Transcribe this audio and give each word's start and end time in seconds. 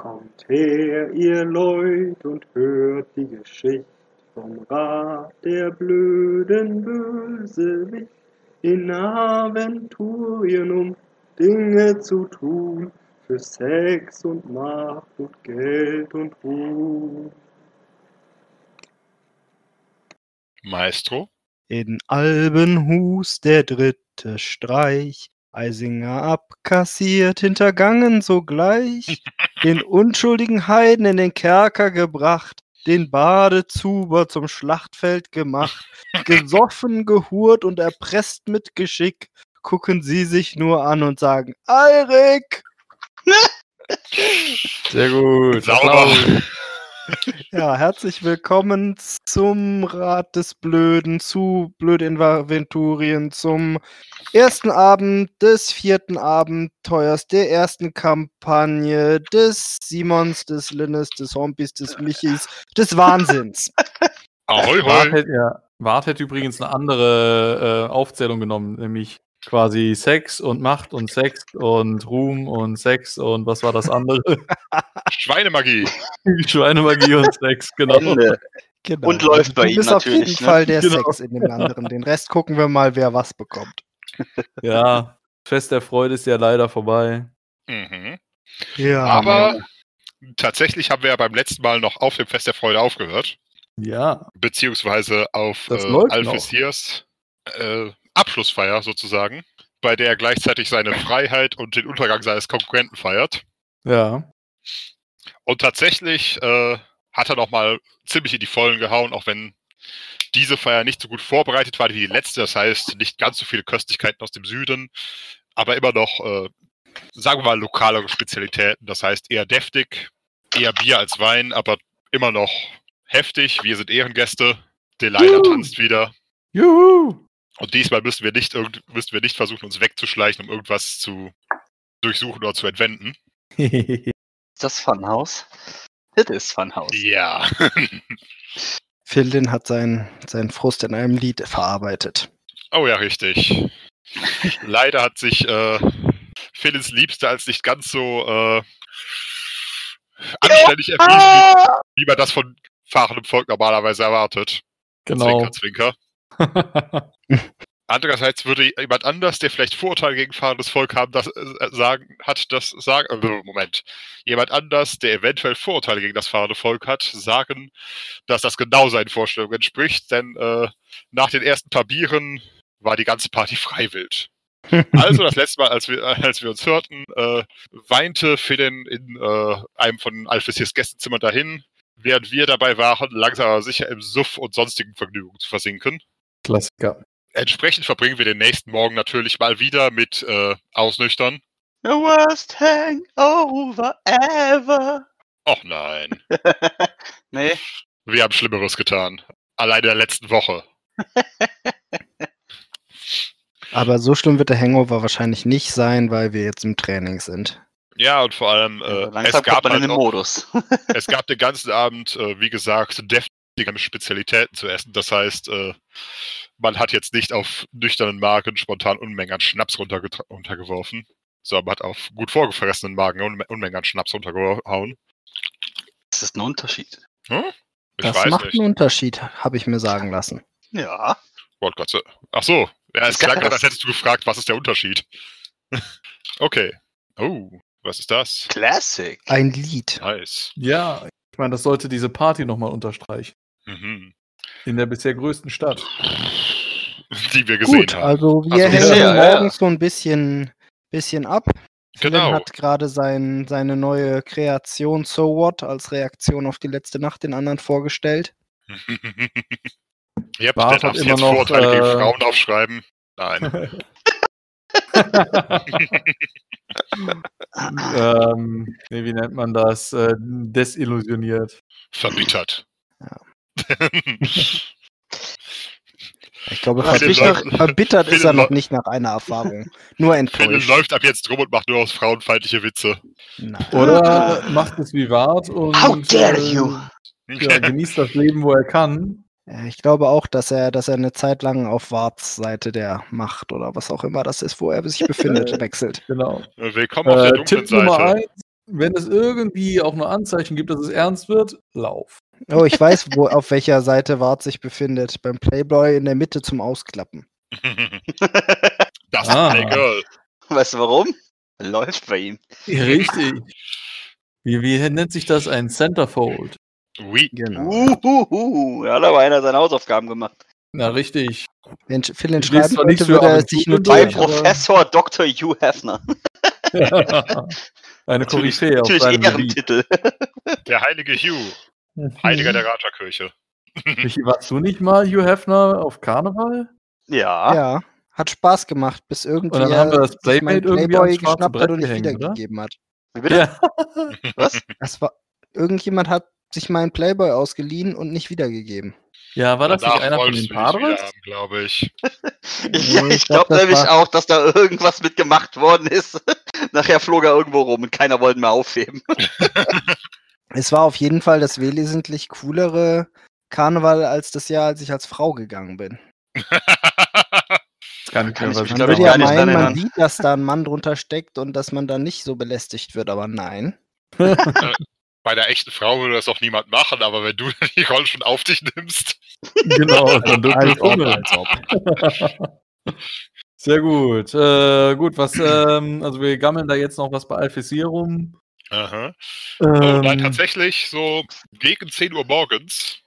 Kommt 0.00 0.48
her, 0.48 1.12
ihr 1.12 1.44
Leut, 1.44 2.24
und 2.24 2.46
hört 2.54 3.06
die 3.16 3.26
Geschichte 3.26 3.84
vom 4.32 4.60
Rat 4.70 5.34
der 5.44 5.72
blöden 5.72 6.82
Bösewicht 6.82 8.08
in 8.62 8.90
Aventurien, 8.90 10.70
um 10.70 10.96
Dinge 11.38 11.98
zu 11.98 12.24
tun 12.24 12.90
für 13.26 13.38
Sex 13.38 14.24
und 14.24 14.50
Macht 14.50 15.06
und 15.18 15.44
Geld 15.44 16.14
und 16.14 16.34
Ruhm. 16.44 17.30
Maestro? 20.62 21.28
In 21.68 21.98
Albenhus 22.08 23.40
der 23.40 23.64
dritte 23.64 24.38
Streich, 24.38 25.30
Eisinger 25.52 26.22
abkassiert, 26.22 27.40
hintergangen 27.40 28.22
sogleich, 28.22 29.22
den 29.62 29.82
unschuldigen 29.82 30.66
Heiden 30.66 31.06
in 31.06 31.16
den 31.16 31.34
Kerker 31.34 31.90
gebracht, 31.90 32.60
den 32.86 33.10
Badezuber 33.10 34.28
zum 34.28 34.48
Schlachtfeld 34.48 35.32
gemacht, 35.32 35.84
gesoffen, 36.24 37.04
gehurt 37.04 37.64
und 37.64 37.78
erpresst 37.78 38.48
mit 38.48 38.74
Geschick, 38.74 39.28
gucken 39.62 40.02
sie 40.02 40.24
sich 40.24 40.56
nur 40.56 40.86
an 40.86 41.02
und 41.02 41.20
sagen, 41.20 41.54
Alrik! 41.66 42.62
Sehr 44.90 45.10
gut. 45.10 45.64
Sauber. 45.64 46.42
Ja, 47.52 47.76
herzlich 47.76 48.22
willkommen 48.22 48.94
zum 49.24 49.84
Rat 49.84 50.36
des 50.36 50.54
Blöden, 50.54 51.20
zu 51.20 51.74
Blöde 51.78 52.06
Inventurien, 52.06 53.30
zum 53.30 53.78
ersten 54.32 54.70
Abend 54.70 55.30
des 55.42 55.72
vierten 55.72 56.16
Abenteuers, 56.16 57.26
der 57.26 57.50
ersten 57.50 57.92
Kampagne 57.94 59.20
des 59.32 59.78
Simons, 59.82 60.44
des 60.44 60.70
Linnes, 60.70 61.08
des 61.10 61.34
Hompis, 61.34 61.72
des 61.72 61.98
Michis, 61.98 62.46
des 62.76 62.96
Wahnsinns. 62.96 63.70
Ahoi, 64.46 64.84
Wart 64.84 65.12
hoi. 65.12 65.18
hätte, 65.18 65.32
ja, 65.32 65.62
Wart 65.78 66.06
hätte 66.06 66.22
übrigens 66.22 66.60
eine 66.60 66.72
andere 66.72 67.86
äh, 67.88 67.92
Aufzählung 67.92 68.40
genommen, 68.40 68.74
nämlich 68.76 69.20
quasi 69.44 69.94
Sex 69.94 70.40
und 70.40 70.60
Macht 70.60 70.92
und 70.92 71.10
Sex 71.10 71.44
und 71.54 72.06
Ruhm 72.06 72.48
und 72.48 72.76
Sex 72.76 73.18
und 73.18 73.46
was 73.46 73.62
war 73.62 73.72
das 73.72 73.88
andere? 73.88 74.20
Schweinemagie. 75.10 75.86
Schweinemagie 76.46 77.14
und 77.14 77.34
Sex, 77.34 77.70
genau. 77.76 77.96
Ende. 77.96 78.38
Genau. 78.82 79.08
Und 79.08 79.22
läuft 79.22 79.54
bei 79.54 79.64
Du 79.64 79.70
ihm 79.70 79.76
bist 79.76 79.92
auf 79.92 80.04
jeden 80.04 80.20
natürlich, 80.20 80.40
ne? 80.40 80.46
Fall 80.46 80.66
der 80.66 80.80
Genau. 80.80 80.96
Sex 80.96 81.20
in 81.20 81.34
dem 81.34 81.50
anderen. 81.50 81.84
Den 81.86 82.02
Rest 82.02 82.28
gucken 82.28 82.56
wir 82.56 82.68
mal, 82.68 82.96
wer 82.96 83.12
was 83.12 83.34
bekommt. 83.34 83.82
Ja, 84.62 85.18
Fest 85.46 85.70
der 85.70 85.80
Freude 85.80 86.14
ist 86.14 86.26
ja 86.26 86.36
leider 86.36 86.68
vorbei. 86.68 87.24
Mhm. 87.68 88.18
Ja, 88.76 89.04
Aber 89.04 89.60
tatsächlich 90.36 90.90
haben 90.90 91.02
wir 91.02 91.10
ja 91.10 91.16
beim 91.16 91.34
letzten 91.34 91.62
Mal 91.62 91.80
noch 91.80 91.96
auf 91.98 92.16
dem 92.16 92.26
Fest 92.26 92.46
der 92.46 92.54
Freude 92.54 92.80
aufgehört. 92.80 93.38
Ja, 93.76 94.28
Beziehungsweise 94.34 95.26
auf 95.32 95.66
Das 95.68 95.84
äh, 95.84 96.04
Alphesirs 96.10 97.06
äh, 97.46 97.90
Abschlussfeier 98.14 98.82
sozusagen, 98.82 99.42
bei 99.80 99.96
der 99.96 100.08
er 100.08 100.16
gleichzeitig 100.16 100.68
seine 100.68 100.94
Freiheit 100.94 101.56
und 101.56 101.76
den 101.76 101.86
Untergang 101.86 102.22
seines 102.22 102.48
Konkurrenten 102.48 102.96
feiert. 102.96 103.42
ja. 103.84 104.30
Und 105.44 105.60
tatsächlich 105.60 106.40
äh, 106.42 106.78
hat 107.12 107.28
er 107.28 107.36
noch 107.36 107.50
mal 107.50 107.78
ziemlich 108.06 108.34
in 108.34 108.40
die 108.40 108.46
Vollen 108.46 108.78
gehauen, 108.78 109.12
auch 109.12 109.26
wenn 109.26 109.54
diese 110.34 110.56
Feier 110.56 110.84
nicht 110.84 111.02
so 111.02 111.08
gut 111.08 111.20
vorbereitet 111.20 111.78
war 111.78 111.88
wie 111.88 111.94
die 111.94 112.06
letzte. 112.06 112.40
Das 112.40 112.54
heißt, 112.54 112.96
nicht 112.96 113.18
ganz 113.18 113.38
so 113.38 113.44
viele 113.44 113.64
Köstlichkeiten 113.64 114.20
aus 114.20 114.30
dem 114.30 114.44
Süden, 114.44 114.90
aber 115.54 115.76
immer 115.76 115.92
noch, 115.92 116.20
äh, 116.20 116.48
sagen 117.12 117.40
wir 117.40 117.44
mal, 117.44 117.58
lokalere 117.58 118.08
Spezialitäten. 118.08 118.86
Das 118.86 119.02
heißt, 119.02 119.30
eher 119.30 119.46
deftig, 119.46 120.08
eher 120.56 120.72
Bier 120.72 120.98
als 120.98 121.18
Wein, 121.18 121.52
aber 121.52 121.76
immer 122.12 122.32
noch 122.32 122.50
heftig. 123.04 123.62
Wir 123.62 123.76
sind 123.76 123.90
Ehrengäste. 123.90 124.58
Delilah 125.00 125.24
Juhu. 125.24 125.42
tanzt 125.42 125.78
wieder. 125.78 126.12
Juhu! 126.52 127.26
Und 127.60 127.74
diesmal 127.74 128.00
müssen 128.00 128.24
wir 128.24 128.32
nicht 128.32 128.54
irgend, 128.54 128.80
müssen 128.92 129.12
wir 129.12 129.20
nicht 129.20 129.36
versuchen, 129.36 129.66
uns 129.66 129.80
wegzuschleichen, 129.80 130.46
um 130.46 130.50
irgendwas 130.50 130.98
zu 130.98 131.30
durchsuchen 132.00 132.42
oder 132.42 132.54
zu 132.54 132.66
entwenden. 132.66 133.14
Ist 133.56 134.14
das 134.58 134.80
Funhouse? 134.80 135.46
Das 136.16 136.26
ist 136.26 136.52
Funhouse. 136.52 136.90
Ja. 136.94 137.48
Philin 139.04 139.50
hat 139.50 139.66
seinen, 139.66 140.08
seinen 140.26 140.50
Frust 140.50 140.84
in 140.84 140.94
einem 140.94 141.16
Lied 141.16 141.46
verarbeitet. 141.46 142.30
Oh 142.72 142.86
ja, 142.86 142.96
richtig. 142.96 143.70
Leider 144.62 145.02
hat 145.02 145.18
sich 145.18 145.46
äh, 145.48 145.78
Philins 146.52 146.90
Liebste 146.90 147.28
als 147.28 147.46
nicht 147.46 147.62
ganz 147.62 147.90
so 147.90 148.26
äh, 148.26 148.62
anständig 150.40 150.90
erwiesen, 150.90 151.80
wie, 151.94 152.02
wie 152.02 152.06
man 152.06 152.16
das 152.16 152.32
von 152.32 152.56
fahrendem 152.86 153.24
Volk 153.24 153.48
normalerweise 153.48 154.02
erwartet. 154.02 154.62
genau. 155.04 155.26
Zwinker, 155.26 155.52
Zwinker. 155.52 155.94
Andererseits 157.90 158.44
würde 158.44 158.70
jemand 158.78 159.04
anders, 159.04 159.40
der 159.40 159.50
vielleicht 159.50 159.74
Vorurteile 159.74 160.14
gegen 160.14 160.32
fahrendes 160.32 160.68
Volk 160.68 160.94
haben, 160.94 161.10
das 161.10 161.26
äh, 161.26 161.68
sagen, 161.72 162.16
hat, 162.22 162.52
das 162.52 162.70
sagen, 162.70 163.08
äh, 163.10 163.42
Moment, 163.44 163.82
jemand 164.24 164.52
anders, 164.52 164.98
der 164.98 165.14
eventuell 165.14 165.56
Vorurteile 165.56 166.00
gegen 166.00 166.14
das 166.14 166.28
fahrende 166.28 166.54
Volk 166.54 166.86
hat, 166.86 167.02
sagen, 167.02 167.70
dass 168.26 168.42
das 168.42 168.56
genau 168.56 168.88
seinen 168.90 169.08
Vorstellungen 169.08 169.54
entspricht, 169.54 170.08
denn 170.12 170.36
äh, 170.36 170.68
nach 171.10 171.30
den 171.30 171.42
ersten 171.42 171.68
paar 171.68 171.82
Bieren 171.82 172.40
war 172.78 172.96
die 172.96 173.02
ganze 173.04 173.28
Party 173.28 173.56
freiwillig. 173.56 174.28
Also 174.92 175.24
das 175.24 175.34
letzte 175.34 175.62
Mal, 175.62 175.70
als 175.70 175.88
wir, 175.88 175.98
äh, 175.98 176.22
als 176.22 176.42
wir 176.42 176.50
uns 176.50 176.64
hörten, 176.64 177.04
äh, 177.16 177.42
weinte 177.88 178.36
Philin 178.36 178.86
in 178.86 179.16
äh, 179.20 179.56
einem 179.74 179.98
von 179.98 180.28
Alphesirs 180.28 180.74
Gästezimmer 180.74 181.18
dahin, 181.18 181.64
während 181.96 182.30
wir 182.30 182.46
dabei 182.46 182.78
waren, 182.78 183.10
langsam 183.10 183.48
aber 183.48 183.62
sicher 183.62 183.88
im 183.88 184.00
Suff 184.00 184.38
und 184.38 184.54
sonstigen 184.54 184.94
Vergnügungen 184.94 185.40
zu 185.40 185.48
versinken. 185.48 186.00
Klassiker. 186.44 187.04
Entsprechend 187.32 187.86
verbringen 187.86 188.18
wir 188.18 188.24
den 188.24 188.38
nächsten 188.38 188.70
Morgen 188.70 188.94
natürlich 188.94 189.38
mal 189.38 189.60
wieder 189.60 189.90
mit 189.90 190.22
äh, 190.22 190.56
Ausnüchtern. 190.74 191.40
The 191.82 191.90
worst 191.90 192.58
hangover 192.60 193.94
ever. 194.04 195.06
Och 195.46 195.64
nein, 195.64 196.22
nee, 197.30 197.52
wir 198.04 198.22
haben 198.22 198.32
Schlimmeres 198.32 198.76
getan. 198.76 199.22
Allein 199.56 199.78
in 199.80 199.86
der 199.86 199.94
letzten 199.94 200.28
Woche. 200.30 200.64
Aber 203.72 203.98
so 203.98 204.14
schlimm 204.14 204.38
wird 204.38 204.50
der 204.50 204.60
Hangover 204.60 205.02
wahrscheinlich 205.02 205.46
nicht 205.46 205.72
sein, 205.72 206.10
weil 206.10 206.32
wir 206.32 206.42
jetzt 206.42 206.64
im 206.64 206.76
Training 206.76 207.20
sind. 207.20 207.62
Ja, 207.96 208.22
und 208.22 208.34
vor 208.34 208.50
allem, 208.50 208.82
äh, 208.82 209.04
langsam 209.04 209.40
es, 209.40 209.42
gab 209.42 209.64
man 209.64 209.74
in 209.74 209.82
halt 209.82 209.90
Modus. 209.92 210.48
es 210.94 211.06
gab 211.06 211.26
den 211.26 211.38
ganzen 211.38 211.70
Abend, 211.70 212.16
äh, 212.16 212.40
wie 212.40 212.50
gesagt, 212.50 213.02
deftige 213.64 213.78
Spezialitäten 213.78 214.56
zu 214.56 214.68
essen. 214.68 214.92
Das 214.92 215.12
heißt, 215.12 215.48
äh, 215.48 215.74
man 216.58 216.78
hat 216.78 216.92
jetzt 216.92 217.14
nicht 217.14 217.32
auf 217.32 217.66
nüchternen 217.72 218.18
Magen 218.18 218.56
spontan 218.56 218.98
Unmengen 218.98 219.34
an 219.34 219.40
Schnaps 219.40 219.78
runtergeworfen, 219.78 221.06
sondern 221.42 221.64
man 221.64 221.72
hat 221.72 221.82
auf 221.82 222.10
gut 222.14 222.30
vorgefressenen 222.30 222.94
Magen 222.94 223.22
Unme 223.22 223.44
Unmengen 223.48 223.76
an 223.76 223.84
Schnaps 223.84 224.14
runtergehauen. 224.14 224.96
Das 226.10 226.22
ist 226.22 226.36
ein 226.36 226.40
Unterschied. 226.40 227.00
Hm? 227.28 227.44
Ich 227.98 228.06
das 228.06 228.16
weiß 228.16 228.30
macht 228.30 228.44
nicht. 228.46 228.58
einen 228.58 228.70
Unterschied, 228.70 229.22
habe 229.22 229.56
ich 229.56 229.66
mir 229.66 229.80
sagen 229.80 230.10
lassen. 230.10 230.42
Ja. 230.70 231.16
Gott, 231.60 231.76
Gott 231.76 231.90
sei 231.90 232.00
Ach 232.32 232.42
so, 232.42 232.70
ja, 232.94 233.08
es 233.08 233.18
klang 233.18 233.38
gerade, 233.38 233.52
als 233.52 233.62
hättest 233.62 233.84
du 233.84 233.88
gefragt, 233.88 234.26
was 234.26 234.38
ist 234.38 234.48
der 234.48 234.56
Unterschied? 234.56 235.04
okay. 236.38 236.72
Oh, 237.18 237.50
was 237.82 237.98
ist 237.98 238.10
das? 238.10 238.46
Classic. 238.48 239.20
Ein 239.26 239.50
Lied. 239.50 239.98
Nice. 240.00 240.52
Ja, 240.56 241.06
ich 241.32 241.38
meine, 241.38 241.52
das 241.52 241.62
sollte 241.62 241.88
diese 241.88 242.08
Party 242.08 242.44
nochmal 242.44 242.70
unterstreichen. 242.70 243.34
Mhm. 243.66 244.14
In 244.64 244.76
der 244.76 244.86
bisher 244.86 245.14
größten 245.14 245.50
Stadt. 245.50 245.84
Die 247.34 247.46
wir 247.48 247.58
gesehen 247.58 247.80
Gut, 247.80 247.94
haben. 247.94 248.04
also 248.04 248.44
wir 248.44 248.52
Also 248.52 248.68
hängen 248.68 248.88
bisher, 248.88 249.14
ja. 249.14 249.32
morgens 249.32 249.56
so 249.56 249.66
ein 249.66 249.78
bisschen, 249.78 250.52
bisschen 250.90 251.26
ab. 251.26 251.44
Genau. 252.00 252.32
hat 252.32 252.52
gerade 252.52 252.88
sein, 252.88 253.46
seine 253.48 253.76
neue 253.76 254.22
Kreation 254.22 255.04
So 255.04 255.34
What 255.34 255.64
als 255.64 255.90
Reaktion 255.90 256.46
auf 256.46 256.58
die 256.58 256.68
letzte 256.68 257.00
Nacht 257.00 257.24
den 257.24 257.34
anderen 257.34 257.58
vorgestellt. 257.58 258.32
Habt 258.68 260.54
Bart 260.54 260.84
darfst 260.84 261.02
immer 261.02 261.10
jetzt 261.10 261.20
noch, 261.20 261.32
Vorurteile 261.32 261.72
gegen 261.72 261.84
äh, 261.84 261.92
Frauen 261.92 262.22
aufschreiben? 262.22 262.84
Nein. 263.16 263.80
ähm, 267.96 268.76
nee, 268.90 269.04
wie 269.04 269.12
nennt 269.12 269.34
man 269.34 269.52
das? 269.52 269.92
Äh, 269.92 270.14
desillusioniert. 270.18 271.62
Verbittert. 271.90 272.66
Ja. 273.00 273.16
Ich 276.50 276.62
glaube, 276.62 276.82
verbittert, 276.82 277.44
läuft- 277.44 277.56
verbittert 277.56 278.08
ist 278.08 278.24
er 278.24 278.32
noch 278.32 278.50
nicht 278.50 278.72
nach 278.72 278.84
einer 278.86 279.10
Erfahrung. 279.10 279.66
Nur 279.98 280.16
enttäuscht. 280.16 280.68
läuft 280.68 280.92
ab 280.92 281.04
jetzt 281.04 281.28
rum 281.30 281.40
und 281.40 281.52
macht 281.52 281.68
nur 281.68 281.78
aus 281.78 281.92
frauenfeindliche 281.92 282.62
Witze. 282.62 282.96
Nein. 283.38 283.64
Oder 283.72 284.42
macht 284.50 284.78
es 284.78 284.92
wie 284.92 285.08
Wart 285.10 285.50
und 285.50 285.80
How 285.80 285.98
dare 286.08 286.38
äh, 286.38 286.52
you? 286.52 286.76
Ja, 287.28 287.58
genießt 287.58 287.98
das 287.98 288.14
Leben, 288.14 288.42
wo 288.42 288.52
er 288.52 288.64
kann. 288.64 289.24
Äh, 289.46 289.68
Ich 289.68 289.76
glaube 289.78 290.08
auch, 290.08 290.26
dass 290.26 290.50
er, 290.50 290.70
dass 290.70 290.88
er 290.88 290.94
eine 290.94 291.12
Zeit 291.12 291.42
lang 291.42 291.66
auf 291.66 291.92
Warts 291.92 292.36
Seite 292.36 292.72
der 292.72 293.04
Macht 293.10 293.52
oder 293.52 293.74
was 293.76 293.90
auch 293.90 294.02
immer 294.02 294.22
das 294.22 294.42
ist, 294.42 294.60
wo 294.60 294.70
er 294.70 294.86
sich 294.88 295.06
befindet, 295.06 295.52
wechselt. 295.60 296.02
Genau. 296.06 296.42
Willkommen 296.56 297.10
auf 297.10 297.16
der 297.16 297.26
Äh, 297.26 297.32
dunklen 297.36 297.46
Tipp 297.66 297.70
Nummer 297.70 297.92
Seite. 297.92 298.14
eins: 298.16 298.26
wenn 298.72 298.94
es 298.94 299.06
irgendwie 299.08 299.80
auch 299.80 299.94
nur 299.94 300.08
Anzeichen 300.10 300.56
gibt, 300.56 300.70
dass 300.70 300.80
es 300.80 300.88
ernst 300.88 301.28
wird, 301.28 301.58
lauf. 301.72 302.20
Oh, 302.52 302.64
ich 302.64 302.78
weiß, 302.80 303.06
wo, 303.14 303.26
auf 303.28 303.50
welcher 303.50 303.82
Seite 303.82 304.20
Wart 304.20 304.42
sich 304.42 304.60
befindet. 304.60 305.20
Beim 305.22 305.38
Playboy 305.38 305.96
in 305.96 306.04
der 306.06 306.14
Mitte 306.14 306.40
zum 306.42 306.60
Ausklappen. 306.60 307.26
das 309.10 309.28
Ah. 309.28 309.52
ist 309.54 309.70
Girl. 309.70 310.02
Weißt 310.48 310.74
du 310.74 310.78
warum? 310.78 311.14
Läuft 311.60 312.06
bei 312.06 312.16
ihm. 312.18 312.38
Richtig. 312.66 313.34
Wie, 314.44 314.62
wie 314.62 314.78
nennt 314.90 315.12
sich 315.12 315.26
das? 315.26 315.46
Ein 315.48 315.68
Centerfold. 315.68 316.56
Oui. 317.02 317.28
Genau. 317.32 317.68
Uhuhu. 317.68 318.84
Ja, 318.86 318.92
da 318.92 318.96
hat 318.96 319.04
aber 319.04 319.18
einer 319.20 319.42
seine 319.42 319.58
Hausaufgaben 319.58 320.08
gemacht. 320.08 320.36
Na, 320.72 320.88
richtig. 320.88 321.46
Wenn 321.88 322.02
Phil 322.02 322.30
lese 322.30 322.44
schreiben 322.46 322.96
für 322.96 323.08
würde 323.08 323.26
er 323.26 323.40
sich 323.46 323.64
Bei 323.66 323.72
notieren. 323.72 324.14
aber- 324.14 324.24
Professor 324.26 324.84
Dr. 324.86 325.26
Hugh 325.26 325.56
Hefner. 325.60 326.00
Eine 328.10 328.24
Natürlich, 328.24 328.58
Koryphäe 328.58 328.82
auf 328.82 328.88
natürlich 328.88 329.02
seinem. 329.02 329.22
Ehrentitel. 329.22 329.84
Der 330.66 330.80
heilige 330.80 331.14
Hugh, 331.14 331.52
Heiliger 332.24 332.52
der 332.52 332.64
Raja-Kirche. 332.64 333.32
Warst 334.24 334.50
du 334.50 334.58
nicht 334.58 334.80
mal 334.80 335.06
Hugh 335.06 335.22
Hefner 335.24 335.84
auf 335.84 336.00
Karneval? 336.00 336.68
Ja. 337.06 337.54
Ja, 337.54 337.80
hat 338.10 338.30
Spaß 338.30 338.66
gemacht, 338.66 339.04
bis 339.06 339.24
irgendwie 339.24 339.56
Und 339.58 339.62
dann 339.62 339.78
haben 339.78 339.92
wir 339.92 340.00
das 340.00 340.16
Playmate 340.16 340.66
irgendwie 340.66 340.88
Playboy 340.88 341.16
geschnappt 341.18 341.60
hat 341.60 341.70
und 341.70 341.78
nicht 341.78 341.88
oder? 341.88 341.96
wiedergegeben 341.96 342.60
hat. 342.60 342.74
Wie 343.14 343.20
bitte? 343.20 343.36
Ja. 343.36 343.60
Was? 344.34 344.60
Das 344.80 345.00
war, 345.00 345.12
irgendjemand 345.54 346.08
hat 346.08 346.26
sich 346.52 346.68
meinen 346.68 346.90
Playboy 346.90 347.30
ausgeliehen 347.30 347.94
und 347.94 348.12
nicht 348.12 348.28
wiedergegeben. 348.30 348.94
Ja, 349.34 349.58
war 349.58 349.68
das 349.68 349.80
nicht 349.82 349.92
Danach 349.92 350.04
einer 350.06 350.16
von 350.16 350.32
den 350.32 350.48
Padres? 350.48 351.00
glaube 351.22 351.62
ich. 351.62 351.90
Ich, 352.72 352.94
ich 352.94 353.02
ich 353.02 353.24
glaub, 353.26 353.46
glaube 353.48 353.48
das 353.48 353.58
nämlich 353.60 353.78
war- 353.78 353.92
auch, 353.92 354.08
dass 354.08 354.26
da 354.26 354.44
irgendwas 354.54 355.02
mit 355.02 355.16
gemacht 355.16 355.56
worden 355.56 355.86
ist. 355.86 356.20
Nachher 356.72 356.98
flog 357.00 357.24
er 357.24 357.30
irgendwo 357.32 357.62
rum 357.62 357.82
und 357.84 357.92
keiner 357.92 358.20
wollte 358.20 358.40
mehr 358.40 358.50
aufheben. 358.50 359.02
Es 360.52 360.72
war 360.72 360.80
auf 360.80 360.96
jeden 360.96 361.22
Fall 361.22 361.38
das 361.38 361.60
wesentlich 361.60 362.28
coolere 362.28 363.06
Karneval 363.50 364.04
als 364.04 364.32
das 364.32 364.48
Jahr, 364.48 364.66
als 364.66 364.80
ich 364.80 364.90
als 364.90 365.06
Frau 365.06 365.32
gegangen 365.32 365.76
bin. 365.76 366.00
Kann 368.10 368.28
ich 368.30 368.34
Kann 368.34 368.48
mir 368.48 368.62
ich 368.64 368.74
glaub 368.74 368.90
ich, 368.90 368.98
würde 368.98 369.02
gar 369.04 369.12
ja 369.12 369.18
nicht 369.18 369.26
meinen, 369.28 369.46
man 369.52 369.62
erinnern. 369.62 369.74
sieht, 369.76 369.92
dass 369.96 370.16
da 370.16 370.32
ein 370.32 370.42
Mann 370.42 370.64
drunter 370.64 370.96
steckt 370.96 371.38
und 371.38 371.52
dass 371.52 371.70
man 371.70 371.86
da 371.86 371.98
nicht 371.98 372.24
so 372.24 372.34
belästigt 372.34 372.96
wird, 372.96 373.10
aber 373.10 373.28
nein. 373.28 373.78
Bei 375.22 375.34
der 375.34 375.50
echten 375.50 375.70
Frau 375.70 376.00
würde 376.00 376.14
das 376.14 376.24
doch 376.24 376.40
niemand 376.40 376.70
machen, 376.70 377.02
aber 377.02 377.22
wenn 377.22 377.36
du 377.36 377.50
die 377.76 377.82
Rolle 377.82 378.06
schon 378.06 378.22
auf 378.22 378.44
dich 378.44 378.62
nimmst. 378.74 379.16
Genau, 379.54 380.18
dann 380.20 380.44
als 381.02 381.32
ob. 381.32 381.48
Sehr 383.56 383.80
gut. 383.80 384.32
Äh, 384.32 384.94
gut, 384.96 385.18
was, 385.18 385.34
ähm, 385.34 386.02
also 386.02 386.20
wir 386.20 386.38
gammeln 386.38 386.66
da 386.66 386.74
jetzt 386.74 386.96
noch 386.96 387.12
was 387.12 387.28
bei 387.28 387.36
Alphysir 387.36 387.86
rum. 387.86 388.40
Aha. 388.70 389.12
Oh, 389.58 389.66
nein, 389.66 390.18
Ähm, 390.18 390.18
tatsächlich, 390.22 390.88
so 390.88 391.24
gegen 391.58 391.90
10 391.90 392.14
Uhr 392.14 392.24
morgens 392.24 393.00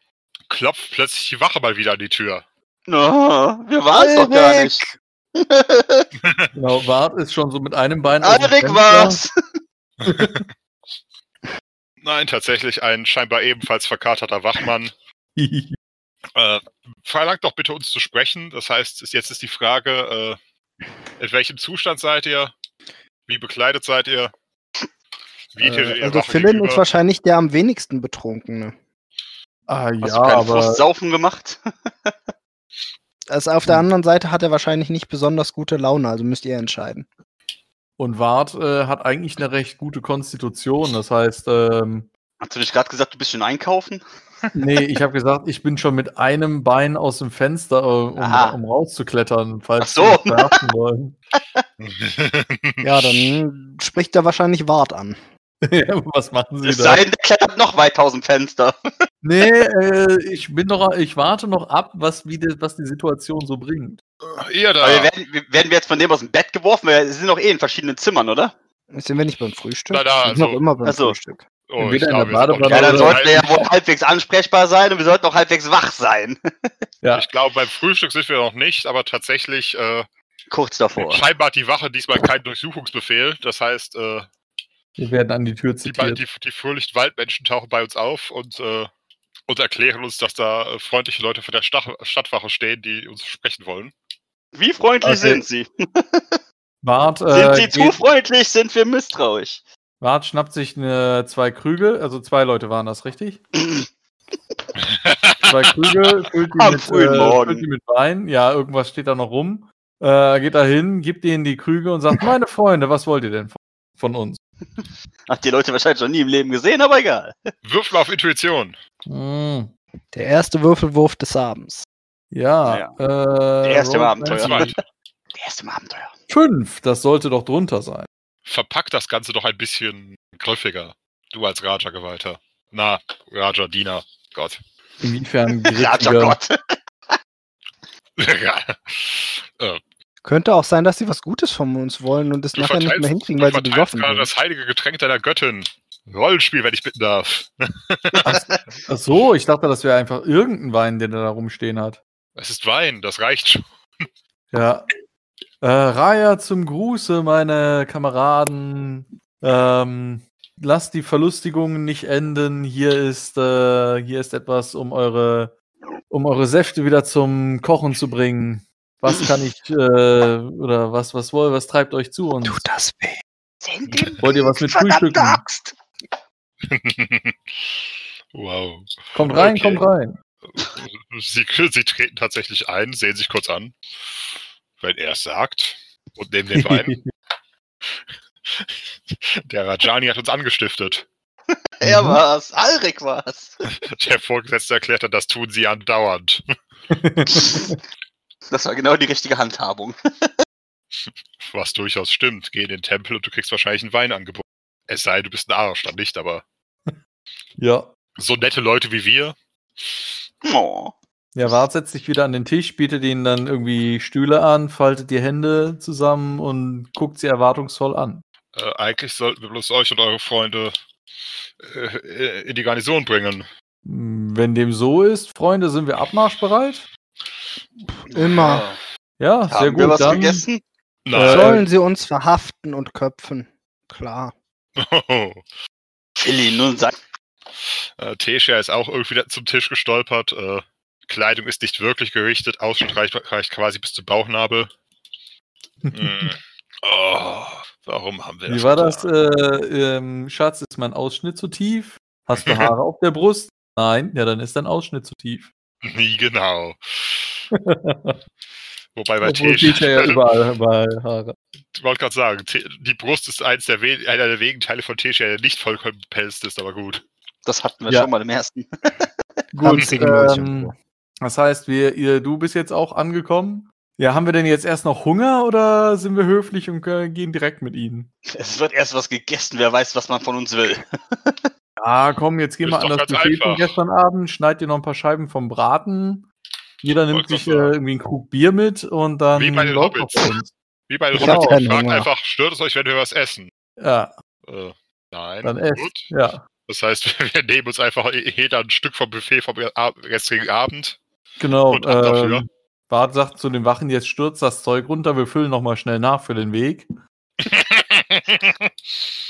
klopft 0.50 0.92
plötzlich 0.92 1.30
die 1.30 1.40
Wache 1.40 1.60
mal 1.60 1.78
wieder 1.78 1.94
an 1.94 2.00
die 2.00 2.10
Tür. 2.10 2.44
No, 2.86 3.60
wir 3.68 3.84
waren 3.84 4.08
es 4.08 4.16
doch 4.16 4.30
gar 4.30 4.64
nicht. 4.64 5.00
genau, 6.54 6.86
Wart 6.86 7.18
ist 7.18 7.34
schon 7.34 7.50
so 7.50 7.60
mit 7.60 7.74
einem 7.74 8.02
Bein. 8.02 8.24
Alrik 8.24 8.72
war's. 8.74 9.32
Nein, 12.04 12.28
tatsächlich 12.28 12.84
ein 12.84 13.06
scheinbar 13.06 13.42
ebenfalls 13.42 13.86
verkaterter 13.86 14.44
Wachmann. 14.44 14.92
Äh, 16.36 16.62
verlangt 17.04 17.44
doch 17.44 17.52
bitte 17.52 17.74
uns 17.74 17.92
zu 17.92 18.00
sprechen. 18.00 18.50
Das 18.50 18.70
heißt, 18.70 19.02
jetzt 19.12 19.30
ist 19.30 19.42
die 19.42 19.50
Frage, 19.50 20.40
äh, 20.80 20.86
in 21.20 21.32
welchem 21.34 21.58
Zustand 21.58 22.00
seid 22.00 22.26
ihr? 22.26 22.54
Wie 23.28 23.38
bekleidet 23.38 23.84
seid 23.84 24.08
ihr? 24.08 24.32
Wie 25.56 25.64
Äh, 25.64 25.98
ihr 25.98 26.04
also 26.06 26.22
Philin 26.22 26.64
ist 26.64 26.78
wahrscheinlich 26.78 27.22
der 27.24 27.36
am 27.36 27.52
wenigsten 27.52 28.00
Betrunkene. 28.00 28.74
ah, 29.68 29.88
Hast 29.88 29.94
ja, 29.94 30.00
du 30.00 30.22
keinen 30.22 30.32
aber 30.32 30.64
Frustsaufen 30.64 31.12
gemacht? 31.12 31.60
Also 33.28 33.52
auf 33.52 33.66
der 33.66 33.78
anderen 33.78 34.04
Seite 34.04 34.32
hat 34.32 34.44
er 34.44 34.52
wahrscheinlich 34.52 34.90
nicht 34.90 35.10
besonders 35.10 35.52
gute 35.52 35.76
Laune, 35.76 36.08
also 36.08 36.24
müsst 36.24 36.46
ihr 36.46 36.58
entscheiden. 36.58 37.08
Und 37.98 38.20
Wart 38.20 38.56
äh, 38.56 38.86
hat 38.86 39.06
eigentlich 39.06 39.38
eine 39.38 39.52
recht 39.52 39.78
gute 39.78 40.02
Konstitution. 40.02 40.94
Das 40.94 41.12
heißt, 41.12 41.48
ähm, 41.48 42.10
Hast 42.40 42.56
du 42.56 42.60
nicht 42.60 42.74
gerade 42.74 42.90
gesagt, 42.90 43.14
du 43.14 43.18
bist 43.18 43.32
schon 43.32 43.42
einkaufen? 43.42 44.04
nee, 44.54 44.84
ich 44.84 45.02
habe 45.02 45.14
gesagt, 45.14 45.48
ich 45.48 45.64
bin 45.64 45.78
schon 45.78 45.96
mit 45.96 46.18
einem 46.18 46.64
Bein 46.64 46.98
aus 46.98 47.20
dem 47.20 47.32
Fenster, 47.32 47.82
äh, 47.82 47.86
um, 47.86 48.64
um 48.64 48.66
rauszuklettern, 48.66 49.62
falls 49.62 49.98
Ach 49.98 50.20
so. 50.24 50.30
werfen 50.30 50.70
wollen. 50.74 51.18
Ja, 52.78 53.02
dann 53.02 53.78
spricht 53.82 54.16
er 54.16 54.24
wahrscheinlich 54.24 54.68
Wart 54.68 54.94
an. 54.94 55.18
Ja, 55.72 56.02
Was 56.14 56.32
machen 56.32 56.62
Sie 56.62 56.70
Es 56.70 56.78
da? 56.78 56.84
sei 56.84 56.96
denn, 57.04 57.12
der 57.12 57.24
klettert 57.38 57.58
noch 57.58 57.76
weit 57.78 57.98
aus 58.00 58.12
dem 58.14 58.22
Fenster. 58.24 58.76
Nee, 59.26 59.48
äh, 59.50 60.22
ich 60.34 60.54
bin 60.54 60.68
noch, 60.68 60.92
ich 60.98 61.16
warte 61.16 61.48
noch 61.48 61.70
ab, 61.70 61.92
was, 61.94 62.28
wie 62.28 62.38
die, 62.38 62.60
was 62.60 62.76
die 62.76 62.86
Situation 62.86 63.40
so 63.46 63.56
bringt. 63.56 64.02
ihr 64.52 64.74
da. 64.74 64.84
Aber 64.84 64.94
wir 64.96 65.04
werden, 65.04 65.28
wir- 65.32 65.46
werden 65.50 65.72
wir 65.72 65.78
jetzt 65.78 65.88
von 65.88 65.98
dem 65.98 66.12
aus 66.12 66.20
dem 66.20 66.30
Bett 66.30 66.52
geworfen? 66.52 66.90
Wir 66.90 67.08
sind 67.08 67.28
doch 67.28 67.40
eh 67.40 67.50
in 67.50 67.58
verschiedenen 67.58 67.96
Zimmern, 67.96 68.28
oder? 68.28 68.54
Sind 68.90 69.18
wir 69.18 69.24
nicht 69.24 69.40
beim 69.40 69.54
Frühstück? 69.54 69.96
Na 69.96 70.04
da, 70.04 70.24
wir 70.26 70.30
sind 70.36 70.40
noch 70.40 70.48
also- 70.48 70.58
immer 70.60 70.76
beim 70.76 70.88
Ach 70.90 70.94
so. 70.94 71.08
Frühstück. 71.08 71.46
oh, 71.70 71.84
auch 71.86 71.90
Badewanne 71.90 72.70
Ja, 72.70 72.82
dann 72.82 72.98
sollten 72.98 73.26
wir 73.26 73.32
ja 73.32 73.48
wohl 73.50 73.66
halbwegs 73.70 74.04
ansprechbar 74.04 74.68
sein 74.68 74.92
und 74.92 74.98
wir 74.98 75.06
sollten 75.06 75.26
auch 75.26 75.36
halbwegs 75.36 75.72
wach 75.72 75.92
sein. 75.94 76.38
Ja, 77.02 77.18
Ich 77.18 77.30
glaube, 77.30 77.54
beim 77.56 77.68
Frühstück 77.70 78.12
sind 78.12 78.28
wir 78.28 78.36
noch 78.38 78.54
nicht, 78.54 78.86
aber 78.88 79.06
tatsächlich, 79.06 79.78
äh, 79.78 80.04
Kurz 80.50 80.78
davor. 80.80 81.14
scheinbar 81.14 81.48
hat 81.48 81.56
die 81.56 81.68
Wache 81.68 81.90
diesmal 81.90 82.20
keinen 82.20 82.44
Durchsuchungsbefehl. 82.44 83.36
Das 83.42 83.62
heißt, 83.62 83.96
äh, 83.96 84.22
wir 84.96 85.12
werden 85.12 85.32
an 85.32 85.46
die 85.46 85.56
Tür 85.56 85.74
die, 85.74 85.80
zitiert. 85.80 86.18
die, 86.20 86.28
die 86.44 86.52
fröhlichen 86.52 86.96
Waldmenschen 86.96 87.46
tauchen 87.46 87.70
bei 87.70 87.84
uns 87.84 87.96
auf 87.96 88.32
und, 88.32 88.60
äh, 88.60 88.86
und 89.48 89.60
erklären 89.60 90.04
uns, 90.04 90.18
dass 90.18 90.34
da 90.34 90.74
äh, 90.74 90.80
freundliche 90.80 91.22
Leute 91.22 91.42
von 91.42 91.52
der 91.52 91.62
Stach 91.62 91.88
Stadtwache 92.02 92.50
stehen, 92.50 92.82
die 92.82 93.08
uns 93.08 93.26
sprechen 93.26 93.66
wollen. 93.66 93.92
Wie 94.52 94.72
freundlich 94.74 95.18
Okay. 95.20 95.30
sind 95.30 95.46
Sie? 95.46 95.68
Wart, 96.84 97.20
Sind 97.20 97.30
äh, 97.30 97.56
Sie 97.56 97.70
zu 97.70 97.92
freundlich? 97.92 98.50
Sind 98.50 98.74
wir 98.76 98.86
misstrauisch? 98.86 99.62
Wart 100.00 100.26
schnappt 100.26 100.52
sich 100.52 100.76
eine, 100.78 101.26
zwei 101.28 101.50
Krüge, 101.50 102.00
also 102.02 102.20
zwei 102.20 102.44
Leute 102.44 102.70
waren 102.70 102.86
das, 102.86 103.06
richtig? 103.06 103.42
Zwei 105.50 105.62
Krüge, 105.62 106.24
füllt 106.32 106.54
die, 106.54 106.60
Am 106.60 106.74
mit, 106.74 106.82
frühen 106.82 107.14
äh, 107.14 107.18
Morgen. 107.18 107.52
füllt 107.52 107.62
die 107.62 107.68
mit 107.68 107.82
Wein. 107.88 108.28
Ja, 108.28 108.52
irgendwas 108.52 108.90
steht 108.90 109.06
da 109.08 109.14
noch 109.16 109.30
rum. 109.30 109.70
Äh, 110.00 110.40
geht 110.40 110.56
da 110.56 110.64
hin, 110.64 111.02
gibt 111.02 111.24
ihnen 111.26 111.44
die 111.44 111.58
Krüge 111.58 111.94
und 111.94 112.02
sagt, 112.02 112.24
meine 112.24 112.48
Freunde, 112.48 112.90
was 112.90 113.06
wollt 113.06 113.24
ihr 113.24 113.30
denn 113.30 113.50
von, 113.50 113.58
von 113.98 114.16
uns? 114.16 114.38
Hat 115.30 115.44
die 115.44 115.50
Leute 115.50 115.72
wahrscheinlich 115.72 116.02
noch 116.02 116.08
nie 116.10 116.22
im 116.22 116.28
Leben 116.28 116.50
gesehen, 116.52 116.82
aber 116.82 117.00
egal. 117.00 117.34
Würfel 117.64 117.98
auf 117.98 118.10
Intuition. 118.10 118.76
Hm, 119.04 119.74
Der 120.16 120.26
erste 120.26 120.62
Würfelwurf 120.62 121.16
des 121.16 121.36
Abends. 121.36 121.84
ja. 122.30 122.78
Ja. 122.78 122.94
Äh, 123.00 123.64
Der 123.64 123.76
erste 123.76 123.98
im 123.98 124.04
Abenteuer. 124.04 124.48
Der 124.48 125.44
erste 125.46 125.64
im 125.64 125.70
Abenteuer. 125.70 126.12
Fünf, 126.32 126.82
das 126.82 127.02
sollte 127.02 127.30
doch 127.30 127.44
drunter 127.44 127.82
sein. 127.82 128.06
Verpack 128.44 128.90
das 128.90 129.08
Ganze 129.08 129.34
doch 129.34 129.46
ein 129.46 129.58
bisschen 129.58 130.16
griffiger. 130.40 130.96
Du 131.32 131.46
als 131.46 131.64
Raja-Geweihter. 131.64 132.40
Na, 132.72 133.00
Raja-Diener. 133.32 134.04
Gott. 134.34 134.60
Inwiefern 135.02 135.64
Raja 135.66 135.96
griffiger? 135.98 136.22
Gott. 136.22 136.50
ja. 138.42 138.60
Äh, 139.60 139.80
Könnte 140.24 140.56
auch 140.56 140.64
sein, 140.64 140.86
dass 140.86 140.98
sie 140.98 141.08
was 141.10 141.22
Gutes 141.22 141.52
von 141.52 141.76
uns 141.76 142.02
wollen 142.02 142.34
und 142.34 142.46
es 142.46 142.56
nachher 142.56 142.80
nicht 142.80 142.98
mehr 142.98 143.10
hinkriegen, 143.10 143.42
weil 143.42 143.54
sie 143.54 143.62
besoffen 143.62 144.00
gerade 144.00 144.14
sind. 144.14 144.22
das 144.22 144.38
heilige 144.38 144.66
Getränk 144.66 144.98
deiner 145.00 145.20
Göttin. 145.20 145.66
Rollenspiel, 146.14 146.64
wenn 146.64 146.74
ich 146.74 146.82
bitten 146.84 147.00
darf. 147.00 147.50
Ach 148.24 148.98
so, 148.98 149.34
ich 149.34 149.46
dachte, 149.46 149.68
das 149.68 149.84
wäre 149.84 149.98
einfach 149.98 150.26
irgendein 150.26 150.74
Wein, 150.74 151.00
den 151.00 151.14
er 151.14 151.24
da 151.24 151.30
rumstehen 151.30 151.80
hat. 151.80 152.04
Es 152.36 152.50
ist 152.50 152.66
Wein, 152.66 153.02
das 153.02 153.20
reicht 153.20 153.50
schon. 153.50 153.66
Ja. 154.52 154.86
Äh, 155.62 155.68
Raya 155.68 156.38
zum 156.40 156.66
Gruße, 156.66 157.24
meine 157.24 157.86
Kameraden. 157.88 159.22
Ähm, 159.42 160.22
lasst 160.62 160.94
die 160.94 161.04
Verlustigungen 161.04 161.86
nicht 161.86 162.06
enden. 162.06 162.64
Hier 162.64 162.94
ist, 162.94 163.38
äh, 163.38 164.04
hier 164.04 164.20
ist 164.20 164.34
etwas, 164.34 164.76
um 164.76 164.92
eure, 164.92 165.58
um 166.10 166.26
eure 166.26 166.48
Säfte 166.48 166.86
wieder 166.86 167.04
zum 167.04 167.62
Kochen 167.62 167.94
zu 167.96 168.10
bringen. 168.10 168.66
Was 169.04 169.20
kann 169.28 169.46
ich, 169.46 169.54
äh, 169.70 169.74
oder 169.74 170.94
was, 170.94 171.14
was 171.14 171.34
wohl, 171.34 171.52
was 171.52 171.68
treibt 171.68 171.94
euch 171.94 172.14
zu 172.14 172.30
uns? 172.30 172.48
Tut 172.48 172.62
das 172.64 172.94
weh. 173.02 173.10
Wollt 174.22 174.38
ihr 174.38 174.46
was 174.46 174.62
mit 174.62 174.72
Frühstücken? 174.72 175.18
Axt. 175.18 175.76
wow. 178.34 178.82
Kommt 179.14 179.36
rein, 179.36 179.56
Okay. 179.56 179.62
kommt 179.62 179.82
rein. 179.82 180.18
Sie, 181.20 181.46
sie 181.50 181.84
treten 181.84 182.16
tatsächlich 182.16 182.70
ein, 182.70 182.94
sehen 182.94 183.18
sich 183.18 183.28
kurz 183.28 183.50
an. 183.50 183.74
Wenn 184.80 184.98
er 184.98 185.12
es 185.12 185.24
sagt. 185.24 185.76
Und 186.16 186.32
nehmen 186.32 186.48
den 186.48 186.64
Wein. 186.64 187.04
Der 189.46 189.68
Rajani 189.68 190.08
hat 190.08 190.18
uns 190.18 190.30
angestiftet. 190.30 191.08
Er 191.82 192.04
Mhm. 192.04 192.08
war's. 192.08 192.54
Alrik 192.54 193.02
war's. 193.02 193.58
Der 194.06 194.20
Vorgesetzte 194.20 194.76
erklärt 194.76 195.04
dann, 195.04 195.12
das 195.12 195.28
tun 195.28 195.50
sie 195.50 195.68
andauernd. 195.68 196.42
Das 198.50 198.66
war 198.66 198.76
genau 198.76 198.96
die 198.98 199.06
richtige 199.06 199.38
Handhabung. 199.38 199.96
Was 201.54 201.74
durchaus 201.74 202.12
stimmt. 202.12 202.52
Geh 202.52 202.64
in 202.64 202.70
den 202.70 202.82
Tempel 202.82 203.16
und 203.16 203.26
du 203.26 203.32
kriegst 203.32 203.52
wahrscheinlich 203.52 203.84
einen 203.84 203.94
Wein 203.94 204.12
angeboten. 204.12 204.48
Es 204.88 205.04
sei, 205.04 205.22
du 205.22 205.30
bist 205.30 205.50
ein 205.50 205.54
Arsch, 205.58 205.84
dann 205.84 205.96
nicht, 205.96 206.18
aber 206.18 206.44
Ja. 207.56 207.94
so 208.18 208.36
nette 208.36 208.62
Leute 208.62 208.92
wie 208.92 209.06
wir. 209.06 209.34
Oh. 210.54 210.92
Ja, 211.36 211.50
Wart 211.50 211.72
setzt 211.72 211.94
sich 211.94 212.08
wieder 212.08 212.26
an 212.26 212.32
den 212.32 212.46
Tisch, 212.46 212.76
bietet 212.76 213.04
ihnen 213.04 213.24
dann 213.24 213.48
irgendwie 213.48 214.00
Stühle 214.00 214.44
an, 214.44 214.70
faltet 214.70 215.10
die 215.10 215.20
Hände 215.22 215.80
zusammen 215.80 216.40
und 216.40 216.94
guckt 216.94 217.18
sie 217.18 217.28
erwartungsvoll 217.28 217.96
an. 217.96 218.22
Äh, 218.56 218.72
eigentlich 218.76 219.14
sollten 219.14 219.42
wir 219.42 219.50
bloß 219.50 219.72
euch 219.72 219.92
und 219.92 220.00
eure 220.00 220.20
Freunde 220.20 220.72
äh, 221.74 222.42
in 222.42 222.56
die 222.56 222.62
Garnison 222.62 223.04
bringen. 223.04 223.46
Wenn 223.82 224.54
dem 224.54 224.72
so 224.74 225.02
ist, 225.02 225.36
Freunde, 225.36 225.70
sind 225.72 225.88
wir 225.88 225.98
abmarschbereit? 225.98 226.93
Immer. 228.16 228.76
Ja, 229.20 229.48
sehr 229.48 229.60
Haben 229.60 229.70
gut. 229.72 229.80
wir 229.80 229.90
was 229.90 230.00
dann, 230.00 230.20
gegessen? 230.20 230.60
Nein. 231.06 231.38
Sollen 231.38 231.68
sie 231.68 231.78
uns 231.78 232.06
verhaften 232.06 232.74
und 232.74 232.94
köpfen? 232.94 233.48
Klar. 233.88 234.34
Philly, 236.18 236.52
nun 236.58 236.78
sag. 236.78 236.96
äh, 237.98 238.16
Tesha 238.16 238.58
ist 238.58 238.70
auch 238.70 238.88
irgendwie 238.88 239.22
zum 239.28 239.46
Tisch 239.46 239.70
gestolpert. 239.70 240.32
Äh, 240.32 240.62
Kleidung 241.08 241.48
ist 241.48 241.62
nicht 241.62 241.80
wirklich 241.80 242.12
gerichtet. 242.12 242.60
Ausschnitt 242.60 242.96
reicht, 242.96 243.16
reicht 243.32 243.52
quasi 243.52 243.80
bis 243.80 243.94
zum 243.94 244.06
Bauchnabel. 244.06 244.68
Hm. 245.82 246.30
Oh, 246.82 247.46
warum 247.84 248.26
haben 248.26 248.40
wir 248.40 248.48
das 248.48 248.58
Wie 248.58 248.64
war 248.64 248.78
das? 248.78 249.04
Äh, 249.04 249.98
ähm, 249.98 250.30
Schatz, 250.30 250.62
ist 250.62 250.78
mein 250.78 250.94
Ausschnitt 250.94 251.38
zu 251.38 251.50
tief? 251.50 251.98
Hast 252.26 252.48
du 252.48 252.58
Haare 252.58 252.82
auf 252.84 253.00
der 253.02 253.12
Brust? 253.12 253.50
Nein, 253.76 254.14
ja, 254.16 254.24
dann 254.24 254.40
ist 254.40 254.56
dein 254.56 254.66
Ausschnitt 254.66 255.06
zu 255.06 255.14
tief. 255.16 255.52
Nie 255.82 256.16
genau. 256.16 256.74
Wobei 258.96 259.20
bei 259.20 259.30
Obwohl 259.30 259.56
Tesha, 259.56 259.74
Tisha 259.74 259.90
ja 259.90 260.04
überall, 260.12 260.56
überall 260.56 261.04
Haare. 261.04 261.36
ich 261.76 261.84
wollte 261.84 262.00
gerade 262.00 262.14
sagen, 262.14 262.44
die 262.82 262.94
Brust 262.94 263.28
ist 263.28 263.42
eins 263.42 263.66
der 263.66 263.80
einer 263.82 264.28
der 264.28 264.40
wenigen 264.40 264.60
Teile 264.60 264.82
von 264.84 264.98
Tesha, 264.98 265.26
der 265.26 265.40
nicht 265.40 265.60
vollkommen 265.60 266.00
pelzt 266.10 266.46
ist, 266.46 266.60
aber 266.60 266.74
gut. 266.74 267.04
Das 267.46 267.64
hatten 267.64 267.86
wir 267.86 267.92
Ja. 267.92 268.02
schon 268.02 268.10
mal 268.12 268.22
im 268.22 268.30
ersten. 268.30 268.66
Gut, 269.56 269.92
ähm, 269.94 270.72
das 271.20 271.38
heißt, 271.38 271.68
wir, 271.68 271.96
ihr, 271.96 272.22
du 272.22 272.38
bist 272.38 272.56
jetzt 272.56 272.72
auch 272.72 272.92
angekommen. 272.94 273.70
Ja, 273.98 274.14
haben 274.14 274.26
wir 274.26 274.34
denn 274.34 274.46
jetzt 274.46 274.66
erst 274.66 274.86
noch 274.86 275.06
Hunger 275.06 275.44
oder 275.46 275.98
sind 275.98 276.16
wir 276.16 276.26
höflich 276.26 276.70
und 276.70 276.86
äh, 276.88 277.10
gehen 277.10 277.32
direkt 277.32 277.62
mit 277.62 277.76
ihnen? 277.76 278.12
Es 278.36 278.60
wird 278.60 278.74
erst 278.74 278.94
was 278.96 279.10
gegessen, 279.10 279.60
wer 279.60 279.72
weiß, 279.72 279.96
was 279.96 280.10
man 280.10 280.22
von 280.22 280.36
uns 280.36 280.56
will. 280.56 280.76
Ja, 281.84 282.14
komm, 282.14 282.40
jetzt 282.40 282.58
gehen 282.58 282.70
wir 282.70 282.80
an 282.80 282.90
das 282.90 283.06
Buffet 283.08 283.38
von 283.38 283.56
gestern 283.56 283.90
Abend, 283.90 284.30
schneid 284.30 284.62
dir 284.62 284.68
noch 284.68 284.76
ein 284.76 284.82
paar 284.82 284.96
Scheiben 284.96 285.28
vom 285.28 285.50
Braten. 285.50 286.32
Jeder 286.84 287.06
nimmt 287.06 287.28
sich 287.30 287.48
äh, 287.48 287.52
irgendwie 287.52 287.92
einen 287.92 288.00
Krug 288.00 288.30
Bier 288.30 288.52
mit 288.52 288.84
und 288.84 289.20
dann 289.20 289.42
Wie 289.42 289.52
bei 289.52 289.66
den 289.66 289.76
Hobbits. 289.76 290.14
Wie 290.90 290.98
bei 290.98 291.12
den 291.12 291.20
Hobbits, 291.20 291.46
fragt 291.46 291.68
Hunger. 291.70 291.94
einfach, 291.96 292.18
stört 292.18 292.54
es 292.54 292.62
euch, 292.62 292.76
wenn 292.76 292.86
wir 292.86 292.98
was 292.98 293.12
essen? 293.14 293.50
Ja, 293.82 294.14
Äh, 294.48 294.72
nein. 295.12 295.44
dann 295.46 295.58
esst. 295.58 295.82
Gut. 295.82 296.00
Ja, 296.10 296.46
Das 296.68 296.82
heißt, 296.82 297.18
wir 297.34 297.44
nehmen 297.44 297.68
uns 297.68 297.80
einfach 297.80 298.12
jeder 298.14 298.60
ein 298.60 298.70
Stück 298.70 298.96
vom 298.96 299.10
Buffet 299.10 299.42
vom 299.42 299.56
gestrigen 300.04 300.50
Abend. 300.50 301.00
genau. 301.40 301.72
Und 301.72 301.86
ab 301.88 302.04
dafür. 302.04 302.38
Ähm, 302.40 302.50
Bart 302.90 303.14
sagt 303.16 303.40
zu 303.40 303.50
den 303.50 303.66
Wachen, 303.66 303.90
jetzt 303.90 304.08
stürzt 304.08 304.42
das 304.42 304.62
Zeug 304.62 304.88
runter, 304.90 305.18
wir 305.18 305.26
füllen 305.26 305.50
nochmal 305.50 305.78
schnell 305.78 305.98
nach 306.00 306.22
für 306.22 306.36
den 306.36 306.52
Weg. 306.52 306.86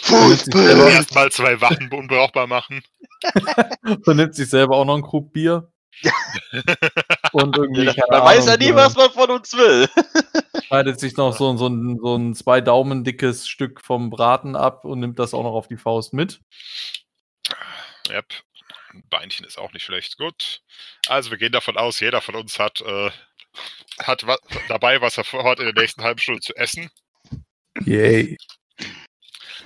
Fußball! 0.02 0.90
Erstmal 0.90 1.32
zwei 1.32 1.60
Wachen 1.62 1.90
unbrauchbar 1.92 2.48
machen. 2.48 2.84
Dann 4.06 4.18
nimmt 4.18 4.36
sich 4.36 4.50
selber 4.50 4.76
auch 4.76 4.86
noch 4.86 4.96
einen 4.96 5.04
Krug 5.04 5.32
Bier. 5.34 5.72
und 7.32 7.58
irgendwie, 7.58 7.86
Man 8.10 8.24
weiß 8.24 8.48
ja 8.48 8.58
nie, 8.58 8.74
was 8.74 8.96
man 8.96 9.12
von 9.12 9.30
uns 9.32 9.54
will. 9.54 9.88
schneidet 10.74 11.00
sich 11.00 11.16
noch 11.18 11.38
so, 11.38 11.56
so, 11.56 11.68
ein, 11.68 12.00
so 12.02 12.16
ein 12.16 12.34
zwei 12.34 12.60
Daumen 12.60 13.04
dickes 13.04 13.48
Stück 13.48 13.82
vom 13.82 14.10
Braten 14.10 14.56
ab 14.56 14.86
und 14.86 15.00
nimmt 15.00 15.20
das 15.20 15.34
auch 15.34 15.44
noch 15.44 15.54
auf 15.54 15.68
die 15.68 15.78
Faust 15.78 16.14
mit. 16.14 16.42
Yep. 18.10 18.26
Ein 18.94 19.04
Beinchen 19.10 19.46
ist 19.46 19.58
auch 19.58 19.72
nicht 19.74 19.84
schlecht. 19.84 20.18
Gut. 20.18 20.62
Also 21.08 21.30
wir 21.30 21.38
gehen 21.38 21.52
davon 21.52 21.78
aus, 21.78 22.00
jeder 22.00 22.22
von 22.22 22.36
uns 22.36 22.58
hat, 22.58 22.82
äh, 22.82 23.12
hat 24.00 24.26
wa 24.26 24.38
dabei, 24.68 25.00
was 25.02 25.18
er 25.18 25.24
vorhat, 25.24 25.60
in 25.60 25.66
der 25.66 25.76
nächsten 25.76 26.02
halben 26.02 26.20
Stunde 26.20 26.42
zu 26.42 26.56
essen. 26.56 26.90
Yay. 27.86 28.38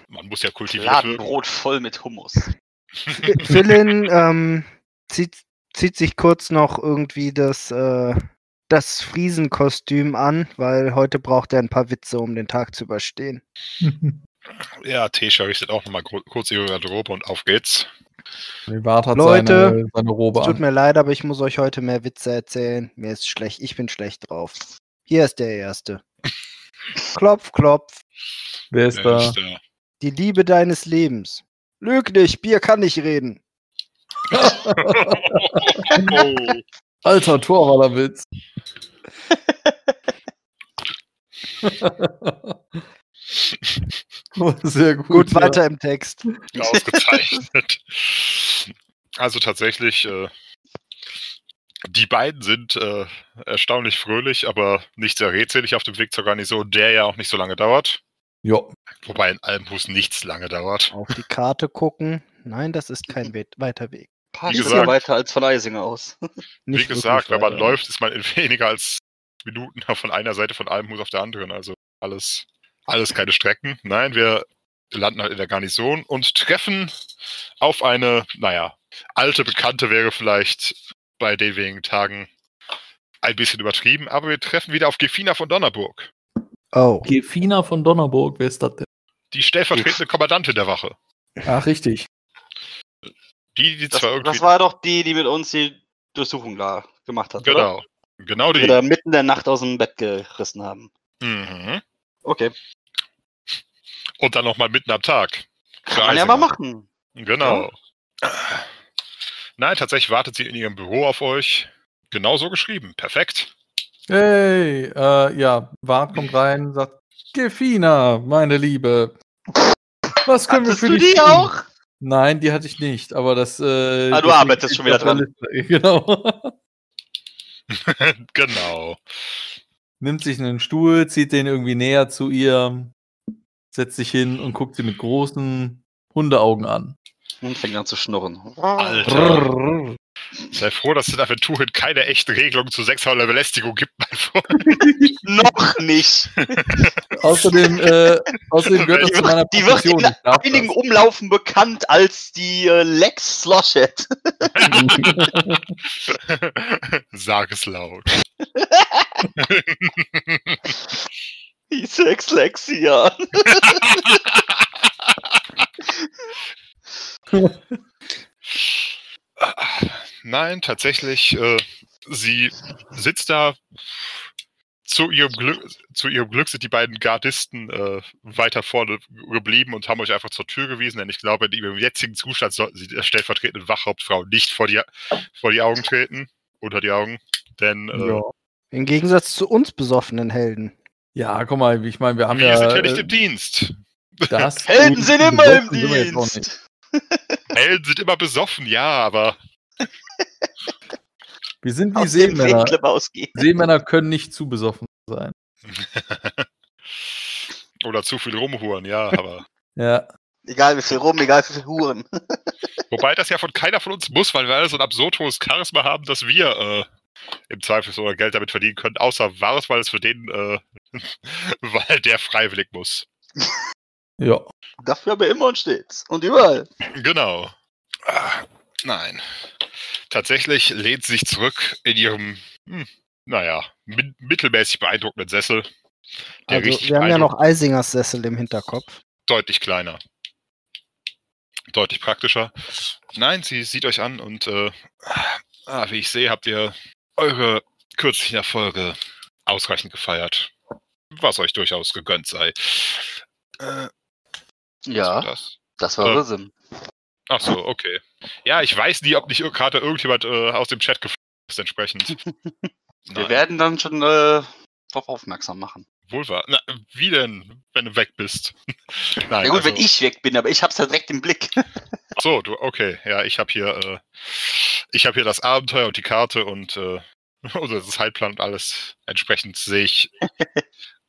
Man 0.09 0.27
muss 0.27 0.41
ja 0.43 0.51
kultiviert 0.51 0.85
Laden 0.85 1.11
werden. 1.11 1.25
Brot 1.25 1.47
voll 1.47 1.79
mit 1.79 2.03
Hummus. 2.03 2.33
Philin 3.43 4.07
ähm, 4.09 4.65
zieht, 5.09 5.37
zieht 5.77 5.95
sich 5.95 6.15
kurz 6.15 6.49
noch 6.49 6.81
irgendwie 6.81 7.31
das, 7.31 7.71
äh, 7.71 8.15
das 8.67 9.01
Friesenkostüm 9.01 10.15
an, 10.15 10.47
weil 10.57 10.95
heute 10.95 11.19
braucht 11.19 11.53
er 11.53 11.59
ein 11.59 11.69
paar 11.69 11.89
Witze, 11.89 12.19
um 12.19 12.35
den 12.35 12.47
Tag 12.47 12.75
zu 12.75 12.83
überstehen. 12.85 13.41
Ja, 14.85 15.09
Tesha 15.09 15.43
richtet 15.43 15.69
auch 15.69 15.83
nochmal 15.83 16.03
kurz 16.03 16.51
ihre 16.51 16.67
Garderobe 16.67 17.11
und 17.11 17.25
auf 17.25 17.43
geht's. 17.43 17.85
Leute, 18.65 19.69
seine, 19.69 19.85
seine 19.93 20.09
Robe 20.09 20.39
Es 20.39 20.45
tut 20.45 20.55
an. 20.55 20.61
mir 20.61 20.69
leid, 20.71 20.97
aber 20.97 21.11
ich 21.11 21.25
muss 21.25 21.41
euch 21.41 21.57
heute 21.57 21.81
mehr 21.81 22.05
Witze 22.05 22.31
erzählen. 22.31 22.89
Mir 22.95 23.11
ist 23.11 23.27
schlecht, 23.27 23.59
ich 23.61 23.75
bin 23.75 23.89
schlecht 23.89 24.29
drauf. 24.29 24.53
Hier 25.03 25.25
ist 25.25 25.39
der 25.39 25.57
erste. 25.57 26.01
Klopf, 27.15 27.51
klopf. 27.51 27.99
Wer 28.71 28.87
ist 28.87 28.97
Wer 28.99 29.03
da? 29.03 29.17
ist 29.17 29.33
der? 29.33 29.59
Die 30.01 30.11
Liebe 30.11 30.45
deines 30.45 30.85
Lebens. 30.85 31.43
Lüg 31.81 32.13
nicht, 32.13 32.41
Bier 32.41 32.61
kann 32.61 32.79
nicht 32.79 32.99
reden. 32.99 33.41
Oh. 34.31 34.73
Alter 37.03 37.39
Torwallerwitz. 37.39 38.23
Oh, 44.39 44.53
Sehr 44.63 44.95
gut. 44.95 45.07
Gut, 45.07 45.31
ja. 45.31 45.41
weiter 45.41 45.65
im 45.65 45.79
Text. 45.79 46.25
Ausgezeichnet. 46.59 47.79
Also 49.17 49.39
tatsächlich, 49.39 50.05
äh, 50.05 50.27
die 51.89 52.05
beiden 52.05 52.41
sind 52.41 52.75
äh, 52.75 53.05
erstaunlich 53.45 53.97
fröhlich, 53.97 54.47
aber 54.47 54.83
nicht 54.95 55.17
sehr 55.17 55.31
redselig 55.33 55.75
auf 55.75 55.83
dem 55.83 55.97
Weg 55.97 56.13
zur 56.13 56.23
Garnison, 56.23 56.69
der 56.69 56.91
ja 56.91 57.03
auch 57.05 57.17
nicht 57.17 57.29
so 57.29 57.37
lange 57.37 57.55
dauert. 57.55 58.01
Ja. 58.43 58.61
Wobei 59.05 59.31
in 59.31 59.39
Almhus 59.41 59.87
nichts 59.87 60.23
lange 60.23 60.49
dauert. 60.49 60.93
Auf 60.93 61.07
die 61.15 61.23
Karte 61.23 61.67
gucken. 61.67 62.23
Nein, 62.47 62.73
das 62.73 62.89
ist 62.89 63.07
kein 63.07 63.33
we 63.33 63.45
weiter 63.57 63.91
Weg. 63.91 64.09
Paar 64.33 64.51
Wie 64.51 64.55
Schritte 64.55 64.69
gesagt- 64.69 64.87
weiter 64.87 65.15
als 65.15 65.31
von 65.31 65.43
Eisinger 65.43 65.83
aus. 65.83 66.17
Wie 66.65 66.71
Nicht 66.71 66.87
gesagt, 66.87 67.29
wenn 67.29 67.39
man 67.41 67.53
weiter. 67.53 67.63
läuft, 67.63 67.89
ist 67.89 68.01
man 68.01 68.11
in 68.13 68.23
weniger 68.35 68.67
als 68.67 68.99
Minuten 69.45 69.81
von 69.95 70.11
einer 70.11 70.33
Seite 70.33 70.53
von 70.53 70.67
Almhus 70.67 70.99
auf 70.99 71.09
der 71.09 71.21
anderen. 71.21 71.51
Also 71.51 71.73
alles, 72.01 72.45
alles 72.85 73.13
keine 73.13 73.31
Strecken. 73.31 73.79
Nein, 73.83 74.13
wir 74.15 74.43
landen 74.91 75.21
halt 75.21 75.31
in 75.31 75.37
der 75.37 75.47
Garnison 75.47 76.03
und 76.03 76.33
treffen 76.35 76.91
auf 77.59 77.83
eine, 77.83 78.25
naja, 78.37 78.75
alte 79.15 79.43
Bekannte 79.43 79.89
wäre 79.89 80.11
vielleicht 80.11 80.93
bei 81.19 81.35
den 81.35 81.55
wenigen 81.55 81.81
Tagen 81.81 82.27
ein 83.21 83.35
bisschen 83.35 83.59
übertrieben, 83.59 84.07
aber 84.07 84.29
wir 84.29 84.39
treffen 84.39 84.73
wieder 84.73 84.87
auf 84.87 84.97
Gefina 84.97 85.33
von 85.33 85.49
Donnerburg, 85.49 86.11
Oh, 86.73 86.99
Gefina 87.01 87.63
von 87.63 87.83
Donnerburg, 87.83 88.39
wer 88.39 88.47
ist 88.47 88.61
das 88.61 88.75
denn? 88.75 88.85
die 89.33 89.41
stellvertretende 89.43 90.05
Kommandantin 90.05 90.55
der 90.55 90.67
Wache. 90.67 90.95
Ach, 91.45 91.65
richtig. 91.65 92.05
Die, 93.57 93.77
die 93.77 93.89
Das, 93.89 94.01
zwar 94.01 94.11
irgendwie. 94.11 94.31
das 94.31 94.41
war 94.41 94.59
doch 94.59 94.81
die, 94.81 95.03
die 95.03 95.13
mit 95.13 95.25
uns 95.25 95.51
die 95.51 95.75
Durchsuchung 96.13 96.57
da 96.57 96.83
gemacht 97.05 97.33
hat. 97.33 97.41
Oder? 97.41 97.53
genau. 97.53 97.83
Genau 98.19 98.51
Die 98.53 98.61
die. 98.61 98.67
wir 98.67 98.75
da 98.75 98.81
mitten 98.81 99.09
in 99.09 99.11
der 99.11 99.23
Nacht 99.23 99.47
aus 99.47 99.59
dem 99.59 99.77
Bett 99.77 99.95
gerissen 99.97 100.63
haben. 100.63 100.91
Mhm. 101.21 101.81
Okay. 102.23 102.51
Und 104.19 104.35
dann 104.35 104.45
nochmal 104.45 104.69
mitten 104.69 104.91
am 104.91 105.01
Tag. 105.01 105.45
Kann 105.85 106.07
man 106.07 106.17
ja 106.17 106.25
mal 106.25 106.37
machen. 106.37 106.89
Genau. 107.13 107.69
Nein, 109.57 109.75
tatsächlich 109.75 110.09
wartet 110.09 110.35
sie 110.35 110.47
in 110.47 110.55
ihrem 110.55 110.75
Büro 110.75 111.05
auf 111.05 111.21
euch. 111.21 111.67
Genauso 112.09 112.49
geschrieben. 112.49 112.93
Perfekt. 112.97 113.55
Hey, 114.07 114.85
äh, 114.95 115.33
ja, 115.39 115.71
Bart 115.81 116.15
kommt 116.15 116.33
rein, 116.33 116.73
sagt, 116.73 116.93
Gefina, 117.33 118.17
meine 118.19 118.57
Liebe. 118.57 119.13
Was 120.25 120.47
können 120.47 120.65
Hattest 120.65 120.81
wir 120.81 120.87
für 120.89 120.93
du 120.93 120.99
dich 120.99 121.13
die 121.13 121.19
tun? 121.19 121.29
auch? 121.29 121.53
Nein, 121.99 122.39
die 122.39 122.51
hatte 122.51 122.67
ich 122.67 122.79
nicht, 122.79 123.13
aber 123.13 123.33
das. 123.35 123.59
Äh, 123.59 123.63
Ah, 124.11 124.21
du 124.21 124.27
deswegen 124.27 124.31
arbeitest 124.31 124.75
schon 124.75 124.85
wieder 124.85 124.99
dran. 124.99 125.17
Liste. 125.19 125.33
Genau. 125.67 126.23
genau. 128.33 128.97
Nimmt 129.99 130.23
sich 130.23 130.39
einen 130.39 130.59
Stuhl, 130.59 131.07
zieht 131.07 131.31
den 131.31 131.47
irgendwie 131.47 131.75
näher 131.75 132.07
zu 132.07 132.29
ihr, 132.29 132.91
setzt 133.71 133.95
sich 133.95 134.11
hin 134.11 134.39
und 134.39 134.53
guckt 134.53 134.75
sie 134.75 134.83
mit 134.83 134.97
großen 134.97 135.83
Hundeaugen 136.13 136.65
an. 136.65 136.95
Und 137.41 137.57
fängt 137.57 137.75
an 137.75 137.85
zu 137.85 137.95
schnurren. 137.95 138.37
Alter. 138.57 139.95
Sei 140.51 140.71
froh, 140.71 140.93
dass 140.93 141.07
es 141.07 141.13
in 141.13 141.19
Aventuren 141.19 141.71
keine 141.73 142.05
echten 142.05 142.31
Regelungen 142.33 142.71
zu 142.71 142.83
sexueller 142.83 143.27
Belästigung 143.27 143.75
gibt, 143.75 143.93
mein 143.97 144.17
Freund. 144.17 144.65
Noch 145.23 145.77
nicht. 145.79 146.29
Außerdem, 147.21 147.79
äh, 147.79 148.17
außerdem 148.51 148.85
gehört 148.85 149.03
das 149.03 149.11
Die 149.11 149.17
zu 149.17 149.23
meiner 149.23 149.41
wird, 149.41 149.53
die 149.53 149.65
wird 149.65 149.85
in 149.85 150.05
einigen 150.05 150.67
das. 150.67 150.75
Umlaufen 150.75 151.29
bekannt 151.29 151.89
als 151.89 152.31
die 152.31 152.67
äh, 152.67 152.83
Lex 152.83 153.41
Sloshet. 153.41 154.07
Sag 157.11 157.51
es 157.51 157.65
laut. 157.65 158.03
Die 161.71 161.85
Sex 161.85 162.31
Lexian. 162.31 163.11
Nein, 170.27 170.61
tatsächlich, 170.61 171.37
äh, 171.39 171.57
sie 172.09 172.51
sitzt 172.91 173.29
da. 173.29 173.55
Zu 174.83 175.11
ihrem, 175.11 175.33
Glück, 175.33 175.65
zu 175.93 176.07
ihrem 176.07 176.29
Glück 176.29 176.47
sind 176.47 176.63
die 176.63 176.69
beiden 176.69 176.97
Gardisten 176.99 177.69
äh, 177.69 178.01
weiter 178.23 178.63
vorne 178.63 178.99
geblieben 179.31 179.73
und 179.73 179.89
haben 179.89 179.99
euch 179.99 180.13
einfach 180.13 180.29
zur 180.29 180.47
Tür 180.47 180.67
gewiesen, 180.67 180.97
denn 180.99 181.09
ich 181.09 181.19
glaube, 181.19 181.47
in 181.47 181.51
ihrem 181.51 181.77
jetzigen 181.77 182.15
Zustand 182.15 182.53
sollten 182.53 182.77
sie 182.77 182.87
der 182.87 183.03
stellvertretenden 183.03 183.67
Wachhauptfrau 183.67 184.23
nicht 184.23 184.51
vor 184.51 184.67
die, 184.67 184.81
vor 185.33 185.51
die 185.51 185.61
Augen 185.61 185.83
treten, 185.83 186.29
unter 186.59 186.79
die 186.79 186.91
Augen, 186.91 187.19
denn 187.59 187.89
äh, 187.89 188.07
Ja. 188.07 188.21
Im 188.69 188.85
Gegensatz 188.85 189.35
zu 189.35 189.47
uns 189.49 189.73
besoffenen 189.73 190.29
Helden. 190.29 190.77
Ja, 191.13 191.43
guck 191.45 191.59
mal, 191.59 191.85
ich 191.85 191.99
meine, 191.99 192.17
wir 192.17 192.27
haben 192.29 192.39
wir 192.39 192.47
ja. 192.47 192.57
sind 192.57 192.71
ja 192.71 192.81
nicht 192.81 192.97
äh, 192.97 193.01
im 193.01 193.07
Dienst. 193.07 193.73
das 194.29 194.67
Helden 194.67 195.01
sind 195.01 195.21
immer 195.21 195.45
im 195.45 195.71
wir. 195.71 196.11
Dienst. 196.11 196.69
Helden 197.49 197.83
sind 197.83 197.99
immer 197.99 198.15
besoffen, 198.15 198.65
ja, 198.67 198.87
aber 199.05 199.37
Wir 201.61 201.73
sind 201.73 201.95
wie 201.95 201.99
Aus 201.99 202.11
Seemänner. 202.11 202.65
Seemänner 203.33 203.79
können 203.79 204.09
nicht 204.09 204.33
zu 204.33 204.47
besoffen 204.47 204.87
sein. 205.07 205.31
oder 207.85 208.03
zu 208.03 208.17
viel 208.17 208.37
rumhuren, 208.37 208.85
ja, 208.85 209.11
aber 209.11 209.45
Ja. 209.77 210.07
Egal 210.47 210.77
wie 210.77 210.81
viel 210.81 210.97
rum, 210.97 211.19
egal 211.19 211.43
wie 211.47 211.53
viel 211.53 211.65
Huren. 211.65 212.03
wobei 212.89 213.13
das 213.15 213.29
ja 213.29 213.37
von 213.37 213.53
keiner 213.53 213.79
von 213.79 213.93
uns 213.93 214.09
muss, 214.09 214.33
weil 214.33 214.47
wir 214.47 214.55
alle 214.55 214.69
so 214.69 214.77
ein 214.77 214.81
absurd 214.81 215.19
hohes 215.19 215.39
Charisma 215.43 215.83
haben, 215.83 216.03
dass 216.05 216.25
wir 216.25 216.47
äh, 216.57 216.85
im 217.49 217.61
Zweifel 217.61 217.93
sogar 217.93 218.15
Geld 218.15 218.33
damit 218.33 218.51
verdienen 218.51 218.75
können, 218.75 218.97
außer 218.97 219.39
Varus, 219.39 219.69
weil 219.69 219.81
es 219.81 219.89
für 219.89 219.99
den, 219.99 220.27
äh, 220.29 220.59
weil 221.61 221.99
der 221.99 222.17
freiwillig 222.17 222.69
muss. 222.71 223.05
Ja. 224.17 224.41
Dafür 224.83 225.13
aber 225.13 225.27
immer 225.27 225.47
und 225.47 225.57
stets. 225.57 226.05
Und 226.07 226.23
überall. 226.23 226.67
Genau. 227.03 227.51
Nein. 228.87 229.21
Tatsächlich 230.09 230.69
lehnt 230.69 231.03
sie 231.03 231.13
sich 231.17 231.25
zurück 231.25 231.75
in 231.83 231.97
ihrem, 231.97 232.37
hm, 232.69 232.87
naja, 233.25 233.61
mi 233.85 234.13
mittelmäßig 234.19 234.79
beeindruckenden 234.79 235.27
Sessel. 235.27 235.61
Der 236.49 236.59
Also, 236.59 236.79
wir 236.87 236.95
haben 236.97 237.09
ja 237.09 237.17
noch 237.17 237.37
Eisingers 237.37 237.91
Sessel 237.91 238.25
im 238.25 238.37
Hinterkopf. 238.37 239.01
deutlich 239.25 239.59
kleiner. 239.59 239.99
Deutlich 241.73 241.99
praktischer. 241.99 242.53
Nein, 243.15 243.43
sie 243.43 243.63
sieht 243.65 243.83
euch 243.83 243.99
an 243.99 244.21
und 244.21 244.47
äh, 244.47 244.71
ah, 245.65 245.85
wie 245.91 245.99
ich 245.99 246.07
sehe, 246.09 246.29
habt 246.29 246.47
ihr 246.47 246.73
eure 247.17 247.61
kürzlichen 247.97 248.37
Erfolge 248.37 248.95
ausreichend 249.43 249.91
gefeiert. 249.91 250.49
Was 251.09 251.39
euch 251.39 251.51
durchaus 251.51 251.91
gegönnt 251.91 252.27
sei. 252.27 252.53
Äh, 253.59 253.65
was 253.65 254.87
war 254.87 254.93
Ja, 254.93 255.21
das? 255.21 255.57
das 255.77 255.97
war 255.97 256.05
Äh, 256.05 256.17
Rhythm. 256.19 256.51
Ach 257.27 257.41
so, 257.41 257.65
okay. 257.65 257.99
Ja, 258.45 258.61
ich 258.61 258.75
weiß 258.75 259.01
nie, 259.03 259.15
ob 259.15 259.27
nicht 259.29 259.41
gerade 259.53 259.79
irgendjemand 259.79 260.25
äh, 260.25 260.51
aus 260.51 260.67
dem 260.67 260.79
Chat 260.79 261.01
geflogen 261.01 261.17
ist 261.49 261.59
entsprechend. 261.59 262.17
Wir 263.09 263.29
werden 263.29 263.57
dann 263.57 263.79
schon 263.79 264.01
äh, 264.01 264.41
darauf 264.91 265.07
aufmerksam 265.07 265.59
machen. 265.59 265.87
wohl 266.09 266.27
wahr. 266.27 266.43
Na, 266.47 266.59
wie 266.93 267.09
denn, 267.09 267.63
wenn 267.73 267.85
du 267.85 267.95
weg 267.95 268.11
bist? 268.17 268.53
Nein, 269.29 269.45
ja 269.45 269.49
gut, 269.49 269.59
also, 269.59 269.69
wenn 269.69 269.77
ich 269.77 270.01
weg 270.01 270.21
bin, 270.21 270.35
aber 270.35 270.49
ich 270.49 270.61
hab's 270.61 270.77
ja 270.77 270.85
direkt 270.85 271.09
im 271.09 271.21
Blick. 271.21 271.49
Ach 271.55 272.21
so, 272.21 272.41
du, 272.41 272.59
okay. 272.59 272.99
Ja, 273.05 273.23
ich 273.23 273.39
habe 273.39 273.51
hier, 273.51 273.67
äh, 273.67 273.99
ich 274.91 275.05
habe 275.05 275.15
hier 275.15 275.23
das 275.23 275.39
Abenteuer 275.39 275.87
und 275.87 275.95
die 275.95 276.01
Karte 276.01 276.43
und 276.45 276.75
äh, 276.75 276.99
oder 277.53 277.75
das 277.75 277.99
Heilplan 277.99 278.31
und 278.31 278.41
alles. 278.41 278.95
Entsprechend 279.05 279.57
sehe 279.57 279.85
ich 279.85 280.11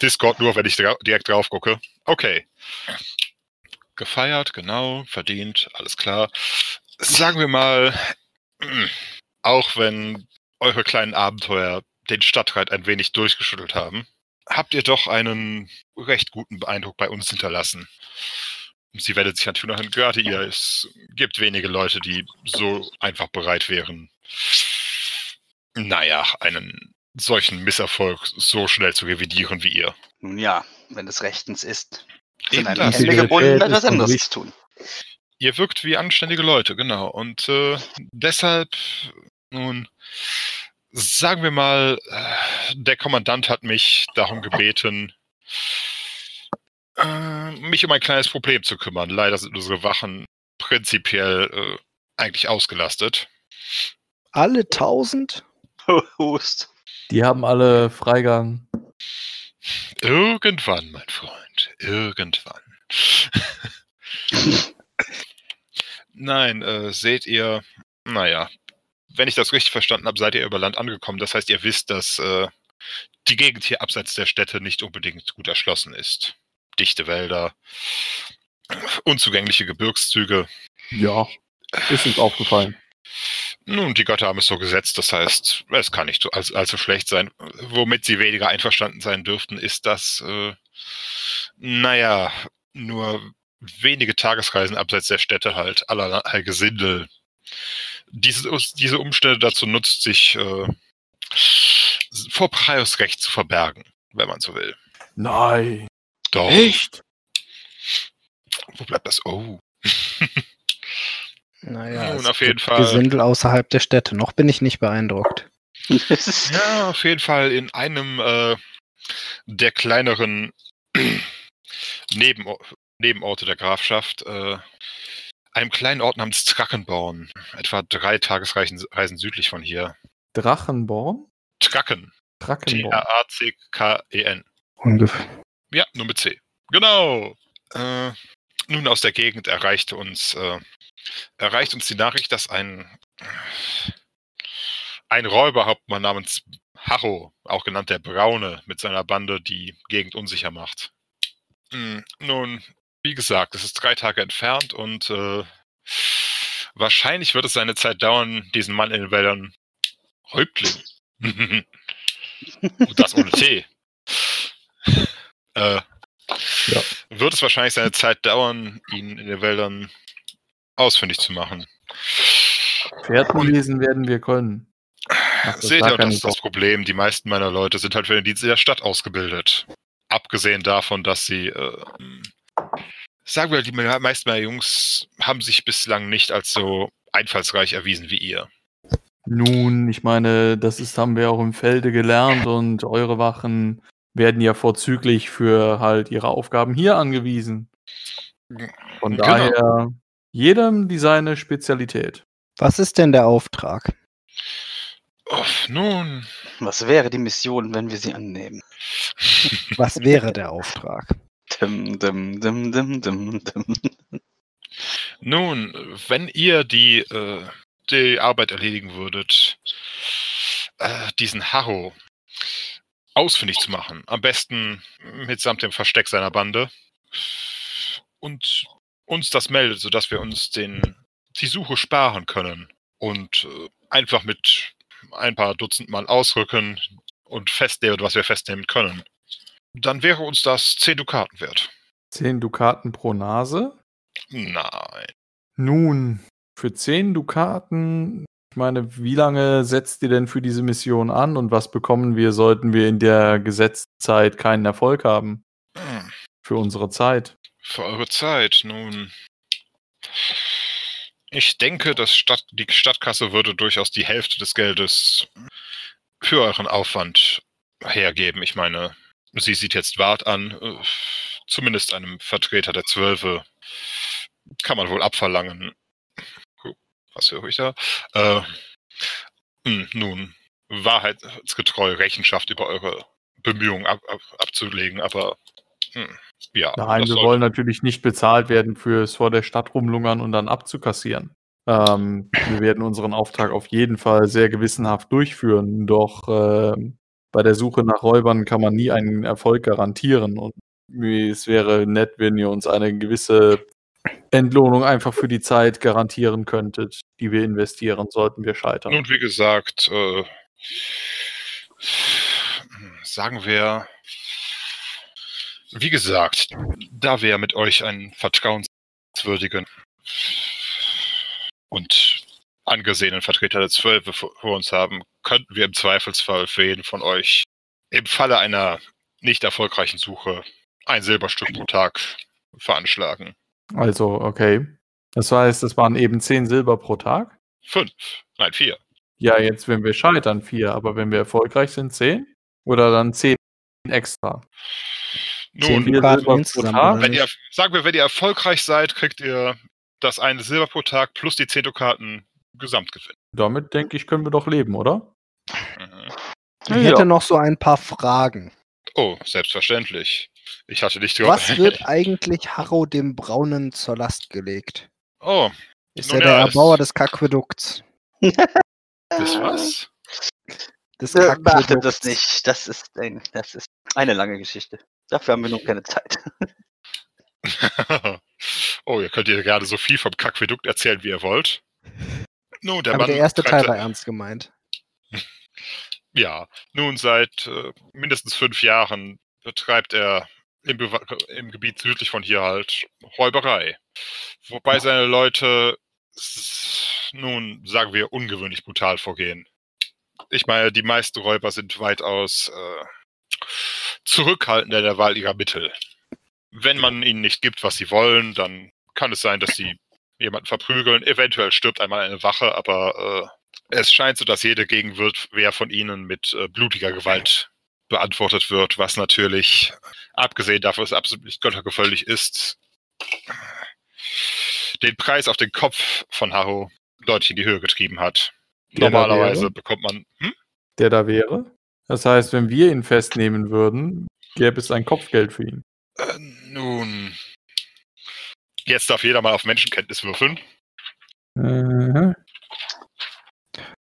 Discord 0.01 0.39
nur, 0.39 0.55
wenn 0.55 0.67
ich 0.67 0.77
direkt 0.77 1.29
drauf 1.29 1.51
gucke. 1.51 1.81
Okay. 2.05 2.47
Gefeiert, 3.97 4.53
genau, 4.53 5.05
verdient, 5.09 5.69
alles 5.73 5.97
klar. 5.97 6.31
Sagen 6.99 7.39
wir 7.39 7.49
mal, 7.49 7.99
auch 9.43 9.77
wenn 9.77 10.27
eure 10.61 10.85
kleinen 10.85 11.15
Abenteuer 11.15 11.83
den 12.11 12.23
Stadtrat 12.23 12.73
ein 12.73 12.87
wenig 12.87 13.13
durchgeschüttelt 13.13 13.75
haben, 13.75 14.07
habt 14.49 14.75
ihr 14.75 14.83
doch 14.83 15.07
einen 15.07 15.71
recht 15.97 16.31
guten 16.31 16.63
Eindruck 16.65 16.97
bei 16.97 17.09
uns 17.09 17.29
hinterlassen. 17.31 17.89
Sie 18.95 19.15
wendet 19.15 19.37
sich 19.37 19.47
natürlich 19.47 19.77
noch 19.77 19.85
an 19.85 19.91
gerade 19.91 20.21
ihr. 20.21 20.41
Es 20.41 20.89
gibt 21.15 21.39
wenige 21.39 21.69
Leute, 21.69 22.01
die 22.01 22.25
so 22.45 22.91
einfach 23.01 23.29
bereit 23.29 23.69
wären, 23.69 24.11
naja, 25.75 26.27
einen 26.41 26.95
solchen 27.15 27.63
Misserfolg 27.63 28.21
so 28.37 28.67
schnell 28.67 28.95
zu 28.95 29.07
revidieren 29.07 29.63
wie 29.63 29.69
ihr. 29.69 29.95
Nun 30.21 30.39
ja, 30.39 30.65
wenn 30.91 31.07
es 31.07 31.23
rechtens 31.23 31.65
ist. 31.65 32.07
Sind 32.51 32.67
an 32.67 32.77
das. 32.77 33.01
Ende 33.01 33.17
gebunden, 33.17 33.61
etwas 33.61 33.85
anderes 33.85 34.17
zu 34.17 34.31
tun. 34.31 34.53
Ihr 35.39 35.57
wirkt 35.57 35.85
wie 35.85 35.97
anständige 35.97 36.43
Leute, 36.43 36.75
genau. 36.75 37.09
Und 37.09 37.49
äh, 37.49 37.79
deshalb, 38.13 38.71
nun, 39.51 39.89
sagen 40.91 41.43
wir 41.43 41.53
mal, 41.53 41.99
äh, 42.11 42.75
der 42.75 42.97
Kommandant 42.97 43.49
hat 43.49 43.63
mich 43.63 44.07
darum 44.15 44.43
gebeten, 44.43 45.13
äh, 46.97 47.51
mich 47.53 47.85
um 47.85 47.93
ein 47.93 48.01
kleines 48.01 48.29
Problem 48.29 48.65
zu 48.65 48.77
kümmern. 48.77 49.11
Leider 49.11 49.39
sind 49.39 49.55
unsere 49.55 49.85
Wachen 49.85 50.27
prinzipiell 50.59 51.49
äh, 51.53 51.79
eigentlich 52.17 52.49
ausgelastet. 52.49 53.29
Alle 54.33 54.69
tausend? 54.69 55.45
Hust. 56.19 56.69
Die 57.11 57.23
haben 57.23 57.45
alle 57.45 57.91
Freigang. 57.91 58.69
Irgendwann, 60.01 60.91
mein 60.91 61.09
Freund, 61.09 61.75
irgendwann. 61.79 62.61
Nein, 66.21 66.63
äh, 66.63 66.93
seht 66.93 67.27
ihr, 67.27 67.63
naja, 68.05 68.51
wenn 69.09 69.29
ich 69.29 69.37
das 69.37 69.53
richtig 69.53 69.71
verstanden 69.71 70.07
habe, 70.07 70.19
seid 70.19 70.35
ihr 70.35 70.45
über 70.45 70.59
Land 70.59 70.77
angekommen. 70.77 71.19
Das 71.19 71.35
heißt, 71.35 71.49
ihr 71.49 71.63
wisst, 71.63 71.91
dass 71.91 72.19
äh, 72.19 72.49
die 73.29 73.37
Gegend 73.37 73.65
hier 73.65 73.83
abseits 73.83 74.15
der 74.15 74.27
Städte 74.27 74.61
nicht 74.61 74.83
unbedingt 74.83 75.33
gut 75.35 75.47
erschlossen 75.47 75.95
ist. 75.95 76.35
Dichte 76.79 77.07
Wälder, 77.07 77.55
unzugängliche 79.05 79.65
Gebirgszüge. 79.65 80.49
Ja. 80.91 81.29
Ist 81.91 82.07
uns 82.07 82.19
aufgefallen. 82.19 82.77
Nun, 83.65 83.95
die 83.95 84.05
Götter 84.05 84.27
haben 84.27 84.39
es 84.39 84.47
so 84.47 84.59
gesetzt, 84.59 84.99
das 84.99 85.13
heißt, 85.13 85.67
es 85.71 85.93
kann 85.93 86.07
nicht 86.07 86.23
so 86.23 86.31
all, 86.31 86.45
allzu 86.55 86.79
schlecht 86.79 87.09
sein. 87.09 87.31
Womit 87.39 88.05
sie 88.05 88.19
weniger 88.19 88.49
einverstanden 88.49 89.01
sein 89.01 89.25
dürften, 89.25 89.59
ist, 89.59 89.87
dass, 89.87 90.23
äh, 90.27 90.55
naja, 91.57 92.33
nur 92.73 93.35
wenige 93.61 94.15
Tagesreisen 94.15 94.77
abseits 94.77 95.09
der 95.09 95.19
Städte 95.19 95.55
halt 95.55 95.89
allerlei 95.89 96.43
Gesindel 96.43 97.09
diese, 98.11 98.51
diese 98.77 98.99
Umstände 98.99 99.39
dazu 99.39 99.67
nutzt, 99.67 100.03
sich 100.03 100.37
äh, 100.37 100.67
vor 102.31 102.51
Preisrecht 102.51 103.21
zu 103.21 103.31
verbergen, 103.31 103.85
wenn 104.13 104.29
man 104.29 104.41
so 104.41 104.55
will. 104.55 104.75
Nein. 105.15 105.89
Doch. 106.31 106.51
Echt? 106.51 107.03
Wo 108.77 108.85
bleibt 108.85 109.07
das? 109.07 109.25
Oh. 109.25 109.59
Naja, 111.61 112.11
Nun, 112.11 112.21
es 112.21 112.27
auf 112.27 112.41
jeden 112.41 112.53
gibt 112.53 112.63
Fall. 112.63 112.79
Gesindel 112.79 113.21
außerhalb 113.21 113.69
der 113.69 113.81
Städte. 113.81 114.17
Noch 114.17 114.31
bin 114.31 114.49
ich 114.49 114.63
nicht 114.63 114.79
beeindruckt. 114.79 115.51
Ja, 115.89 116.91
auf 116.91 117.03
jeden 117.03 117.19
Fall 117.19 117.51
in 117.51 117.73
einem 117.75 118.21
äh, 118.21 118.57
der 119.47 119.73
kleineren 119.73 120.53
Nebeno 122.15 122.59
Nebenorte 122.99 123.47
der 123.47 123.57
Grafschaft, 123.57 124.23
äh, 124.23 124.59
einem 125.53 125.71
kleinen 125.71 126.01
Ort 126.01 126.17
namens 126.17 126.45
Trackenborn, 126.45 127.31
etwa 127.57 127.83
drei 127.83 128.19
Tagesreisen 128.19 128.85
Reisen 128.93 129.19
südlich 129.19 129.49
von 129.49 129.63
hier. 129.63 129.97
Drachenborn? 130.35 131.27
Tracken. 131.61 132.13
Drachenborn. 132.39 132.91
T-R-A-C-K-E-N. 132.91 134.45
Ungefähr. 134.77 135.45
Ja, 135.73 135.85
nur 135.95 136.07
mit 136.07 136.19
C. 136.19 136.41
Genau. 136.71 137.35
Äh, 137.75 138.13
nun 138.69 138.87
aus 138.87 139.01
der 139.01 139.13
Gegend 139.13 139.49
erreichte 139.49 139.97
uns, 139.97 140.35
äh, 140.35 140.61
erreicht 141.39 141.75
uns 141.75 141.87
die 141.87 141.95
Nachricht, 141.95 142.33
dass 142.33 142.49
ein, 142.49 142.89
ein 145.09 145.27
Räuberhauptmann 145.27 146.03
namens 146.03 146.43
Harro, 146.77 147.33
auch 147.45 147.65
genannt 147.65 147.91
der 147.91 147.99
Braune, 147.99 148.63
mit 148.67 148.81
seiner 148.81 149.05
Bande 149.05 149.41
die 149.41 149.77
Gegend 149.89 150.15
unsicher 150.15 150.51
macht. 150.51 150.93
Hm, 151.73 152.05
nun, 152.21 152.63
wie 153.03 153.15
gesagt, 153.15 153.55
es 153.55 153.65
ist 153.65 153.75
drei 153.75 153.95
Tage 153.95 154.23
entfernt 154.23 154.75
und 154.75 155.11
äh, 155.11 155.45
wahrscheinlich 156.75 157.35
wird 157.35 157.45
es 157.45 157.53
seine 157.53 157.75
Zeit 157.75 158.03
dauern, 158.03 158.49
diesen 158.55 158.75
Mann 158.75 158.91
in 158.91 159.03
den 159.03 159.11
Wäldern 159.11 159.55
Häuptling. 160.33 160.75
Und 162.61 163.01
das 163.01 163.15
ohne 163.15 163.31
T. 163.31 163.65
Äh, 165.55 165.81
Ja. 166.67 166.83
Wird 167.11 167.35
es 167.35 167.43
wahrscheinlich 167.43 167.75
seine 167.75 167.93
Zeit 167.93 168.25
dauern, 168.27 168.81
ihn 168.93 169.19
in 169.19 169.27
den 169.27 169.41
Wäldern 169.41 169.91
ausfindig 170.77 171.19
zu 171.19 171.33
machen. 171.33 171.67
Pferden 173.05 173.43
lesen 173.43 173.81
werden 173.81 174.07
wir 174.07 174.21
können. 174.21 174.73
Seht 175.61 175.85
ihr, 175.85 175.93
und 175.93 176.01
das 176.01 176.15
ist 176.15 176.25
das. 176.25 176.37
Problem. 176.37 176.85
Die 176.85 176.93
meisten 176.93 177.31
meiner 177.31 177.51
Leute 177.51 177.79
sind 177.79 177.95
halt 177.95 178.07
für 178.07 178.15
den 178.15 178.25
Dienst 178.25 178.43
in 178.43 178.51
der 178.51 178.57
Stadt 178.57 178.83
ausgebildet. 178.83 179.67
Abgesehen 180.09 180.63
davon, 180.63 181.03
dass 181.03 181.27
sie 181.27 181.49
äh, 181.49 181.85
sagen 183.25 183.53
wir, 183.53 183.63
die 183.63 183.73
me- 183.73 183.99
meisten 184.01 184.29
meiner 184.29 184.43
Jungs 184.43 185.09
haben 185.21 185.41
sich 185.41 185.65
bislang 185.65 186.09
nicht 186.09 186.33
als 186.33 186.53
so 186.53 186.89
einfallsreich 187.13 187.73
erwiesen 187.75 188.11
wie 188.11 188.19
ihr. 188.19 188.49
Nun, 189.27 189.89
ich 189.91 190.03
meine, 190.03 190.57
das 190.57 190.81
ist, 190.81 190.97
haben 190.97 191.17
wir 191.17 191.31
auch 191.31 191.41
im 191.41 191.53
Felde 191.53 191.93
gelernt 191.93 192.47
und 192.47 192.85
eure 192.85 193.19
Wachen 193.19 193.83
werden 194.15 194.41
ja 194.41 194.55
vorzüglich 194.55 195.31
für 195.31 195.81
halt 195.81 196.11
ihre 196.11 196.29
Aufgaben 196.29 196.75
hier 196.75 196.97
angewiesen. 196.97 197.69
Von 199.01 199.13
Genau. 199.17 199.23
daher, 199.25 199.89
jedem 200.33 200.89
die 200.89 200.99
seine 200.99 201.37
Spezialität. 201.37 202.25
Was 202.59 202.79
ist 202.79 202.99
denn 202.99 203.13
der 203.13 203.27
Auftrag? 203.27 203.95
Oh, 205.31 205.45
nun, 205.69 206.27
Was 206.61 206.87
wäre 206.89 207.11
die 207.11 207.19
Mission, 207.19 207.75
wenn 207.75 207.91
wir 207.91 207.99
sie 207.99 208.15
annehmen? 208.15 208.63
Was 209.77 210.01
wäre 210.01 210.33
der 210.33 210.51
Auftrag? 210.51 211.07
Dim, 211.61 211.99
dim, 211.99 212.41
dim, 212.41 212.73
dim, 212.73 213.01
dim, 213.01 213.45
dim. 213.45 213.77
nun, 215.21 215.75
wenn 216.09 216.29
ihr 216.29 216.65
die, 216.65 217.01
äh, 217.01 217.45
die 217.91 218.21
Arbeit 218.21 218.53
erledigen 218.53 218.95
würdet, 218.95 219.59
äh, 220.79 221.09
diesen 221.19 221.53
Harro 221.53 221.93
ausfindig 223.15 223.59
zu 223.59 223.71
machen, 223.71 224.05
am 224.07 224.21
besten 224.21 224.83
mitsamt 225.27 225.63
dem 225.63 225.73
Versteck 225.73 226.09
seiner 226.09 226.31
Bande 226.31 226.71
und 228.21 228.65
uns 229.05 229.31
das 229.31 229.51
meldet, 229.51 229.81
sodass 229.81 230.11
wir 230.11 230.21
uns 230.21 230.51
den, 230.51 230.95
die 231.41 231.47
Suche 231.47 231.77
sparen 231.77 232.27
können 232.27 232.69
und 232.99 233.45
äh, 233.45 233.69
einfach 233.91 234.23
mit 234.23 234.75
ein 235.13 235.35
paar 235.35 235.55
Dutzend 235.55 235.89
Mann 235.89 236.07
ausrücken 236.07 236.81
und 237.25 237.51
festnehmen, 237.51 238.01
was 238.01 238.15
wir 238.15 238.25
festnehmen 238.25 238.67
können. 238.67 239.03
Dann 239.81 240.03
wäre 240.03 240.23
uns 240.23 240.43
das 240.43 240.77
10 240.77 240.97
Dukaten 240.97 241.41
wert. 241.41 241.71
Zehn 242.11 242.41
Dukaten 242.41 242.93
pro 242.93 243.13
Nase. 243.13 243.79
Nein. 244.29 245.07
Nun, 245.57 246.21
für 246.59 246.73
10 246.73 247.15
Dukaten, 247.15 248.25
ich 248.51 248.57
meine, 248.57 248.97
wie 248.97 249.15
lange 249.15 249.65
setzt 249.65 250.03
ihr 250.03 250.09
denn 250.09 250.27
für 250.27 250.41
diese 250.43 250.63
Mission 250.63 251.11
an 251.11 251.37
und 251.37 251.51
was 251.51 251.71
bekommen 251.71 252.17
wir, 252.17 252.33
sollten 252.33 252.73
wir 252.73 252.89
in 252.89 252.99
der 252.99 253.39
gesetzten 253.39 253.93
Zeit 254.01 254.39
keinen 254.39 254.65
Erfolg 254.65 255.05
haben? 255.05 255.45
Hm, 255.77 256.11
Für 256.43 256.57
unsere 256.57 256.89
Zeit. 256.89 257.37
Für 257.63 257.85
eure 257.85 258.09
Zeit, 258.09 258.63
nun. 258.65 259.13
Ich 261.31 261.59
denke, 261.59 261.95
dass 261.95 262.17
Stadt, 262.17 262.45
die 262.53 262.67
Stadtkasse 262.71 263.33
würde 263.33 263.55
durchaus 263.55 263.91
die 263.91 264.07
Hälfte 264.07 264.39
des 264.39 264.55
Geldes 264.55 265.29
für 266.23 266.41
euren 266.41 266.67
Aufwand 266.67 267.43
hergeben. 267.85 268.43
Ich 268.43 268.55
meine, 268.55 268.97
sie 269.33 269.55
sieht 269.55 269.75
jetzt 269.75 269.99
Wart 269.99 270.27
an. 270.27 270.53
äh, 270.61 270.83
Zumindest 271.47 271.95
einem 271.95 272.21
Vertreter 272.21 272.73
der 272.73 272.85
Zwölfe 272.85 273.43
kann 274.63 274.77
man 274.77 274.89
wohl 274.91 275.03
abverlangen. 275.03 275.73
Was 277.15 277.33
höre 277.33 277.45
ich 277.45 277.57
da? 277.57 277.75
Äh, 278.13 278.43
hm, 279.67 279.89
nun, 279.95 280.35
wahrheitsgetreu 280.69 281.95
Rechenschaft 281.95 282.51
über 282.51 282.67
eure 282.67 283.05
Bemühungen 283.43 283.87
ab, 283.87 284.01
ab, 284.09 284.21
abzulegen, 284.39 285.01
aber 285.01 285.37
hm, 285.93 286.19
ja. 286.55 286.75
Nein, 286.77 287.07
wir 287.07 287.17
wollen 287.17 287.41
natürlich 287.41 287.83
nicht 287.83 288.03
bezahlt 288.03 288.49
werden 288.49 288.77
fürs 288.77 289.17
vor 289.17 289.31
der 289.31 289.43
Stadt 289.43 289.75
rumlungern 289.75 290.21
und 290.21 290.33
dann 290.33 290.49
abzukassieren. 290.49 291.35
Ähm, 291.67 292.31
wir 292.49 292.61
werden 292.61 292.83
unseren 292.83 293.15
Auftrag 293.15 293.51
auf 293.51 293.67
jeden 293.69 293.99
Fall 293.99 294.27
sehr 294.29 294.49
gewissenhaft 294.49 295.13
durchführen, 295.13 295.87
doch 295.87 296.29
ähm, 296.29 296.98
bei 297.33 297.43
der 297.43 297.55
Suche 297.55 297.85
nach 297.85 298.03
Räubern 298.03 298.45
kann 298.45 298.61
man 298.61 298.75
nie 298.75 298.91
einen 298.91 299.25
Erfolg 299.25 299.65
garantieren. 299.65 300.39
Und 300.39 300.55
es 300.91 301.47
wäre 301.47 301.87
nett, 301.87 302.15
wenn 302.17 302.39
ihr 302.39 302.51
uns 302.51 302.67
eine 302.67 302.97
gewisse 302.97 303.67
Entlohnung 304.31 304.85
einfach 304.85 305.13
für 305.15 305.29
die 305.29 305.41
Zeit 305.41 305.81
garantieren 305.81 306.45
könntet, 306.45 307.01
die 307.21 307.33
wir 307.33 307.45
investieren, 307.45 308.09
sollten 308.11 308.45
wir 308.45 308.55
scheitern. 308.55 308.93
Nun, 308.93 309.09
wie 309.09 309.19
gesagt, 309.19 309.91
äh, 309.93 310.25
sagen 313.03 313.45
wir, 313.45 313.87
wie 315.73 315.91
gesagt, 315.91 316.49
da 316.91 317.21
wir 317.21 317.39
mit 317.39 317.55
euch 317.55 317.85
einen 317.85 318.13
vertrauenswürdigen 318.15 319.67
und 321.69 322.18
angesehenen 322.69 323.23
Vertreter 323.23 323.61
der 323.61 323.69
Zwölfe 323.69 324.13
vor 324.13 324.35
uns 324.45 324.73
haben, 324.73 325.03
könnten 325.23 325.55
wir 325.55 325.65
im 325.65 325.75
Zweifelsfall 325.75 326.47
für 326.47 326.65
jeden 326.65 326.85
von 326.85 327.03
euch 327.03 327.45
im 327.91 328.07
Falle 328.07 328.39
einer 328.39 328.79
nicht 329.21 329.45
erfolgreichen 329.45 329.99
Suche 329.99 330.45
ein 330.87 331.03
Silberstück 331.03 331.53
pro 331.53 331.65
Tag 331.65 332.01
veranschlagen. 332.59 333.35
Also, 333.75 334.21
okay. 334.21 334.67
Das 335.13 335.33
heißt, 335.33 335.63
es 335.63 335.77
waren 335.77 335.97
eben 335.97 336.21
10 336.21 336.47
Silber 336.47 336.77
pro 336.77 336.97
Tag? 336.97 337.39
Fünf, 337.65 337.93
nein, 338.39 338.53
vier. 338.53 338.79
Ja, 339.19 339.41
jetzt, 339.41 339.69
wenn 339.69 339.83
wir 339.83 339.93
scheitern, 339.93 340.43
vier, 340.43 340.73
aber 340.73 340.97
wenn 340.97 341.11
wir 341.11 341.19
erfolgreich 341.19 341.71
sind, 341.71 341.93
zehn? 341.93 342.27
Oder 342.65 342.91
dann 342.91 343.13
zehn 343.13 343.37
extra? 343.89 344.41
Zehn 345.61 345.83
Nun, 345.85 346.03
Wenn 346.03 347.13
ihr, 347.13 347.27
sagen 347.51 347.75
wir, 347.75 347.85
wenn 347.85 347.95
ihr 347.95 348.03
erfolgreich 348.03 348.63
seid, 348.63 348.95
kriegt 348.95 349.21
ihr 349.21 349.59
das 350.01 350.21
eine 350.21 350.43
Silber 350.43 350.69
pro 350.69 350.83
Tag 350.83 351.15
plus 351.15 351.35
die 351.35 351.49
10 351.49 351.65
Dukaten 351.65 352.28
Gesamtgewinn. 352.59 353.15
Damit, 353.33 353.73
denke 353.75 353.97
ich, 353.97 354.07
können 354.07 354.25
wir 354.25 354.31
doch 354.31 354.47
leben, 354.47 354.75
oder? 354.75 355.13
Mhm. 355.79 356.11
Ich 356.69 356.75
hätte 356.85 357.05
noch 357.07 357.23
so 357.23 357.37
ein 357.37 357.57
paar 357.57 357.77
Fragen. 357.77 358.53
Oh, 358.95 359.17
selbstverständlich. 359.25 360.29
Ich 360.67 360.83
hatte 360.83 360.99
nicht 361.01 361.19
Was 361.21 361.57
wird 361.57 361.81
eigentlich 361.89 362.57
Harrow 362.57 362.87
dem 362.87 363.15
Braunen 363.17 363.73
zur 363.73 363.97
Last 363.97 364.29
gelegt? 364.31 364.89
Oh, 365.21 365.51
Ist 365.95 366.13
er 366.13 366.21
der 366.21 366.31
ja, 366.33 366.41
es- 366.47 366.55
Erbauer 366.55 366.77
des 366.79 366.95
Aquädukts? 366.95 367.83
das 368.21 369.39
was? 369.41 369.89
Des 371.01 371.15
Äh, 371.15 371.37
Beachtet 371.41 371.85
das 371.85 372.03
nicht. 372.05 372.47
Das 372.47 372.67
ist, 372.69 372.91
ein, 372.99 373.23
das 373.33 373.55
ist 373.55 373.67
eine 373.95 374.15
lange 374.15 374.37
Geschichte. 374.39 374.79
Dafür 375.09 375.33
haben 375.33 375.43
wir 375.43 375.51
noch 375.51 375.65
keine 375.65 375.83
Zeit. 375.85 376.19
oh, 378.87 379.01
ihr 379.01 379.09
könnt 379.09 379.29
ihr 379.29 379.43
gerade 379.43 379.65
so 379.65 379.77
viel 379.77 379.97
vom 379.99 380.13
Kackvedukt 380.13 380.67
erzählen, 380.67 381.03
wie 381.03 381.09
ihr 381.09 381.23
wollt. 381.23 381.63
Nun, 382.63 382.83
der 382.83 382.95
Aber 382.95 383.05
Mann 383.05 383.11
der 383.11 383.19
erste 383.19 383.43
Teil 383.43 383.67
war 383.67 383.77
ernst 383.77 384.05
gemeint. 384.05 384.53
Ja, 386.15 386.49
nun 386.73 386.97
seit 386.97 387.47
äh, 387.47 387.73
mindestens 387.93 388.35
fünf 388.35 388.63
Jahren 388.63 389.21
betreibt 389.45 389.93
er 389.93 390.29
im, 390.63 390.79
im 391.29 391.51
Gebiet 391.51 391.79
südlich 391.79 392.11
von 392.11 392.23
hier 392.23 392.41
halt 392.43 392.87
Räuberei. 393.19 393.77
Wobei 394.49 394.81
seine 394.81 395.05
Leute, 395.05 395.79
nun 397.13 397.63
sagen 397.65 397.93
wir, 397.93 398.13
ungewöhnlich 398.13 398.65
brutal 398.65 398.99
vorgehen. 398.99 399.47
Ich 400.31 400.47
meine, 400.47 400.73
die 400.73 400.83
meisten 400.83 401.21
Räuber 401.21 401.53
sind 401.53 401.79
weitaus 401.79 402.51
äh, 402.55 402.85
zurückhaltender 404.05 404.79
in 404.79 404.85
der 404.85 404.99
Wahl 404.99 405.17
ihrer 405.17 405.35
Mittel. 405.35 405.73
Wenn 406.51 406.79
man 406.79 407.03
ihnen 407.03 407.21
nicht 407.21 407.43
gibt, 407.43 407.63
was 407.63 407.77
sie 407.77 407.91
wollen, 407.91 408.35
dann 408.35 408.73
kann 408.95 409.13
es 409.13 409.21
sein, 409.21 409.41
dass 409.41 409.55
sie 409.55 409.79
jemanden 410.19 410.47
verprügeln. 410.47 411.03
Eventuell 411.03 411.53
stirbt 411.53 411.81
einmal 411.81 412.01
eine 412.01 412.23
Wache, 412.23 412.55
aber 412.55 413.31
äh, 413.71 413.77
es 413.79 413.93
scheint 413.93 414.19
so, 414.19 414.25
dass 414.25 414.43
jede 414.43 414.67
Gegenwehr 414.67 415.53
von 415.53 415.71
ihnen 415.71 416.05
mit 416.05 416.35
äh, 416.35 416.49
blutiger 416.49 416.93
Gewalt 416.93 417.51
beantwortet 417.89 418.51
wird, 418.51 418.79
was 418.79 418.97
natürlich, 418.97 419.73
abgesehen 420.15 420.61
davon, 420.61 420.83
dass 420.83 420.93
es 420.93 420.97
absolut 420.97 421.25
nicht 421.25 421.41
göttergefällig 421.41 422.07
ist, 422.07 422.59
den 424.83 424.97
Preis 424.97 425.29
auf 425.29 425.37
den 425.37 425.53
Kopf 425.53 426.05
von 426.11 426.33
Harrow 426.33 426.71
deutlich 427.07 427.31
in 427.31 427.37
die 427.37 427.45
Höhe 427.45 427.61
getrieben 427.61 428.01
hat. 428.01 428.33
Der 428.73 428.91
Normalerweise 428.91 429.51
bekommt 429.51 429.83
man. 429.83 430.05
Hm? 430.19 430.35
Der 430.79 430.91
da 430.91 431.07
wäre. 431.07 431.51
Das 431.87 432.05
heißt, 432.05 432.33
wenn 432.35 432.51
wir 432.51 432.71
ihn 432.71 432.83
festnehmen 432.83 433.51
würden, 433.51 434.07
gäbe 434.35 434.61
es 434.61 434.71
ein 434.71 434.85
Kopfgeld 434.85 435.33
für 435.33 435.45
ihn. 435.45 435.65
Äh, 435.97 436.19
nun. 436.51 437.15
Jetzt 438.69 438.91
darf 438.91 439.03
jeder 439.05 439.23
mal 439.23 439.33
auf 439.33 439.45
Menschenkenntnis 439.45 440.05
würfeln. 440.05 440.39
Mhm. 441.35 442.15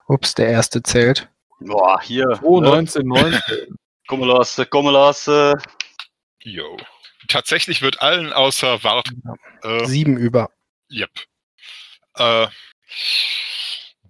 Ups, 0.07 0.35
der 0.35 0.49
erste 0.49 0.83
zählt. 0.83 1.29
Boah, 1.61 2.01
hier. 2.03 2.39
Oh, 2.43 2.61
ne? 2.61 2.73
1919. 2.73 3.77
Komm 4.07 4.23
los, 4.23 4.61
komm 4.71 4.87
los. 4.87 5.27
äh. 5.29 5.55
Jo. 6.43 6.77
Tatsächlich 7.29 7.83
wird 7.83 8.01
allen 8.01 8.33
außer 8.33 8.83
Wart. 8.85 9.11
Äh, 9.63 9.85
Sieben 9.85 10.17
über. 10.17 10.51
Yep. 10.91 11.11
Äh, 12.15 12.47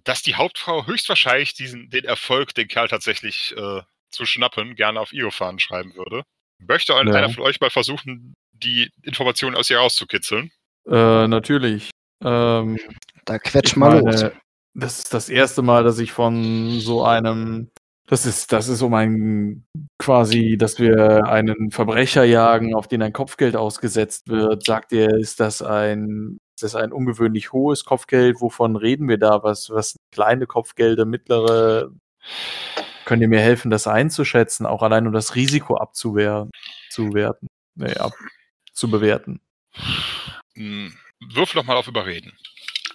dass 0.05 0.21
die 0.21 0.35
Hauptfrau 0.35 0.85
höchstwahrscheinlich 0.87 1.53
diesen, 1.53 1.89
den 1.89 2.05
Erfolg, 2.05 2.53
den 2.55 2.67
Kerl 2.69 2.87
tatsächlich 2.87 3.53
äh, 3.57 3.81
zu 4.09 4.25
schnappen, 4.25 4.75
gerne 4.75 4.99
auf 5.01 5.11
ihre 5.11 5.31
Fahnen 5.31 5.59
schreiben 5.59 5.95
würde. 5.95 6.23
Möchte 6.59 6.95
ein- 6.95 7.07
Ja. 7.07 7.15
einer 7.15 7.29
von 7.29 7.43
euch 7.43 7.59
mal 7.59 7.69
versuchen, 7.69 8.35
die 8.51 8.89
Informationen 9.03 9.55
aus 9.55 9.69
ihr 9.69 9.79
rauszukitzeln? 9.79 10.51
Äh, 10.89 11.27
natürlich. 11.27 11.91
Ähm, 12.23 12.77
Da 13.25 13.39
quetsch 13.39 13.75
mal 13.75 14.01
meine, 14.01 14.11
los. 14.11 14.31
Das 14.73 14.97
ist 14.99 15.13
das 15.13 15.29
erste 15.29 15.61
Mal, 15.61 15.83
dass 15.83 15.99
ich 15.99 16.11
von 16.11 16.79
so 16.79 17.03
einem 17.03 17.69
Das 18.07 18.25
ist, 18.25 18.51
das 18.51 18.67
ist 18.69 18.81
um 18.81 18.93
ein 18.95 19.65
quasi, 19.99 20.57
dass 20.57 20.79
wir 20.79 21.25
einen 21.25 21.71
Verbrecher 21.71 22.23
jagen, 22.23 22.73
auf 22.75 22.87
den 22.87 23.03
ein 23.03 23.13
Kopfgeld 23.13 23.55
ausgesetzt 23.55 24.29
wird. 24.29 24.65
Sagt 24.65 24.91
ihr, 24.93 25.09
ist 25.15 25.39
das 25.39 25.61
ein, 25.61 26.39
ist 26.55 26.63
das 26.63 26.75
ein 26.75 26.91
ungewöhnlich 26.91 27.51
hohes 27.53 27.85
Kopfgeld? 27.85 28.41
Wovon 28.41 28.75
reden 28.75 29.07
wir 29.07 29.17
da? 29.19 29.43
Was, 29.43 29.69
was 29.69 29.91
sind 29.91 30.01
kleine 30.11 30.47
Kopfgelder, 30.47 31.05
mittlere? 31.05 31.91
Könnt 33.05 33.21
ihr 33.21 33.27
mir 33.27 33.41
helfen, 33.41 33.71
das 33.71 33.87
einzuschätzen, 33.87 34.65
auch 34.65 34.81
allein 34.83 35.07
um 35.07 35.13
das 35.13 35.35
Risiko 35.35 35.77
abzuwehren, 35.77 36.49
zu 36.89 37.13
werten, 37.13 37.47
nee, 37.75 37.93
ab, 37.95 38.13
zu 38.73 38.89
bewerten? 38.89 39.39
Hm, 40.59 40.93
Würfel 41.33 41.61
doch 41.61 41.65
mal 41.65 41.77
auf 41.77 41.87
Überreden. 41.87 42.33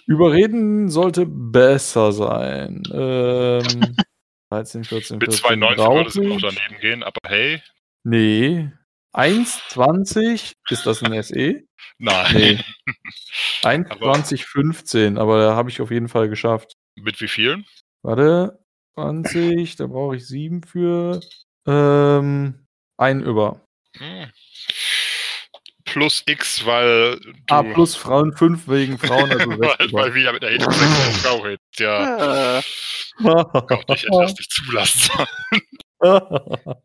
Überreden 0.05 0.89
sollte 0.89 1.25
besser 1.25 2.11
sein. 2.11 2.83
Ähm, 2.93 3.63
13, 4.51 4.83
14, 4.83 5.17
Mit 5.17 5.33
14. 5.33 5.59
92 5.59 5.75
brauche 5.77 5.95
würde 5.95 6.09
es 6.09 6.43
auch 6.43 6.49
daneben 6.55 6.79
gehen, 6.79 7.03
aber 7.03 7.19
hey, 7.27 7.61
Nee. 8.03 8.69
1,20 9.15 10.53
ist 10.69 10.85
das 10.85 11.01
ein 11.01 11.23
SE? 11.23 11.63
nein. 11.97 12.33
Nee. 12.35 12.59
1,2015, 13.63 15.17
aber 15.17 15.39
da 15.39 15.55
habe 15.55 15.71
ich 15.71 15.81
auf 15.81 15.89
jeden 15.89 16.07
Fall 16.07 16.29
geschafft. 16.29 16.73
Mit 16.95 17.19
wie 17.19 17.27
vielen? 17.27 17.65
Warte, 18.03 18.59
20, 18.93 19.75
da 19.77 19.87
brauche 19.87 20.17
ich 20.17 20.27
7 20.27 20.61
für. 20.61 21.19
Ähm, 21.65 22.67
ein 22.97 23.23
über. 23.23 23.65
Hm. 23.97 24.29
Plus 25.85 26.23
X, 26.25 26.65
weil 26.65 27.19
du, 27.19 27.33
Ah, 27.47 27.63
plus 27.63 27.95
Frauen 27.95 28.35
5 28.35 28.67
wegen 28.67 28.97
Frauen, 28.97 29.31
also 29.31 29.49
weil, 29.59 29.91
weil 29.91 30.13
wieder 30.15 30.33
mit 30.33 30.43
einer 30.43 30.53
heterosexuellen 30.53 31.13
Frau 31.13 31.37
redet. 31.37 31.61
Ja, 31.77 32.61
Gott, 33.21 33.85
ich 33.89 34.03
hätte 34.03 34.17
das 34.19 34.33
nicht 34.33 34.51
zulassen 34.51 35.11
sollen. 35.15 35.27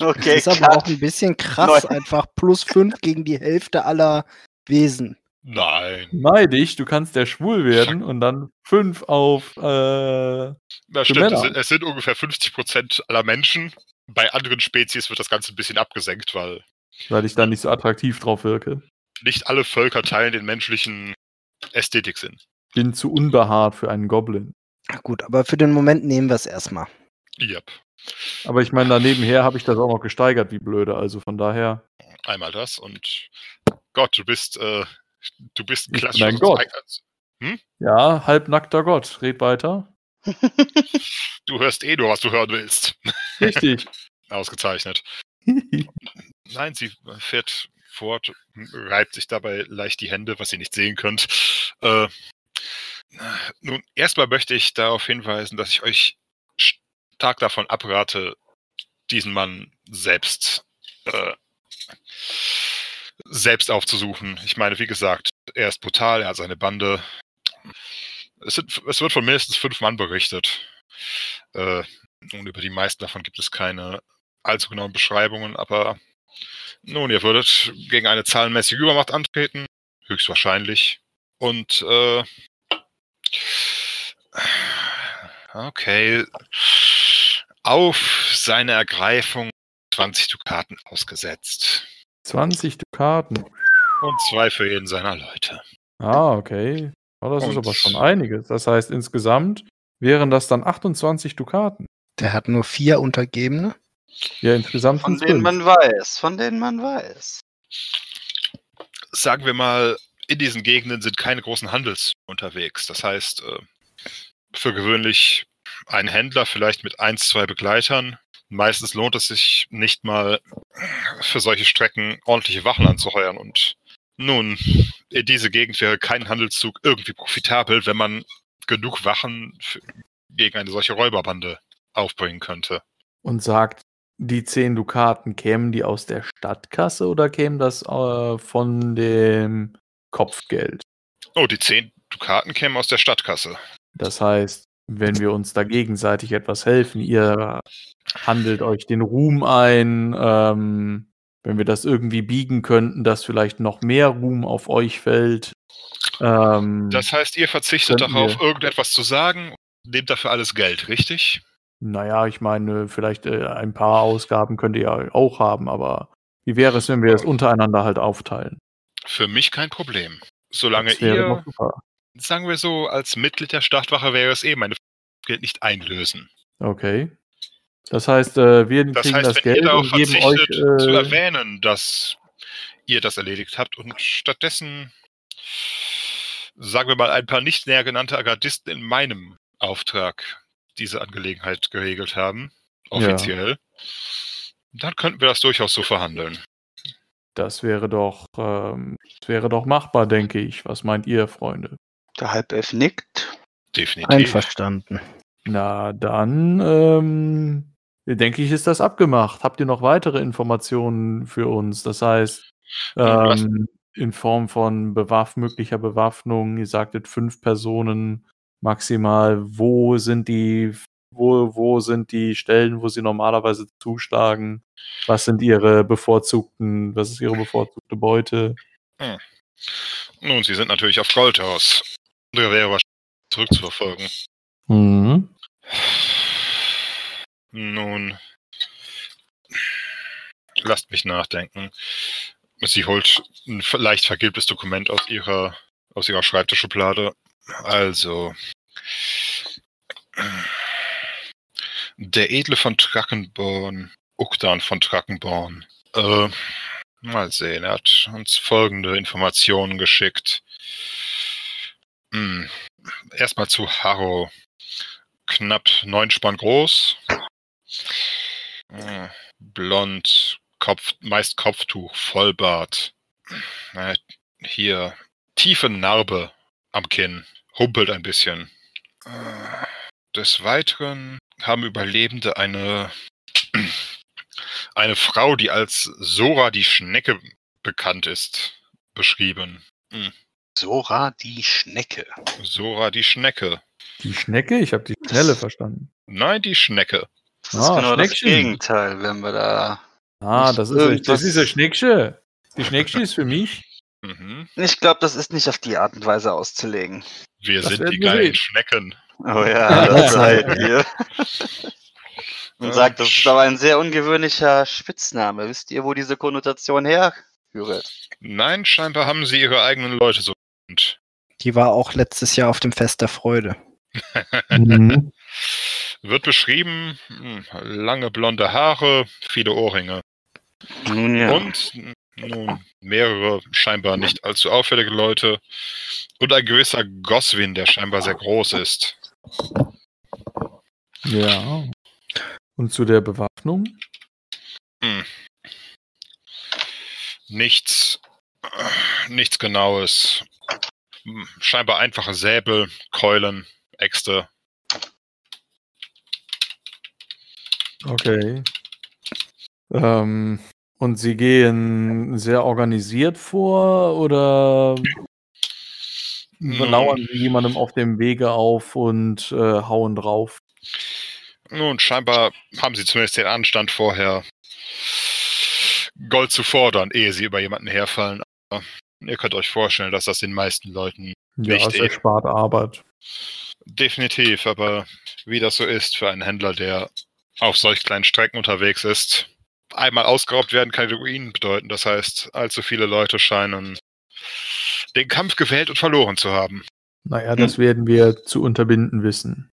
okay, 0.00 0.36
das 0.36 0.46
ist 0.46 0.62
aber 0.62 0.76
auch 0.76 0.86
ein 0.86 0.98
bisschen 0.98 1.36
krass, 1.36 1.84
Neun. 1.84 1.92
einfach 1.98 2.26
plus 2.36 2.62
5 2.62 3.00
gegen 3.00 3.24
die 3.24 3.38
Hälfte 3.38 3.84
aller 3.84 4.24
Wesen. 4.66 5.18
Nein. 5.42 6.08
Neidig, 6.12 6.76
du 6.76 6.86
kannst 6.86 7.16
ja 7.16 7.26
schwul 7.26 7.66
werden 7.66 8.02
und 8.02 8.20
dann 8.20 8.50
5 8.62 9.02
auf. 9.02 9.54
Äh, 9.58 9.60
Für 9.60 10.54
stimmt, 11.02 11.32
es 11.32 11.40
sind, 11.42 11.56
es 11.56 11.68
sind 11.68 11.84
ungefähr 11.84 12.16
50% 12.16 13.02
aller 13.08 13.24
Menschen. 13.24 13.72
Bei 14.06 14.32
anderen 14.32 14.60
Spezies 14.60 15.10
wird 15.10 15.18
das 15.18 15.28
Ganze 15.28 15.52
ein 15.52 15.56
bisschen 15.56 15.76
abgesenkt, 15.76 16.34
weil 16.34 16.64
weil 17.08 17.24
ich 17.24 17.34
da 17.34 17.46
nicht 17.46 17.60
so 17.60 17.70
attraktiv 17.70 18.18
drauf 18.20 18.44
wirke. 18.44 18.82
nicht 19.22 19.46
alle 19.46 19.64
Völker 19.64 20.02
teilen 20.02 20.32
den 20.32 20.44
menschlichen 20.44 21.14
Ästhetiksinn. 21.72 22.36
Bin 22.74 22.92
zu 22.94 23.12
unbehaart 23.12 23.74
für 23.74 23.90
einen 23.90 24.08
Goblin. 24.08 24.52
Na 24.90 24.98
Gut, 25.02 25.22
aber 25.22 25.44
für 25.44 25.56
den 25.56 25.72
Moment 25.72 26.04
nehmen 26.04 26.28
wir 26.28 26.34
es 26.36 26.46
erstmal. 26.46 26.86
Yep. 27.40 27.64
Aber 28.44 28.60
ich 28.60 28.72
meine, 28.72 28.90
danebenher 28.90 29.44
habe 29.44 29.56
ich 29.56 29.64
das 29.64 29.78
auch 29.78 29.88
noch 29.88 30.00
gesteigert, 30.00 30.50
wie 30.52 30.58
blöde. 30.58 30.94
Also 30.96 31.20
von 31.20 31.38
daher. 31.38 31.88
Einmal 32.26 32.52
das 32.52 32.78
und 32.78 33.28
Gott, 33.94 34.18
du 34.18 34.24
bist, 34.24 34.56
äh, 34.58 34.84
du 35.54 35.64
bist 35.64 35.88
ein 35.92 36.22
ein 36.22 36.38
Gott. 36.38 36.60
Eig- 36.60 37.58
Ja, 37.78 38.26
halbnackter 38.26 38.82
Gott. 38.84 39.20
Red 39.22 39.40
weiter. 39.40 39.94
Du 41.46 41.58
hörst 41.60 41.84
eh 41.84 41.94
nur, 41.96 42.08
was 42.08 42.20
du 42.20 42.30
hören 42.30 42.48
willst. 42.50 42.94
Richtig. 43.40 43.86
Ausgezeichnet. 44.30 45.02
Nein, 46.52 46.74
sie 46.74 46.92
fährt 47.18 47.68
fort, 47.90 48.32
reibt 48.72 49.14
sich 49.14 49.26
dabei 49.26 49.64
leicht 49.68 50.00
die 50.00 50.10
Hände, 50.10 50.38
was 50.38 50.52
ihr 50.52 50.58
nicht 50.58 50.74
sehen 50.74 50.96
könnt. 50.96 51.26
Äh, 51.80 52.08
nun, 53.60 53.82
erstmal 53.94 54.26
möchte 54.26 54.54
ich 54.54 54.74
darauf 54.74 55.06
hinweisen, 55.06 55.56
dass 55.56 55.70
ich 55.70 55.82
euch 55.82 56.18
stark 57.14 57.38
davon 57.38 57.68
abrate, 57.70 58.36
diesen 59.10 59.32
Mann 59.32 59.72
selbst 59.88 60.64
äh, 61.04 61.34
selbst 63.26 63.70
aufzusuchen. 63.70 64.38
Ich 64.44 64.56
meine, 64.56 64.78
wie 64.78 64.86
gesagt, 64.86 65.30
er 65.54 65.68
ist 65.68 65.80
brutal, 65.80 66.22
er 66.22 66.28
hat 66.28 66.36
seine 66.36 66.56
Bande. 66.56 67.02
Es, 68.44 68.54
sind, 68.54 68.82
es 68.86 69.00
wird 69.00 69.12
von 69.12 69.24
mindestens 69.24 69.56
fünf 69.56 69.80
Mann 69.80 69.96
berichtet. 69.96 70.68
Äh, 71.54 71.84
und 72.32 72.46
über 72.46 72.60
die 72.60 72.70
meisten 72.70 73.02
davon 73.02 73.22
gibt 73.22 73.38
es 73.38 73.50
keine 73.50 74.02
allzu 74.42 74.68
genauen 74.68 74.92
Beschreibungen, 74.92 75.56
aber 75.56 75.98
nun, 76.82 77.10
ihr 77.10 77.22
würdet 77.22 77.72
gegen 77.90 78.06
eine 78.06 78.24
zahlenmäßige 78.24 78.78
Übermacht 78.78 79.12
antreten, 79.12 79.66
höchstwahrscheinlich. 80.06 81.00
Und 81.38 81.82
äh, 81.88 82.22
okay, 85.52 86.24
auf 87.62 88.32
seine 88.34 88.72
Ergreifung 88.72 89.50
20 89.94 90.28
Dukaten 90.28 90.76
ausgesetzt. 90.84 91.86
20 92.24 92.78
Dukaten. 92.78 93.44
Und 94.02 94.20
zwei 94.28 94.50
für 94.50 94.68
jeden 94.70 94.86
seiner 94.86 95.16
Leute. 95.16 95.60
Ah, 95.98 96.32
okay. 96.32 96.92
Oh, 97.20 97.30
das 97.30 97.44
ist 97.44 97.50
Und- 97.50 97.58
aber 97.58 97.74
schon 97.74 97.96
einiges. 97.96 98.48
Das 98.48 98.66
heißt, 98.66 98.90
insgesamt 98.90 99.64
wären 100.00 100.30
das 100.30 100.48
dann 100.48 100.66
28 100.66 101.36
Dukaten. 101.36 101.86
Der 102.20 102.32
hat 102.32 102.48
nur 102.48 102.64
vier 102.64 103.00
Untergebene. 103.00 103.74
Ja, 104.40 104.54
insgesamt 104.54 105.02
Von 105.02 105.18
denen 105.18 105.42
fünf. 105.42 105.42
man 105.42 105.64
weiß, 105.64 106.18
von 106.18 106.36
denen 106.36 106.58
man 106.58 106.82
weiß. 106.82 107.40
Sagen 109.12 109.44
wir 109.44 109.54
mal, 109.54 109.96
in 110.26 110.38
diesen 110.38 110.62
Gegenden 110.62 111.02
sind 111.02 111.16
keine 111.16 111.42
großen 111.42 111.72
Handels 111.72 112.12
unterwegs. 112.26 112.86
Das 112.86 113.04
heißt, 113.04 113.42
äh, 113.42 113.58
für 114.54 114.72
gewöhnlich 114.72 115.46
ein 115.86 116.08
Händler 116.08 116.46
vielleicht 116.46 116.84
mit 116.84 117.00
eins, 117.00 117.28
zwei 117.28 117.46
Begleitern. 117.46 118.18
Meistens 118.48 118.94
lohnt 118.94 119.14
es 119.14 119.26
sich 119.26 119.66
nicht 119.70 120.04
mal 120.04 120.40
für 121.20 121.40
solche 121.40 121.64
Strecken 121.64 122.18
ordentliche 122.24 122.64
Wachen 122.64 122.86
anzuheuern. 122.86 123.36
Und 123.36 123.74
nun, 124.16 124.58
in 125.10 125.26
diese 125.26 125.50
Gegend 125.50 125.80
wäre 125.80 125.98
kein 125.98 126.28
Handelszug 126.28 126.78
irgendwie 126.82 127.12
profitabel, 127.12 127.84
wenn 127.86 127.96
man 127.96 128.24
genug 128.66 129.04
Wachen 129.04 129.56
für, 129.60 129.80
gegen 130.30 130.56
eine 130.58 130.70
solche 130.70 130.92
Räuberbande 130.92 131.58
aufbringen 131.92 132.40
könnte. 132.40 132.82
Und 133.22 133.42
sagt, 133.42 133.82
die 134.18 134.44
10 134.44 134.76
Dukaten, 134.76 135.36
kämen 135.36 135.72
die 135.72 135.84
aus 135.84 136.06
der 136.06 136.22
Stadtkasse 136.22 137.08
oder 137.08 137.28
kämen 137.30 137.58
das 137.58 137.82
äh, 137.82 138.38
von 138.38 138.94
dem 138.94 139.74
Kopfgeld? 140.10 140.82
Oh, 141.34 141.46
die 141.48 141.58
zehn 141.58 141.90
Dukaten 142.10 142.54
kämen 142.54 142.76
aus 142.76 142.86
der 142.86 142.98
Stadtkasse. 142.98 143.56
Das 143.94 144.20
heißt, 144.20 144.64
wenn 144.86 145.18
wir 145.18 145.32
uns 145.32 145.52
da 145.52 145.64
gegenseitig 145.64 146.30
etwas 146.32 146.66
helfen, 146.66 147.00
ihr 147.00 147.60
handelt 148.24 148.62
euch 148.62 148.86
den 148.86 149.00
Ruhm 149.00 149.42
ein, 149.42 150.14
ähm, 150.16 151.10
wenn 151.42 151.58
wir 151.58 151.64
das 151.64 151.84
irgendwie 151.84 152.22
biegen 152.22 152.62
könnten, 152.62 153.02
dass 153.02 153.24
vielleicht 153.24 153.58
noch 153.58 153.82
mehr 153.82 154.08
Ruhm 154.08 154.44
auf 154.44 154.68
euch 154.68 155.00
fällt. 155.00 155.52
Ähm, 156.20 156.90
Das 156.90 157.12
heißt, 157.12 157.36
ihr 157.36 157.48
verzichtet 157.48 158.00
darauf, 158.00 158.40
irgendetwas 158.40 158.92
zu 158.92 159.02
sagen 159.02 159.54
nehmt 159.86 160.08
dafür 160.10 160.30
alles 160.30 160.54
Geld, 160.54 160.88
richtig? 160.88 161.42
Naja, 161.84 162.26
ich 162.26 162.40
meine, 162.40 162.88
vielleicht 162.88 163.26
äh, 163.26 163.46
ein 163.46 163.74
paar 163.74 164.00
Ausgaben 164.00 164.56
könnt 164.56 164.76
ihr 164.76 164.82
ja 164.82 165.14
auch 165.14 165.38
haben, 165.38 165.68
aber 165.68 166.08
wie 166.44 166.56
wäre 166.56 166.78
es, 166.78 166.88
wenn 166.88 167.02
wir 167.02 167.14
es 167.14 167.24
untereinander 167.24 167.84
halt 167.84 167.98
aufteilen? 167.98 168.58
Für 169.06 169.28
mich 169.28 169.50
kein 169.50 169.68
Problem. 169.70 170.20
Solange 170.50 170.92
ihr, 170.94 171.44
sagen 172.14 172.48
wir 172.48 172.56
so, 172.56 172.86
als 172.86 173.16
Mitglied 173.16 173.52
der 173.52 173.60
Stadtwache 173.60 174.12
wäre 174.12 174.32
es 174.32 174.44
eh 174.44 174.56
meine 174.56 174.76
Geld 175.26 175.42
nicht 175.42 175.62
einlösen. 175.62 176.28
Okay. 176.58 177.10
Das 177.90 178.08
heißt, 178.08 178.38
äh, 178.38 178.68
wir 178.68 178.84
Das 178.86 179.02
kriegen 179.02 179.16
heißt, 179.16 179.28
das 179.28 179.44
wenn 179.44 179.54
Geld 179.54 179.68
und 179.68 179.92
geben 179.92 180.14
euch. 180.16 180.36
verzichtet, 180.38 180.80
zu 180.80 180.88
Äh, 180.90 180.94
erwähnen, 180.96 181.60
dass 181.60 182.16
ihr 182.86 183.00
das 183.00 183.16
erledigt 183.18 183.58
habt 183.58 183.76
und 183.76 184.00
stattdessen, 184.00 184.92
sagen 186.56 186.88
wir 186.88 186.96
mal, 186.96 187.10
ein 187.10 187.26
paar 187.26 187.40
nicht 187.40 187.66
näher 187.66 187.84
genannte 187.84 188.16
Agardisten 188.16 188.72
in 188.72 188.82
meinem 188.82 189.36
Auftrag 189.58 190.43
diese 190.78 191.00
Angelegenheit 191.00 191.70
geregelt 191.70 192.16
haben, 192.16 192.50
Ja. 192.90 192.98
offiziell, 192.98 193.56
dann 194.72 194.94
könnten 194.96 195.20
wir 195.20 195.28
das 195.28 195.40
durchaus 195.40 195.72
so 195.72 195.82
verhandeln. 195.82 196.38
das 197.34 197.62
wäre 197.64 197.88
doch, 197.88 198.26
ähm, 198.38 198.96
das 199.20 199.28
wäre 199.28 199.48
doch 199.48 199.66
machbar, 199.66 200.06
denke 200.06 200.38
ich. 200.38 200.64
Was 200.64 200.84
meint 200.84 201.06
ihr, 201.08 201.26
Freunde? 201.26 201.76
Der 202.20 202.32
Halbelf 202.32 202.72
nickt. 202.72 203.38
Definitiv. 203.76 204.14
Einverstanden. 204.14 205.00
Na, 205.44 205.92
dann 205.92 206.60
ähm, 206.60 207.74
denke 208.06 208.40
ich, 208.42 208.52
ist 208.52 208.68
das 208.68 208.80
abgemacht. 208.80 209.42
Habt 209.42 209.58
ihr 209.58 209.66
noch 209.66 209.82
weitere 209.82 210.20
Informationen 210.20 211.26
für 211.26 211.48
uns? 211.48 211.82
Das 211.82 212.02
heißt, 212.02 212.50
Ja, 212.96 213.32
ähm, 213.32 213.66
in 213.94 214.12
Form 214.12 214.48
von 214.48 214.94
bewaff 214.94 215.36
möglicher 215.36 215.78
Bewaffnung, 215.78 216.58
ihr 216.58 216.66
sagtet 216.66 217.08
fünf 217.08 217.40
Personen 217.40 218.26
maximal. 218.64 219.38
Wo 219.40 219.98
sind 219.98 220.26
die, 220.26 220.72
wo, 221.10 221.54
wo 221.54 221.80
sind 221.80 222.10
die 222.10 222.34
Stellen, 222.34 222.80
wo 222.82 222.88
sie 222.88 223.02
normalerweise 223.02 223.66
zuschlagen? 223.78 224.64
Was 225.06 225.26
sind 225.26 225.42
ihre 225.42 225.84
bevorzugten, 225.84 226.96
was 226.96 227.10
ist 227.10 227.20
ihre 227.20 227.36
bevorzugte 227.36 227.94
Beute? 227.94 228.56
Nun, 230.20 230.42
sie 230.42 230.54
sind 230.54 230.68
natürlich 230.68 230.98
auf 230.98 231.12
Gold 231.12 231.38
aus. 231.40 231.82
Andere 232.32 232.50
wäre 232.52 232.70
wahrscheinlich 232.70 233.30
zurückzuverfolgen. 233.30 234.08
Mhm. 234.66 235.28
Nun, 237.52 238.18
lasst 240.62 240.90
mich 240.90 241.04
nachdenken. 241.04 241.70
Sie 242.62 242.86
holt 242.86 243.22
ein 243.46 243.62
leicht 243.72 244.06
vergilbtes 244.06 244.46
Dokument 244.46 244.90
aus 244.90 245.08
ihrer, 245.08 245.54
aus 245.94 246.08
ihrer 246.08 246.22
Schreibtischschublade. 246.22 247.12
Also, 247.64 248.34
der 251.96 252.30
Edle 252.30 252.56
von 252.56 252.76
Trackenborn, 252.76 253.92
Uktan 254.16 254.60
von 254.60 254.80
Trackenborn. 254.80 255.66
Äh, 255.94 256.28
mal 257.00 257.30
sehen, 257.30 257.64
er 257.64 257.72
hat 257.72 258.10
uns 258.12 258.36
folgende 258.36 258.96
Informationen 258.96 259.78
geschickt. 259.78 260.42
Hm. 262.12 262.48
Erstmal 263.16 263.48
zu 263.48 263.68
Harrow. 263.68 264.30
Knapp 265.26 265.70
neun 265.84 266.10
Spann 266.10 266.36
groß. 266.36 266.96
Äh, 268.68 269.08
Blond, 269.38 270.38
Kopf, 270.58 270.94
meist 271.00 271.36
Kopftuch, 271.36 271.94
Vollbart. 271.94 272.94
Äh, 273.72 273.94
hier, 274.44 274.96
tiefe 275.34 275.68
Narbe 275.68 276.32
am 276.72 276.88
Kinn, 276.88 277.26
humpelt 277.58 277.90
ein 277.90 278.02
bisschen. 278.02 278.50
Des 280.16 280.42
Weiteren 280.44 281.18
haben 281.42 281.64
Überlebende 281.64 282.36
eine, 282.36 282.90
eine 284.74 284.96
Frau, 284.96 285.36
die 285.36 285.50
als 285.50 285.82
Sora 285.98 286.50
die 286.50 286.64
Schnecke 286.64 287.18
bekannt 287.62 288.06
ist, 288.06 288.54
beschrieben. 288.94 289.64
Hm. 289.92 290.12
Sora 290.56 291.10
die 291.10 291.42
Schnecke. 291.42 292.06
Sora 292.42 292.90
die 292.90 293.02
Schnecke. 293.02 293.60
Die 294.02 294.14
Schnecke? 294.14 294.58
Ich 294.58 294.72
habe 294.72 294.84
die 294.84 294.94
Schnelle 295.08 295.34
verstanden. 295.34 295.90
Nein, 296.06 296.42
die 296.42 296.54
Schnecke. 296.54 297.08
Das 297.42 297.54
ist 297.54 297.60
Ah, 297.70 297.76
genau 297.76 297.96
das. 297.96 298.10
Gegenteil, 298.20 299.02
wenn 299.02 299.20
wir 299.20 299.32
da. 299.32 299.80
Ah, 300.20 300.52
das 300.52 300.70
ist, 300.70 301.08
das 301.08 301.22
ist 301.22 301.36
ein 301.36 301.46
Schnecksche. 301.46 302.22
Die 302.56 302.64
Schnecksche 302.64 303.02
ist 303.02 303.14
für 303.14 303.24
mich. 303.24 303.73
Mhm. 304.04 304.48
Ich 304.56 304.80
glaube, 304.80 304.98
das 305.00 305.16
ist 305.16 305.32
nicht 305.32 305.48
auf 305.48 305.58
die 305.58 305.76
Art 305.78 305.94
und 305.94 306.04
Weise 306.04 306.32
auszulegen. 306.32 307.02
Wir 307.42 307.62
Das 307.62 307.72
sind 307.72 307.90
die 307.90 307.98
geilen 307.98 308.22
sehen. 308.26 308.34
Schnecken. 308.34 308.94
Oh 309.20 309.44
ja, 309.44 309.86
das 309.86 310.12
seid 310.12 310.58
ihr. 310.58 310.84
Und 312.58 312.68
Ja. 312.68 312.72
sagt, 312.74 313.00
das 313.00 313.08
ist 313.08 313.26
aber 313.26 313.40
ein 313.40 313.56
sehr 313.56 313.78
ungewöhnlicher 313.78 314.66
Spitzname. 314.66 315.48
Wisst 315.48 315.70
ihr, 315.70 315.84
wo 315.84 315.94
diese 315.94 316.16
Konnotation 316.16 316.84
herrührt? 316.84 317.92
Nein, 318.20 318.64
scheinbar 318.64 319.06
haben 319.06 319.24
sie 319.26 319.40
ihre 319.40 319.62
eigenen 319.62 319.98
Leute 319.98 320.20
so 320.20 320.34
genannt. 320.68 321.00
Die 321.40 321.54
war 321.54 321.72
auch 321.72 321.94
letztes 321.94 322.36
Jahr 322.36 322.50
auf 322.50 322.60
dem 322.60 322.72
Fest 322.72 323.00
der 323.00 323.08
Freude. 323.08 323.56
Mhm. 324.50 325.12
Wird 326.02 326.24
beschrieben, 326.24 326.98
hm, 327.06 327.44
lange 327.62 328.10
blonde 328.10 328.52
Haare, 328.52 329.06
viele 329.20 329.52
Ohrringe. 329.52 330.00
Nun 330.88 331.16
ja. 331.16 331.30
Und 331.30 331.72
nun 332.16 332.64
mehrere 332.80 333.40
scheinbar 333.50 333.96
nicht 333.96 334.24
allzu 334.24 334.50
auffällige 334.50 334.90
Leute. 334.90 335.40
Und 336.18 336.32
ein 336.32 336.44
gewisser 336.44 336.84
Goswin, 336.84 337.54
der 337.54 337.66
scheinbar 337.66 338.02
sehr 338.02 338.14
groß 338.14 338.52
ist. 338.54 338.96
Ja. 341.04 341.64
Und 342.56 342.72
zu 342.72 342.84
der 342.84 343.00
Bewaffnung? 343.00 343.66
Nichts, 347.28 348.00
äh, 348.42 349.08
nichts 349.08 349.38
Genaues. 349.38 350.24
Hm, 351.02 351.28
Scheinbar 351.40 351.78
einfache 351.78 352.14
Säbel, 352.14 352.70
Keulen, 352.90 353.46
Äxte. 353.78 354.28
Okay. 357.84 358.42
Ähm, 359.72 360.38
und 360.84 360.96
sie 360.96 361.16
gehen 361.16 362.18
sehr 362.18 362.44
organisiert 362.44 363.18
vor 363.18 363.96
oder 363.96 364.74
lauern 366.38 367.06
sie 367.10 367.18
jemandem 367.18 367.56
auf 367.56 367.72
dem 367.72 367.98
Wege 367.98 368.30
auf 368.30 368.76
und 368.76 369.32
äh, 369.32 369.36
hauen 369.36 369.96
drauf? 369.96 370.38
nun, 371.50 371.78
scheinbar 371.78 372.32
haben 372.60 372.74
sie 372.74 372.84
zumindest 372.84 373.16
den 373.16 373.26
Anstand 373.26 373.70
vorher 373.70 374.24
Gold 376.08 376.32
zu 376.32 376.42
fordern, 376.42 376.90
ehe 376.92 377.12
sie 377.12 377.24
über 377.24 377.38
jemanden 377.38 377.68
herfallen. 377.68 378.22
Aber 378.50 378.62
ihr 379.00 379.16
könnt 379.16 379.34
euch 379.34 379.48
vorstellen, 379.48 379.92
dass 379.92 380.06
das 380.06 380.18
den 380.18 380.32
meisten 380.32 380.72
Leuten 380.72 381.12
Ja, 381.36 381.54
Nicht 381.54 381.68
es 381.68 381.74
eh. 381.74 381.84
erspart 381.84 382.24
Arbeit. 382.24 382.82
definitiv, 383.66 384.46
aber 384.46 384.86
wie 385.26 385.40
das 385.40 385.56
so 385.56 385.64
ist 385.64 385.96
für 385.96 386.10
einen 386.10 386.22
Händler, 386.22 386.52
der 386.52 386.90
auf 387.40 387.56
solch 387.56 387.84
kleinen 387.84 388.04
Strecken 388.04 388.38
unterwegs 388.38 388.84
ist, 388.84 389.28
einmal 389.74 390.04
ausgeraubt 390.04 390.52
werden 390.52 390.70
kann 390.70 390.88
die 390.88 390.94
Ruinen 390.94 391.32
bedeuten. 391.32 391.68
Das 391.68 391.86
heißt, 391.86 392.34
allzu 392.34 392.62
viele 392.62 392.86
Leute 392.86 393.18
scheinen 393.18 393.78
den 394.96 395.08
Kampf 395.08 395.36
gewählt 395.36 395.70
und 395.70 395.78
verloren 395.78 396.16
zu 396.16 396.30
haben. 396.30 396.64
Naja, 397.04 397.36
das 397.36 397.58
werden 397.58 397.86
wir 397.86 398.24
zu 398.24 398.42
unterbinden 398.42 399.02
wissen. 399.02 399.50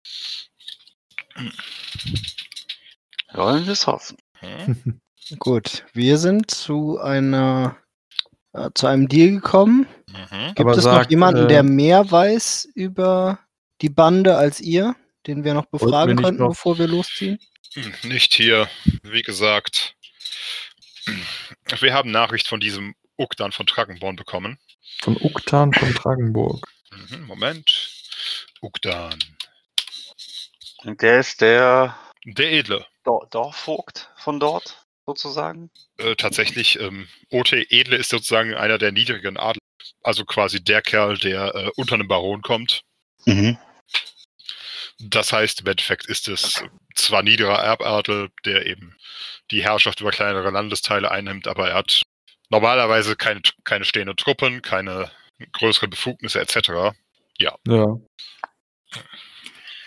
Wollen 3.33 3.65
wir 3.65 3.73
es 3.73 3.85
hoffen. 3.85 4.17
Hm? 4.39 4.99
Gut, 5.39 5.85
wir 5.93 6.17
sind 6.17 6.51
zu 6.51 6.99
einer 6.99 7.77
äh, 8.53 8.69
zu 8.73 8.87
einem 8.87 9.07
Deal 9.07 9.35
gekommen. 9.35 9.87
Mhm. 10.07 10.47
Gibt 10.49 10.59
Aber 10.61 10.71
es 10.71 10.83
sagt, 10.83 11.05
noch 11.05 11.09
jemanden, 11.09 11.45
äh, 11.45 11.47
der 11.47 11.63
mehr 11.63 12.09
weiß 12.09 12.69
über 12.75 13.39
die 13.81 13.89
Bande 13.89 14.37
als 14.37 14.61
ihr, 14.61 14.95
den 15.27 15.43
wir 15.43 15.53
noch 15.53 15.65
befragen 15.65 16.15
könnten, 16.17 16.41
noch- 16.41 16.49
bevor 16.49 16.77
wir 16.77 16.87
losziehen? 16.87 17.39
Nicht 18.03 18.33
hier, 18.33 18.69
wie 19.03 19.21
gesagt. 19.21 19.94
Wir 21.79 21.93
haben 21.93 22.11
Nachricht 22.11 22.47
von 22.47 22.59
diesem 22.59 22.95
Ukdan 23.17 23.51
von 23.51 23.65
Trackenborn 23.65 24.15
bekommen. 24.15 24.59
Von 25.01 25.17
Uktan 25.17 25.73
von 25.73 25.93
Tragenburg. 25.93 26.67
Mhm, 26.91 27.25
Moment. 27.25 27.91
Ukdan. 28.61 29.17
Und 30.83 31.01
der 31.01 31.19
ist 31.19 31.41
der 31.41 31.97
Der 32.25 32.51
Edle. 32.51 32.85
Dor 33.03 33.27
Dorfvogt 33.29 34.09
von 34.17 34.39
dort, 34.39 34.85
sozusagen. 35.05 35.69
Äh, 35.97 36.15
tatsächlich, 36.15 36.79
ähm, 36.79 37.07
OT 37.29 37.53
Edle 37.53 37.97
ist 37.97 38.09
sozusagen 38.09 38.55
einer 38.55 38.77
der 38.77 38.91
niedrigen 38.91 39.37
Adel. 39.37 39.61
Also 40.01 40.25
quasi 40.25 40.63
der 40.63 40.81
Kerl, 40.81 41.17
der 41.17 41.53
äh, 41.55 41.71
unter 41.75 41.95
einem 41.95 42.07
Baron 42.07 42.41
kommt. 42.41 42.81
Mhm. 43.25 43.57
Das 44.99 45.33
heißt, 45.33 45.61
im 45.61 45.67
Endeffekt 45.67 46.05
ist 46.07 46.27
es 46.27 46.63
zwar 46.95 47.21
niederer 47.21 47.59
Erbadel, 47.59 48.29
der 48.45 48.65
eben 48.65 48.95
die 49.51 49.63
Herrschaft 49.63 50.01
über 50.01 50.11
kleinere 50.11 50.49
Landesteile 50.51 51.11
einnimmt, 51.11 51.47
aber 51.47 51.69
er 51.69 51.75
hat 51.77 52.01
normalerweise 52.49 53.15
keine, 53.15 53.41
keine 53.63 53.85
stehenden 53.85 54.15
Truppen, 54.17 54.61
keine 54.61 55.09
größeren 55.53 55.89
Befugnisse 55.89 56.39
etc. 56.39 56.93
Ja. 57.37 57.55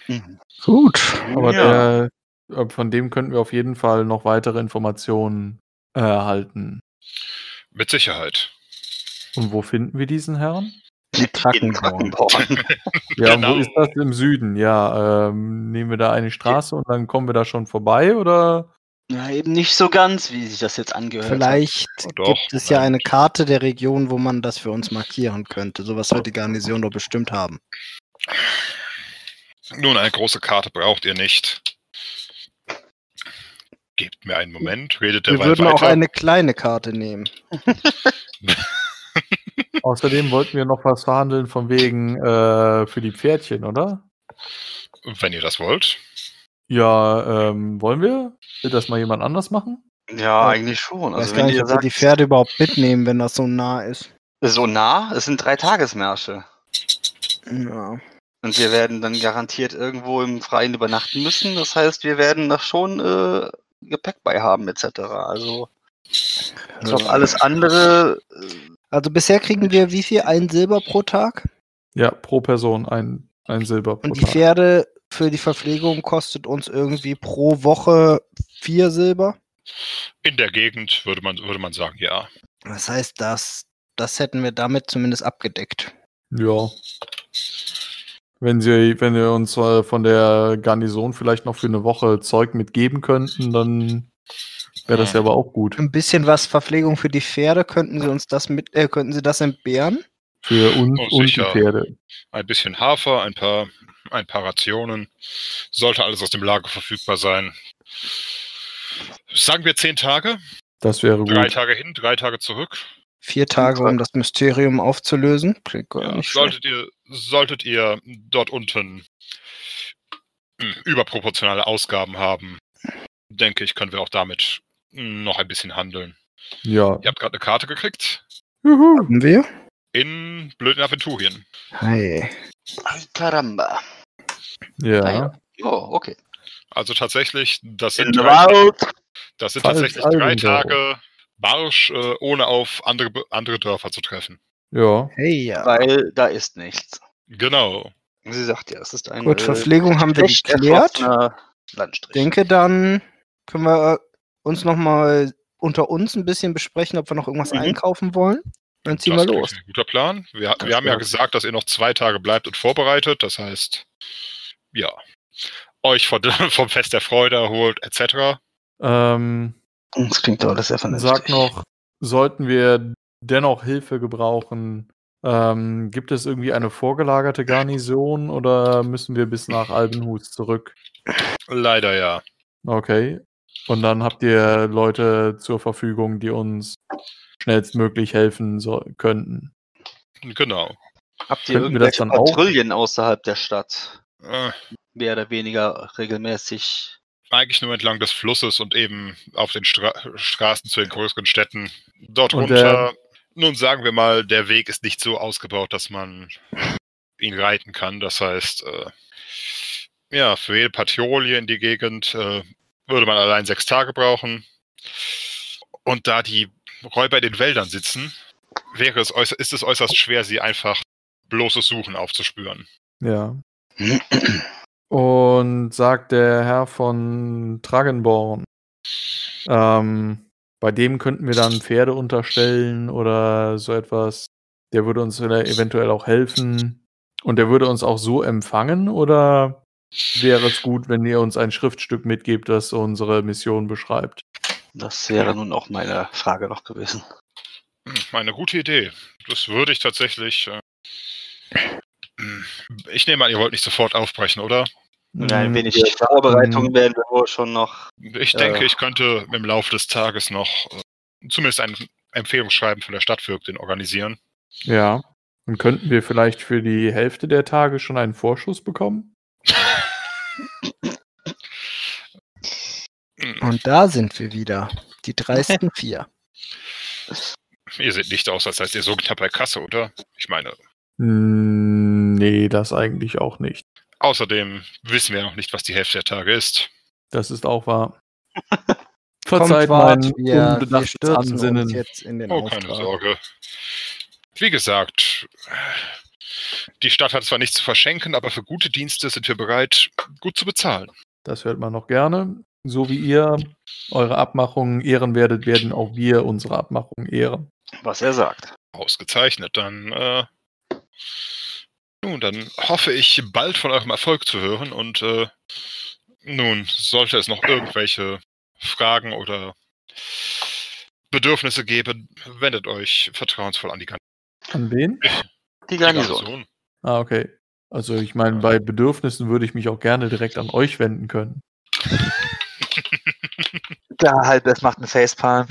Mhm. 0.08 0.40
Gut. 0.64 1.00
Aber 1.34 1.52
Ja. 1.52 2.08
der, 2.48 2.56
äh, 2.56 2.68
von 2.68 2.90
dem 2.90 3.10
könnten 3.10 3.32
wir 3.32 3.40
auf 3.40 3.52
jeden 3.52 3.76
Fall 3.76 4.04
noch 4.04 4.24
weitere 4.24 4.58
Informationen 4.58 5.60
erhalten. 5.94 6.80
Mit 7.72 7.90
Sicherheit. 7.90 8.50
Und 9.36 9.52
wo 9.52 9.62
finden 9.62 9.98
wir 9.98 10.06
diesen 10.06 10.36
Herrn? 10.36 10.72
In 11.16 11.26
Trackenborn. 11.32 12.10
Trackenborn. 12.10 12.64
Ja, 13.16 13.34
Genau. 13.34 13.54
wo 13.54 13.58
ist 13.58 13.70
das 13.74 13.88
im 13.96 14.12
Süden? 14.12 14.56
Ja, 14.56 15.28
ähm, 15.28 15.70
nehmen 15.70 15.90
wir 15.90 15.96
da 15.96 16.12
eine 16.12 16.30
Straße 16.30 16.74
und 16.76 16.88
dann 16.88 17.06
kommen 17.06 17.28
wir 17.28 17.32
da 17.32 17.44
schon 17.44 17.66
vorbei 17.66 18.14
oder? 18.16 18.74
Ja, 19.10 19.30
eben 19.30 19.52
nicht 19.52 19.74
so 19.74 19.88
ganz, 19.88 20.30
wie 20.32 20.46
sich 20.46 20.58
das 20.58 20.76
jetzt 20.76 20.94
angehört 20.94 21.28
Vielleicht 21.28 21.86
Oh, 22.04 22.10
doch, 22.14 22.26
gibt 22.26 22.52
es 22.52 22.68
ja 22.68 22.80
eine 22.80 22.98
Karte 22.98 23.44
der 23.44 23.62
Region, 23.62 24.10
wo 24.10 24.18
man 24.18 24.42
das 24.42 24.58
für 24.58 24.70
uns 24.70 24.90
markieren 24.90 25.44
könnte. 25.44 25.82
Sowas 25.82 26.10
wird 26.12 26.26
die 26.26 26.32
Garnison 26.32 26.82
doch 26.82 26.90
bestimmt 26.90 27.32
haben. 27.32 27.60
Nun, 29.76 29.96
eine 29.96 30.10
große 30.10 30.40
Karte 30.40 30.70
braucht 30.70 31.04
ihr 31.04 31.14
nicht. 31.14 31.62
Gebt 33.96 34.26
mir 34.26 34.36
einen 34.36 34.52
Moment, 34.52 35.00
redet 35.00 35.26
Wir 35.26 35.32
derweil 35.32 35.48
würden 35.48 35.66
weiter. 35.66 35.74
auch 35.74 35.82
eine 35.82 36.08
kleine 36.08 36.54
Karte 36.54 36.92
nehmen. 36.92 37.28
Außerdem 39.82 40.30
wollten 40.30 40.56
wir 40.56 40.64
noch 40.64 40.84
was 40.84 41.04
verhandeln 41.04 41.46
von 41.46 41.68
wegen 41.68 42.16
äh, 42.16 42.86
für 42.86 43.00
die 43.00 43.12
Pferdchen, 43.12 43.64
oder? 43.64 44.04
Wenn 45.20 45.32
ihr 45.32 45.40
das 45.40 45.58
wollt. 45.58 45.98
Ja, 46.68 47.48
ähm, 47.50 47.80
wollen 47.80 48.00
wir? 48.02 48.32
Will 48.62 48.70
das 48.70 48.88
mal 48.88 48.98
jemand 48.98 49.22
anders 49.22 49.50
machen? 49.50 49.82
Ja, 50.10 50.48
eigentlich 50.48 50.80
schon. 50.80 51.12
Ich 51.12 51.18
weiß 51.18 51.20
Also 51.20 51.34
gar 51.34 51.38
wenn 51.40 51.46
nicht, 51.46 51.60
ob 51.60 51.66
wir 51.68 51.72
sagt, 51.74 51.84
die 51.84 51.90
Pferde 51.90 52.24
überhaupt 52.24 52.54
mitnehmen, 52.58 53.06
wenn 53.06 53.18
das 53.18 53.34
so 53.34 53.46
nah 53.46 53.82
ist. 53.82 54.10
so 54.42 54.66
nah, 54.66 55.12
es 55.14 55.24
sind 55.26 55.42
drei 55.42 55.56
Tagesmärsche. 55.56 56.44
Ja. 57.50 57.98
Und 58.42 58.58
wir 58.58 58.70
werden 58.70 59.00
dann 59.02 59.18
garantiert 59.18 59.74
irgendwo 59.74 60.22
im 60.22 60.40
Freien 60.40 60.74
übernachten 60.74 61.22
müssen. 61.22 61.56
Das 61.56 61.74
heißt, 61.74 62.04
wir 62.04 62.18
werden 62.18 62.48
da 62.48 62.58
schon 62.58 63.00
äh, 63.00 63.50
Gepäck 63.82 64.16
bei 64.22 64.40
haben, 64.40 64.68
etc. 64.68 65.00
Also, 65.00 65.68
ich 66.08 66.54
glaube, 66.80 67.08
alles 67.10 67.34
andere. 67.40 68.18
Äh, 68.30 68.46
Also 68.90 69.10
bisher 69.10 69.40
kriegen 69.40 69.70
wir 69.70 69.90
wie 69.90 70.02
viel? 70.02 70.22
Ein 70.22 70.48
Silber 70.48 70.80
pro 70.80 71.02
Tag? 71.02 71.48
Ja, 71.94 72.10
pro 72.10 72.40
Person 72.40 72.86
ein, 72.86 73.28
ein 73.46 73.64
Silber 73.64 73.96
pro 73.96 74.06
Und 74.08 74.16
die 74.16 74.20
Tag. 74.20 74.30
Pferde 74.30 74.86
für 75.10 75.30
die 75.30 75.38
Verpflegung 75.38 76.02
kostet 76.02 76.46
uns 76.46 76.68
irgendwie 76.68 77.14
pro 77.14 77.62
Woche 77.62 78.22
vier 78.60 78.90
Silber. 78.90 79.36
In 80.22 80.36
der 80.36 80.50
Gegend 80.50 81.04
würde 81.04 81.22
man, 81.22 81.38
würde 81.38 81.58
man 81.58 81.72
sagen, 81.72 81.96
ja. 81.98 82.28
Das 82.62 82.88
heißt, 82.88 83.20
das, 83.20 83.66
das 83.96 84.18
hätten 84.18 84.42
wir 84.42 84.52
damit 84.52 84.90
zumindest 84.90 85.22
abgedeckt. 85.22 85.94
Ja. 86.30 86.68
Wenn 88.40 88.60
sie, 88.60 89.00
wenn 89.00 89.14
wir 89.14 89.32
uns 89.32 89.56
äh, 89.56 89.82
von 89.82 90.04
der 90.04 90.58
Garnison 90.60 91.12
vielleicht 91.12 91.44
noch 91.44 91.56
für 91.56 91.66
eine 91.66 91.82
Woche 91.82 92.20
Zeug 92.20 92.54
mitgeben 92.54 93.00
könnten, 93.00 93.52
dann 93.52 94.10
wäre 94.86 95.00
das 95.00 95.12
ja 95.12 95.20
aber 95.20 95.34
auch 95.34 95.52
gut. 95.52 95.78
Ein 95.78 95.90
bisschen 95.90 96.26
was 96.26 96.46
Verpflegung 96.46 96.96
für 96.96 97.08
die 97.08 97.20
Pferde, 97.20 97.64
könnten 97.64 98.00
Sie 98.00 98.08
uns 98.08 98.26
das 98.26 98.48
mit, 98.48 98.74
äh, 98.74 98.88
könnten 98.88 99.12
Sie 99.12 99.22
das 99.22 99.40
entbehren? 99.40 100.04
Für 100.42 100.70
uns 100.76 100.98
Oh, 101.10 101.16
und 101.18 101.36
die. 101.36 101.40
Pferde. 101.42 101.96
Ein 102.30 102.46
bisschen 102.46 102.78
Hafer, 102.78 103.22
ein 103.22 103.34
paar, 103.34 103.68
ein 104.10 104.26
paar 104.26 104.44
Rationen. 104.44 105.08
Sollte 105.70 106.04
alles 106.04 106.22
aus 106.22 106.30
dem 106.30 106.42
Lager 106.42 106.68
verfügbar 106.68 107.16
sein. 107.16 107.52
Sagen 109.32 109.64
wir 109.64 109.76
zehn 109.76 109.96
Tage. 109.96 110.38
Das 110.80 111.02
wäre 111.02 111.24
Drei 111.24 111.42
gut. 111.44 111.52
Tage 111.52 111.74
hin, 111.74 111.92
drei 111.94 112.16
Tage 112.16 112.38
zurück. 112.38 112.78
Vier 113.20 113.46
Tage, 113.46 113.82
um 113.82 113.98
das 113.98 114.08
Mysterium 114.14 114.80
aufzulösen. 114.80 115.58
Klingt 115.64 115.90
gar 115.90 116.16
Ja, 116.16 116.22
solltet, 116.22 116.64
ihr, 116.64 116.88
solltet 117.08 117.64
ihr 117.64 118.00
dort 118.04 118.50
unten 118.50 119.04
hm, 120.60 120.74
überproportionale 120.84 121.66
Ausgaben 121.66 122.16
haben, 122.16 122.58
denke 123.28 123.64
ich, 123.64 123.74
können 123.74 123.92
wir 123.92 124.00
auch 124.00 124.08
damit 124.08 124.60
noch 124.92 125.38
ein 125.38 125.48
bisschen 125.48 125.74
handeln. 125.76 126.16
Ja. 126.62 126.98
Ihr 127.02 127.08
habt 127.08 127.18
gerade 127.20 127.34
eine 127.34 127.40
Karte 127.40 127.66
gekriegt 127.66 128.24
Juhu. 128.62 128.98
Haben 128.98 129.22
wir? 129.22 129.44
In 129.92 130.52
blöden 130.58 130.82
Aventurien. 130.82 131.44
Hey. 131.70 132.28
Caramba. 133.14 133.80
Ja. 134.78 135.02
Ah, 135.02 135.12
ja. 135.12 135.32
Oh, 135.62 135.88
okay. 135.92 136.16
Also 136.70 136.94
tatsächlich, 136.94 137.60
das 137.62 137.98
In 137.98 138.06
sind 138.06 138.16
drei, 138.16 138.70
das 139.38 139.54
sind 139.54 139.64
tatsächlich 139.64 140.02
drei. 140.04 140.34
Tage 140.36 140.98
Marsch, 141.38 141.90
äh, 141.90 142.14
ohne 142.20 142.46
auf 142.46 142.82
andere, 142.84 143.10
andere 143.30 143.58
Dörfer 143.58 143.90
zu 143.90 144.00
treffen. 144.00 144.38
Ja. 144.70 145.08
Hey, 145.14 145.44
ja. 145.44 145.64
Weil 145.64 146.12
da 146.14 146.26
ist 146.26 146.56
nichts. 146.56 147.00
Genau. 147.28 147.90
Sie 148.24 148.44
sagt 148.44 148.70
ja, 148.70 148.80
es 148.80 148.92
ist 148.92 149.10
ein 149.10 149.24
Gut, 149.24 149.40
äh, 149.40 149.44
Verpflegung 149.44 149.98
haben 150.00 150.14
wir 150.16 150.24
geklärt. 150.26 150.98
erschlossener 151.00 151.36
Landstrich. 151.72 152.12
denke, 152.12 152.44
dann 152.44 153.00
können 153.46 153.64
wir 153.64 153.94
äh, 153.94 153.98
uns 154.42 154.64
noch 154.64 154.76
mal 154.76 155.32
unter 155.56 155.88
uns 155.88 156.14
ein 156.14 156.24
bisschen 156.26 156.52
besprechen, 156.52 156.98
ob 156.98 157.10
wir 157.10 157.14
noch 157.14 157.26
irgendwas 157.26 157.52
Mhm. 157.52 157.60
einkaufen 157.60 158.14
wollen. 158.14 158.42
Dann 158.84 158.98
ziehen 158.98 159.16
das 159.16 159.26
wir 159.26 159.34
los. 159.34 159.52
ein 159.52 159.62
guter 159.66 159.84
Plan. 159.84 160.26
Wir, 160.32 160.54
wir 160.62 160.76
haben 160.76 160.86
ja 160.86 160.92
wär- 160.92 160.96
gesagt, 160.98 161.34
dass 161.34 161.44
ihr 161.44 161.52
noch 161.52 161.64
zwei 161.64 161.92
Tage 161.94 162.20
bleibt 162.20 162.46
und 162.46 162.56
vorbereitet. 162.56 163.22
Das 163.22 163.38
heißt, 163.38 163.82
ja, 164.72 164.90
euch 165.82 166.06
von, 166.08 166.22
vom 166.50 166.68
Fest 166.68 166.92
der 166.92 167.00
Freude 167.00 167.36
erholt, 167.36 167.78
etc. 167.82 168.38
Ähm, 168.80 169.54
Das 169.92 170.22
klingt 170.22 170.42
doch 170.42 170.50
alles 170.50 170.68
sehr 170.68 170.78
vernünftig. 170.78 171.10
sag 171.10 171.28
noch, 171.28 171.62
sollten 172.00 172.46
wir 172.48 172.92
dennoch 173.24 173.64
Hilfe 173.64 173.98
gebrauchen, 174.00 174.88
ähm, 175.24 175.90
gibt 175.90 176.12
es 176.12 176.26
irgendwie 176.26 176.52
eine 176.52 176.70
vorgelagerte 176.70 177.44
Garnison 177.44 178.30
oder 178.30 178.84
müssen 178.84 179.16
wir 179.16 179.26
bis 179.26 179.48
nach 179.48 179.68
Albenhus 179.70 180.30
zurück? 180.30 180.74
Leider 181.48 181.96
ja. 181.96 182.22
Okay. 182.64 183.20
Und 183.66 183.82
dann 183.82 184.04
habt 184.04 184.22
ihr 184.22 184.68
Leute 184.68 185.36
zur 185.38 185.58
Verfügung, 185.58 186.20
die 186.20 186.30
uns 186.30 186.74
schnellstmöglich 187.42 188.14
helfen 188.14 188.60
so 188.60 188.84
könnten. 188.96 189.54
Genau. 190.22 190.74
Habt 191.28 191.48
ihr 191.48 191.54
Könnten 191.54 191.74
irgendwelche 191.74 192.04
auch? 192.04 192.24
Patrouillen 192.24 192.72
außerhalb 192.72 193.22
der 193.22 193.36
Stadt? 193.36 194.02
Äh, 194.22 194.50
Mehr 194.94 195.12
oder 195.12 195.30
weniger 195.30 195.90
regelmäßig. 195.98 196.98
eigentlich 197.30 197.62
nur 197.62 197.72
entlang 197.74 198.00
des 198.00 198.10
Flusses 198.10 198.58
und 198.60 198.74
eben 198.74 199.16
auf 199.34 199.52
den 199.52 199.64
Stra 199.64 199.92
Straßen 200.16 200.68
zu 200.70 200.80
den 200.80 200.88
größeren 200.88 201.26
Städten. 201.26 201.70
Dort 202.08 202.34
Und 202.34 202.44
runter, 202.50 202.94
nun 203.34 203.54
sagen 203.54 203.84
wir 203.84 203.92
mal, 203.92 204.24
der 204.26 204.48
Weg 204.48 204.68
ist 204.68 204.82
nicht 204.82 205.00
so 205.00 205.18
ausgebaut, 205.18 205.72
dass 205.72 205.90
man 205.90 206.28
ihn 207.20 207.38
reiten 207.38 207.72
kann. 207.72 208.00
Das 208.00 208.20
heißt, 208.20 208.64
äh, 208.64 208.90
ja, 210.16 210.36
für 210.36 210.56
jede 210.56 210.70
Patrouille 210.70 211.36
in 211.38 211.46
die 211.46 211.58
Gegend 211.58 212.14
äh, 212.14 212.42
würde 212.86 213.06
man 213.06 213.16
allein 213.16 213.44
sechs 213.44 213.66
Tage 213.66 213.92
brauchen. 213.92 214.44
Und 215.84 216.06
da 216.06 216.22
die 216.22 216.48
Räuber 216.94 217.18
in 217.18 217.22
den 217.22 217.38
Wäldern 217.38 217.68
sitzen, 217.68 218.12
wäre 218.74 219.00
es 219.00 219.10
ist 219.10 219.52
es 219.52 219.64
äußerst 219.64 219.96
schwer, 219.96 220.24
sie 220.24 220.40
einfach 220.40 220.80
bloßes 221.28 221.66
Suchen 221.66 221.96
aufzuspüren. 221.96 222.66
Ja. 223.02 223.36
Und 224.88 225.74
sagt 225.74 226.12
der 226.12 226.44
Herr 226.44 226.66
von 226.66 227.60
Tragenborn, 227.62 228.44
ähm, 229.48 230.26
bei 230.60 230.72
dem 230.72 230.98
könnten 230.98 231.26
wir 231.26 231.34
dann 231.34 231.60
Pferde 231.60 231.94
unterstellen 231.94 232.88
oder 232.90 233.58
so 233.58 233.74
etwas. 233.74 234.26
Der 234.72 234.86
würde 234.86 235.02
uns 235.02 235.20
eventuell 235.20 235.90
auch 235.90 236.06
helfen. 236.06 236.84
Und 237.22 237.36
der 237.36 237.48
würde 237.48 237.68
uns 237.68 237.82
auch 237.82 237.98
so 237.98 238.22
empfangen 238.22 238.88
oder 238.88 239.62
wäre 240.20 240.46
es 240.46 240.62
gut, 240.62 240.88
wenn 240.88 241.04
ihr 241.04 241.20
uns 241.20 241.36
ein 241.36 241.50
Schriftstück 241.50 242.04
mitgebt, 242.04 242.48
das 242.48 242.72
unsere 242.72 243.22
Mission 243.22 243.66
beschreibt? 243.66 244.22
Das 244.78 245.10
wäre 245.10 245.34
nun 245.34 245.52
auch 245.52 245.68
meine 245.68 246.08
Frage 246.12 246.48
noch 246.48 246.62
gewesen. 246.64 247.02
Hm, 247.86 247.94
Eine 248.12 248.32
gute 248.32 248.58
Idee. 248.58 248.92
Das 249.28 249.48
würde 249.48 249.72
ich 249.72 249.80
tatsächlich. 249.80 250.46
Äh, 250.48 250.60
hm, 252.18 252.44
ich 252.92 253.06
nehme 253.06 253.24
an, 253.24 253.30
ihr 253.30 253.38
wollt 253.38 253.52
nicht 253.52 253.64
sofort 253.64 253.94
aufbrechen, 253.94 254.40
oder? 254.40 254.64
Und 255.14 255.32
ein 255.32 255.50
Mm, 255.52 255.54
wenig 255.54 255.74
wir- 255.74 255.86
Vorbereitung 255.86 256.72
werden 256.74 256.92
wir 256.94 257.04
wohl 257.10 257.26
schon 257.26 257.52
noch. 257.52 257.88
Ich 258.00 258.32
denke, 258.32 258.60
Äh. 258.60 258.64
ich 258.66 258.76
könnte 258.76 259.26
im 259.32 259.44
Laufe 259.44 259.70
des 259.70 259.86
Tages 259.86 260.30
noch 260.30 260.48
äh, 260.70 261.28
zumindest 261.28 261.60
ein 261.60 261.74
Empfehlungsschreiben 262.12 262.82
von 262.82 262.92
der 262.92 263.00
Stadtvögtin 263.00 263.56
organisieren. 263.56 264.18
Ja. 264.62 265.02
Und 265.46 265.58
könnten 265.58 265.88
wir 265.90 266.02
vielleicht 266.02 266.42
für 266.42 266.62
die 266.62 266.92
Hälfte 266.92 267.26
der 267.26 267.44
Tage 267.44 267.80
schon 267.80 267.96
einen 267.96 268.14
Vorschuss 268.14 268.62
bekommen? 268.62 269.14
Hm, 270.80 270.96
Und 273.40 273.66
da 273.66 273.88
sind 273.88 274.18
wir 274.18 274.32
wieder. 274.32 274.68
Die 275.04 275.14
dreisten 275.14 275.70
vier. 275.74 276.08
Ihr 277.78 277.92
seht 277.92 278.10
nicht 278.10 278.28
aus, 278.28 278.46
als 278.46 278.56
seid 278.56 278.74
ihr 278.74 278.82
so 278.82 278.96
knapp 278.96 279.18
bei 279.18 279.28
Kasse, 279.28 279.60
oder? 279.62 279.92
Ich 280.16 280.28
meine, 280.28 280.52
Mm, 281.00 282.14
Nee, 282.14 282.48
das 282.48 282.72
eigentlich 282.72 283.18
auch 283.18 283.38
nicht. 283.38 283.64
außerdem 284.00 284.64
wissen 284.82 285.14
wir 285.14 285.22
noch 285.22 285.36
nicht, 285.36 285.52
was 285.52 285.62
die 285.62 285.74
Hälfte 285.74 285.98
der 285.98 286.04
Tage 286.04 286.32
ist. 286.34 286.70
Das 287.10 287.30
ist 287.30 287.46
auch 287.46 287.66
wahr. 287.68 288.00
Kommt 289.28 289.46
Verzeiht 289.46 289.68
mein 289.68 290.02
wir, 290.02 290.14
wir 290.16 290.48
unbedachtes 290.54 290.90
stürzen 290.90 291.16
uns 291.16 291.30
Ansinnen. 291.32 291.68
jetzt 291.68 292.02
in 292.02 292.18
den 292.18 292.32
Oh, 292.32 292.44
keine 292.46 292.68
Auftrag. 292.68 292.76
Sorge. 292.84 293.18
Wie 294.36 294.50
gesagt, 294.50 295.28
die 296.82 296.90
Stadt 296.90 297.12
hat 297.14 297.22
zwar 297.24 297.38
nichts 297.38 297.56
zu 297.58 297.62
verschenken, 297.62 298.14
aber 298.16 298.30
für 298.30 298.42
gute 298.42 298.70
Dienste 298.70 299.08
sind 299.10 299.28
wir 299.28 299.36
bereit, 299.36 299.90
gut 300.20 300.36
zu 300.36 300.46
bezahlen. 300.46 300.90
Das 301.24 301.44
hört 301.44 301.58
man 301.60 301.72
noch 301.72 301.86
gerne. 301.86 302.42
So 302.64 302.88
wie 302.88 302.98
ihr 302.98 303.36
eure 303.90 304.18
Abmachungen 304.18 304.80
ehren 304.80 305.14
werdet, 305.14 305.46
werden 305.46 305.72
auch 305.72 305.94
wir 305.94 306.24
unsere 306.24 306.56
Abmachungen 306.58 307.08
ehren. 307.08 307.50
Was 307.82 308.02
er 308.02 308.12
sagt. 308.12 308.54
Ausgezeichnet. 308.72 309.56
Dann, 309.56 309.92
äh, 309.92 310.24
nun, 312.04 312.20
dann 312.20 312.48
hoffe 312.58 312.92
ich, 312.92 313.22
bald 313.32 313.56
von 313.56 313.70
eurem 313.70 313.90
Erfolg 313.90 314.26
zu 314.26 314.40
hören 314.40 314.72
und 314.72 315.02
äh, 315.02 315.26
nun, 316.22 316.64
sollte 316.68 317.16
es 317.16 317.28
noch 317.28 317.42
irgendwelche 317.44 318.18
Fragen 318.58 319.12
oder 319.12 319.54
Bedürfnisse 321.10 321.64
geben, 321.64 322.08
wendet 322.38 322.66
euch 322.66 323.10
vertrauensvoll 323.14 323.70
an 323.70 323.78
die 323.78 323.86
Gan- 323.86 323.98
An 324.52 324.70
wen? 324.70 325.00
Die 325.70 325.74
die 325.74 325.76
Garnison. 325.78 326.16
Garnison. 326.24 326.44
Ah, 326.82 326.98
okay. 327.00 327.28
Also 327.70 327.96
ich 327.96 328.14
meine, 328.14 328.40
bei 328.40 328.58
Bedürfnissen 328.58 329.28
würde 329.28 329.44
ich 329.44 329.54
mich 329.54 329.68
auch 329.68 329.80
gerne 329.80 330.08
direkt 330.08 330.38
an 330.38 330.50
euch 330.50 330.78
wenden 330.78 331.08
können. 331.08 331.40
Da 333.98 334.12
halt, 334.24 334.46
das 334.46 334.62
macht 334.62 334.78
einen 334.78 334.86
Facepalm. 334.86 335.48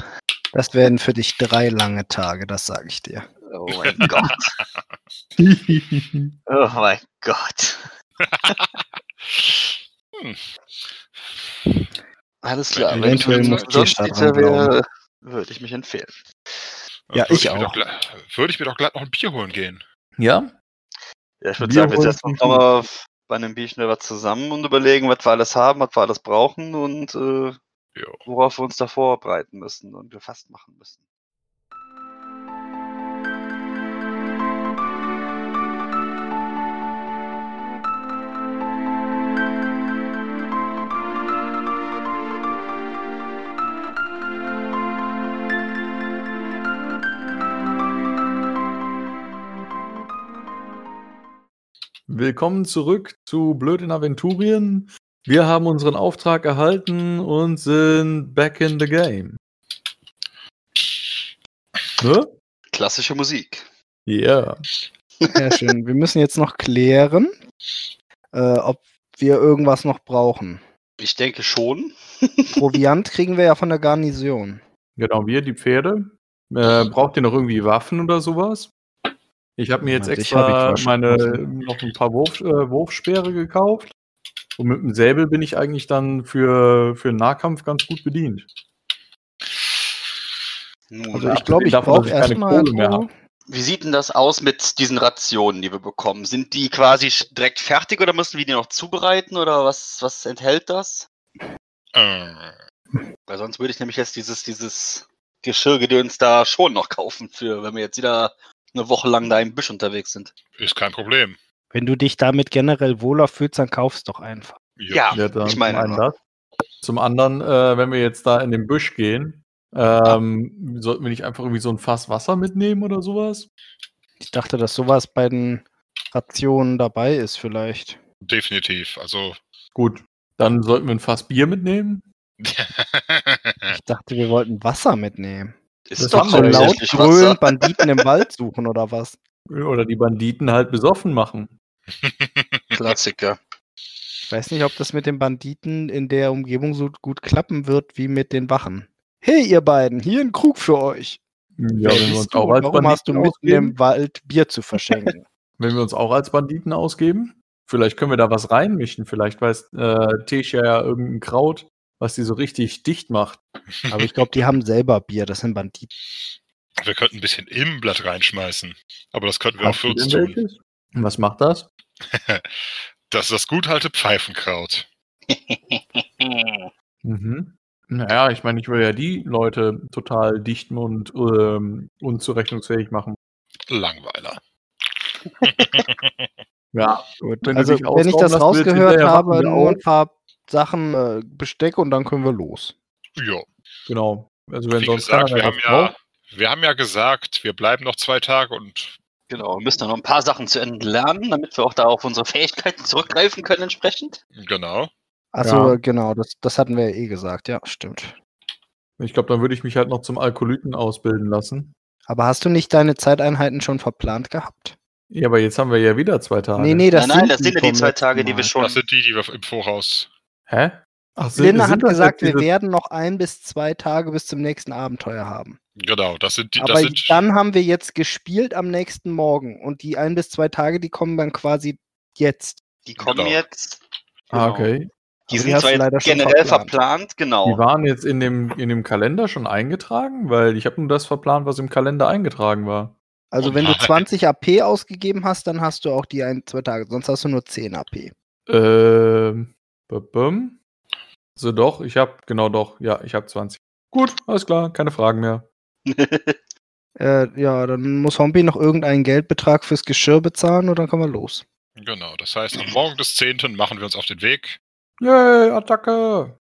Das 0.53 0.73
werden 0.73 0.99
für 0.99 1.13
dich 1.13 1.37
drei 1.37 1.69
lange 1.69 2.07
Tage, 2.07 2.47
das 2.47 2.65
sage 2.65 2.87
ich 2.87 3.01
dir. 3.01 3.27
Oh 3.53 3.67
mein 3.77 3.97
Gott. 4.07 4.43
Oh 6.45 6.69
mein 6.73 6.99
Gott. 7.21 7.77
Alles 12.41 12.71
klar. 12.71 12.93
Wenn 12.93 13.03
eventuell 13.03 13.41
ich 13.41 13.49
muss 13.49 13.63
wäre, 13.63 14.81
würde 15.21 15.51
ich 15.51 15.61
mich 15.61 15.73
empfehlen. 15.73 16.07
Ja, 17.13 17.23
Würde 17.29 17.33
ich 17.33 17.45
mir 17.45 17.59
doch 17.59 17.75
auch. 17.75 18.37
Würde 18.37 18.51
ich 18.51 18.59
mir 18.59 18.65
doch 18.65 18.77
glatt 18.77 18.95
noch 18.95 19.01
ein 19.01 19.09
Bier 19.11 19.31
holen 19.31 19.51
gehen. 19.51 19.83
ja? 20.17 20.49
Ja, 21.41 21.51
ich 21.51 21.59
würde 21.59 21.75
Wir 21.75 21.81
sagen, 21.81 21.91
wir 21.91 22.01
setzen 22.01 22.31
uns 22.31 22.39
nochmal 22.41 22.83
bei 23.27 23.35
einem 23.35 23.53
Bier 23.53 23.67
schnell 23.67 23.87
was 23.87 23.99
zusammen 23.99 24.51
und 24.51 24.65
überlegen, 24.65 25.07
was 25.07 25.23
wir 25.25 25.31
alles 25.31 25.55
haben, 25.55 25.79
was 25.81 25.95
wir 25.95 26.01
alles 26.01 26.19
brauchen 26.19 26.73
und 26.73 27.13
äh, 27.13 27.53
Worauf 28.25 28.59
wir 28.59 28.63
uns 28.63 28.77
da 28.77 28.87
vorbereiten 28.87 29.59
müssen 29.59 29.95
und 29.95 30.11
gefasst 30.11 30.49
machen 30.49 30.75
müssen. 30.77 31.01
Willkommen 52.09 52.65
zurück 52.65 53.19
zu 53.25 53.53
Blöd 53.53 53.81
in 53.81 53.91
Aventurien. 53.91 54.89
Wir 55.27 55.45
haben 55.45 55.67
unseren 55.67 55.97
Auftrag 55.97 56.45
erhalten 56.45 57.19
und 57.19 57.57
sind 57.57 58.33
back 58.33 58.61
in 58.61 58.79
the 58.79 58.85
game. 58.85 59.35
Ne? 62.01 62.25
Klassische 62.71 63.13
Musik. 63.13 63.61
Ja. 64.05 64.55
Sehr 65.19 65.51
schön. 65.51 65.85
Wir 65.85 65.95
müssen 65.95 66.19
jetzt 66.19 66.37
noch 66.37 66.55
klären, 66.55 67.27
äh, 68.31 68.39
ob 68.39 68.81
wir 69.17 69.35
irgendwas 69.35 69.83
noch 69.83 69.99
brauchen. 69.99 70.61
Ich 70.97 71.15
denke 71.15 71.43
schon. 71.43 71.91
Proviant 72.53 73.11
kriegen 73.11 73.35
wir 73.35 73.43
ja 73.43 73.55
von 73.55 73.67
der 73.67 73.79
Garnison. 73.79 74.61
Genau, 74.95 75.27
wir, 75.27 75.41
die 75.41 75.55
Pferde. 75.55 76.09
Äh, 76.55 76.85
braucht 76.85 77.17
ihr 77.17 77.21
noch 77.21 77.33
irgendwie 77.33 77.65
Waffen 77.65 77.99
oder 77.99 78.21
sowas? 78.21 78.69
Ich 79.57 79.71
habe 79.71 79.83
mir 79.83 79.95
jetzt 79.95 80.07
extra 80.07 80.73
meine 80.85 81.17
noch 81.17 81.81
ein 81.81 81.91
paar 81.91 82.13
Wurf, 82.13 82.39
äh, 82.39 82.69
Wurfspeere 82.69 83.33
gekauft. 83.33 83.91
Und 84.57 84.67
mit 84.67 84.81
dem 84.81 84.93
Säbel 84.93 85.27
bin 85.27 85.41
ich 85.41 85.57
eigentlich 85.57 85.87
dann 85.87 86.25
für, 86.25 86.95
für 86.95 87.09
den 87.09 87.17
Nahkampf 87.17 87.63
ganz 87.63 87.85
gut 87.85 88.03
bedient. 88.03 88.45
Nun, 90.89 91.13
Also 91.13 91.31
ich 91.31 91.43
glaube, 91.43 91.67
ich 91.67 91.73
brauche 91.73 92.09
keine 92.09 92.19
erstmal. 92.21 92.59
Kohle 92.63 92.73
mehr 92.73 92.89
hab. 92.89 93.09
wie 93.47 93.61
sieht 93.61 93.83
denn 93.83 93.91
das 93.91 94.09
aus 94.11 94.41
mit 94.41 94.79
diesen 94.79 94.97
Rationen, 94.97 95.61
die 95.61 95.71
wir 95.71 95.79
bekommen? 95.79 96.25
Sind 96.25 96.53
die 96.53 96.69
quasi 96.69 97.11
direkt 97.31 97.59
fertig 97.59 98.01
oder 98.01 98.13
müssen 98.13 98.37
wir 98.37 98.45
die 98.45 98.53
noch 98.53 98.67
zubereiten 98.67 99.37
oder 99.37 99.65
was, 99.65 99.97
was 100.01 100.25
enthält 100.25 100.69
das? 100.69 101.09
Äh, 101.93 102.33
Weil 103.25 103.37
sonst 103.37 103.59
würde 103.59 103.71
ich 103.71 103.79
nämlich 103.79 103.97
jetzt 103.97 104.15
dieses, 104.15 104.43
dieses 104.43 105.07
Geschirrgedöns 105.43 106.17
da 106.17 106.45
schon 106.45 106.73
noch 106.73 106.89
kaufen, 106.89 107.29
für 107.29 107.63
wenn 107.63 107.75
wir 107.75 107.81
jetzt 107.81 107.97
wieder 107.97 108.33
eine 108.73 108.89
Woche 108.89 109.07
lang 109.09 109.29
da 109.29 109.39
im 109.39 109.55
Büsch 109.55 109.69
unterwegs 109.69 110.11
sind. 110.13 110.33
ist 110.57 110.75
kein 110.75 110.91
Problem. 110.91 111.37
Wenn 111.77 111.85
du 111.85 111.95
dich 111.95 112.17
damit 112.17 112.49
generell 112.49 113.01
wohler 113.01 113.27
fühlst, 113.27 113.59
dann 113.59 113.69
kaufst 113.69 114.07
doch 114.09 114.19
einfach. 114.19 114.57
Ja, 114.79 115.13
Ja, 115.13 115.29
dann 115.29 115.45
ich 115.45 115.57
meine 115.57 115.77
zum. 115.77 116.11
Zum 116.81 116.97
anderen, 116.97 117.39
äh, 117.39 117.77
wenn 117.77 117.91
wir 117.91 118.01
jetzt 118.01 118.25
da 118.25 118.41
in 118.41 118.49
den 118.49 118.65
Busch 118.65 118.95
gehen, 118.95 119.45
ähm, 119.75 120.79
sollten 120.79 121.03
wir 121.03 121.11
nicht 121.11 121.23
einfach 121.23 121.43
irgendwie 121.43 121.59
so 121.61 121.69
ein 121.69 121.77
Fass 121.77 122.09
Wasser 122.09 122.35
mitnehmen 122.35 122.81
oder 122.81 123.03
sowas? 123.03 123.49
Ich 124.17 124.31
dachte, 124.31 124.57
dass 124.57 124.73
sowas 124.73 125.05
bei 125.05 125.29
den 125.29 125.65
Rationen 126.13 126.79
dabei 126.79 127.15
ist, 127.15 127.35
vielleicht. 127.35 127.99
Definitiv. 128.21 128.97
Also. 128.99 129.35
Gut, 129.75 130.03
dann 130.37 130.63
sollten 130.63 130.87
wir 130.87 130.95
ein 130.95 130.99
Fass 130.99 131.27
Bier 131.27 131.45
mitnehmen. 131.45 132.01
Ich 133.75 133.83
dachte, 133.85 134.15
wir 134.15 134.29
wollten 134.29 134.63
Wasser 134.63 134.95
mitnehmen. 134.95 135.53
Ist 135.87 136.01
Das 136.01 136.11
doch 136.11 136.27
So 136.27 136.37
ja. 136.37 136.49
laut 136.49 136.75
Wasser. 136.93 137.35
Banditen 137.35 137.89
im 137.89 138.03
Wald 138.03 138.31
suchen 138.31 138.65
oder 138.65 138.89
was? 138.89 139.19
Oder 139.49 139.85
die 139.85 139.95
Banditen 139.95 140.51
halt 140.51 140.71
besoffen 140.71 141.13
machen. 141.13 141.59
Klassiker. 142.69 143.39
Ich 143.75 144.31
weiß 144.31 144.51
nicht, 144.51 144.63
ob 144.63 144.75
das 144.75 144.91
mit 144.91 145.05
den 145.05 145.19
Banditen 145.19 145.87
in 145.87 146.09
der 146.09 146.31
Umgebung 146.31 146.73
so 146.73 146.89
gut 147.01 147.21
klappen 147.21 147.65
wird 147.65 147.97
wie 147.97 148.07
mit 148.07 148.33
den 148.33 148.49
Wachen. 148.49 148.87
Hey, 149.19 149.45
ihr 149.45 149.61
beiden, 149.61 149.99
hier 149.99 150.21
ein 150.21 150.31
Krug 150.31 150.57
für 150.57 150.77
euch. 150.77 151.21
Ja, 151.57 151.89
wenn 151.91 152.11
wir, 152.11 152.17
uns 152.17 152.27
du? 152.27 152.37
auch 152.37 152.51
als 152.51 152.63
Warum 152.63 152.87
hast 152.87 153.07
du 153.07 153.13
Banditen 153.13 153.21
mitten 153.21 153.47
im 153.47 153.63
ausgeben, 153.63 153.79
Wald 153.79 154.21
Bier 154.25 154.47
zu 154.47 154.61
verschenken? 154.61 155.25
wenn 155.57 155.73
wir 155.73 155.81
uns 155.81 155.93
auch 155.93 156.11
als 156.11 156.29
Banditen 156.31 156.73
ausgeben, 156.73 157.41
vielleicht 157.65 157.97
können 157.97 158.11
wir 158.11 158.17
da 158.17 158.29
was 158.29 158.51
reinmischen. 158.51 159.05
Vielleicht 159.05 159.41
weiß 159.41 159.69
äh, 159.73 160.25
Tesha 160.25 160.63
ja 160.63 160.81
irgendein 160.81 161.19
Kraut, 161.19 161.67
was 161.99 162.15
die 162.15 162.23
so 162.23 162.33
richtig 162.33 162.83
dicht 162.83 163.09
macht. 163.09 163.39
Aber 163.91 164.03
ich 164.03 164.13
glaube, 164.13 164.31
die 164.33 164.45
haben 164.45 164.61
selber 164.61 165.01
Bier, 165.01 165.25
das 165.25 165.39
sind 165.39 165.53
Banditen. 165.53 165.95
wir 166.83 166.93
könnten 166.93 167.17
ein 167.17 167.21
bisschen 167.21 167.47
Immblatt 167.47 168.05
reinschmeißen. 168.05 168.75
Aber 169.11 169.25
das 169.25 169.39
könnten 169.39 169.59
wir 169.59 169.69
auch 169.69 169.73
Hast 169.73 169.79
für 169.79 169.87
du 169.87 169.93
uns 169.93 170.07
tun. 170.09 170.27
welches? 170.35 170.59
Und 170.97 171.03
was 171.03 171.17
macht 171.17 171.41
das? 171.41 171.69
Das 173.09 173.27
ist 173.27 173.31
das 173.31 173.47
gut 173.47 173.69
alte 173.69 173.89
Pfeifenkraut. 173.89 174.89
Mhm. 177.03 177.57
Naja, 177.87 178.31
ich 178.31 178.43
meine, 178.43 178.59
ich 178.59 178.67
will 178.67 178.81
ja 178.81 178.91
die 178.91 179.23
Leute 179.23 179.79
total 179.93 180.41
dicht 180.41 180.71
und 180.71 181.13
ähm, 181.15 181.89
unzurechnungsfähig 182.01 182.91
machen. 182.91 183.15
Langweiler. 183.69 184.41
Ja, 186.73 187.01
Gut. 187.19 187.39
Wenn 187.43 187.57
also, 187.57 187.73
wenn 187.75 188.09
ich 188.09 188.15
das 188.17 188.39
rausgehört 188.39 189.01
habe, 189.01 189.41
nur 189.41 189.69
ein 189.69 189.79
paar 189.79 190.11
Sachen, 190.49 190.93
äh, 190.93 191.21
Besteck 191.25 191.77
und 191.77 191.89
dann 191.89 192.03
können 192.03 192.25
wir 192.25 192.33
los. 192.33 192.75
Ja, 193.15 193.41
genau. 193.87 194.29
Also 194.51 194.69
wenn 194.69 194.81
wie 194.81 194.85
sonst 194.85 195.07
gesagt, 195.07 195.33
wir 195.33 195.43
haben, 195.43 195.59
ja, 195.63 195.95
wir 196.31 196.49
haben 196.49 196.63
ja 196.63 196.73
gesagt, 196.73 197.43
wir 197.43 197.53
bleiben 197.53 197.85
noch 197.85 197.95
zwei 197.95 198.19
Tage 198.19 198.53
und 198.53 198.99
Genau, 199.29 199.57
wir 199.57 199.63
müssen 199.63 199.79
dann 199.79 199.89
noch 199.89 199.97
ein 199.97 200.03
paar 200.03 200.21
Sachen 200.21 200.47
zu 200.47 200.59
Ende 200.59 200.87
lernen, 200.87 201.29
damit 201.29 201.57
wir 201.57 201.65
auch 201.65 201.73
da 201.73 201.83
auf 201.83 202.05
unsere 202.05 202.25
Fähigkeiten 202.25 202.83
zurückgreifen 202.85 203.43
können 203.43 203.63
entsprechend. 203.63 204.25
genau. 204.47 204.87
Achso, 205.33 205.71
Ja. 205.71 205.75
genau, 205.75 206.13
das, 206.13 206.33
das 206.41 206.57
hatten 206.57 206.77
wir 206.77 206.89
ja 206.89 206.95
eh 206.95 207.07
gesagt, 207.07 207.47
ja, 207.49 207.59
stimmt. 207.63 208.15
Ich 208.99 209.13
glaube, 209.13 209.29
dann 209.29 209.41
würde 209.41 209.53
ich 209.53 209.63
mich 209.63 209.75
halt 209.75 209.89
noch 209.89 210.01
zum 210.01 210.17
Alkoholyten 210.17 210.73
ausbilden 210.73 211.27
lassen. 211.27 211.73
Aber 212.05 212.25
hast 212.25 212.45
du 212.45 212.49
nicht 212.49 212.73
deine 212.73 212.95
Zeiteinheiten 212.95 213.61
schon 213.61 213.79
verplant 213.79 214.31
gehabt? 214.31 214.77
Ja, 215.09 215.27
aber 215.27 215.39
jetzt 215.39 215.59
haben 215.59 215.71
wir 215.71 215.77
ja 215.77 215.95
wieder 215.97 216.19
zwei 216.21 216.41
Tage. 216.41 216.61
Nee, 216.61 216.73
nee, 216.73 216.89
das 216.89 217.07
nein, 217.07 217.19
nein, 217.19 217.27
sind 217.27 217.29
das 217.31 217.39
sind 217.39 217.53
ja 217.55 217.61
die 217.61 217.73
zwei 217.73 217.91
Tage, 217.91 218.23
die 218.23 218.35
wir 218.35 218.43
schon. 218.43 218.63
Das 218.63 218.73
sind 218.73 218.89
die, 218.89 219.01
die 219.01 219.13
wir 219.13 219.33
im 219.33 219.43
Voraus. 219.43 220.09
Hä? 220.45 220.71
Ach, 221.19 221.29
sind- 221.31 221.45
Linda 221.47 221.65
sind 221.65 221.83
hat 221.83 221.89
gesagt, 221.89 222.21
jetzt 222.21 222.35
wir 222.35 222.41
werden 222.41 222.69
noch 222.69 222.91
ein 222.91 223.17
bis 223.17 223.41
zwei 223.41 223.73
Tage 223.73 224.11
bis 224.11 224.27
zum 224.27 224.39
nächsten 224.39 224.71
Abenteuer 224.71 225.25
haben. 225.25 225.59
Genau, 225.75 226.17
das 226.17 226.35
sind 226.35 226.53
die. 226.55 226.61
Aber 226.61 226.73
Das 226.73 226.81
sind, 226.83 227.09
dann 227.09 227.33
haben 227.33 227.53
wir 227.53 227.63
jetzt 227.63 227.95
gespielt 227.95 228.53
am 228.53 228.69
nächsten 228.69 229.11
Morgen 229.11 229.59
und 229.61 229.81
die 229.83 229.97
ein 229.97 230.15
bis 230.15 230.29
zwei 230.29 230.47
Tage, 230.47 230.79
die 230.79 230.89
kommen 230.89 231.17
dann 231.17 231.33
quasi 231.33 231.79
jetzt. 232.17 232.63
Die 232.87 232.93
kommen 232.93 233.17
Genau. 233.17 233.29
jetzt. 233.29 233.81
Ah, 234.29 234.45
Genau. 234.45 234.53
okay. 234.53 234.89
Die 235.29 235.39
sind 235.39 235.59
zwar 235.59 235.75
leider 235.75 235.99
schon 235.99 236.13
generell 236.19 236.45
verplant. 236.45 236.69
verplant, 236.71 237.17
genau. 237.17 237.51
Die 237.51 237.57
waren 237.57 237.83
jetzt 237.85 238.05
in 238.05 238.19
dem, 238.21 238.51
in 238.51 238.69
dem 238.69 238.83
Kalender 238.83 239.27
schon 239.27 239.45
eingetragen, 239.45 240.29
weil 240.29 240.55
ich 240.55 240.65
habe 240.65 240.79
nur 240.79 240.87
das 240.87 241.05
verplant, 241.05 241.45
was 241.45 241.59
im 241.59 241.67
Kalender 241.69 242.07
eingetragen 242.07 242.65
war. 242.65 242.95
Also 243.29 243.49
Oh 243.49 243.53
wenn 243.53 243.65
du 243.65 243.71
nein. 243.71 243.79
20 243.81 244.25
AP 244.25 244.61
ausgegeben 244.61 245.25
hast, 245.25 245.47
dann 245.47 245.59
hast 245.59 245.83
du 245.83 245.91
auch 245.91 246.05
die 246.05 246.23
ein, 246.23 246.43
zwei 246.45 246.61
Tage, 246.61 246.85
sonst 246.89 247.09
hast 247.09 247.25
du 247.25 247.27
nur 247.29 247.43
10 247.43 247.75
AP. 247.75 248.13
Ähm, 248.47 249.55
bum, 249.89 250.07
bum. 250.13 250.56
So 251.37 251.51
doch, 251.51 251.81
ich 251.81 251.97
habe, 251.97 252.17
genau 252.25 252.49
doch, 252.49 252.79
ja, 252.79 252.99
ich 253.03 253.13
habe 253.13 253.27
20. 253.27 253.59
Gut, 253.91 254.13
alles 254.25 254.45
klar, 254.45 254.71
keine 254.73 254.91
Fragen 254.91 255.19
mehr. 255.21 255.47
Äh, 256.99 257.27
ja, 257.39 257.67
dann 257.67 258.01
muss 258.01 258.17
Hompi 258.17 258.41
noch 258.41 258.55
irgendeinen 258.55 259.03
Geldbetrag 259.03 259.63
fürs 259.63 259.83
Geschirr 259.83 260.19
bezahlen 260.19 260.67
und 260.67 260.79
dann 260.79 260.87
können 260.87 261.03
wir 261.03 261.07
los. 261.07 261.45
genau, 261.75 262.15
das 262.15 262.35
heißt, 262.35 262.57
am 262.57 262.71
Morgen 262.71 262.97
des 262.97 263.13
10. 263.15 263.55
machen 263.55 263.77
wir 263.77 263.85
uns 263.85 263.95
auf 263.95 264.07
den 264.07 264.19
Weg. 264.23 264.57
Yay, 264.99 265.51
Attacke! 265.51 266.39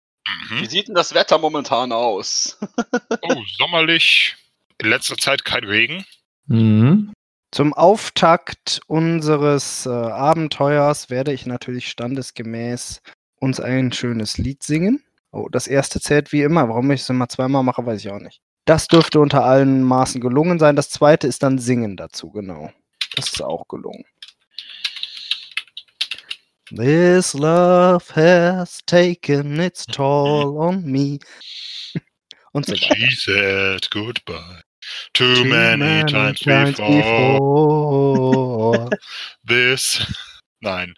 Wie 0.50 0.62
Mhm. 0.62 0.66
sieht 0.66 0.88
denn 0.88 0.96
das 0.96 1.14
Wetter 1.14 1.38
momentan 1.38 1.92
aus? 1.92 2.58
Oh, 3.22 3.44
sommerlich. 3.60 4.36
In 4.80 4.90
letzter 4.90 5.18
Zeit 5.18 5.46
kein 5.46 5.66
Regen. 5.66 6.04
Mhm. 6.48 7.14
Zum 7.52 7.74
Auftakt 7.76 8.82
unseres 8.88 9.86
äh, 9.86 9.90
Abenteuers 9.90 11.12
werde 11.12 11.32
ich 11.32 11.46
natürlich 11.46 11.90
standesgemäß 11.90 13.02
uns 13.40 13.60
ein 13.60 13.92
schönes 13.92 14.38
Lied 14.38 14.64
singen. 14.64 15.04
Oh, 15.32 15.48
das 15.50 15.68
erste 15.68 16.00
zählt 16.00 16.32
wie 16.32 16.42
immer. 16.42 16.68
Warum 16.70 16.90
ich 16.92 17.02
es 17.02 17.10
immer 17.10 17.30
zweimal 17.30 17.64
mache, 17.64 17.86
weiß 17.86 18.00
ich 18.04 18.10
auch 18.10 18.20
nicht. 18.20 18.42
Das 18.66 18.88
dürfte 18.88 19.20
unter 19.20 19.44
allen 19.44 19.84
Maßen 19.84 20.22
gelungen 20.22 20.60
sein. 20.60 20.76
Das 20.76 20.90
zweite 20.90 21.28
ist 21.28 21.44
dann 21.44 21.60
Singen 21.60 21.98
dazu, 21.98 22.32
genau. 22.32 22.72
Das 23.16 23.30
ist 23.30 23.42
auch 23.42 23.68
gelungen. 23.68 24.06
This 26.76 27.34
love 27.34 28.16
has 28.16 28.80
taken 28.86 29.60
its 29.60 29.86
toll 29.88 30.58
on 30.58 30.86
me. 30.86 31.18
Und 32.52 32.68
so 32.68 32.74
weiter. 32.74 32.96
She 32.96 33.16
said 33.16 33.90
goodbye 33.90 34.62
too 35.14 35.46
many 35.46 36.04
times 36.06 36.40
times 36.40 36.78
before. 36.78 37.00
before. 37.00 38.90
This. 39.46 40.06
Nein. 40.62 40.94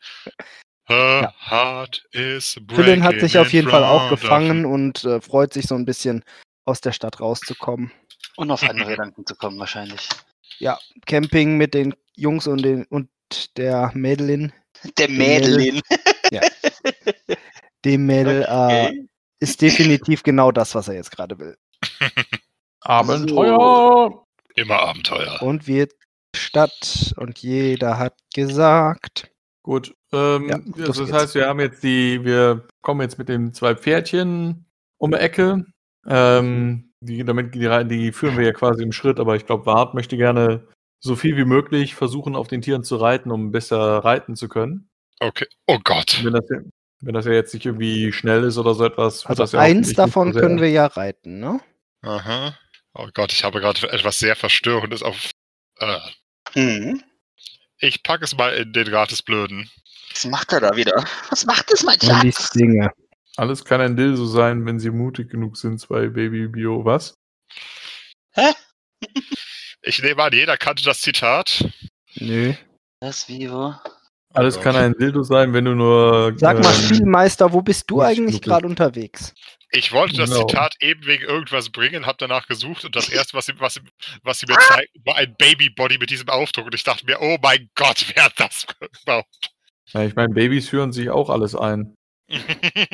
Her 0.92 1.22
Ja. 1.22 1.52
heart 1.52 2.04
is 2.12 2.56
breaking. 2.56 2.76
Philin 2.76 3.04
hat 3.04 3.20
sich 3.20 3.38
auf 3.38 3.54
jeden 3.54 3.70
Fall 3.70 3.84
auch 3.84 4.10
gefangen 4.10 4.66
und 4.66 5.04
äh, 5.06 5.22
freut 5.22 5.54
sich 5.54 5.66
so 5.68 5.76
ein 5.76 5.86
bisschen 5.86 6.24
aus 6.66 6.82
der 6.82 6.92
Stadt 6.92 7.20
rauszukommen. 7.20 7.92
Und 8.38 8.52
auf 8.52 8.64
andere 8.64 8.92
Gedanken 8.92 9.26
zu 9.26 9.36
kommen, 9.36 9.58
wahrscheinlich. 9.60 10.08
Camping 11.08 11.58
mit 11.58 11.74
den 11.74 11.96
Jungs 12.16 12.46
und, 12.48 12.62
den, 12.64 12.86
und 12.86 13.10
der 13.58 13.92
Mädelin, 13.96 14.54
Der 14.98 15.10
Mädel. 15.10 15.58
Mädelin. 15.58 15.82
dem 17.86 18.06
Mädel, 18.06 18.44
äh, 18.44 18.46
Okay. 18.88 19.08
ist 19.40 19.62
definitiv 19.62 20.22
genau 20.24 20.52
das, 20.52 20.76
was 20.76 20.88
er 20.88 20.96
jetzt 20.96 21.12
gerade 21.12 21.40
will. 21.40 21.58
Abenteuer! 22.82 24.26
Immer 24.56 24.80
Abenteuer. 24.80 25.42
Und 25.42 25.68
wird 25.68 25.94
Stadt 26.36 27.14
und 27.18 27.40
jeder 27.40 27.98
hat 27.98 28.16
gesagt. 28.34 29.31
Gut, 29.64 29.94
ähm, 30.12 30.50
Ja, 30.50 30.56
also 30.56 30.82
das 30.86 30.98
geht's. 30.98 31.14
heißt, 31.14 31.36
wir 31.36 31.48
haben 31.48 31.60
jetzt 31.60 31.84
die, 31.84 32.24
wir 32.26 32.68
kommen 32.82 33.02
jetzt 33.02 33.18
mit 33.20 33.30
den 33.30 33.54
zwei 33.54 33.76
Pferdchen 33.76 34.66
um 34.98 35.12
die 35.12 35.18
Ecke. 35.18 35.66
Ähm, 36.08 36.92
die, 37.02 37.24
damit 37.24 37.54
die, 37.54 37.88
die 37.88 38.12
führen 38.12 38.38
wir 38.38 38.46
ja 38.46 38.54
quasi 38.54 38.84
im 38.84 38.92
Schritt, 38.92 39.20
aber 39.20 39.36
ich 39.36 39.46
glaube, 39.46 39.66
Wart 39.68 39.94
möchte 39.94 40.18
gerne 40.18 40.68
so 41.00 41.16
viel 41.16 41.38
wie 41.38 41.46
möglich 41.46 41.96
versuchen, 41.96 42.36
auf 42.36 42.48
den 42.48 42.62
Tieren 42.62 42.84
zu 42.84 42.96
reiten, 42.96 43.32
um 43.32 43.52
besser 43.52 44.00
reiten 44.00 44.36
zu 44.36 44.50
können. 44.50 44.90
Okay. 45.20 45.48
Oh 45.68 45.80
Gott. 45.84 46.20
Wenn 46.24 46.34
das 46.34 46.50
ja, 46.50 46.58
wenn 47.02 47.14
das 47.14 47.26
ja 47.26 47.32
jetzt 47.34 47.54
nicht 47.54 47.66
irgendwie 47.66 48.12
schnell 48.12 48.44
ist 48.44 48.58
oder 48.58 48.74
so 48.74 48.86
etwas. 48.86 49.24
wird 49.24 49.30
Also 49.30 49.44
das 49.44 49.52
ja 49.52 49.60
eins 49.60 49.94
davon 49.94 50.34
so 50.34 50.40
können 50.40 50.62
wir 50.62 50.70
ja 50.70 50.88
reiten, 50.88 51.40
ne? 51.40 51.60
Aha. 52.04 52.58
Oh 52.94 53.08
Gott, 53.14 53.32
ich 53.32 53.44
habe 53.44 53.60
gerade 53.60 53.92
etwas 53.92 54.20
sehr 54.20 54.36
Verstörendes 54.36 55.04
auf. 55.04 55.30
Äh, 55.80 56.00
Hm. 56.54 57.02
Ich 57.82 58.04
packe 58.04 58.24
es 58.24 58.36
mal 58.38 58.54
in 58.54 58.72
den 58.74 58.88
Rat 58.88 59.12
des 59.12 59.22
Blöden. 59.22 59.70
Was 60.12 60.26
macht 60.26 60.54
er 60.54 60.62
da 60.62 60.76
wieder? 60.76 61.04
Was 61.30 61.46
macht 61.46 61.72
das, 61.72 61.84
mein 61.84 62.00
Schatz? 62.00 62.52
Dinge. 62.52 62.92
Alles 63.38 63.66
kann 63.66 63.82
ein 63.82 63.96
Dilso 63.96 64.26
sein, 64.26 64.66
wenn 64.66 64.80
sie 64.80 64.92
mutig 64.92 65.30
genug 65.30 65.58
sind, 65.58 65.80
zwei 65.80 66.08
Baby 66.08 66.48
Bio. 66.48 66.86
Was? 66.86 67.16
Ich 69.82 70.02
nehme 70.04 70.22
an, 70.22 70.34
jeder 70.34 70.58
kannte 70.58 70.84
das 70.84 71.02
Zitat. 71.02 71.66
Nö. 72.16 72.54
Das 73.00 73.28
Vivo. 73.28 73.74
Alles 74.34 74.56
Gott. 74.56 74.64
kann 74.64 74.76
ein 74.76 74.94
Dildo 74.94 75.24
sein, 75.24 75.54
wenn 75.54 75.66
du 75.66 75.76
nur. 75.76 76.34
Sag 76.38 76.60
mal, 76.64 76.74
ähm, 76.74 76.82
Spielmeister, 76.86 77.52
wo 77.54 77.62
bist 77.62 77.90
du 77.90 78.02
eigentlich 78.02 78.42
gerade 78.42 78.66
unterwegs? 78.66 79.34
Ich 79.74 79.92
wollte 79.94 80.18
das 80.18 80.30
Genau. 80.32 80.48
Zitat 80.48 80.76
eben 80.82 81.06
wegen 81.06 81.24
irgendwas 81.24 81.70
bringen, 81.70 82.06
habe 82.06 82.18
danach 82.20 82.46
gesucht 82.48 82.84
und 82.84 82.96
das 82.96 83.08
erste, 83.10 83.36
was 83.38 83.46
sie, 83.46 83.54
was, 83.60 83.76
sie- 83.76 83.82
was 84.24 84.40
sie 84.40 84.46
mir 84.48 84.58
zeigten, 84.60 85.00
war 85.06 85.16
ein 85.16 85.34
Babybody 85.38 85.98
mit 85.98 86.10
diesem 86.10 86.28
Aufdruck. 86.30 86.66
Und 86.66 86.76
ich 86.76 86.84
dachte 86.84 87.06
mir, 87.06 87.18
oh 87.22 87.38
mein 87.42 87.70
Gott, 87.76 88.06
wer 88.16 88.26
hat 88.26 88.34
das 88.38 88.66
überhaupt? 89.04 89.52
Ja, 89.94 90.04
ich 90.04 90.16
meine, 90.16 90.34
Babys 90.34 90.70
führen 90.70 90.92
sich 90.92 91.10
auch 91.10 91.30
alles 91.30 91.56
ein. 91.56 91.96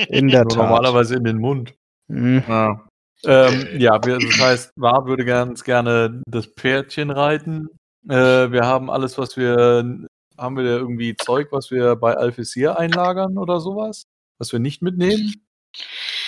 In 0.08 0.28
der 0.30 0.42
Nur 0.42 0.50
Tat. 0.50 0.58
normalerweise 0.58 1.16
in 1.16 1.24
den 1.24 1.38
Mund. 1.38 1.74
Hm. 2.10 2.44
Ja. 2.48 2.88
Ähm, 3.24 3.68
ja, 3.80 4.00
wir, 4.06 4.20
das 4.20 4.40
heißt, 4.40 4.72
War 4.76 5.06
würde 5.08 5.26
ganz 5.26 5.64
gerne 5.64 6.22
das 6.28 6.46
Pferdchen 6.46 7.10
reiten. 7.10 7.68
Äh, 8.08 8.52
wir 8.52 8.66
haben 8.66 8.90
alles, 8.92 9.18
was 9.18 9.36
wir. 9.38 10.06
Haben 10.38 10.58
wir 10.58 10.64
da 10.64 10.70
irgendwie 10.72 11.16
Zeug, 11.16 11.48
was 11.52 11.72
wir 11.72 11.96
bei 11.96 12.16
Alphysir 12.16 12.78
einlagern 12.78 13.38
oder 13.38 13.60
sowas? 13.60 14.04
Was 14.38 14.52
wir 14.52 14.60
nicht 14.60 14.82
mitnehmen? 14.82 15.34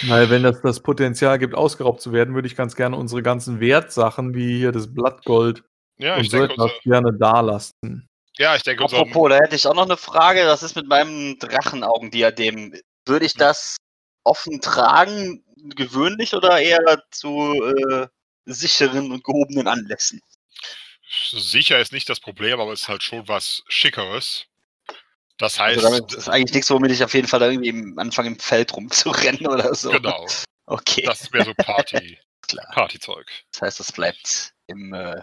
Weil, 0.07 0.29
wenn 0.29 0.43
das 0.43 0.61
das 0.61 0.81
Potenzial 0.81 1.37
gibt, 1.39 1.55
ausgeraubt 1.55 2.01
zu 2.01 2.13
werden, 2.13 2.33
würde 2.33 2.47
ich 2.47 2.55
ganz 2.55 2.75
gerne 2.75 2.95
unsere 2.95 3.21
ganzen 3.21 3.59
Wertsachen, 3.59 4.33
wie 4.33 4.57
hier 4.57 4.71
das 4.71 4.93
Blattgold 4.93 5.63
ja, 5.97 6.15
und 6.15 6.21
ich 6.21 6.29
so 6.29 6.37
denke, 6.37 6.53
etwas, 6.53 6.71
unser, 6.71 6.81
gerne 6.83 7.17
da 7.17 7.41
lassen. 7.41 8.07
ja, 8.37 8.55
ich 8.55 8.63
denke, 8.63 8.83
unser, 8.83 8.99
Apropos, 8.99 9.29
da 9.29 9.35
hätte 9.37 9.55
ich 9.55 9.67
auch 9.67 9.73
noch 9.73 9.85
eine 9.85 9.97
Frage. 9.97 10.45
Was 10.45 10.63
ist 10.63 10.75
mit 10.75 10.87
meinem 10.87 11.37
Drachenaugendiadem? 11.39 12.73
Würde 13.05 13.25
ich 13.25 13.33
das 13.33 13.75
offen 14.23 14.61
tragen, 14.61 15.43
gewöhnlich 15.75 16.33
oder 16.33 16.59
eher 16.59 17.03
zu 17.11 17.53
äh, 17.89 18.07
sicheren 18.45 19.11
und 19.11 19.23
gehobenen 19.23 19.67
Anlässen? 19.67 20.21
Sicher 21.09 21.79
ist 21.79 21.91
nicht 21.91 22.09
das 22.09 22.19
Problem, 22.19 22.59
aber 22.59 22.71
es 22.73 22.81
ist 22.83 22.87
halt 22.87 23.03
schon 23.03 23.27
was 23.27 23.63
Schickeres. 23.67 24.45
Das 25.37 25.59
heißt, 25.59 25.77
Also 25.83 25.97
damit 25.99 26.13
ist 26.13 26.27
eigentlich 26.29 26.53
nichts, 26.53 26.69
womit 26.69 26.91
ich 26.91 27.03
auf 27.03 27.13
jeden 27.13 27.27
Fall 27.27 27.41
irgendwie 27.41 27.99
anfange 27.99 28.27
im 28.29 28.39
Feld 28.39 28.73
rumzurennen 28.75 29.47
oder 29.47 29.73
so. 29.73 29.89
genau, 29.91 30.27
Okay, 30.65 31.01
das 31.03 31.31
mehr 31.31 31.45
so 31.45 31.53
Party, 31.55 32.19
klar. 32.47 32.65
Partyzeug. 32.73 33.25
Das 33.51 33.61
heißt, 33.61 33.79
das 33.79 33.91
bleibt 33.91 34.53
im. 34.67 34.93
Äh, 34.93 35.21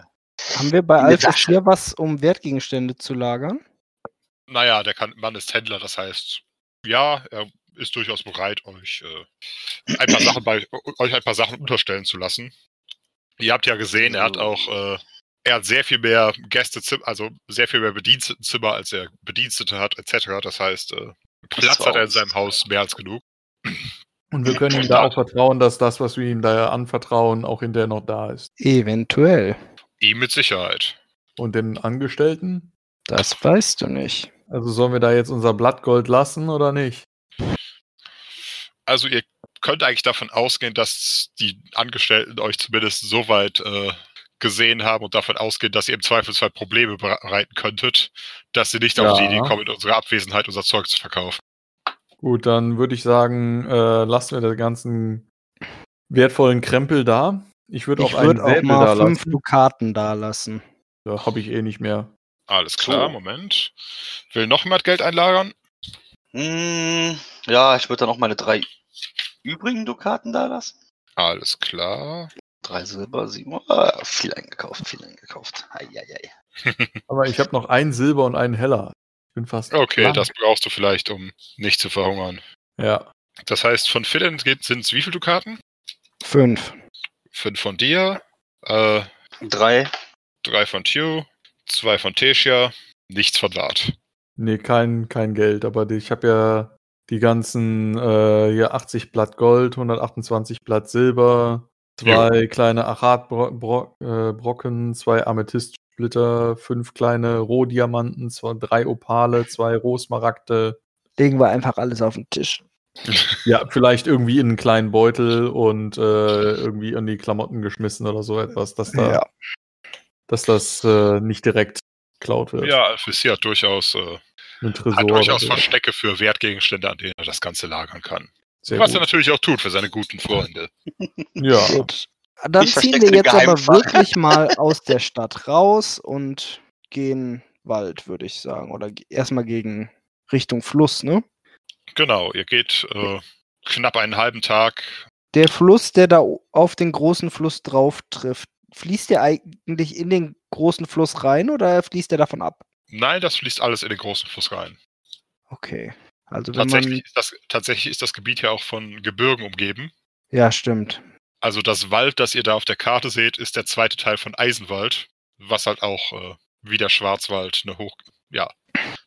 Haben 0.55 0.71
wir 0.71 0.81
bei 0.81 1.15
Tasche. 1.15 1.51
hier 1.51 1.65
was, 1.65 1.93
um 1.93 2.21
Wertgegenstände 2.21 2.95
zu 2.97 3.13
lagern? 3.13 3.63
Naja, 4.47 4.83
der 4.83 4.93
kann, 4.93 5.13
Mann 5.17 5.35
ist 5.35 5.53
Händler, 5.53 5.79
das 5.79 5.97
heißt, 5.97 6.41
ja, 6.85 7.23
er 7.31 7.49
ist 7.75 7.95
durchaus 7.95 8.23
bereit, 8.23 8.65
euch 8.65 9.03
äh, 9.05 9.95
ein 9.99 10.07
paar 10.07 10.21
Sachen 10.21 10.43
bei 10.43 10.65
euch 10.99 11.13
ein 11.13 11.21
paar 11.23 11.35
Sachen 11.35 11.59
unterstellen 11.61 12.05
zu 12.05 12.17
lassen. 12.17 12.53
Ihr 13.37 13.53
habt 13.53 13.67
ja 13.67 13.75
gesehen, 13.75 14.15
er 14.15 14.23
hat 14.23 14.37
auch 14.37 14.67
äh, 14.67 14.97
er 15.47 15.55
hat 15.55 15.65
sehr 15.65 15.83
viel 15.85 15.97
mehr 15.97 16.33
Gästezimmer, 16.49 17.07
also 17.07 17.29
sehr 17.47 17.69
viel 17.69 17.79
mehr 17.79 17.93
Bedienstetenzimmer, 17.93 18.73
als 18.73 18.91
er 18.91 19.07
Bedienstete 19.21 19.79
hat, 19.79 19.97
etc. 19.97 20.27
Das 20.41 20.59
heißt, 20.59 20.91
äh, 20.91 21.13
Platz 21.49 21.79
hat 21.79 21.95
er 21.95 22.03
in 22.03 22.09
seinem 22.09 22.33
Haus 22.33 22.65
mehr 22.67 22.81
als 22.81 22.95
genug. 22.95 23.23
Und 24.31 24.45
wir 24.45 24.55
können 24.55 24.81
ihm 24.81 24.89
da 24.89 25.03
auch 25.03 25.13
vertrauen, 25.13 25.57
dass 25.59 25.77
das, 25.77 26.01
was 26.01 26.17
wir 26.17 26.27
ihm 26.27 26.41
da 26.41 26.67
anvertrauen, 26.67 27.45
auch 27.45 27.61
hinterher 27.61 27.87
noch 27.87 28.05
da 28.05 28.29
ist. 28.31 28.51
Eventuell. 28.57 29.55
Ihm 29.99 30.19
mit 30.19 30.31
Sicherheit. 30.31 30.99
Und 31.37 31.55
den 31.55 31.77
Angestellten? 31.77 32.73
Das 33.05 33.41
weißt 33.41 33.81
du 33.81 33.87
nicht. 33.87 34.33
Also 34.49 34.69
sollen 34.69 34.91
wir 34.91 34.99
da 34.99 35.13
jetzt 35.13 35.29
unser 35.29 35.53
Blattgold 35.53 36.09
lassen 36.09 36.49
oder 36.49 36.73
nicht? 36.73 37.03
Also 38.85 39.07
ihr 39.07 39.23
könnt 39.61 39.81
eigentlich 39.81 40.03
davon 40.03 40.29
ausgehen, 40.29 40.73
dass 40.73 41.29
die 41.39 41.61
Angestellten 41.73 42.39
euch 42.41 42.57
zumindest 42.57 43.07
so 43.07 43.29
weit 43.29 43.61
äh, 43.61 43.91
gesehen 44.39 44.83
haben 44.83 45.03
und 45.03 45.15
davon 45.15 45.37
ausgehen, 45.37 45.71
dass 45.71 45.87
ihr 45.87 45.95
im 45.95 46.01
Zweifelsfall 46.01 46.49
Probleme 46.51 46.97
bereiten 46.97 47.53
könntet, 47.55 48.11
dass 48.53 48.71
sie 48.71 48.79
nicht 48.79 48.99
auf 48.99 49.17
die 49.17 49.23
Ja. 49.23 49.29
Idee 49.31 49.39
kommen, 49.47 49.63
in 49.63 49.69
unserer 49.69 49.95
Abwesenheit 49.97 50.47
unser 50.47 50.63
Zeug 50.63 50.87
zu 50.87 50.97
verkaufen. 50.97 51.39
Gut, 52.17 52.45
dann 52.45 52.77
würde 52.77 52.95
ich 52.95 53.03
sagen, 53.03 53.65
äh, 53.69 54.03
lassen 54.03 54.35
wir 54.41 54.47
den 54.49 54.57
ganzen 54.57 55.31
wertvollen 56.09 56.61
Krempel 56.61 57.03
da. 57.03 57.43
Ich 57.67 57.87
würde 57.87 58.03
auch 58.03 58.13
würde 58.13 58.43
auch 58.43 58.61
mal 58.63 58.85
da 58.85 58.95
fünf 58.95 59.19
lassen. 59.19 59.31
Dukaten 59.31 59.93
da 59.93 60.13
lassen. 60.13 60.63
Da 61.03 61.25
habe 61.25 61.39
ich 61.39 61.49
eh 61.49 61.61
nicht 61.61 61.79
mehr. 61.79 62.09
Alles 62.47 62.77
klar, 62.77 63.07
So. 63.07 63.09
Moment. 63.09 63.73
Will 64.33 64.47
noch 64.47 64.63
jemand 64.63 64.83
Geld 64.83 65.01
einlagern? 65.01 65.53
hm, 66.31 67.19
ja, 67.45 67.75
ich 67.75 67.89
würde 67.89 68.01
dann 68.01 68.09
auch 68.09 68.17
meine 68.17 68.35
drei 68.35 68.61
übrigen 69.43 69.85
Dukaten 69.85 70.33
da 70.33 70.45
lassen. 70.47 70.77
Alles 71.15 71.59
klar. 71.59 72.29
Drei 72.67 72.83
Silber, 72.83 73.29
sieben. 73.29 73.61
Ah, 73.69 73.97
viel 74.03 74.33
eingekauft, 74.33 74.85
viel 74.85 75.01
eingekauft. 75.01 75.69
Eieiei. 75.69 76.31
Aber 77.07 77.25
ich 77.25 77.39
habe 77.39 77.51
noch 77.53 77.65
einen 77.69 77.93
Silber 77.93 78.25
und 78.25 78.35
einen 78.35 78.55
Heller. 78.55 78.91
Ich 79.29 79.35
bin 79.35 79.45
fast. 79.45 79.73
Okay, 79.73 80.01
blank. 80.01 80.15
das 80.15 80.29
brauchst 80.37 80.65
du 80.65 80.69
vielleicht, 80.69 81.09
um 81.09 81.31
nicht 81.55 81.79
zu 81.79 81.89
verhungern. 81.89 82.41
Ja. 82.77 83.09
Das 83.45 83.63
heißt, 83.63 83.89
von 83.89 84.03
Philin 84.03 84.37
sind 84.39 84.81
es 84.81 84.91
wie 84.91 85.01
viele 85.01 85.13
Dukaten? 85.13 85.61
Fünf. 86.21 86.73
Fünf 87.31 87.57
von 87.57 87.77
dir, 87.77 88.21
äh, 88.65 89.01
Drei. 89.41 89.89
drei 90.43 90.65
von 90.65 90.83
Tew, 90.83 91.23
zwei 91.67 91.97
von 91.97 92.15
Tessia, 92.15 92.73
nichts 93.07 93.37
von 93.37 93.55
Wart. 93.55 93.93
Nee, 94.35 94.57
kein, 94.57 95.07
kein 95.07 95.35
Geld, 95.35 95.63
aber 95.63 95.89
ich 95.91 96.11
habe 96.11 96.27
ja 96.27 96.77
die 97.09 97.19
ganzen 97.19 97.97
äh, 97.97 98.51
hier 98.51 98.73
80 98.73 99.11
Blatt 99.13 99.37
Gold, 99.37 99.75
128 99.75 100.57
Blatt 100.65 100.89
Silber, 100.89 101.69
zwei 101.99 102.47
kleine 102.47 102.85
Achat-Brocken, 102.87 104.93
zwei 104.95 105.25
Amethystsplitter, 105.25 106.55
fünf 106.57 106.93
kleine 106.93 107.39
Rohdiamanten, 107.39 108.29
zwei, 108.29 108.53
drei 108.53 108.87
Opale, 108.87 109.47
zwei 109.47 109.75
Rohsmaragde. 109.75 110.79
Legen 111.17 111.39
wir 111.39 111.49
einfach 111.49 111.77
alles 111.77 112.01
auf 112.01 112.15
den 112.15 112.29
Tisch. 112.29 112.63
Ja, 113.45 113.65
vielleicht 113.69 114.07
irgendwie 114.07 114.39
in 114.39 114.47
einen 114.47 114.57
kleinen 114.57 114.91
Beutel 114.91 115.47
und 115.47 115.97
äh, 115.97 116.01
irgendwie 116.01 116.93
in 116.93 117.05
die 117.05 117.17
Klamotten 117.17 117.61
geschmissen 117.61 118.07
oder 118.07 118.23
so 118.23 118.39
etwas, 118.39 118.73
dass, 118.73 118.91
da, 118.91 119.11
Ja. 119.13 119.27
dass 120.27 120.43
das 120.43 120.83
äh, 120.83 121.19
nicht 121.19 121.45
direkt 121.45 121.79
geklaut 122.19 122.53
wird. 122.53 122.65
Ja, 122.65 122.85
Alphysir 122.87 123.33
hat 123.33 123.45
durchaus, 123.45 123.93
äh, 123.93 124.17
Ein 124.61 124.73
Tresor. 124.73 124.95
hat 124.95 125.09
durchaus. 125.09 125.43
Verstecke 125.45 125.93
für 125.93 126.19
Wertgegenstände, 126.19 126.89
an 126.89 126.97
denen 126.97 127.13
er 127.17 127.25
das 127.25 127.39
Ganze 127.39 127.67
lagern 127.67 128.01
kann. 128.01 128.29
Sehr 128.67 128.79
Was 128.79 128.89
er 128.91 128.95
gut. 128.95 129.01
natürlich 129.03 129.31
auch 129.31 129.39
tut 129.39 129.61
für 129.61 129.69
seine 129.69 129.89
guten 129.89 130.19
Freunde. 130.19 130.69
Ja. 131.33 131.65
Gut. 131.67 132.07
Dann 132.49 132.65
Ich 132.65 132.75
ziehen 132.75 133.01
wir 133.01 133.11
jetzt 133.11 133.33
aber 133.33 133.57
wirklich 133.67 134.15
mal 134.15 134.49
aus 134.57 134.81
der 134.81 134.99
Stadt 134.99 135.47
raus 135.47 135.99
und 135.99 136.61
gehen 136.89 137.43
Wald, 137.63 138.07
würde 138.07 138.25
ich 138.25 138.41
sagen. 138.41 138.71
Oder 138.71 138.91
erstmal 139.09 139.45
gegen 139.45 139.89
Richtung 140.31 140.61
Fluss, 140.61 141.03
ne? 141.03 141.23
Genau, 141.95 142.33
ihr 142.33 142.43
geht 142.43 142.85
äh, 142.93 143.19
knapp 143.65 143.95
einen 143.95 144.17
halben 144.17 144.41
Tag. 144.41 144.83
Der 145.33 145.47
Fluss, 145.47 145.93
der 145.93 146.07
da 146.07 146.23
auf 146.51 146.75
den 146.75 146.91
großen 146.91 147.31
Fluss 147.31 147.63
drauf 147.63 148.01
trifft, 148.09 148.49
fließt 148.73 149.11
der 149.11 149.21
eigentlich 149.21 149.95
in 149.95 150.09
den 150.09 150.35
großen 150.51 150.85
Fluss 150.85 151.23
rein 151.23 151.49
oder 151.49 151.81
fließt 151.83 152.11
der 152.11 152.17
davon 152.17 152.41
ab? 152.41 152.65
Nein, 152.89 153.21
das 153.21 153.37
fließt 153.37 153.61
alles 153.61 153.83
in 153.83 153.89
den 153.89 153.97
großen 153.97 154.29
Fluss 154.29 154.51
rein. 154.51 154.77
Okay. 155.49 155.93
Also 156.27 156.53
wenn 156.53 156.59
Tatsächlich 156.67 156.91
man. 156.91 157.05
ist, 157.05 157.17
das, 157.17 157.35
tatsächlich 157.49 157.87
ist 157.91 158.01
das 158.01 158.13
Gebiet 158.13 158.41
ja 158.41 158.51
auch 158.51 158.63
von 158.63 159.01
Gebirgen 159.01 159.45
umgeben. 159.45 159.91
Ja, 160.29 160.51
stimmt. 160.51 161.01
Also 161.39 161.61
das 161.61 161.89
Wald, 161.91 162.19
das 162.19 162.35
ihr 162.35 162.43
da 162.43 162.53
auf 162.55 162.65
der 162.65 162.75
Karte 162.75 163.09
seht, 163.09 163.37
ist 163.37 163.55
der 163.55 163.65
zweite 163.65 163.95
Teil 163.95 164.17
von 164.17 164.35
Eisenwald, 164.35 165.07
was 165.37 165.65
halt 165.67 165.83
auch 165.83 166.11
äh, 166.13 166.35
wie 166.63 166.77
der 166.77 166.89
Schwarzwald 166.89 167.61
eine 167.65 167.77
Hoch, 167.77 167.95
ja, 168.29 168.49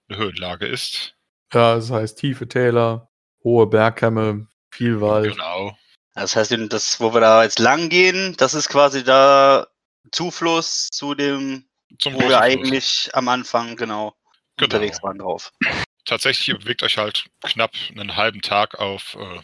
eine 0.08 0.18
Höhenlage 0.18 0.66
ist. 0.66 1.14
Ja, 1.52 1.74
das 1.74 1.90
heißt 1.90 2.18
tiefe 2.18 2.48
Täler, 2.48 3.10
hohe 3.44 3.66
Bergkämme, 3.66 4.46
viel 4.70 5.00
Wald. 5.00 5.32
Genau. 5.32 5.76
Das 6.14 6.36
heißt, 6.36 6.54
das, 6.70 7.00
wo 7.00 7.12
wir 7.12 7.20
da 7.20 7.42
jetzt 7.42 7.58
lang 7.58 7.88
gehen, 7.88 8.34
das 8.38 8.54
ist 8.54 8.68
quasi 8.68 9.04
da 9.04 9.66
Zufluss 10.12 10.88
zu 10.90 11.14
dem, 11.14 11.66
Zum 11.98 12.14
wo 12.14 12.20
wir 12.20 12.26
Fluss. 12.28 12.40
eigentlich 12.40 13.10
am 13.12 13.28
Anfang 13.28 13.76
genau, 13.76 14.14
Genau. 14.56 14.66
unterwegs 14.66 15.02
waren 15.02 15.18
drauf. 15.18 15.52
Tatsächlich 16.10 16.48
ihr 16.48 16.58
bewegt 16.58 16.82
euch 16.82 16.98
halt 16.98 17.26
knapp 17.42 17.72
einen 17.90 18.16
halben 18.16 18.40
Tag 18.40 18.78
auf, 18.80 19.16
äh, 19.18 19.40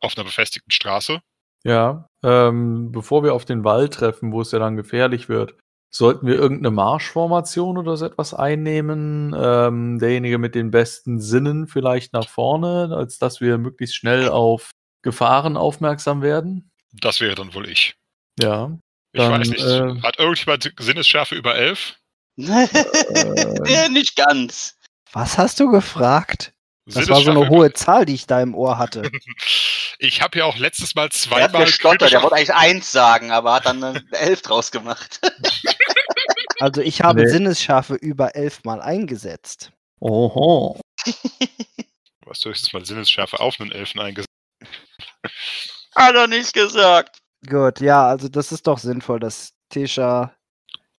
auf 0.00 0.16
einer 0.16 0.24
befestigten 0.24 0.70
Straße. 0.70 1.20
Ja, 1.64 2.08
ähm, 2.22 2.92
bevor 2.92 3.24
wir 3.24 3.34
auf 3.34 3.44
den 3.44 3.64
Wald 3.64 3.94
treffen, 3.94 4.30
wo 4.30 4.42
es 4.42 4.52
ja 4.52 4.58
dann 4.58 4.76
gefährlich 4.76 5.28
wird, 5.28 5.56
Sollten 5.88 6.26
wir 6.26 6.34
irgendeine 6.34 6.72
Marschformation 6.72 7.78
oder 7.78 7.96
so 7.96 8.04
etwas 8.04 8.34
einnehmen? 8.34 9.34
Ähm, 9.34 9.98
derjenige 9.98 10.36
mit 10.36 10.54
den 10.54 10.70
besten 10.70 11.20
Sinnen 11.22 11.68
vielleicht 11.68 12.12
nach 12.12 12.28
vorne, 12.28 12.94
als 12.94 13.18
dass 13.18 13.40
wir 13.40 13.56
möglichst 13.56 13.96
schnell 13.96 14.28
auf 14.28 14.72
Gefahren 15.00 15.56
aufmerksam 15.56 16.20
werden? 16.20 16.70
Das 16.92 17.20
wäre 17.20 17.34
dann 17.34 17.54
wohl 17.54 17.70
ich. 17.70 17.94
Ja. 18.38 18.76
Ich 19.12 19.22
Dann, 19.22 19.40
weiß 19.40 19.48
nicht. 19.48 19.64
äh, 19.64 20.02
Hat 20.02 20.18
irgendjemand 20.18 20.70
Sinnesschärfe 20.78 21.34
über 21.34 21.54
11? 21.56 21.96
ja, 22.36 23.88
nicht 23.88 24.16
ganz. 24.16 24.75
Was 25.12 25.38
hast 25.38 25.60
du 25.60 25.70
gefragt? 25.70 26.52
Das 26.86 27.08
war 27.08 27.20
so 27.20 27.30
eine 27.32 27.48
hohe 27.48 27.72
Zahl, 27.72 28.04
die 28.04 28.14
ich 28.14 28.26
da 28.26 28.40
im 28.40 28.54
Ohr 28.54 28.78
hatte. 28.78 29.10
Ich 29.98 30.20
habe 30.20 30.38
ja 30.38 30.44
auch 30.44 30.58
letztes 30.58 30.94
Mal 30.94 31.08
zweimal. 31.10 31.64
gestottert, 31.64 32.00
kritisch 32.00 32.10
der 32.10 32.22
wollte 32.22 32.36
eigentlich 32.36 32.52
eins 32.54 32.92
sagen, 32.92 33.30
aber 33.30 33.54
hat 33.54 33.64
dann 33.64 33.82
eine 33.82 34.04
elf 34.12 34.42
draus 34.42 34.70
gemacht. 34.70 35.20
Also 36.60 36.80
ich 36.82 37.00
habe 37.02 37.22
Nee. 37.22 37.28
Sinnesschärfe 37.28 37.94
über 37.94 38.34
elf 38.36 38.62
Mal 38.64 38.80
eingesetzt. 38.82 39.72
Oho. 40.00 40.78
Du 41.04 42.30
hast 42.30 42.44
höchstens 42.44 42.72
mal 42.74 42.84
Sinnesschärfe 42.84 43.40
auf 43.40 43.58
einen 43.60 43.72
Elfen 43.72 44.00
eingesetzt. 44.00 44.28
Hat 45.94 46.14
er 46.14 46.26
nicht 46.28 46.52
gesagt. 46.54 47.18
Gut, 47.46 47.80
ja, 47.80 48.06
also 48.06 48.28
das 48.28 48.52
ist 48.52 48.66
doch 48.66 48.78
sinnvoll, 48.78 49.20
dass 49.20 49.52
Tesha 49.70 50.34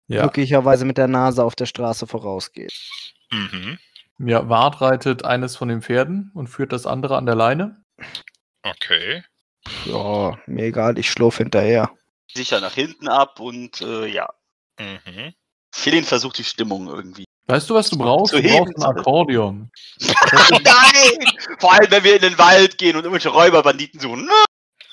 Ja. 0.08 0.22
glücklicherweise 0.22 0.84
mit 0.86 0.96
der 0.98 1.08
Nase 1.08 1.42
auf 1.44 1.54
der 1.54 1.66
Straße 1.66 2.06
vorausgeht. 2.06 2.72
Mhm. 3.30 3.78
Ja, 4.18 4.48
Wart 4.48 4.80
reitet 4.80 5.24
eines 5.24 5.56
von 5.56 5.68
den 5.68 5.82
Pferden 5.82 6.30
und 6.34 6.48
führt 6.48 6.72
das 6.72 6.86
andere 6.86 7.16
an 7.16 7.26
der 7.26 7.34
Leine. 7.34 7.82
Okay. 8.62 9.22
Ja, 9.84 10.38
mir 10.46 10.64
egal, 10.64 10.98
ich 10.98 11.10
schlurf 11.10 11.38
hinterher. 11.38 11.90
Sicher 12.32 12.60
nach 12.60 12.74
hinten 12.74 13.08
ab 13.08 13.40
und 13.40 13.80
äh, 13.80 14.06
ja. 14.06 14.28
Mhm. 14.78 15.32
Philin 15.74 16.04
versucht 16.04 16.38
die 16.38 16.44
Stimmung 16.44 16.88
irgendwie. 16.88 17.24
Weißt 17.48 17.70
du, 17.70 17.74
was 17.74 17.90
du 17.90 17.98
brauchst? 17.98 18.34
Du 18.34 18.42
brauchst 18.42 18.76
ein 18.76 18.82
Akkordeon. 18.82 19.70
Nein! 20.00 21.28
Vor 21.60 21.72
allem, 21.72 21.90
wenn 21.90 22.04
wir 22.04 22.16
in 22.16 22.22
den 22.22 22.38
Wald 22.38 22.76
gehen 22.78 22.96
und 22.96 23.04
irgendwelche 23.04 23.28
Räuberbanditen 23.28 24.00
suchen. 24.00 24.28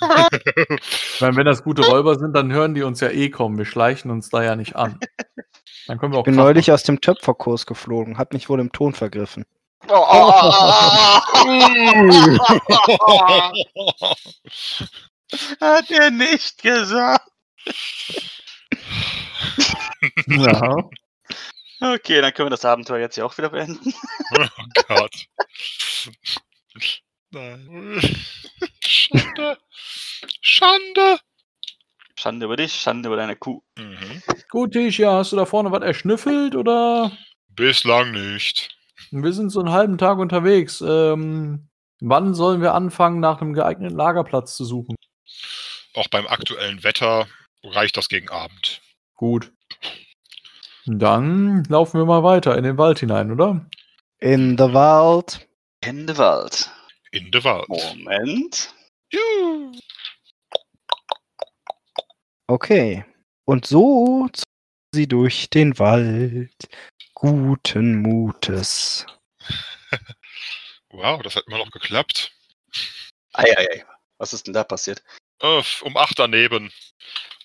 Ich 0.02 1.22
meine, 1.22 1.36
wenn 1.36 1.46
das 1.46 1.64
gute 1.64 1.84
Räuber 1.84 2.20
sind, 2.20 2.34
dann 2.34 2.52
hören 2.52 2.76
die 2.76 2.84
uns 2.84 3.00
ja 3.00 3.10
eh 3.10 3.30
kommen. 3.30 3.58
Wir 3.58 3.66
schleichen 3.66 4.12
uns 4.12 4.30
da 4.30 4.44
ja 4.44 4.56
nicht 4.56 4.76
an. 4.76 5.00
Dann 5.88 5.98
können 6.00 6.14
wir 6.14 6.20
auch 6.20 6.22
Ich 6.22 6.26
bin 6.26 6.36
neulich 6.36 6.72
aus 6.72 6.84
dem 6.84 7.02
Töpferkurs 7.02 7.66
geflogen, 7.66 8.18
hab 8.18 8.34
mich 8.34 8.50
wohl 8.50 8.60
im 8.60 8.72
Ton 8.72 8.94
vergriffen. 8.94 9.46
Oh, 9.90 9.96
oh, 9.96 10.32
oh, 10.32 11.22
oh, 13.00 13.52
oh. 13.76 14.14
Hat 15.60 15.92
er 15.92 16.12
nicht 16.12 16.62
gesagt. 16.62 17.28
machen. 20.28 20.90
Ja. 21.80 21.94
Okay, 21.94 22.22
dann 22.22 22.34
können 22.34 22.48
wir 22.48 22.52
das 22.52 22.66
Abenteuer 22.66 23.00
jetzt 23.00 23.18
ja 23.18 23.26
auch 23.26 23.38
wieder 23.38 23.50
beenden. 23.50 23.94
Oh 24.38 24.48
Gott. 24.88 25.28
Nein. 27.32 28.00
Schande. 28.86 29.58
Schande. 30.42 31.20
Schande 32.24 32.46
über 32.46 32.56
dich, 32.56 32.74
Schande 32.74 33.10
über 33.10 33.18
deine 33.18 33.36
Kuh. 33.36 33.62
Mhm. 33.78 34.24
Gut, 34.50 34.72
Tisha, 34.72 35.18
hast 35.18 35.34
du 35.34 35.36
da 35.36 35.46
vorne 35.46 35.74
was 35.74 35.84
erschnüffelt 35.84 36.56
oder? 36.56 37.12
Bislang 37.50 38.12
nicht. 38.12 38.70
Wir 39.12 39.34
sind 39.34 39.50
so 39.50 39.60
einen 39.60 39.74
halben 39.74 39.98
Tag 39.98 40.20
unterwegs. 40.20 40.80
Ähm, 40.80 41.68
wann 42.00 42.34
sollen 42.34 42.62
wir 42.62 42.76
anfangen, 42.76 43.20
nach 43.20 43.42
einem 43.42 43.54
geeigneten 43.54 43.98
Lagerplatz 43.98 44.56
zu 44.56 44.64
suchen? 44.64 44.96
Auch 45.96 46.08
beim 46.08 46.26
aktuellen 46.26 46.86
Wetter 46.86 47.28
reicht 47.62 47.98
das 47.98 48.08
gegen 48.08 48.30
Abend. 48.30 48.82
Gut. 49.16 49.52
Dann 50.86 51.66
laufen 51.66 52.00
wir 52.00 52.06
mal 52.06 52.24
weiter 52.24 52.58
in 52.58 52.64
den 52.64 52.78
Wald 52.78 53.00
hinein, 53.00 53.34
oder? 53.34 53.70
In 54.20 54.58
the 54.58 54.74
Wald. 54.74 55.46
In 55.82 56.08
the 56.08 56.18
Wald. 56.18 56.72
In 57.12 57.30
the 57.34 57.44
Wald. 57.44 57.68
Moment. 57.68 58.74
Juhu. 59.12 59.74
Okay. 62.48 63.06
Und 63.46 63.66
so 63.66 64.28
zogen 64.32 64.44
sie 64.94 65.08
durch 65.08 65.50
den 65.50 65.78
Wald. 65.80 66.54
Guten 67.14 68.02
Mutes. 68.02 69.06
Wow, 70.96 71.24
das 71.24 71.36
hat 71.36 71.46
immer 71.48 71.58
noch 71.58 71.72
geklappt. 71.72 72.32
Eieiei. 73.34 73.84
Was 74.20 74.32
ist 74.32 74.46
denn 74.46 74.54
da 74.54 74.64
passiert? 74.64 75.02
Äh, 75.42 75.64
um 75.82 75.98
acht 75.98 76.20
daneben. 76.20 76.72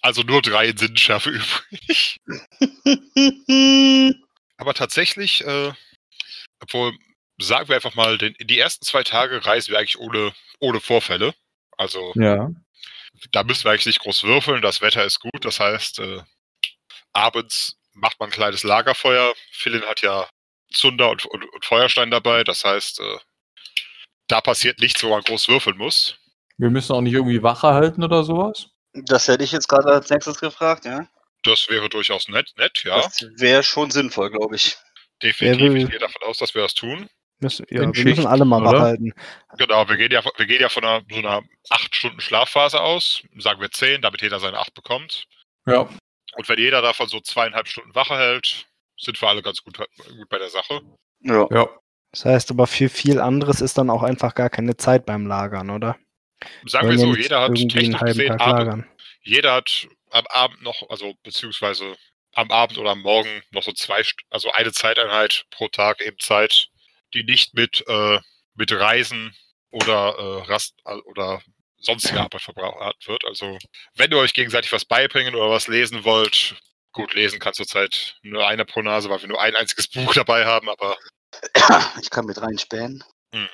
Also 0.03 0.21
nur 0.23 0.43
drei 0.43 0.69
in 0.69 0.77
Sinnschärfe 0.77 1.31
übrig. 1.81 2.19
Aber 4.59 4.75
tatsächlich, 4.75 5.47
äh, 5.47 5.73
obwohl, 6.61 6.93
sagen 7.41 7.69
wir 7.69 7.77
einfach 7.77 7.95
mal, 7.95 8.19
den, 8.19 8.35
die 8.39 8.59
ersten 8.59 8.85
zwei 8.85 9.03
Tage 9.03 9.45
reisen 9.47 9.71
wir 9.73 9.79
eigentlich 9.79 9.99
ohne, 9.99 10.35
ohne 10.61 10.81
Vorfälle. 10.81 11.35
Also 11.79 12.13
Ja. 12.17 12.51
Da 13.33 13.43
müssen 13.45 13.65
wir 13.65 13.71
eigentlich 13.71 13.87
nicht 13.87 14.01
groß 14.01 14.25
würfeln. 14.25 14.63
Das 14.63 14.81
Wetter 14.81 15.05
ist 15.05 15.21
gut. 15.21 15.45
Das 15.45 15.61
heißt, 15.61 16.01
äh, 16.01 16.23
abends 17.13 17.77
macht 17.95 18.19
man 18.21 18.29
ein 18.29 18.33
kleines 18.33 18.63
Lagerfeuer. 18.63 19.35
Philin 19.53 19.83
hat 19.83 20.03
ja 20.03 20.29
Zunder 20.73 21.11
und, 21.11 21.25
und, 21.27 21.45
und 21.45 21.65
Feuerstein 21.65 22.11
dabei. 22.11 22.45
Das 22.45 22.65
heißt, 22.65 23.01
äh, 23.01 23.19
da 24.29 24.41
passiert 24.41 24.81
nichts, 24.81 25.03
wo 25.03 25.09
man 25.09 25.23
groß 25.23 25.49
würfeln 25.49 25.77
muss. 25.77 26.17
Wir 26.59 26.71
müssen 26.71 26.93
auch 26.93 27.01
nicht 27.01 27.15
irgendwie 27.15 27.43
Wache 27.43 27.69
halten 27.69 28.03
oder 28.03 28.25
sowas. 28.25 28.69
Das 28.93 29.29
hätte 29.29 29.45
ich 29.45 29.53
jetzt 29.53 29.69
gerade 29.69 29.93
als 29.93 30.11
nächstes 30.11 30.41
gefragt, 30.41 30.85
ja. 30.85 31.09
Das 31.45 31.69
wäre 31.69 31.89
durchaus 31.89 32.29
nett, 32.29 32.53
nett, 32.57 32.83
ja. 32.85 33.01
Das 33.01 33.25
wäre 33.37 33.63
schon 33.63 33.91
sinnvoll, 33.91 34.31
glaube 34.31 34.57
ich. 34.57 34.77
Definitiv. 35.23 35.75
Ich 35.75 35.91
gehe 35.91 35.99
davon 35.99 36.23
aus, 36.27 36.39
dass 36.39 36.55
wir 36.55 36.63
das 36.63 36.75
tun. 36.75 37.09
Müssen, 37.41 37.67
ja, 37.71 37.81
wir 37.81 37.89
müssen 37.89 38.17
Schicht, 38.17 38.27
alle 38.27 38.45
mal 38.45 38.63
oder? 38.63 38.73
wach 38.73 38.81
halten. 38.81 39.13
Genau, 39.59 39.89
wir 39.89 39.97
gehen 39.97 40.11
ja, 40.11 40.25
wir 40.25 40.47
gehen 40.47 40.61
ja 40.61 40.69
von 40.69 40.85
einer, 40.85 41.03
so 41.09 41.19
einer 41.19 41.43
acht 41.71 41.95
Stunden 41.95 42.21
Schlafphase 42.21 42.81
aus. 42.81 43.23
Sagen 43.39 43.61
wir 43.61 43.71
zehn, 43.71 44.03
damit 44.03 44.23
jeder 44.23 44.41
seine 44.41 44.59
acht 44.59 44.75
bekommt. 44.75 45.27
Ja. 45.67 45.89
Und 46.37 46.49
wenn 46.49 46.59
jeder 46.59 46.83
davon 46.83 47.09
so 47.09 47.21
zweieinhalb 47.21 47.69
Stunden 47.69 47.95
Wache 47.95 48.17
hält, 48.17 48.67
sind 48.97 49.21
wir 49.21 49.29
alle 49.29 49.43
ganz 49.43 49.63
gut, 49.63 49.79
gut 49.79 50.29
bei 50.29 50.39
der 50.39 50.49
Sache. 50.49 50.81
Ja. 51.21 51.47
Ja. 51.51 51.69
Das 52.13 52.25
heißt 52.25 52.51
aber, 52.51 52.67
für 52.67 52.89
viel 52.89 53.21
anderes 53.21 53.61
ist 53.61 53.79
dann 53.79 53.91
auch 53.91 54.03
einfach 54.03 54.35
gar 54.35 54.51
keine 54.51 54.77
Zeit 54.77 55.07
beim 55.07 55.27
Lagern, 55.27 55.71
oder? 55.71 55.97
Sagen 56.65 56.89
Wollen 56.89 56.99
wir 56.99 57.07
so, 57.07 57.15
jeder 57.15 57.41
hat 57.43 57.55
technisch 57.55 58.01
gesehen, 58.01 58.39
Tag 58.39 58.41
Abend, 58.41 58.59
lagern. 58.59 58.87
jeder 59.23 59.55
hat 59.55 59.89
am 60.11 60.25
Abend 60.29 60.63
noch, 60.63 60.89
also 60.89 61.15
beziehungsweise 61.23 61.97
am 62.35 62.51
Abend 62.51 62.79
oder 62.79 62.91
am 62.91 63.03
Morgen 63.03 63.43
noch 63.51 63.63
so 63.63 63.73
zwei, 63.73 64.03
also 64.31 64.51
eine 64.53 64.73
Zeiteinheit 64.73 65.45
pro 65.51 65.69
Tag 65.69 66.01
eben 66.01 66.19
Zeit, 66.19 66.69
die 67.15 67.25
nicht 67.25 67.55
mit, 67.55 67.85
äh, 67.89 68.19
mit 68.55 68.73
Reisen 68.73 69.35
oder 69.71 70.15
äh, 70.19 70.51
Rast 70.51 70.75
oder 71.05 71.41
sonstiger 71.81 72.23
Arbeit 72.23 72.43
verbraucht 72.43 73.07
wird. 73.07 73.25
Also 73.27 73.57
wenn 73.95 74.11
ihr 74.11 74.19
euch 74.19 74.35
gegenseitig 74.35 74.73
was 74.73 74.85
beibringen 74.85 75.35
oder 75.35 75.51
was 75.51 75.69
lesen 75.69 76.05
wollt, 76.05 76.57
gut 76.93 77.15
lesen 77.15 77.39
kann 77.39 77.53
zurzeit 77.55 78.17
nur 78.23 78.47
einer 78.47 78.65
pro 78.65 78.83
Nase, 78.83 79.09
weil 79.11 79.21
wir 79.21 79.29
nur 79.29 79.41
ein 79.41 79.55
einziges 79.55 79.89
Buch 79.93 80.15
dabei 80.15 80.45
haben, 80.47 80.69
aber 80.69 80.97
Ich 82.01 82.11
kann 82.11 82.25
mit 82.27 82.41
reinspähen. 82.41 83.05
mhm. 83.33 83.49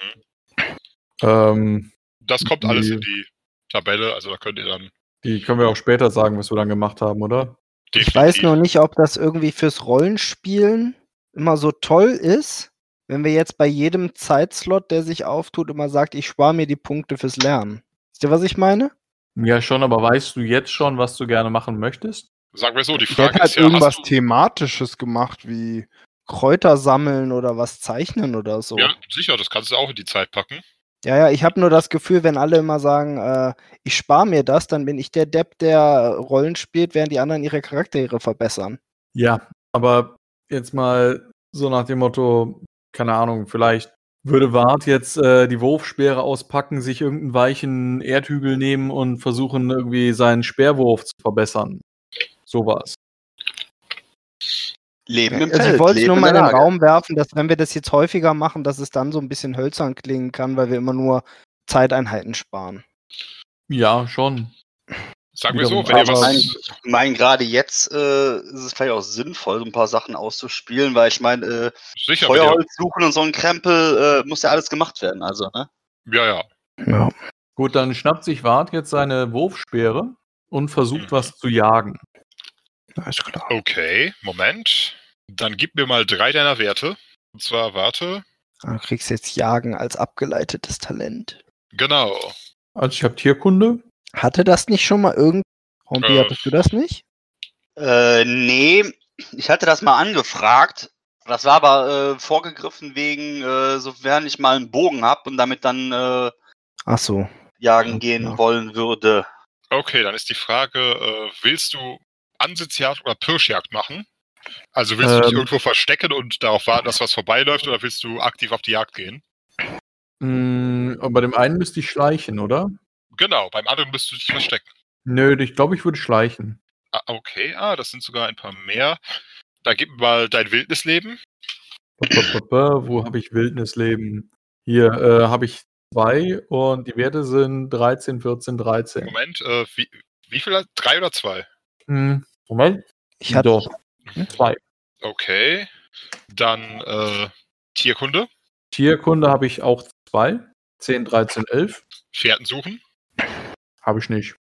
Ähm, 1.23 1.93
das 2.21 2.45
kommt 2.45 2.65
alles 2.65 2.89
in 2.89 3.01
die 3.01 3.27
Tabelle, 3.71 4.15
also 4.15 4.31
da 4.31 4.37
könnt 4.37 4.59
ihr 4.59 4.65
dann 4.65 4.91
die 5.25 5.41
können 5.41 5.59
wir 5.59 5.69
auch 5.69 5.77
später 5.77 6.11
sagen, 6.11 6.37
was 6.37 6.51
wir 6.51 6.57
dann 6.57 6.69
gemacht 6.69 7.01
haben, 7.01 7.23
oder? 7.23 7.57
Ich 7.95 8.15
weiß 8.15 8.35
definitiv- 8.35 8.43
nur 8.43 8.57
nicht, 8.57 8.79
ob 8.79 8.95
das 8.95 9.17
irgendwie 9.17 9.53
fürs 9.53 9.87
Rollenspielen 9.87 10.95
immer 11.33 11.57
so 11.57 11.73
toll 11.73 12.11
ist, 12.11 12.73
wenn 13.07 13.25
wir 13.25 13.33
jetzt 13.33 13.59
bei 13.59 13.67
jedem 13.67 14.15
Zeitslot, 14.15 14.91
der 14.91 15.03
sich 15.03 15.25
auftut, 15.25 15.71
immer 15.71 15.89
sagt, 15.89 16.15
ich 16.15 16.27
spare 16.27 16.55
mir 16.55 16.67
die 16.67 16.77
Punkte 16.77 17.19
fürs 17.19 17.37
Lernen. 17.37 17.83
Wisst 18.13 18.25
ihr, 18.25 18.31
was 18.31 18.43
ich 18.43 18.57
meine? 18.57 18.91
Ja, 19.37 19.61
schon, 19.61 19.83
aber 19.83 20.01
weißt 20.01 20.37
du 20.37 20.41
jetzt 20.41 20.71
schon, 20.71 20.97
was 20.97 21.17
du 21.17 21.27
gerne 21.27 21.51
machen 21.51 21.79
möchtest? 21.79 22.31
Sagen 22.53 22.77
wir 22.77 22.85
so, 22.85 22.97
die 22.97 23.07
Frage 23.07 23.35
hat 23.35 23.41
halt 23.41 23.51
ist 23.51 23.57
ja, 23.57 23.63
irgendwas 23.63 23.97
hast 23.97 23.99
du, 23.99 24.03
Thematisches 24.03 24.97
gemacht, 24.97 25.49
wie 25.49 25.87
Kräuter 26.27 26.77
sammeln 26.77 27.33
oder 27.33 27.57
was 27.57 27.81
zeichnen 27.81 28.37
oder 28.37 28.63
so. 28.63 28.79
ja, 28.79 28.95
sicher, 29.11 29.37
das 29.37 29.51
kannst 29.51 29.73
du 29.73 29.77
auch 29.77 29.91
in 29.91 29.97
die 29.97 30.05
Zeit 30.05 30.31
packen. 30.31 30.61
Ja, 31.05 31.19
ja, 31.19 31.31
ich 31.31 31.45
habe 31.45 31.61
nur 31.61 31.69
das 31.69 31.91
Gefühl, 31.91 32.23
wenn 32.23 32.39
alle 32.39 32.57
immer 32.57 32.81
sagen, 32.81 33.19
äh, 33.19 33.53
ich 33.83 33.95
spare 33.95 34.25
mir 34.25 34.43
das, 34.43 34.69
dann 34.69 34.87
bin 34.87 34.99
ich 34.99 35.11
der 35.11 35.27
Depp, 35.27 35.59
der 35.59 36.17
Rollen 36.17 36.57
spielt, 36.57 36.95
während 36.95 37.13
die 37.13 37.21
anderen 37.21 37.43
ihre 37.43 37.61
Charaktere 37.61 38.21
verbessern. 38.21 38.79
Ja, 39.13 39.47
aber 39.73 40.17
jetzt 40.49 40.73
mal 40.73 41.29
so 41.53 41.69
nach 41.69 41.85
dem 41.85 41.99
Motto, 41.99 42.63
keine 42.95 43.13
Ahnung, 43.13 43.47
vielleicht 43.47 43.93
würde 44.23 44.55
Wart 44.55 44.87
jetzt 44.87 45.19
äh, 45.19 45.47
die 45.49 45.61
Wurfspeere 45.61 46.23
auspacken, 46.23 46.81
sich 46.81 47.03
irgendeinen 47.03 47.35
weichen 47.35 48.01
Erdhügel 48.01 48.57
nehmen 48.57 48.91
und 48.91 49.19
versuchen, 49.19 49.71
irgendwie 49.71 50.13
seinen 50.13 50.43
Speerwurf 50.43 51.05
zu 51.05 51.13
verbessern. 51.21 51.81
Sowas. 52.47 52.95
Leben 55.07 55.43
im 55.43 55.51
Also 55.51 55.63
Feld. 55.63 55.75
ich 55.75 55.81
wollte 55.81 56.01
es 56.01 56.07
nur 56.07 56.17
mal 56.17 56.29
in 56.29 56.35
den. 56.37 56.45
Raum 56.45 56.81
werfen, 56.81 57.17
dass 57.17 57.29
wenn 57.35 57.51
wir 57.51 57.57
das 57.57 57.75
jetzt 57.75 57.93
häufiger 57.93 58.33
machen, 58.33 58.65
dass 58.65 58.79
es 58.79 58.89
dann 58.89 59.13
so 59.13 59.19
ein 59.19 59.29
bisschen 59.29 59.57
hölzern 59.59 59.95
klingen 59.95 60.33
kann, 60.33 60.57
weil 60.57 60.71
wir 60.71 60.79
immer 60.79 60.95
nur 60.95 61.23
Zeiteinheiten 61.67 62.33
sparen. 62.33 62.85
Ja, 63.69 64.09
schon. 64.09 64.51
Sagen 65.37 65.59
wir 65.59 65.67
so, 65.67 65.87
wenn 65.87 65.97
ihr 65.97 66.07
was. 66.07 66.33
Ich 66.37 66.73
meine, 66.85 67.13
gerade 67.15 67.43
jetzt 67.43 67.91
äh, 67.93 68.39
ist 68.39 68.63
es 68.63 68.73
vielleicht 68.73 68.93
auch 68.93 69.01
sinnvoll, 69.01 69.59
so 69.59 69.65
ein 69.65 69.73
paar 69.73 69.89
Sachen 69.89 70.15
auszuspielen, 70.15 70.95
weil 70.95 71.09
ich 71.09 71.21
meine, 71.21 71.45
äh, 71.45 71.71
Sicher, 71.97 72.27
Feuerholz 72.27 72.73
suchen 72.77 73.03
und 73.03 73.13
so 73.13 73.21
ein 73.21 73.33
Krempel 73.33 74.23
äh, 74.25 74.29
muss 74.29 74.43
ja 74.43 74.51
alles 74.51 74.71
gemacht 74.71 75.03
werden. 75.03 75.23
Also, 75.25 75.51
ne? 75.55 75.69
ja, 76.13 76.25
ja. 76.25 76.43
Ja. 76.87 77.09
Gut, 77.57 77.75
dann 77.75 77.95
schnappt 77.95 78.25
sich 78.25 78.43
Wart 78.45 78.73
jetzt 78.73 78.91
seine 78.91 79.33
Wurfspeere 79.33 80.15
und 80.51 80.69
versucht 80.69 81.11
was 81.13 81.37
zu 81.37 81.49
jagen. 81.49 81.99
Alles 82.97 83.17
klar. 83.17 83.47
Okay, 83.51 84.13
Moment. 84.23 84.97
Dann 85.29 85.57
gib 85.57 85.75
mir 85.75 85.87
mal 85.87 86.07
drei 86.07 86.33
deiner 86.33 86.59
Werte. 86.59 86.97
Und 87.33 87.43
zwar, 87.43 87.75
warte. 87.75 88.25
Du 88.63 88.79
kriegst 88.79 89.11
jetzt 89.11 89.37
Jagen 89.37 89.75
als 89.75 89.97
abgeleitetes 89.97 90.79
Talent. 90.79 91.41
Genau. 91.73 92.17
Also 92.75 92.93
ich 92.93 93.05
habe 93.05 93.17
Tierkunde. 93.17 93.83
Hatte 94.15 94.45
das 94.45 94.69
nicht 94.69 94.85
schon 94.85 95.01
mal 95.03 95.15
irgend... 95.15 95.43
Hompi, 95.89 96.17
Äh. 96.17 96.21
hattest 96.21 96.45
du 96.47 96.51
das 96.51 96.73
nicht? 96.73 97.03
Äh, 97.77 98.25
nee, 98.25 98.85
ich 99.33 99.51
hatte 99.51 99.67
das 99.67 99.83
mal 99.83 99.99
angefragt. 99.99 100.91
Das 101.27 101.45
war 101.45 101.55
aber 101.55 102.15
äh, 102.17 102.21
vorgegriffen 102.21 102.95
wegen, 102.95 103.43
äh, 103.43 103.79
sofern 103.81 104.27
ich 104.27 104.39
mal 104.39 104.57
einen 104.57 104.71
Bogen 104.71 105.05
hab 105.05 105.27
und 105.27 105.37
damit 105.37 105.65
dann 105.65 105.91
äh, 105.93 106.31
Ach 106.85 106.99
so. 106.99 107.29
jagen 107.59 107.93
Ja, 107.93 107.99
gehen 107.99 108.23
ja. 108.25 108.39
wollen 108.39 108.75
würde. 108.75 109.27
Okay, 109.71 110.03
dann 110.03 110.15
ist 110.15 110.29
die 110.31 110.35
Frage, 110.35 110.79
äh, 110.79 111.31
willst 111.43 111.75
du 111.75 111.99
Ansitzjagd 112.39 113.01
oder 113.05 113.15
Pirschjagd 113.15 113.73
machen? 113.73 114.07
Also 114.73 114.99
willst 114.99 115.15
du 115.15 115.21
dich 115.23 115.33
Ähm. 115.33 115.39
irgendwo 115.39 115.59
verstecken 115.59 116.13
und 116.13 116.43
darauf 116.43 116.67
warten, 116.67 116.85
dass 116.85 117.01
was 117.01 117.15
vorbeiläuft, 117.15 117.67
oder 117.67 117.81
willst 117.83 118.05
du 118.05 118.21
aktiv 118.21 118.53
auf 118.53 118.61
die 118.61 118.73
Jagd 118.73 118.95
gehen? 118.95 119.23
Mm, 120.21 120.97
und 121.01 121.13
bei 121.15 121.21
dem 121.23 121.35
einen 121.35 121.57
müsste 121.57 121.81
ich 121.81 121.91
schleichen, 121.91 122.39
oder? 122.39 122.69
Genau, 123.17 123.51
beim 123.51 123.67
anderen 123.67 123.91
müsst 123.91 124.11
du 124.11 124.17
dich 124.17 124.27
verstecken. 124.27 124.69
Nö, 125.05 125.37
ich 125.39 125.55
glaube, 125.55 125.75
ich 125.75 125.85
würde 125.85 125.99
schleichen. 125.99 126.63
Ah, 126.93 127.01
okay, 127.07 127.55
ah, 127.55 127.77
das 127.77 127.91
sind 127.91 128.03
sogar 128.03 128.29
ein 128.29 128.37
paar 128.37 128.55
mehr. 128.67 128.99
Da 129.63 129.75
gib 129.75 129.91
mir 129.91 129.97
mal 129.97 130.29
dein 130.29 130.51
Wildnisleben. 130.51 131.19
Wo 131.99 133.05
habe 133.05 133.19
ich 133.19 133.33
Wildnisleben? 133.33 134.31
Hier 134.65 134.93
äh, 134.93 135.27
habe 135.27 135.45
ich 135.45 135.63
zwei 135.93 136.41
und 136.49 136.89
die 136.89 136.97
Werte 136.97 137.25
sind 137.25 137.71
13, 137.71 138.21
14, 138.21 138.59
13. 138.59 139.05
Moment, 139.05 139.41
äh, 139.43 139.65
wie, 139.75 139.89
wie 140.29 140.41
viel? 140.41 140.65
Drei 140.75 140.99
oder 140.99 141.13
zwei? 141.13 141.47
Hm, 141.87 142.25
Moment. 142.49 142.85
Ich 143.19 143.35
hatte... 143.35 143.49
Doch, 143.49 143.69
zwei. 144.29 144.57
Okay. 145.01 145.69
Dann 146.29 146.81
äh, 146.81 147.29
Tierkunde, 147.75 148.29
Tierkunde 148.75 149.31
habe 149.31 149.47
ich 149.47 149.63
auch 149.63 149.85
zwei. 150.11 150.41
10, 150.81 151.05
13, 151.05 151.45
11. 151.49 151.87
Pferden 152.13 152.45
suchen. 152.45 152.81
Habe 153.85 153.99
ich 153.99 154.09
nicht. 154.09 154.35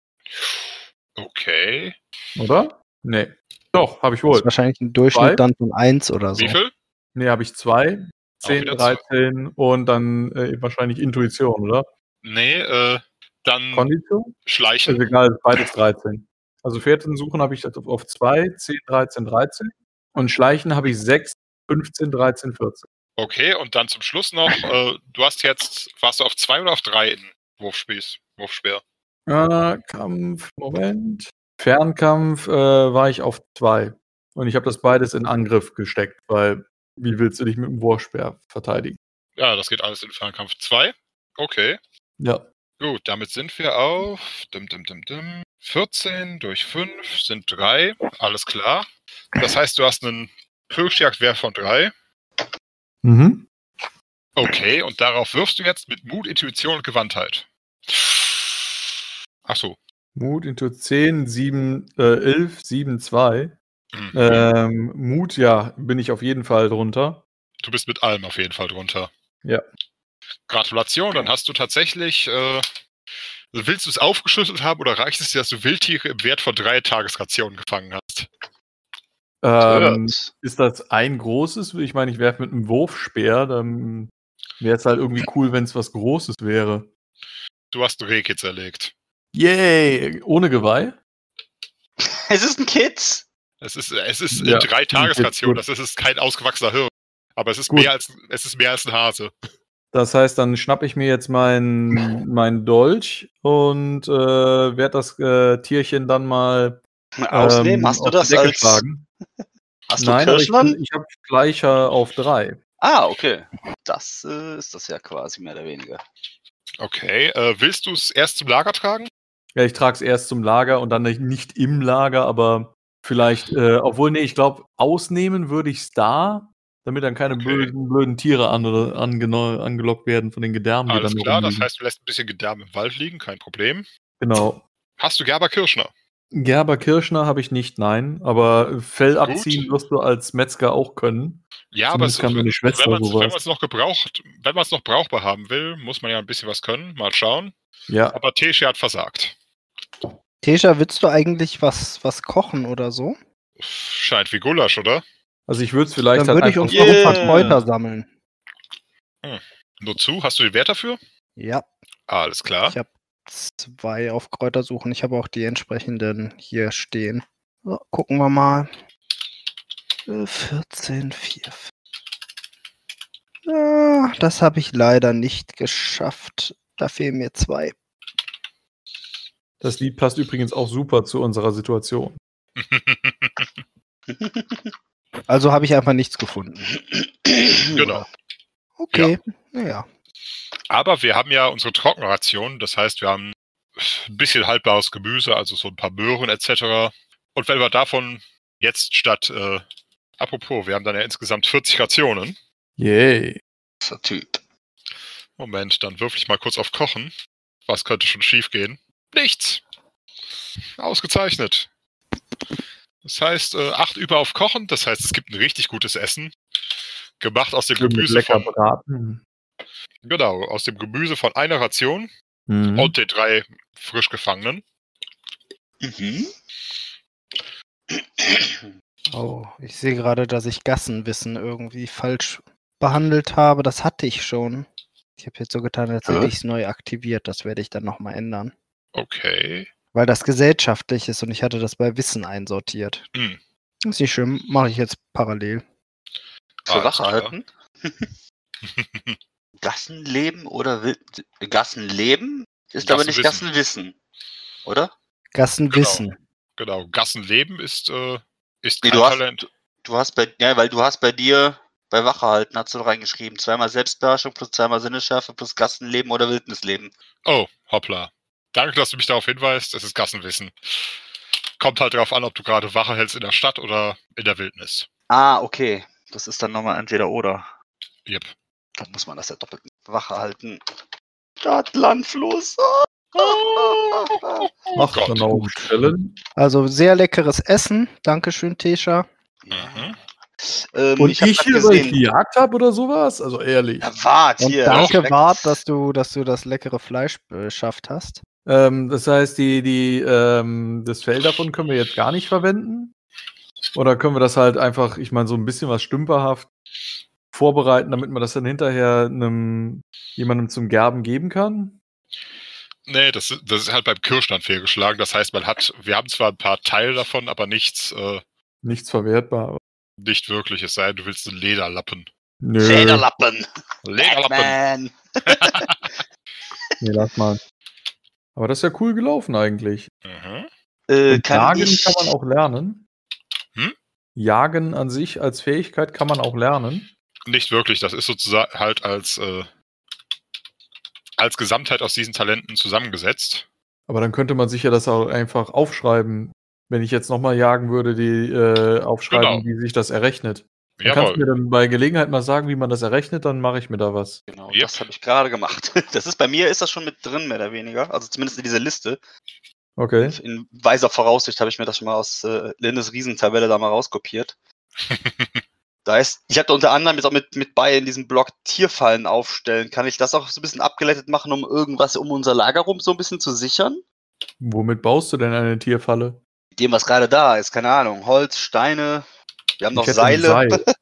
Okay. 1.16 1.95
Oder? 2.38 2.82
Nee. 3.03 3.32
Doch, 3.72 4.03
habe 4.03 4.14
ich 4.14 4.20
Das 4.20 4.30
ist 4.30 4.36
wohl. 4.38 4.45
wahrscheinlich 4.45 4.80
ein 4.80 4.93
Durchschnitt 4.93 5.28
Zwei. 5.30 5.36
dann 5.36 5.55
von 5.57 5.72
1 5.72 6.11
oder 6.11 6.34
so. 6.34 6.41
Wie 6.45 6.49
viel? 6.49 6.70
Nee, 7.14 7.28
habe 7.28 7.43
ich 7.43 7.55
zwei. 7.55 7.99
10, 8.41 8.62
wieder 8.62 8.76
zwei. 8.76 8.95
13 9.11 9.49
und 9.49 9.86
dann 9.86 10.32
äh, 10.32 10.61
wahrscheinlich 10.62 10.99
Intuition, 10.99 11.61
oder? 11.70 11.84
Nee, 12.22 12.61
äh, 12.61 12.99
dann 13.45 13.72
Kondition? 13.72 14.34
Schleichen. 14.47 14.97
Ist 14.97 15.03
egal, 15.07 15.36
beides 15.43 15.72
13. 15.72 16.26
Also 16.62 16.80
Pferden 16.80 17.16
suchen 17.16 17.41
habe 17.41 17.55
ich 17.55 17.61
das 17.62 17.76
auf- 17.76 17.86
auf 17.86 18.07
2, 18.07 18.49
10, 18.57 18.78
13, 18.86 19.24
13. 19.24 19.70
Und 20.12 20.30
Schleichen 20.30 20.74
habe 20.74 20.91
ich 20.91 20.99
6, 20.99 21.32
15, 21.70 22.11
13, 22.11 22.55
14. 22.55 22.88
Okay, 23.16 23.55
und 23.55 23.74
dann 23.74 23.88
zum 23.88 24.03
Schluss 24.03 24.32
noch, 24.32 24.51
äh, 24.51 24.95
du 25.12 25.24
hast 25.24 25.43
jetzt, 25.43 25.91
warst 26.01 26.20
du 26.20 26.24
auf 26.24 26.34
zwei 26.36 26.61
oder 26.61 26.72
auf 26.72 26.80
drei 26.82 27.11
in 27.12 27.30
Wurfspieß, 27.59 28.18
Wurfspeer? 28.38 28.82
Äh, 29.26 29.78
Kampf, 29.86 30.50
Moment. 30.56 31.30
Fernkampf 31.60 32.48
äh, 32.48 32.52
war 32.52 33.10
ich 33.10 33.22
auf 33.22 33.42
2. 33.56 33.92
Und 34.34 34.48
ich 34.48 34.54
habe 34.54 34.64
das 34.64 34.80
beides 34.80 35.14
in 35.14 35.26
Angriff 35.26 35.74
gesteckt, 35.74 36.20
weil 36.26 36.64
wie 36.96 37.18
willst 37.18 37.40
du 37.40 37.44
dich 37.44 37.56
mit 37.56 37.68
dem 37.68 37.82
Wurfspeer 37.82 38.38
verteidigen? 38.48 38.96
Ja, 39.36 39.56
das 39.56 39.68
geht 39.68 39.82
alles 39.82 40.02
in 40.02 40.10
Fernkampf 40.10 40.54
2. 40.58 40.94
Okay. 41.36 41.78
Ja. 42.18 42.46
Gut, 42.78 43.02
damit 43.04 43.30
sind 43.30 43.56
wir 43.58 43.76
auf 43.76 44.44
dim, 44.54 44.66
dim, 44.68 44.84
dim, 44.84 45.02
dim, 45.02 45.42
14 45.60 46.38
durch 46.38 46.64
5 46.64 46.90
sind 47.20 47.50
3. 47.50 47.94
Alles 48.18 48.46
klar. 48.46 48.86
Das 49.32 49.56
heißt, 49.56 49.78
du 49.78 49.84
hast 49.84 50.04
einen 50.04 50.30
Pirschjagdwert 50.68 51.36
von 51.36 51.52
3. 51.52 51.92
Mhm. 53.02 53.48
Okay, 54.34 54.82
und 54.82 55.00
darauf 55.00 55.34
wirfst 55.34 55.58
du 55.58 55.62
jetzt 55.62 55.88
mit 55.88 56.04
Mut, 56.04 56.26
Intuition 56.26 56.76
und 56.76 56.84
Gewandtheit. 56.84 57.46
Ach 59.51 59.57
so. 59.57 59.74
Mut 60.14 60.44
into 60.44 60.70
10, 60.70 61.26
7, 61.26 61.92
äh, 61.98 62.03
11, 62.03 62.61
7, 62.62 63.01
2. 63.01 63.51
Mhm. 63.92 64.12
Ähm, 64.14 64.92
Mut, 64.94 65.36
ja, 65.36 65.74
bin 65.76 65.98
ich 65.98 66.12
auf 66.12 66.22
jeden 66.22 66.44
Fall 66.44 66.68
drunter. 66.68 67.26
Du 67.62 67.72
bist 67.72 67.88
mit 67.88 68.05
allem 68.05 68.24
auf 68.24 68.38
jeden 68.38 68.53
Fall 68.53 68.68
drunter. 68.68 69.11
Ja. 69.42 69.61
Gratulation, 70.46 71.14
dann 71.14 71.28
hast 71.28 71.48
du 71.48 71.53
tatsächlich. 71.53 72.28
Äh, 72.28 72.61
willst 73.53 73.86
du 73.86 73.90
es 73.90 73.98
aufgeschlüsselt 73.98 74.62
haben 74.62 74.78
oder 74.80 74.96
reicht 75.01 75.20
es 75.20 75.32
dir, 75.32 75.38
dass 75.38 75.48
du 75.48 75.64
Wildtiere 75.64 76.11
im 76.11 76.22
Wert 76.22 76.40
von 76.40 76.55
drei 76.55 76.80
Tagesrationen 76.80 77.57
gefangen 77.57 77.94
hast? 77.94 78.28
Ähm, 79.42 80.07
ist 80.42 80.61
das 80.61 80.92
ein 80.92 81.18
großes? 81.18 81.74
Ich 81.74 81.92
meine, 81.92 82.12
ich 82.12 82.18
werfe 82.18 82.42
mit 82.42 82.53
einem 82.53 82.68
Wurfspeer, 82.68 83.46
dann 83.46 84.11
wäre 84.61 84.76
es 84.76 84.86
halt 84.86 84.98
irgendwie 84.98 85.24
cool, 85.34 85.51
wenn 85.51 85.64
es 85.64 85.74
was 85.74 85.90
Großes 85.90 86.36
wäre. 86.40 86.88
Du 87.72 87.82
hast 87.82 88.01
ein 88.01 88.09
Rehkitz 88.09 88.44
erlegt. 88.44 88.94
Yay! 89.33 90.20
Ohne 90.22 90.51
Geweih? 90.51 90.93
Es 92.28 92.45
ist 92.45 92.59
ein 92.59 92.66
Kid. 92.66 93.24
Es 93.61 93.76
ist, 93.76 93.93
es 93.93 94.20
ist 94.20 94.47
Ja, 94.47 94.55
in 94.55 94.61
drei 94.68 94.85
gut. 94.85 95.59
das 95.59 95.68
ist, 95.68 95.97
kein 95.97 96.18
ausgewachsener 96.18 96.70
Hirn. 96.72 96.89
Aber 97.35 97.51
es 97.51 97.59
ist, 97.59 97.68
Gut. 97.68 97.81
mehr 97.81 97.93
als, 97.93 98.11
es 98.28 98.45
ist 98.45 98.57
mehr 98.57 98.70
als 98.70 98.87
ein 98.87 98.93
Hase. 98.93 99.31
Das 99.93 100.14
heißt, 100.14 100.39
dann 100.39 100.57
schnapp 100.57 100.83
ich 100.83 100.95
mir 100.97 101.09
jetzt 101.09 101.28
mein, 101.28 102.26
mein 102.28 102.64
Dolch 102.64 103.28
und 103.43 104.07
äh, 104.07 104.11
werde 104.76 104.91
das 104.91 105.18
äh, 105.18 105.61
Tierchen 105.61 106.07
dann 106.07 106.26
mal 106.26 106.81
Ausnehmen. 107.28 107.81
ähm, 107.81 107.87
hast 107.87 108.01
du 108.07 108.11
das 108.11 108.28
Decke 108.28 108.43
als. 108.43 108.59
schlagen. 108.59 109.07
Hast 109.91 110.07
du 110.07 110.11
Nein, 110.11 110.28
aber 110.28 110.39
ich, 110.39 110.49
ich 110.49 110.93
habe 110.93 111.05
Gleicher 111.28 111.91
auf 111.91 112.12
drei. 112.12 112.57
Ah, 112.78 113.07
okay. 113.07 113.45
Das 113.85 114.24
äh, 114.28 114.57
ist 114.57 114.72
das 114.72 114.87
ja 114.87 114.99
quasi 115.01 115.43
mehr 115.43 115.55
oder 115.55 115.64
weniger. 115.64 115.99
Okay, 116.78 117.26
äh, 117.31 117.57
willst 117.59 117.87
du 117.87 117.93
es 117.93 118.11
erst 118.11 118.39
zum 118.39 118.47
Lager 118.49 118.72
tragen? 118.72 119.09
Ja, 119.55 119.64
ich 119.64 119.72
trage 119.72 119.94
es 119.94 120.01
erst 120.03 120.28
zum 120.28 120.42
Lager 120.42 120.80
und 120.80 120.90
dann 120.90 121.03
nicht- 121.03 121.20
nicht 121.20 121.57
im 121.59 121.80
Lager, 121.80 122.24
aber 122.26 122.74
vielleicht, 123.05 123.51
äh, 123.53 123.76
obwohl, 123.76 124.11
nee, 124.11 124.20
ich 124.20 124.34
glaube, 124.34 124.64
ausnehmen 124.76 125.48
würde 125.51 125.70
ich 125.70 125.78
es 125.78 125.90
da, 125.90 126.48
damit 126.84 127.03
dann 127.03 127.14
keine 127.14 127.34
Okay. 127.34 127.44
blöden, 127.44 127.88
blöden 127.88 128.16
Tiere 128.16 128.48
an, 128.51 128.64
oder 128.64 128.96
angeno- 128.96 129.59
angelockt 129.61 130.07
werden 130.07 130.32
von 130.32 130.42
den 130.42 130.53
Gedärmen, 130.53 130.90
die 130.90 130.96
Alles 130.96 131.14
klar, 131.16 131.40
das 131.40 131.46
rumliegen. 131.48 131.64
heißt, 131.64 131.80
du 131.80 131.84
lässt 131.84 132.01
ein 132.01 132.05
bisschen 132.05 132.26
Gedärm 132.26 132.61
im 132.61 132.74
Wald 132.74 132.96
liegen, 132.98 133.18
kein 133.18 133.38
Problem. 133.38 133.84
Genau. 134.20 134.62
Hast 134.98 135.18
du 135.18 135.24
Gerber 135.24 135.48
Kirschner? 135.48 135.88
Gerber 136.32 136.76
Kirschner 136.76 137.26
habe 137.26 137.40
ich 137.40 137.51
nicht, 137.51 137.76
nein, 137.78 138.20
aber 138.22 138.80
Fell 138.80 139.18
abziehen 139.18 139.68
wirst 139.72 139.90
du 139.90 139.98
als 139.98 140.32
Metzger 140.32 140.72
auch 140.72 140.94
können. 140.94 141.44
Ja, 141.72 141.92
aber 141.92 142.05
es, 142.07 142.16
Zumindest 142.16 142.36
kann 142.36 142.53
Schwester 142.53 142.84
wenn 142.92 143.28
man 143.28 143.36
es 143.36 143.46
noch 143.46 143.59
gebraucht, 143.59 144.22
wenn 144.42 144.55
man 144.55 144.62
es 144.62 144.70
noch 144.70 144.84
brauchbar 144.84 145.22
haben 145.24 145.51
will, 145.51 145.76
muss 145.76 146.03
man 146.03 146.11
ja 146.12 146.18
ein 146.18 146.26
bisschen 146.26 146.48
was 146.48 146.62
können. 146.62 146.94
Mal 146.94 147.12
schauen. 147.12 147.53
Ja, 147.88 148.14
Aber 148.14 148.32
Tesche 148.32 148.68
hat 148.68 148.76
versagt. 148.76 149.36
Tesha, 150.43 150.78
willst 150.78 151.03
du 151.03 151.09
eigentlich 151.09 151.61
was, 151.62 152.03
was 152.05 152.22
kochen 152.22 152.64
oder 152.66 152.91
so? 152.93 153.16
Scheint 153.61 154.32
wie 154.32 154.41
Gulasch, 154.41 154.78
oder? 154.78 155.03
also 155.47 155.62
ich 155.62 155.72
würde 155.72 155.88
es 155.88 155.95
vielleicht 155.95 156.20
Dann 156.20 156.28
halt 156.28 156.36
würde 156.36 156.51
ich 156.51 156.59
uns 156.59 156.72
einfach 156.72 156.86
noch 156.86 156.95
ein 156.95 157.03
paar 157.03 157.14
Yeah. 157.14 157.26
Kräuter 157.26 157.61
sammeln. 157.66 158.20
Nur 159.80 159.97
zu, 159.97 160.22
hast 160.22 160.38
du 160.38 160.45
den 160.45 160.55
Wert 160.55 160.68
dafür? 160.68 160.99
Ja, 161.34 161.64
Alles 162.07 162.43
klar. 162.43 162.68
ich 162.70 162.76
habe 162.78 162.88
zwei 163.26 164.12
auf 164.12 164.30
Kräuter 164.30 164.62
suchen. 164.62 164.93
Ich 164.93 165.03
habe 165.03 165.18
auch 165.18 165.28
die 165.28 165.45
entsprechenden 165.45 166.34
hier 166.38 166.70
stehen. 166.72 167.22
So, 167.64 167.78
gucken 167.91 168.18
wir 168.18 168.28
mal. 168.30 168.70
Äh, 170.07 170.26
14, 170.26 171.12
4. 171.12 171.43
Ja, 173.45 174.12
das 174.18 174.43
habe 174.43 174.61
ich 174.61 174.72
leider 174.72 175.12
nicht 175.12 175.57
geschafft. 175.57 176.55
Da 176.76 176.88
fehlen 176.88 177.18
mir 177.18 177.32
zwei. 177.34 177.72
Das 179.61 179.78
Lied 179.78 179.96
passt 179.96 180.18
übrigens 180.18 180.52
auch 180.52 180.68
super 180.68 181.04
zu 181.04 181.22
unserer 181.22 181.52
Situation. 181.52 182.16
Also 185.26 185.52
habe 185.52 185.64
ich 185.64 185.74
einfach 185.74 185.92
nichts 185.92 186.18
gefunden. 186.18 186.58
genau. 187.24 188.06
Okay, 188.76 189.18
naja. 189.52 189.86
Aber 190.68 191.02
wir 191.02 191.16
haben 191.16 191.30
ja 191.30 191.48
unsere 191.48 191.72
Trockenration, 191.72 192.58
das 192.58 192.76
heißt, 192.76 193.00
wir 193.00 193.08
haben 193.08 193.32
ein 194.08 194.16
bisschen 194.16 194.46
haltbares 194.46 194.90
Gemüse, 194.90 195.36
also 195.36 195.56
so 195.56 195.68
ein 195.68 195.76
paar 195.76 195.90
Möhren 195.90 196.28
etc. 196.28 196.92
Und 197.34 197.48
wenn 197.48 197.58
wir 197.58 197.70
davon 197.70 198.20
jetzt 198.61 198.94
statt, 198.94 199.30
äh, 199.30 199.61
apropos, 200.18 200.66
wir 200.66 200.74
haben 200.74 200.84
dann 200.84 200.96
ja 200.96 201.02
insgesamt 201.02 201.46
40 201.46 201.80
Rationen. 201.80 202.36
Yay. 202.76 203.40
Der 203.90 204.00
Typ. 204.02 204.40
Moment, 205.36 205.82
dann 205.82 206.00
würfel 206.00 206.18
ich 206.18 206.28
mal 206.28 206.38
kurz 206.38 206.58
auf 206.58 206.72
Kochen. 206.72 207.12
Was 207.66 207.84
könnte 207.84 208.06
schon 208.06 208.22
schief 208.22 208.50
gehen? 208.50 208.78
Nichts. 209.14 209.62
Ausgezeichnet. 210.78 211.70
Das 213.02 213.20
heißt, 213.20 213.54
äh, 213.54 213.70
8 213.70 213.96
über 213.96 214.18
auf 214.18 214.34
Kochen, 214.34 214.66
das 214.66 214.86
heißt, 214.86 215.04
es 215.04 215.12
gibt 215.12 215.30
ein 215.30 215.36
richtig 215.36 215.68
gutes 215.68 215.94
Essen. 215.96 216.32
Gemacht 217.18 217.54
aus 217.54 217.66
dem 217.66 217.76
Schön 217.76 217.90
Gemüse 217.90 218.14
lecker 218.14 218.40
von, 218.40 218.52
braten. 218.54 219.26
genau, 220.02 220.42
aus 220.44 220.64
dem 220.64 220.78
Gemüse 220.78 221.16
von 221.16 221.34
einer 221.34 221.61
Ration 221.61 222.11
Mhm. 222.46 222.78
und 222.78 222.96
den 222.96 223.06
drei 223.06 223.44
frisch 223.74 224.08
gefangenen. 224.08 224.62
Mhm. 225.80 226.26
Oh, 229.12 229.46
ich 229.58 229.76
sehe 229.76 229.94
gerade, 229.94 230.26
dass 230.26 230.46
ich 230.46 230.64
Gassenwissen 230.64 231.36
irgendwie 231.36 231.86
falsch 231.86 232.40
behandelt 232.78 233.36
habe. 233.36 233.62
Das 233.62 233.84
hatte 233.84 234.06
ich 234.06 234.22
schon. 234.24 234.66
Ich 235.16 235.26
habe 235.26 235.38
jetzt 235.38 235.52
so 235.52 235.61
getan, 235.61 235.90
als 235.90 236.08
hätte 236.08 236.20
Hä? 236.22 236.26
ich 236.26 236.34
es 236.34 236.44
neu 236.44 236.66
aktiviert. 236.66 237.28
Das 237.28 237.44
werde 237.44 237.61
ich 237.62 237.70
dann 237.70 237.84
nochmal 237.84 238.14
ändern. 238.14 238.52
Okay. 238.93 239.68
Weil 239.93 240.07
das 240.07 240.24
gesellschaftlich 240.24 241.09
ist 241.09 241.22
und 241.22 241.30
ich 241.30 241.43
hatte 241.43 241.59
das 241.59 241.76
bei 241.76 241.97
Wissen 241.97 242.24
einsortiert. 242.24 243.05
Hm. 243.16 243.41
Ist 243.84 244.01
nicht 244.01 244.12
schlimm, 244.12 244.43
mache 244.49 244.68
ich 244.70 244.76
jetzt 244.76 244.97
parallel. 245.12 245.64
Für 246.64 246.74
Alles 246.74 246.84
Wache 246.84 247.05
halten. 247.05 247.45
Gassenleben 249.61 250.47
oder 250.47 250.82
Wild 250.82 251.01
Gassenleben 251.51 252.45
ist 252.72 252.91
aber 252.91 253.05
nicht 253.05 253.22
Gassenwissen. 253.22 253.95
Oder? 254.64 254.93
Gassenwissen. 255.32 256.16
Genau, 256.57 256.86
Gassenleben 256.88 257.59
ist, 257.61 257.88
äh, 257.91 258.18
ist 258.62 258.84
Nee, 258.84 258.91
kein 258.91 258.99
du 258.99 259.05
hast- 259.05 259.11
Talent. 259.18 259.51
Du 259.82 259.97
hast 259.97 260.12
bei, 260.12 260.32
ja, 260.38 260.57
weil 260.59 260.68
du 260.68 260.80
hast 260.82 260.99
bei 261.01 261.11
dir 261.11 261.59
bei 261.88 262.05
Wache 262.05 262.26
halten, 262.26 262.57
hast 262.57 262.74
du 262.74 262.78
doch 262.78 262.86
reingeschrieben. 262.86 263.38
Zweimal 263.38 263.70
Selbstbeherrschung 263.70 264.32
plus 264.34 264.51
zweimal 264.51 264.78
Sinnesschärfe 264.80 265.32
plus 265.32 265.55
Gassenleben 265.57 266.12
oder 266.12 266.28
Wildnisleben. 266.28 266.91
Oh, 267.24 267.47
hoppla. 267.70 268.12
Danke, 268.53 268.74
dass 268.74 268.90
du 268.90 268.96
mich 268.96 269.07
darauf 269.07 269.24
hinweist. 269.26 269.74
Es 269.74 269.84
ist 269.84 269.94
Gassenwissen. 269.94 270.51
Kommt 271.59 271.80
halt 271.80 271.94
darauf 271.94 272.12
an, 272.12 272.24
ob 272.24 272.34
du 272.34 272.42
gerade 272.42 272.74
Wache 272.74 272.96
hältst 272.96 273.14
in 273.14 273.20
der 273.20 273.32
Stadt 273.32 273.59
oder 273.59 273.96
in 274.16 274.24
der 274.24 274.38
Wildnis. 274.38 274.86
Ah, 275.09 275.40
okay. 275.40 275.84
Das 276.11 276.26
ist 276.26 276.42
dann 276.42 276.53
nochmal 276.53 276.78
entweder 276.78 277.09
oder. 277.09 277.44
Yep. 278.09 278.24
Dann 278.76 278.90
muss 278.92 279.07
man 279.07 279.16
das 279.16 279.28
ja 279.28 279.36
doppelt 279.36 279.62
Wache 279.86 280.16
halten. 280.16 280.59
Stadt, 281.38 281.74
Land, 281.74 282.07
Fluss. 282.07 282.57
Macht 284.76 284.94
Gott. 284.94 285.09
dann 285.09 285.22
auch 285.22 285.46
stellen. 285.51 286.14
Also 286.34 286.66
sehr 286.66 286.94
leckeres 286.94 287.40
Essen. 287.40 287.88
Dankeschön, 288.03 288.57
Tesha. 288.57 289.07
Mhm. 289.44 289.96
Ähm, 290.74 291.01
Und 291.01 291.11
ich 291.11 291.20
hab 291.20 291.28
ich, 291.28 291.40
hier, 291.40 291.62
weil 291.62 291.76
ich 291.76 291.90
gejagt 291.92 292.36
habe 292.36 292.55
oder 292.55 292.72
sowas? 292.72 293.20
Also 293.20 293.40
ehrlich. 293.42 293.82
Ja, 293.82 293.92
wart 294.05 294.40
Und 294.40 294.51
hier. 294.51 294.64
danke, 294.64 294.98
schmeckt- 294.98 295.11
Wart, 295.11 295.44
dass 295.44 295.64
du, 295.64 295.92
dass 295.92 296.11
du 296.11 296.24
das 296.24 296.44
leckere 296.46 296.78
Fleisch 296.78 297.18
beschafft 297.28 297.90
hast. 297.90 298.22
Ähm, 298.51 298.88
das 298.88 299.07
heißt, 299.07 299.38
die, 299.38 299.62
die, 299.62 300.01
ähm, 300.01 300.82
das 300.84 301.05
Fell 301.05 301.22
davon 301.22 301.53
können 301.53 301.68
wir 301.68 301.76
jetzt 301.76 301.94
gar 301.94 302.11
nicht 302.11 302.26
verwenden? 302.28 302.94
Oder 303.76 303.94
können 303.96 304.16
wir 304.16 304.20
das 304.20 304.36
halt 304.36 304.57
einfach, 304.57 304.98
ich 304.98 305.12
meine, 305.12 305.28
so 305.28 305.36
ein 305.36 305.44
bisschen 305.44 305.68
was 305.68 305.82
stümperhaft 305.84 306.48
vorbereiten, 307.32 307.92
damit 307.92 308.11
man 308.11 308.20
das 308.20 308.32
dann 308.32 308.44
hinterher 308.44 309.07
einem, 309.09 309.82
jemandem 310.14 310.48
zum 310.48 310.68
Gerben 310.68 311.05
geben 311.05 311.28
kann? 311.28 311.80
Nee, 312.86 313.12
das, 313.12 313.30
ist- 313.30 313.42
das 313.46 313.62
ist 313.62 313.72
halt 313.72 313.84
beim 313.84 314.01
Kirschland 314.01 314.42
fehlgeschlagen. 314.42 314.98
Das 314.98 315.14
heißt, 315.14 315.32
man 315.32 315.46
hat, 315.46 315.72
wir 315.80 315.94
haben 315.96 316.09
zwar 316.09 316.32
ein 316.32 316.36
paar 316.36 316.61
Teile 316.61 316.94
davon, 316.94 317.28
aber 317.28 317.46
nichts, 317.46 317.92
äh, 317.92 318.20
Nichts 318.62 318.90
verwertbar. 318.90 319.59
nicht 319.96 320.28
wirklich. 320.28 320.62
Es 320.64 320.74
sei 320.74 320.88
denn, 320.88 320.96
du 320.96 321.07
willst 321.07 321.28
einen 321.28 321.36
Lederlappen. 321.38 322.05
Nö. 322.42 322.59
Lederlappen! 322.66 323.46
Batman. 323.84 324.90
Nee, 326.80 326.92
lass 326.92 327.16
mal. 327.18 327.38
Aber 328.35 328.49
das 328.49 328.59
ist 328.59 328.62
ja 328.62 328.81
cool 328.81 328.95
gelaufen 328.95 329.35
eigentlich. 329.35 329.89
Mhm. 330.05 330.47
Äh, 330.89 331.20
kann 331.20 331.37
Jagen 331.37 331.62
ich, 331.62 331.85
kann 331.85 331.95
man 331.99 332.09
auch 332.14 332.24
lernen. 332.24 332.89
Hm? 333.55 333.72
Jagen 334.14 334.74
an 334.74 334.91
sich 334.91 335.20
als 335.20 335.41
Fähigkeit 335.41 335.95
kann 335.95 336.09
man 336.09 336.20
auch 336.20 336.37
lernen. 336.37 336.89
Nicht 337.26 337.51
wirklich. 337.51 337.81
Das 337.81 337.93
ist 337.93 338.07
sozusagen 338.07 338.59
halt 338.59 338.85
als, 338.85 339.18
äh, 339.18 339.45
als 341.16 341.37
Gesamtheit 341.37 341.83
aus 341.83 341.95
diesen 341.95 342.12
Talenten 342.14 342.57
zusammengesetzt. 342.57 343.49
Aber 343.89 344.01
dann 344.01 344.12
könnte 344.12 344.35
man 344.35 344.49
sich 344.49 344.62
ja 344.62 344.70
das 344.70 344.89
auch 344.89 345.07
einfach 345.09 345.51
aufschreiben. 345.51 346.33
Wenn 346.68 346.83
ich 346.83 346.91
jetzt 346.93 347.11
nochmal 347.11 347.37
jagen 347.37 347.70
würde, 347.70 347.95
die 347.95 348.33
äh, 348.33 348.81
aufschreiben, 348.83 349.43
Genau. 349.43 349.45
wie 349.45 349.61
sich 349.61 349.72
das 349.72 349.91
errechnet. 349.91 350.47
Dann 350.83 350.95
kannst 350.95 351.16
du 351.16 351.20
Jawohl. 351.20 351.26
mir 351.26 351.26
dann 351.26 351.51
bei 351.51 351.66
Gelegenheit 351.66 352.11
mal 352.11 352.22
sagen, 352.22 352.49
wie 352.49 352.57
man 352.57 352.70
das 352.70 352.83
errechnet, 352.83 353.24
dann 353.24 353.41
mache 353.41 353.59
ich 353.59 353.70
mir 353.70 353.76
da 353.76 353.93
was. 353.95 354.22
Genau, 354.26 354.49
Yep. 354.51 354.61
das 354.62 354.81
habe 354.81 354.91
ich 354.91 355.01
gerade 355.01 355.31
gemacht. 355.31 355.72
Das 355.93 356.07
ist 356.07 356.16
bei 356.16 356.28
mir 356.28 356.49
ist 356.49 356.62
das 356.62 356.70
schon 356.70 356.85
mit 356.85 356.97
drin, 357.05 357.28
mehr 357.28 357.37
oder 357.39 357.53
weniger. 357.53 357.93
Also 357.93 358.09
zumindest 358.09 358.39
in 358.39 358.45
dieser 358.45 358.59
Liste. 358.61 358.99
Okay. 359.76 360.11
In 360.22 360.47
weiser 360.51 360.91
Voraussicht 360.91 361.41
habe 361.41 361.49
ich 361.49 361.59
mir 361.59 361.64
das 361.64 361.78
schon 361.78 361.87
mal 361.87 361.95
aus 361.95 362.24
äh, 362.24 362.53
Lindes 362.59 362.93
Riesentabelle 362.93 363.49
da 363.49 363.59
mal 363.59 363.68
rauskopiert. 363.68 364.37
Da 365.85 365.97
ist, 365.97 366.20
ich 366.28 366.37
habe 366.37 366.47
da 366.47 366.53
unter 366.55 366.72
anderem 366.72 366.97
jetzt 366.99 367.07
auch 367.07 367.11
mit, 367.11 367.35
mit 367.37 367.55
bei 367.55 367.78
in 367.78 367.87
diesem 367.87 368.07
Blog 368.07 368.28
Tierfallen 368.45 369.07
aufstellen. 369.07 369.70
Kann 369.70 369.87
ich 369.87 369.97
das 369.97 370.14
auch 370.14 370.28
so 370.28 370.39
ein 370.39 370.43
bisschen 370.43 370.61
abgeleitet 370.61 371.09
machen, 371.09 371.33
um 371.33 371.43
irgendwas 371.43 371.97
um 371.97 372.11
unser 372.11 372.35
Lager 372.35 372.61
rum 372.61 372.81
so 372.81 372.91
ein 372.91 372.99
bisschen 372.99 373.18
zu 373.18 373.33
sichern? 373.33 373.78
Womit 374.41 374.83
baust 374.83 375.11
du 375.11 375.16
denn 375.16 375.33
eine 375.33 375.59
Tierfalle? 375.59 376.20
Mit 376.51 376.61
dem, 376.61 376.72
was 376.72 376.85
gerade 376.85 377.09
da 377.09 377.39
ist, 377.39 377.51
keine 377.51 377.70
Ahnung. 377.70 378.05
Holz, 378.05 378.37
Steine, 378.37 379.05
wir 379.61 379.66
haben 379.66 379.74
noch 379.74 379.84
Ich 379.84 379.90
ein 379.90 379.94
Seile. 379.94 380.26
Seil. 380.28 380.48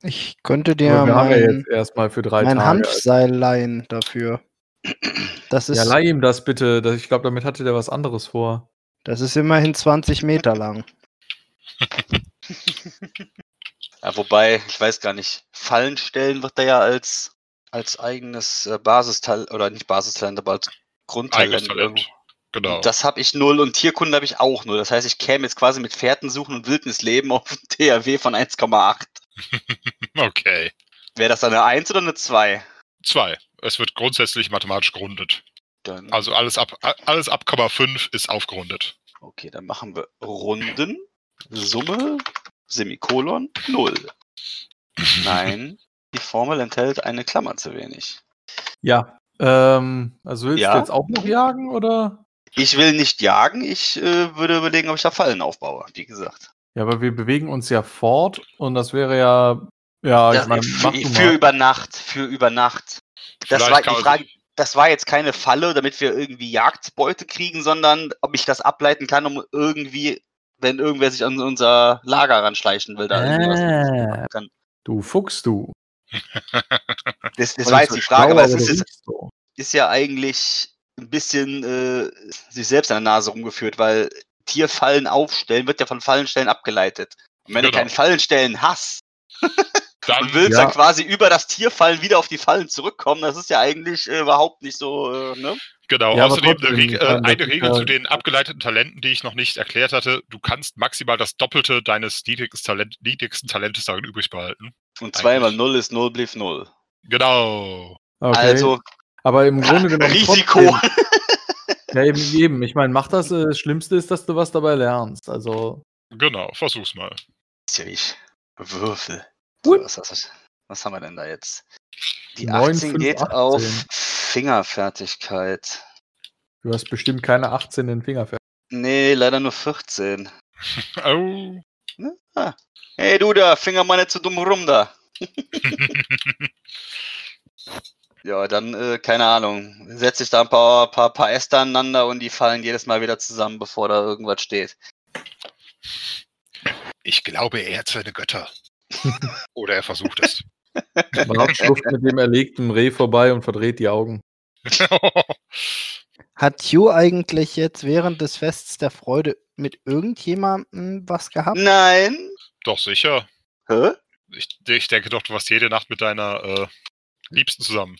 Ich 0.00 0.36
könnte 0.44 0.76
dir 0.76 1.04
mein, 1.06 1.64
jetzt 1.64 1.68
erstmal 1.68 2.08
für 2.08 2.22
drei 2.22 2.44
mein 2.44 2.58
Tage. 2.58 2.68
Hanfseil 2.68 3.34
leihen 3.34 3.84
dafür. 3.88 4.40
Das 5.50 5.68
ist, 5.68 5.76
Ja, 5.76 5.82
leih 5.82 6.02
ihm 6.02 6.20
das 6.20 6.44
bitte. 6.44 6.80
Ich 6.96 7.08
glaube, 7.08 7.24
damit 7.24 7.44
hatte 7.44 7.64
der 7.64 7.74
was 7.74 7.88
anderes 7.88 8.28
vor. 8.28 8.70
das 9.02 9.20
ist 9.20 9.36
immerhin 9.36 9.74
20 9.74 10.22
Meter 10.22 10.54
lang. 10.54 10.84
Ja, 14.02 14.16
wobei, 14.16 14.62
ich 14.68 14.80
weiß 14.80 15.00
gar 15.00 15.12
nicht, 15.12 15.44
Fallen 15.50 15.96
stellen 15.96 16.42
wird 16.44 16.56
da 16.56 16.62
ja 16.62 16.78
als, 16.78 17.32
als 17.72 17.98
eigenes 17.98 18.66
äh, 18.66 18.78
Basistalent, 18.78 19.50
oder 19.50 19.70
nicht 19.70 19.88
Basistalent, 19.88 20.38
aber 20.38 20.52
als 20.52 20.68
Eigenes 20.68 20.86
Grundtalent. 21.08 21.66
Talent. 21.66 22.08
Genau. 22.52 22.80
Das 22.80 23.04
habe 23.04 23.20
ich 23.20 23.34
null 23.34 23.60
und 23.60 23.74
Tierkunde 23.74 24.14
habe 24.16 24.24
ich 24.24 24.40
auch 24.40 24.64
null. 24.64 24.78
Das 24.78 24.90
heißt, 24.90 25.06
ich 25.06 25.18
käme 25.18 25.44
jetzt 25.44 25.56
quasi 25.56 25.80
mit 25.80 25.92
Fährten 25.94 26.30
suchen 26.30 26.54
und 26.54 26.66
Wildnisleben 26.66 27.30
auf 27.30 27.50
ein 27.50 27.58
THW 27.68 28.18
von 28.18 28.34
1,8. 28.34 29.06
Okay. 30.16 30.72
Wäre 31.16 31.28
das 31.28 31.40
dann 31.40 31.52
eine 31.52 31.62
1 31.64 31.90
oder 31.90 32.00
eine 32.00 32.14
2? 32.14 32.64
Zwei. 33.04 33.38
Es 33.62 33.78
wird 33.78 33.94
grundsätzlich 33.94 34.50
mathematisch 34.50 34.92
gerundet. 34.92 35.42
Dann, 35.84 36.10
Also 36.12 36.34
alles 36.34 36.58
ab, 36.58 36.76
alles 37.06 37.28
ab 37.28 37.44
Komma 37.46 37.68
5 37.68 38.08
ist 38.12 38.28
aufgerundet. 38.28 38.98
okay, 39.20 39.50
dann 39.50 39.66
machen 39.66 39.94
wir 39.94 40.08
Runden, 40.22 40.96
Summe, 41.50 42.18
Semikolon, 42.66 43.50
0. 43.68 43.94
Nein, 45.24 45.78
die 46.14 46.18
Formel 46.18 46.60
enthält 46.60 47.04
eine 47.04 47.24
Klammer 47.24 47.56
zu 47.56 47.74
wenig. 47.74 48.20
Ja. 48.80 49.18
Ähm, 49.38 50.18
also 50.24 50.48
willst 50.48 50.62
Ja? 50.62 50.72
du 50.72 50.78
jetzt 50.78 50.90
auch 50.90 51.06
noch 51.08 51.24
jagen 51.24 51.70
oder? 51.70 52.24
Ich 52.54 52.76
will 52.76 52.92
nicht 52.92 53.22
jagen, 53.22 53.62
ich 53.62 53.96
äh, 53.96 54.36
würde 54.36 54.58
überlegen, 54.58 54.88
ob 54.88 54.96
ich 54.96 55.02
da 55.02 55.10
Fallen 55.10 55.42
aufbaue, 55.42 55.84
wie 55.94 56.06
gesagt. 56.06 56.52
Ja, 56.74 56.82
aber 56.82 57.00
wir 57.00 57.14
bewegen 57.14 57.48
uns 57.48 57.68
ja 57.68 57.82
fort 57.82 58.40
und 58.58 58.74
das 58.74 58.92
wäre 58.92 59.18
ja. 59.18 59.68
Ja, 60.02 60.32
ich 60.32 60.38
Das, 60.38 60.48
meine, 60.48 60.62
mach 60.82 60.94
für, 60.94 61.00
du 61.00 61.08
für 61.08 61.30
über 61.32 61.52
Nacht, 61.52 61.96
für 61.96 62.24
über 62.24 62.50
Nacht. 62.50 63.00
Das 63.48 63.62
Vielleicht 63.62 63.86
war 63.86 63.94
die 63.96 64.02
Frage, 64.02 64.24
das 64.54 64.76
war 64.76 64.88
jetzt 64.88 65.06
keine 65.06 65.32
Falle, 65.32 65.74
damit 65.74 66.00
wir 66.00 66.16
irgendwie 66.16 66.50
Jagdbeute 66.50 67.24
kriegen, 67.24 67.62
sondern 67.62 68.10
ob 68.20 68.34
ich 68.34 68.44
das 68.44 68.60
ableiten 68.60 69.06
kann, 69.06 69.26
um 69.26 69.42
irgendwie, 69.52 70.22
wenn 70.58 70.78
irgendwer 70.78 71.10
sich 71.10 71.24
an 71.24 71.40
unser 71.40 72.00
Lager 72.04 72.42
ranschleichen 72.42 72.96
will, 72.96 73.08
da 73.08 73.24
irgendwie 73.24 73.50
was 73.50 73.60
machen 73.60 74.26
kann. 74.30 74.48
Du 74.84 75.02
Fuchs, 75.02 75.42
du. 75.42 75.72
Das, 77.36 77.54
das 77.54 77.70
war 77.70 77.80
nicht 77.80 77.90
jetzt 77.90 77.96
die 77.96 78.00
Frage, 78.00 78.32
aber 78.32 78.44
es 78.44 78.54
ist, 78.54 78.84
ist 79.56 79.72
ja 79.74 79.88
eigentlich 79.88 80.77
ein 80.98 81.08
bisschen 81.10 81.64
äh, 81.64 82.10
sich 82.50 82.66
selbst 82.68 82.90
an 82.90 83.04
der 83.04 83.12
Nase 83.12 83.30
rumgeführt, 83.30 83.78
weil 83.78 84.08
Tierfallen 84.46 85.06
aufstellen 85.06 85.66
wird 85.66 85.80
ja 85.80 85.86
von 85.86 86.00
Fallenstellen 86.00 86.48
abgeleitet. 86.48 87.14
Und 87.46 87.54
wenn 87.54 87.62
du 87.62 87.68
Genau. 87.70 87.78
keine 87.78 87.90
Fallenstellen 87.90 88.60
hast 88.62 89.00
Dann, 90.06 90.22
und 90.22 90.34
willst 90.34 90.52
Ja. 90.52 90.64
dann 90.64 90.72
quasi 90.72 91.02
über 91.02 91.28
das 91.28 91.46
Tierfallen 91.46 92.00
wieder 92.00 92.18
auf 92.18 92.28
die 92.28 92.38
Fallen 92.38 92.68
zurückkommen, 92.68 93.20
das 93.20 93.36
ist 93.36 93.50
ja 93.50 93.60
eigentlich 93.60 94.08
äh, 94.08 94.20
überhaupt 94.20 94.62
nicht 94.62 94.78
so, 94.78 95.12
äh, 95.12 95.38
ne? 95.38 95.56
genau, 95.88 96.16
Ja, 96.16 96.24
außerdem 96.26 96.56
eine, 96.56 96.76
Regel, 96.76 96.94
ich 96.94 96.94
äh, 96.94 96.98
das 96.98 97.22
eine 97.24 97.46
Regel 97.46 97.74
zu 97.74 97.84
den 97.84 98.06
abgeleiteten 98.06 98.58
Talenten, 98.60 99.02
die 99.02 99.12
ich 99.12 99.22
noch 99.22 99.34
nicht 99.34 99.58
erklärt 99.58 99.92
hatte. 99.92 100.22
Du 100.30 100.38
kannst 100.38 100.78
maximal 100.78 101.18
das 101.18 101.36
Doppelte 101.36 101.82
deines 101.82 102.22
niedrigsten, 102.26 102.66
Talent, 102.66 102.96
niedrigsten 103.00 103.48
Talentes 103.50 103.84
darin 103.84 104.04
übrig 104.04 104.30
behalten. 104.30 104.70
Und 105.00 105.14
2 105.14 105.40
mal 105.40 105.46
Eigentlich. 105.48 105.58
0 105.58 105.76
ist 105.76 105.92
0, 105.92 106.10
blieb 106.10 106.34
0. 106.34 106.66
Genau. 107.04 107.96
Okay. 108.20 108.38
Also 108.38 108.80
aber 109.28 109.46
im 109.46 109.60
Grunde 109.60 109.88
genommen. 109.90 110.10
Risiko. 110.10 110.60
Trotzdem, 110.60 110.90
ja, 111.92 112.04
eben, 112.04 112.34
eben. 112.34 112.62
Ich 112.62 112.74
meine, 112.74 112.92
mach 112.92 113.08
das. 113.08 113.30
Äh, 113.30 113.44
das 113.44 113.58
Schlimmste 113.58 113.96
ist, 113.96 114.10
dass 114.10 114.24
du 114.24 114.34
was 114.34 114.50
dabei 114.50 114.74
lernst. 114.74 115.28
Also. 115.28 115.82
Genau, 116.10 116.50
versuch's 116.54 116.94
mal. 116.94 117.14
Ist 117.68 117.78
ja 117.78 117.84
ich. 117.84 118.16
Würfel. 118.56 119.24
Gut. 119.62 119.82
Was, 119.84 119.98
was, 119.98 120.30
was 120.68 120.84
haben 120.84 120.94
wir 120.94 121.00
denn 121.00 121.16
da 121.16 121.26
jetzt? 121.26 121.62
Die 122.38 122.46
9, 122.46 122.70
18 122.70 122.90
5, 122.92 123.02
geht 123.02 123.20
18. 123.20 123.36
auf 123.36 123.62
Fingerfertigkeit. 123.90 125.84
Du 126.62 126.72
hast 126.72 126.88
bestimmt 126.88 127.22
keine 127.22 127.52
18 127.52 127.82
in 127.82 127.98
den 127.98 128.02
Finger 128.02 128.26
fertig. 128.26 128.38
Nee, 128.70 129.14
leider 129.14 129.40
nur 129.40 129.52
14. 129.52 130.28
Oh. 131.04 131.60
Hey 133.00 133.16
du 133.16 133.32
da, 133.32 133.54
Finger 133.54 133.84
mal 133.84 133.96
nicht 133.96 134.10
so 134.10 134.18
dumm 134.18 134.38
rum 134.38 134.66
da. 134.66 134.92
Ja, 138.28 138.46
dann, 138.46 138.74
äh, 138.74 138.98
keine 138.98 139.24
Ahnung, 139.24 139.86
setze 139.88 140.22
ich 140.22 140.28
da 140.28 140.42
ein 140.42 140.50
paar, 140.50 140.90
paar, 140.90 141.14
paar 141.14 141.32
Äste 141.32 141.56
aneinander 141.56 142.06
und 142.06 142.20
die 142.20 142.28
fallen 142.28 142.62
jedes 142.62 142.84
Mal 142.84 143.00
wieder 143.00 143.18
zusammen, 143.18 143.58
bevor 143.58 143.88
da 143.88 144.02
irgendwas 144.02 144.42
steht. 144.42 144.76
Ich 147.04 147.24
glaube, 147.24 147.60
er 147.60 147.78
hat 147.78 147.88
seine 147.88 148.12
Götter. 148.12 148.46
Oder 149.54 149.76
er 149.76 149.82
versucht 149.82 150.20
es. 150.22 150.44
Bart 150.74 151.56
schlupft 151.56 151.86
mit 151.86 152.04
dem 152.04 152.18
erlegten 152.18 152.70
Reh 152.70 152.90
vorbei 152.90 153.32
und 153.32 153.44
verdreht 153.44 153.78
die 153.78 153.88
Augen. 153.88 154.20
Hat 156.34 156.60
Hugh 156.60 156.92
eigentlich 156.92 157.56
jetzt 157.56 157.84
während 157.84 158.20
des 158.20 158.36
Fests 158.36 158.76
der 158.76 158.90
Freude 158.90 159.38
mit 159.56 159.80
irgendjemandem 159.86 161.08
was 161.08 161.30
gehabt? 161.30 161.56
Nein. 161.56 162.28
Doch, 162.64 162.78
sicher. 162.78 163.26
Hä? 163.68 163.92
Ich, 164.34 164.48
ich 164.68 164.88
denke 164.88 165.08
doch, 165.08 165.22
du 165.22 165.32
warst 165.32 165.48
jede 165.48 165.70
Nacht 165.70 165.88
mit 165.88 166.02
deiner 166.02 166.44
äh, 166.44 166.66
Liebsten 167.30 167.62
zusammen. 167.62 167.96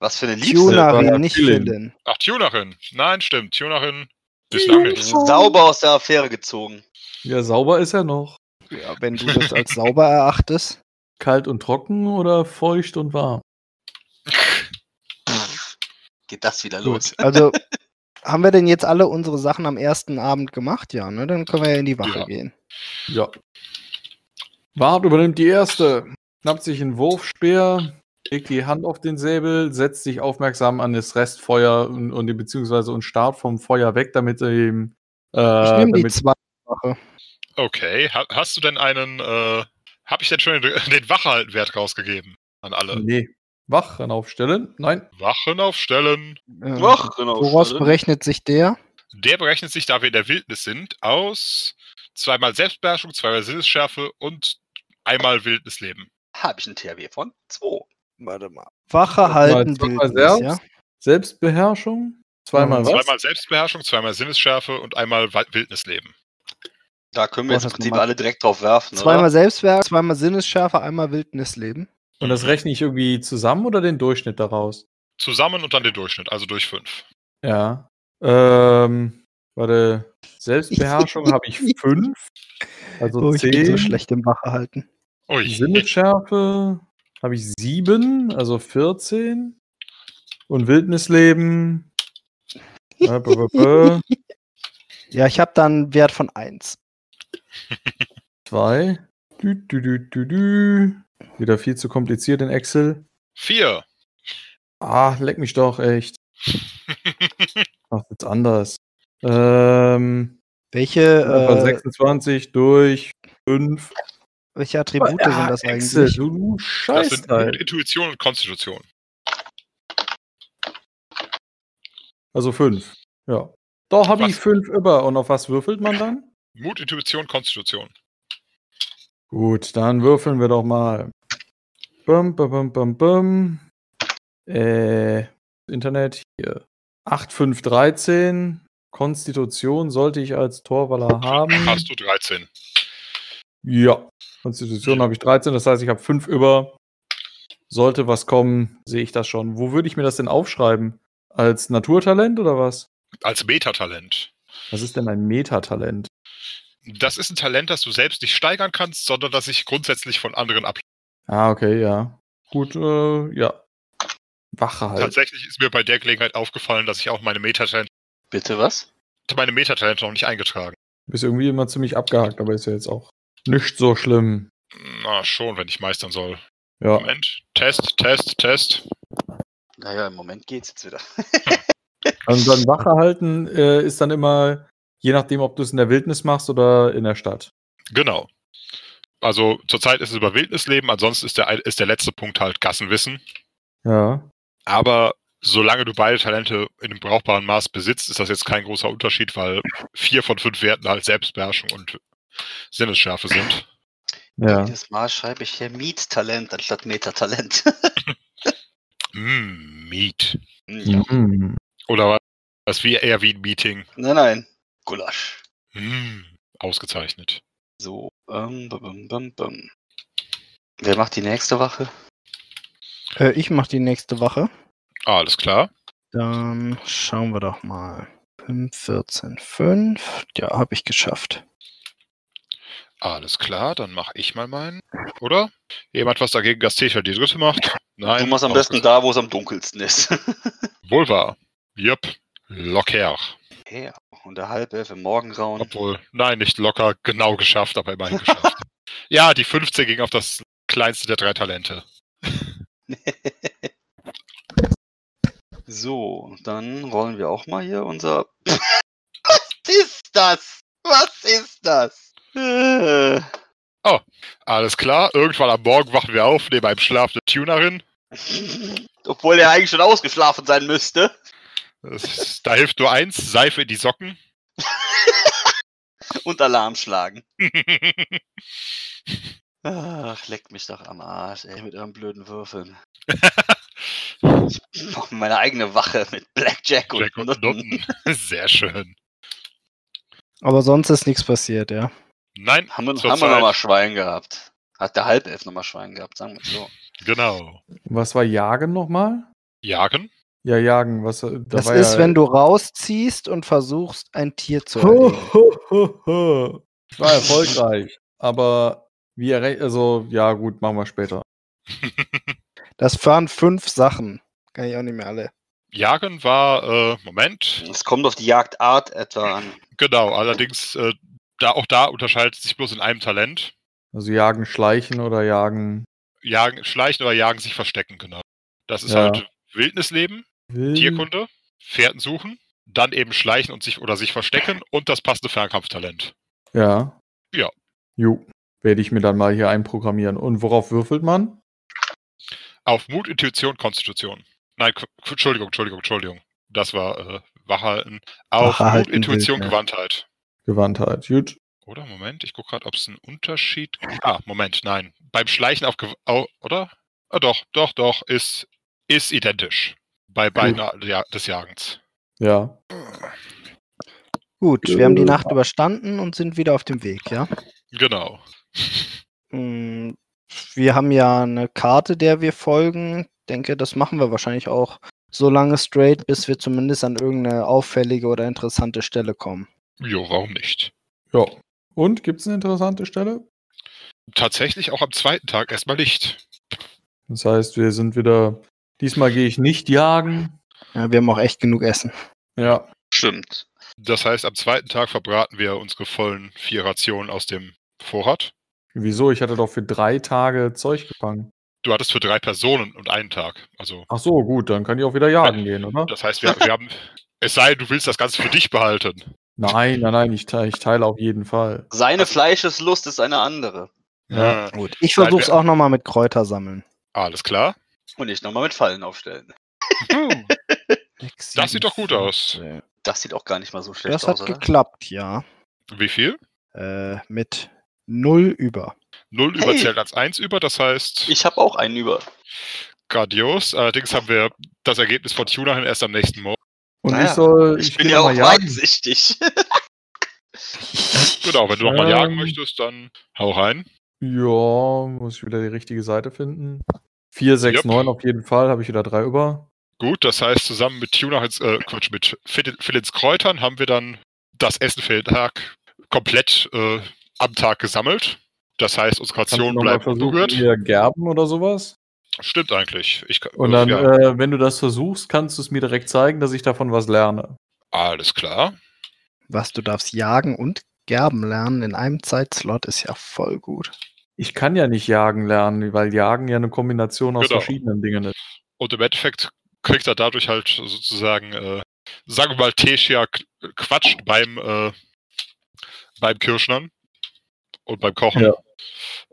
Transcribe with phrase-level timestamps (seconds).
[0.00, 0.54] Was für eine Liebste.
[0.54, 1.36] Tunerin, nicht.
[1.36, 1.92] Philin.
[2.04, 2.74] Ach, Tunerin.
[2.92, 3.54] Nein, stimmt.
[3.56, 4.08] Tunerin
[4.50, 5.04] bislang nicht.
[5.04, 6.82] Sauber aus der Affäre gezogen.
[7.22, 8.38] Ja, sauber ist er noch.
[8.70, 10.80] Ja, wenn du das als sauber erachtest.
[11.18, 13.42] Kalt und trocken oder feucht und warm?
[16.28, 17.14] Geht das wieder los.
[17.18, 17.52] Also,
[18.24, 20.94] haben wir denn jetzt alle unsere Sachen am ersten Abend gemacht?
[20.94, 21.26] Ja, ne?
[21.26, 22.24] Dann können wir ja in die Wache Ja.
[22.24, 22.52] gehen.
[23.08, 23.28] Ja.
[24.76, 26.06] Bart übernimmt die erste,
[26.42, 27.99] schnappt sich einen Wurfspeer,
[28.30, 32.92] legt die Hand auf den Säbel, setzt sich aufmerksam an das Restfeuer und, und beziehungsweise
[32.92, 34.94] und starrt vom Feuer weg, damit er ihm.
[35.34, 36.96] Äh, Ich nehme die damit, zweite Wache.
[37.56, 38.08] Okay.
[38.10, 39.64] Ha hast du denn einen, äh,
[40.04, 43.00] habe ich denn schon den, den Wachehaltenwert rausgegeben an alle?
[43.00, 43.28] nee.
[43.66, 44.74] Wachen aufstellen?
[44.78, 45.08] Nein.
[45.18, 46.40] Wachen aufstellen.
[46.60, 47.40] Äh, Ach, genau.
[47.40, 48.76] woraus berechnet sich der?
[49.14, 51.76] Der berechnet sich, da wir in der Wildnis sind, aus
[52.14, 54.56] zweimal Selbstbeherrschung, zweimal Sinnesschärfe und
[55.04, 56.08] einmal Wildnisleben.
[56.36, 57.78] Habe ich ein THW von 2.
[58.20, 58.66] Warte mal.
[58.90, 60.58] Wache halten zweimal selbst, ja?
[61.02, 62.16] Selbstbeherrschung?
[62.44, 62.86] Zweimal Mhm.
[62.86, 62.92] was?
[63.04, 66.14] Zweimal Selbstbeherrschung, zweimal Sinnesschärfe und einmal Wildnisleben.
[67.12, 69.30] Da können wir Boah, jetzt im das Prinzip alle direkt drauf werfen, Zweimal oder?
[69.30, 71.88] Selbstwerk, zweimal Sinnesschärfe, einmal Wildnisleben.
[72.20, 74.86] Und das rechne ich irgendwie zusammen oder den Durchschnitt daraus?
[75.18, 77.04] Zusammen und dann den Durchschnitt, also durch fünf.
[77.44, 77.88] Ja.
[78.22, 79.24] Ähm,
[79.56, 80.14] warte.
[80.38, 82.28] Selbstbeherrschung habe ich fünf.
[83.00, 83.78] Also Oh, ich bin so zehn.
[83.78, 84.88] schlecht im Wache halten.
[85.28, 85.48] Ui.
[85.48, 86.80] Sinnesschärfe
[87.22, 89.58] habe ich sieben, also 14.
[90.48, 91.90] Und Wildnisleben.
[95.12, 96.74] Ja, ich habe dann einen Wert von 1.
[98.44, 98.98] Zwei.
[99.42, 100.94] Dü, dü, dü, dü, dü.
[101.38, 103.04] Wieder viel zu kompliziert in Excel.
[103.34, 103.84] Vier.
[104.78, 106.16] Ah, leck mich doch, echt.
[107.90, 108.76] Ach, jetzt anders.
[109.22, 110.40] Ähm,
[110.72, 113.10] Welche, äh, 26 durch
[113.48, 113.92] 5.
[114.54, 116.16] welche Attribute sind das Excel, eigentlich?
[116.16, 117.46] du, du Das Scheiß sind Teil.
[117.46, 118.80] Mut, Intuition und Konstitution.
[122.32, 122.94] Also 5.
[123.26, 123.52] Ja.
[123.88, 124.36] Doch, habe ich?
[124.36, 125.04] 5 über.
[125.04, 126.24] Und auf was würfelt man dann?
[126.54, 127.88] Mut, Intuition, Konstitution.
[129.28, 131.10] Gut, dann würfeln wir doch mal.
[132.06, 133.60] Bum, bum, bum, bum, bum.
[134.46, 135.26] Äh,
[135.68, 136.64] Internet hier.
[137.04, 138.60] 8, 5, 13.
[138.90, 141.66] Konstitution sollte ich als Torwaller haben.
[141.66, 142.48] Hast du 13.
[143.62, 144.08] Ja.
[144.42, 146.76] Konstitution habe ich 13, das heißt, ich habe 5 über.
[147.68, 149.56] Sollte was kommen, sehe ich das schon.
[149.56, 150.98] Wo würde ich mir das denn aufschreiben?
[151.28, 152.88] Als Naturtalent oder was?
[153.22, 154.32] Als Metatalent.
[154.72, 156.08] Was ist denn ein Metatalent?
[156.84, 160.34] Das ist ein Talent, das du selbst nicht steigern kannst, sondern das sich grundsätzlich von
[160.34, 160.80] anderen ab.
[161.26, 162.18] Ah, okay, ja.
[162.50, 163.62] Gut, äh, ja.
[164.52, 165.00] Wache halt.
[165.00, 167.90] Tatsächlich ist mir bei der Gelegenheit aufgefallen, dass ich auch meine Metatalente,
[168.30, 168.92] Bitte was?
[169.36, 170.74] meine Metatalente noch nicht eingetragen.
[171.06, 173.10] Bist irgendwie immer ziemlich abgehakt, aber ist ja jetzt auch
[173.46, 174.50] nicht so schlimm.
[175.02, 176.38] Na, schon, wenn ich meistern soll.
[176.82, 176.94] Ja.
[176.94, 177.42] Moment.
[177.54, 178.88] Test, Test, Test.
[179.76, 181.00] Naja, im Moment geht's jetzt wieder.
[182.26, 184.68] Und dann Wache halten äh, ist dann immer,
[185.00, 187.52] je nachdem, ob du es in der Wildnis machst oder in der Stadt.
[187.92, 188.28] Genau.
[189.20, 193.20] Also zurzeit ist es über Wildnisleben, ansonsten ist der, ist der letzte Punkt halt Gassenwissen.
[193.84, 194.22] Ja.
[194.64, 198.88] Aber solange du beide Talente in einem brauchbaren Maß besitzt, ist das jetzt kein großer
[198.88, 199.60] Unterschied, weil
[199.94, 201.98] vier von fünf Werten halt Selbstbeherrschung und
[202.70, 203.66] Sinnesschärfe sind.
[204.36, 204.64] Ja.
[204.64, 207.64] Jedes Mal schreibe ich hier Miettalent anstatt Metatalent.
[209.12, 210.38] Mm, Meet.
[210.68, 211.02] Ja.
[211.08, 211.56] Mhm.
[211.88, 212.18] Oder
[212.64, 213.84] was wie eher wie ein Meeting.
[213.96, 214.46] Nein, nein.
[214.84, 215.42] Gulasch.
[215.72, 216.20] Mm,
[216.58, 217.42] ausgezeichnet.
[217.78, 219.70] So, ähm, bum, bum, bum, bum.
[220.78, 221.88] Wer macht die nächste Wache?
[223.16, 224.48] Äh, ich mache die nächste Wache.
[225.06, 225.70] Ah, alles klar.
[226.12, 228.08] Dann schauen wir doch mal.
[228.46, 230.26] 5, 14, 5.
[230.36, 231.44] Ja, habe ich geschafft.
[233.00, 234.80] Alles klar, dann mache ich mal meinen.
[235.20, 235.50] Oder?
[235.92, 237.74] Jemand was dagegen, dass Tetra die dritte macht?
[237.96, 238.24] Nein.
[238.24, 240.10] du machst am besten da, wo es am dunkelsten ist.
[240.88, 241.36] Wohl wahr.
[241.76, 242.00] Jupp.
[242.48, 243.16] Locker.
[243.70, 243.94] ja,
[244.24, 245.62] und der Halbelf im Morgengrauen.
[245.62, 248.56] Obwohl, nein, nicht locker, genau geschafft, aber immerhin geschafft.
[249.08, 251.84] ja, die 15 ging auf das kleinste der drei Talente.
[255.66, 258.26] so, dann rollen wir auch mal hier unser.
[258.44, 260.60] Was ist das?
[260.82, 262.09] Was ist das?
[262.34, 263.20] Äh,
[264.46, 267.82] Alles klar, irgendwann am Morgen wachen wir auf, neben einem schlafenden Tunerin.
[269.04, 271.16] Obwohl er eigentlich schon ausgeschlafen sein müsste.
[271.82, 274.18] Ist, da hilft nur eins, Seife in die Socken.
[276.24, 277.22] Und Alarm schlagen.
[279.62, 282.76] Ach, leckt mich doch am Arsch, ey, mit euren blöden Würfeln.
[284.72, 287.70] Ich mach meine eigene Wache mit Blackjack und, Jack und Nutten.
[287.70, 288.14] Nutten.
[288.14, 288.94] Sehr schön.
[290.42, 291.90] Aber sonst ist nichts passiert, ja.
[292.38, 293.30] Nein, Haben wir, haben wir Zeit.
[293.30, 294.52] nochmal Schwein gehabt.
[294.78, 296.68] Hat der Halbelf nochmal Schwein gehabt, sagen wir so.
[297.04, 297.60] Genau.
[297.84, 299.24] Was war Jagen nochmal?
[299.62, 300.10] Jagen?
[300.42, 301.04] Ja, Jagen.
[301.04, 304.82] Was, äh, da Das war ist, ja, wenn du rausziehst und versuchst, ein Tier zu
[304.82, 305.32] Ho, erlegen.
[305.34, 306.66] ho, ho, ho.
[306.90, 307.98] Ich war erfolgreich.
[308.18, 311.22] Aber wie erre also, ja, gut, machen wir später.
[312.76, 314.22] Das waren fünf Sachen.
[314.54, 315.30] Kann ich auch nicht mehr alle.
[315.70, 319.44] Jagen war, äh, Moment, Es kommt auf die Jagdart etwa an.
[319.76, 320.94] genau, allerdings, äh,
[321.40, 323.54] da, auch da unterscheidet sich bloß in einem Talent.
[323.92, 325.84] Also Jagen, Schleichen oder Jagen.
[326.22, 328.20] Jagen, schleichen oder jagen, sich verstecken, genau.
[328.66, 329.04] Das ist Ja.
[329.04, 330.76] halt Wildnisleben, Wild.
[330.76, 331.26] Tierkunde,
[331.60, 336.12] Pferden suchen, dann eben schleichen und sich oder sich verstecken und das passende Fernkampftalent.
[336.52, 337.00] Ja.
[337.34, 337.50] Ja.
[337.96, 338.24] Jo.
[338.62, 340.16] Werde ich mir dann mal hier einprogrammieren.
[340.18, 341.40] Und worauf würfelt man?
[342.64, 344.22] Auf Mut, Intuition, Konstitution.
[344.56, 344.72] Nein,
[345.08, 346.20] Entschuldigung, Entschuldigung, Entschuldigung.
[346.50, 348.00] Das war äh, Wachhalten.
[348.28, 349.40] Auf Wachhalten, Mut, Intuition.
[349.40, 350.06] Gewandtheit.
[350.46, 351.06] Gewandtheit.
[351.06, 351.36] Gut.
[351.66, 351.86] Oder?
[351.86, 354.92] Moment, ich gucke gerade, ob es einen Unterschied Ah, Moment, nein.
[355.12, 356.70] Beim Schleichen auf Gew au, oder?
[357.10, 358.48] Ah, doch, doch, doch, ist,
[358.88, 359.76] ist identisch.
[360.08, 361.80] Bei beiden ja, des Jagens.
[362.18, 362.58] Ja.
[364.40, 367.28] Gut, wir haben die Nacht überstanden und sind wieder auf dem Weg, ja?
[367.72, 368.18] Genau.
[369.30, 369.96] Hm,
[370.54, 373.06] Wir haben ja eine Karte, der wir folgen.
[373.28, 374.78] Denke, das machen wir wahrscheinlich auch
[375.10, 379.46] so lange straight, bis wir zumindest an irgendeine auffällige oder interessante Stelle kommen.
[379.80, 380.72] Jo, warum nicht?
[381.12, 381.24] Ja.
[381.74, 383.26] Und gibt es eine interessante Stelle?
[384.14, 386.26] Tatsächlich auch am zweiten Tag erstmal nicht.
[387.08, 388.40] Das heißt, wir sind wieder.
[388.80, 390.40] Diesmal gehe ich nicht jagen.
[390.74, 391.92] Ja, wir haben auch echt genug Essen.
[392.36, 392.70] Ja.
[392.92, 393.46] Stimmt.
[393.76, 398.32] Das heißt, am zweiten Tag verbraten wir unsere vollen vier Rationen aus dem Vorrat.
[398.74, 399.10] Wieso?
[399.10, 401.30] Ich hatte doch für drei Tage Zeug gefangen.
[401.62, 403.48] Du hattest für drei Personen und einen Tag.
[403.58, 405.86] Also, Ach so, gut, dann kann ich auch wieder jagen gehen, oder?
[405.86, 406.68] das heißt, wir, wir haben.
[407.20, 408.94] Es sei denn, du willst das Ganze für dich behalten.
[409.40, 411.66] Nein, nein, nein, ich teile, ich teile auf jeden Fall.
[411.70, 413.70] Seine Fleischeslust ist eine andere.
[414.08, 414.50] Ja.
[414.50, 416.64] Gut, ich versuche es auch nochmal mit Kräuter sammeln.
[416.92, 417.54] alles klar.
[417.96, 419.32] Und nicht nochmal mit Fallen aufstellen.
[421.34, 422.38] Das sieht doch gut aus.
[422.82, 424.34] Das sieht auch gar nicht mal so schlecht Das hat aus, oder?
[424.34, 425.24] geklappt, ja.
[425.76, 426.18] Wie viel?
[426.54, 427.48] Äh, mit
[427.86, 428.76] null über.
[429.10, 429.42] Null Hey.
[429.44, 432.00] überzählt als eins über, das heißt Ich habe auch einen über.
[432.88, 433.54] grandios.
[433.54, 434.30] Allerdings haben wir
[434.64, 436.42] das Ergebnis von Tuna hin erst am nächsten Morgen.
[436.82, 437.60] Und Naja, ich soll.
[437.60, 438.42] Ich, bin geh ja auch jagen.
[438.44, 439.18] weitsichtig.
[441.22, 442.18] Genau, wenn du nochmal jagen Ähm.
[442.18, 443.64] möchtest, dann hau rein.
[444.00, 446.62] Ja, muss ich wieder die richtige Seite finden.
[447.14, 447.64] 4, 6, Jupp.
[447.66, 449.50] 9 auf jeden Fall, habe ich wieder drei über.
[449.78, 453.98] Gut, das heißt, zusammen mit Tuna, äh, Quatsch, mit Phil- Philins Kräutern haben wir dann
[454.38, 455.56] das Essen für den Tag
[455.90, 456.80] komplett äh,
[457.18, 458.18] am Tag gesammelt.
[458.58, 460.32] Das heißt, unsere bleiben versuchen, unberührt.
[460.32, 461.76] hier Gerben oder sowas?
[462.22, 463.04] Stimmt eigentlich.
[463.08, 465.88] Ich, kann- Und dann, ja, äh, wenn du das versuchst, kannst du es mir direkt
[465.88, 467.36] zeigen, dass ich davon was lerne.
[467.70, 468.54] alles klar.
[469.28, 473.70] Was, du darfst jagen und gerben lernen in einem Zeitslot ist ja voll gut.
[474.16, 477.40] Ich kann ja nicht jagen lernen, weil Jagen ja eine Kombination aus Genau.
[477.40, 478.16] verschiedenen Dingen ist.
[478.58, 479.30] Und im Endeffekt
[479.62, 481.62] kriegt er dadurch halt sozusagen, äh,
[482.06, 483.06] sagen wir mal, Teschia
[483.56, 484.72] quatscht beim, äh,
[486.00, 486.70] beim Kirschnern
[487.64, 488.34] und beim Kochen, Ja.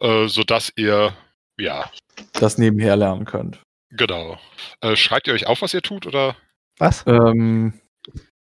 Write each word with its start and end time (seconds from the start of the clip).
äh, 0.02 0.28
sodass 0.28 0.72
ihr, 0.76 1.16
ja, 1.60 1.90
Das 2.34 2.58
nebenher 2.58 2.96
lernen 2.96 3.26
könnt. 3.26 3.62
genau. 3.92 4.38
Äh, 4.82 4.96
schreibt 4.96 5.28
ihr 5.28 5.34
euch 5.34 5.48
auf, 5.48 5.62
was 5.62 5.74
ihr 5.74 5.82
tut, 5.82 6.06
oder 6.06 6.36
Was? 6.80 7.04
Ähm, 7.08 7.74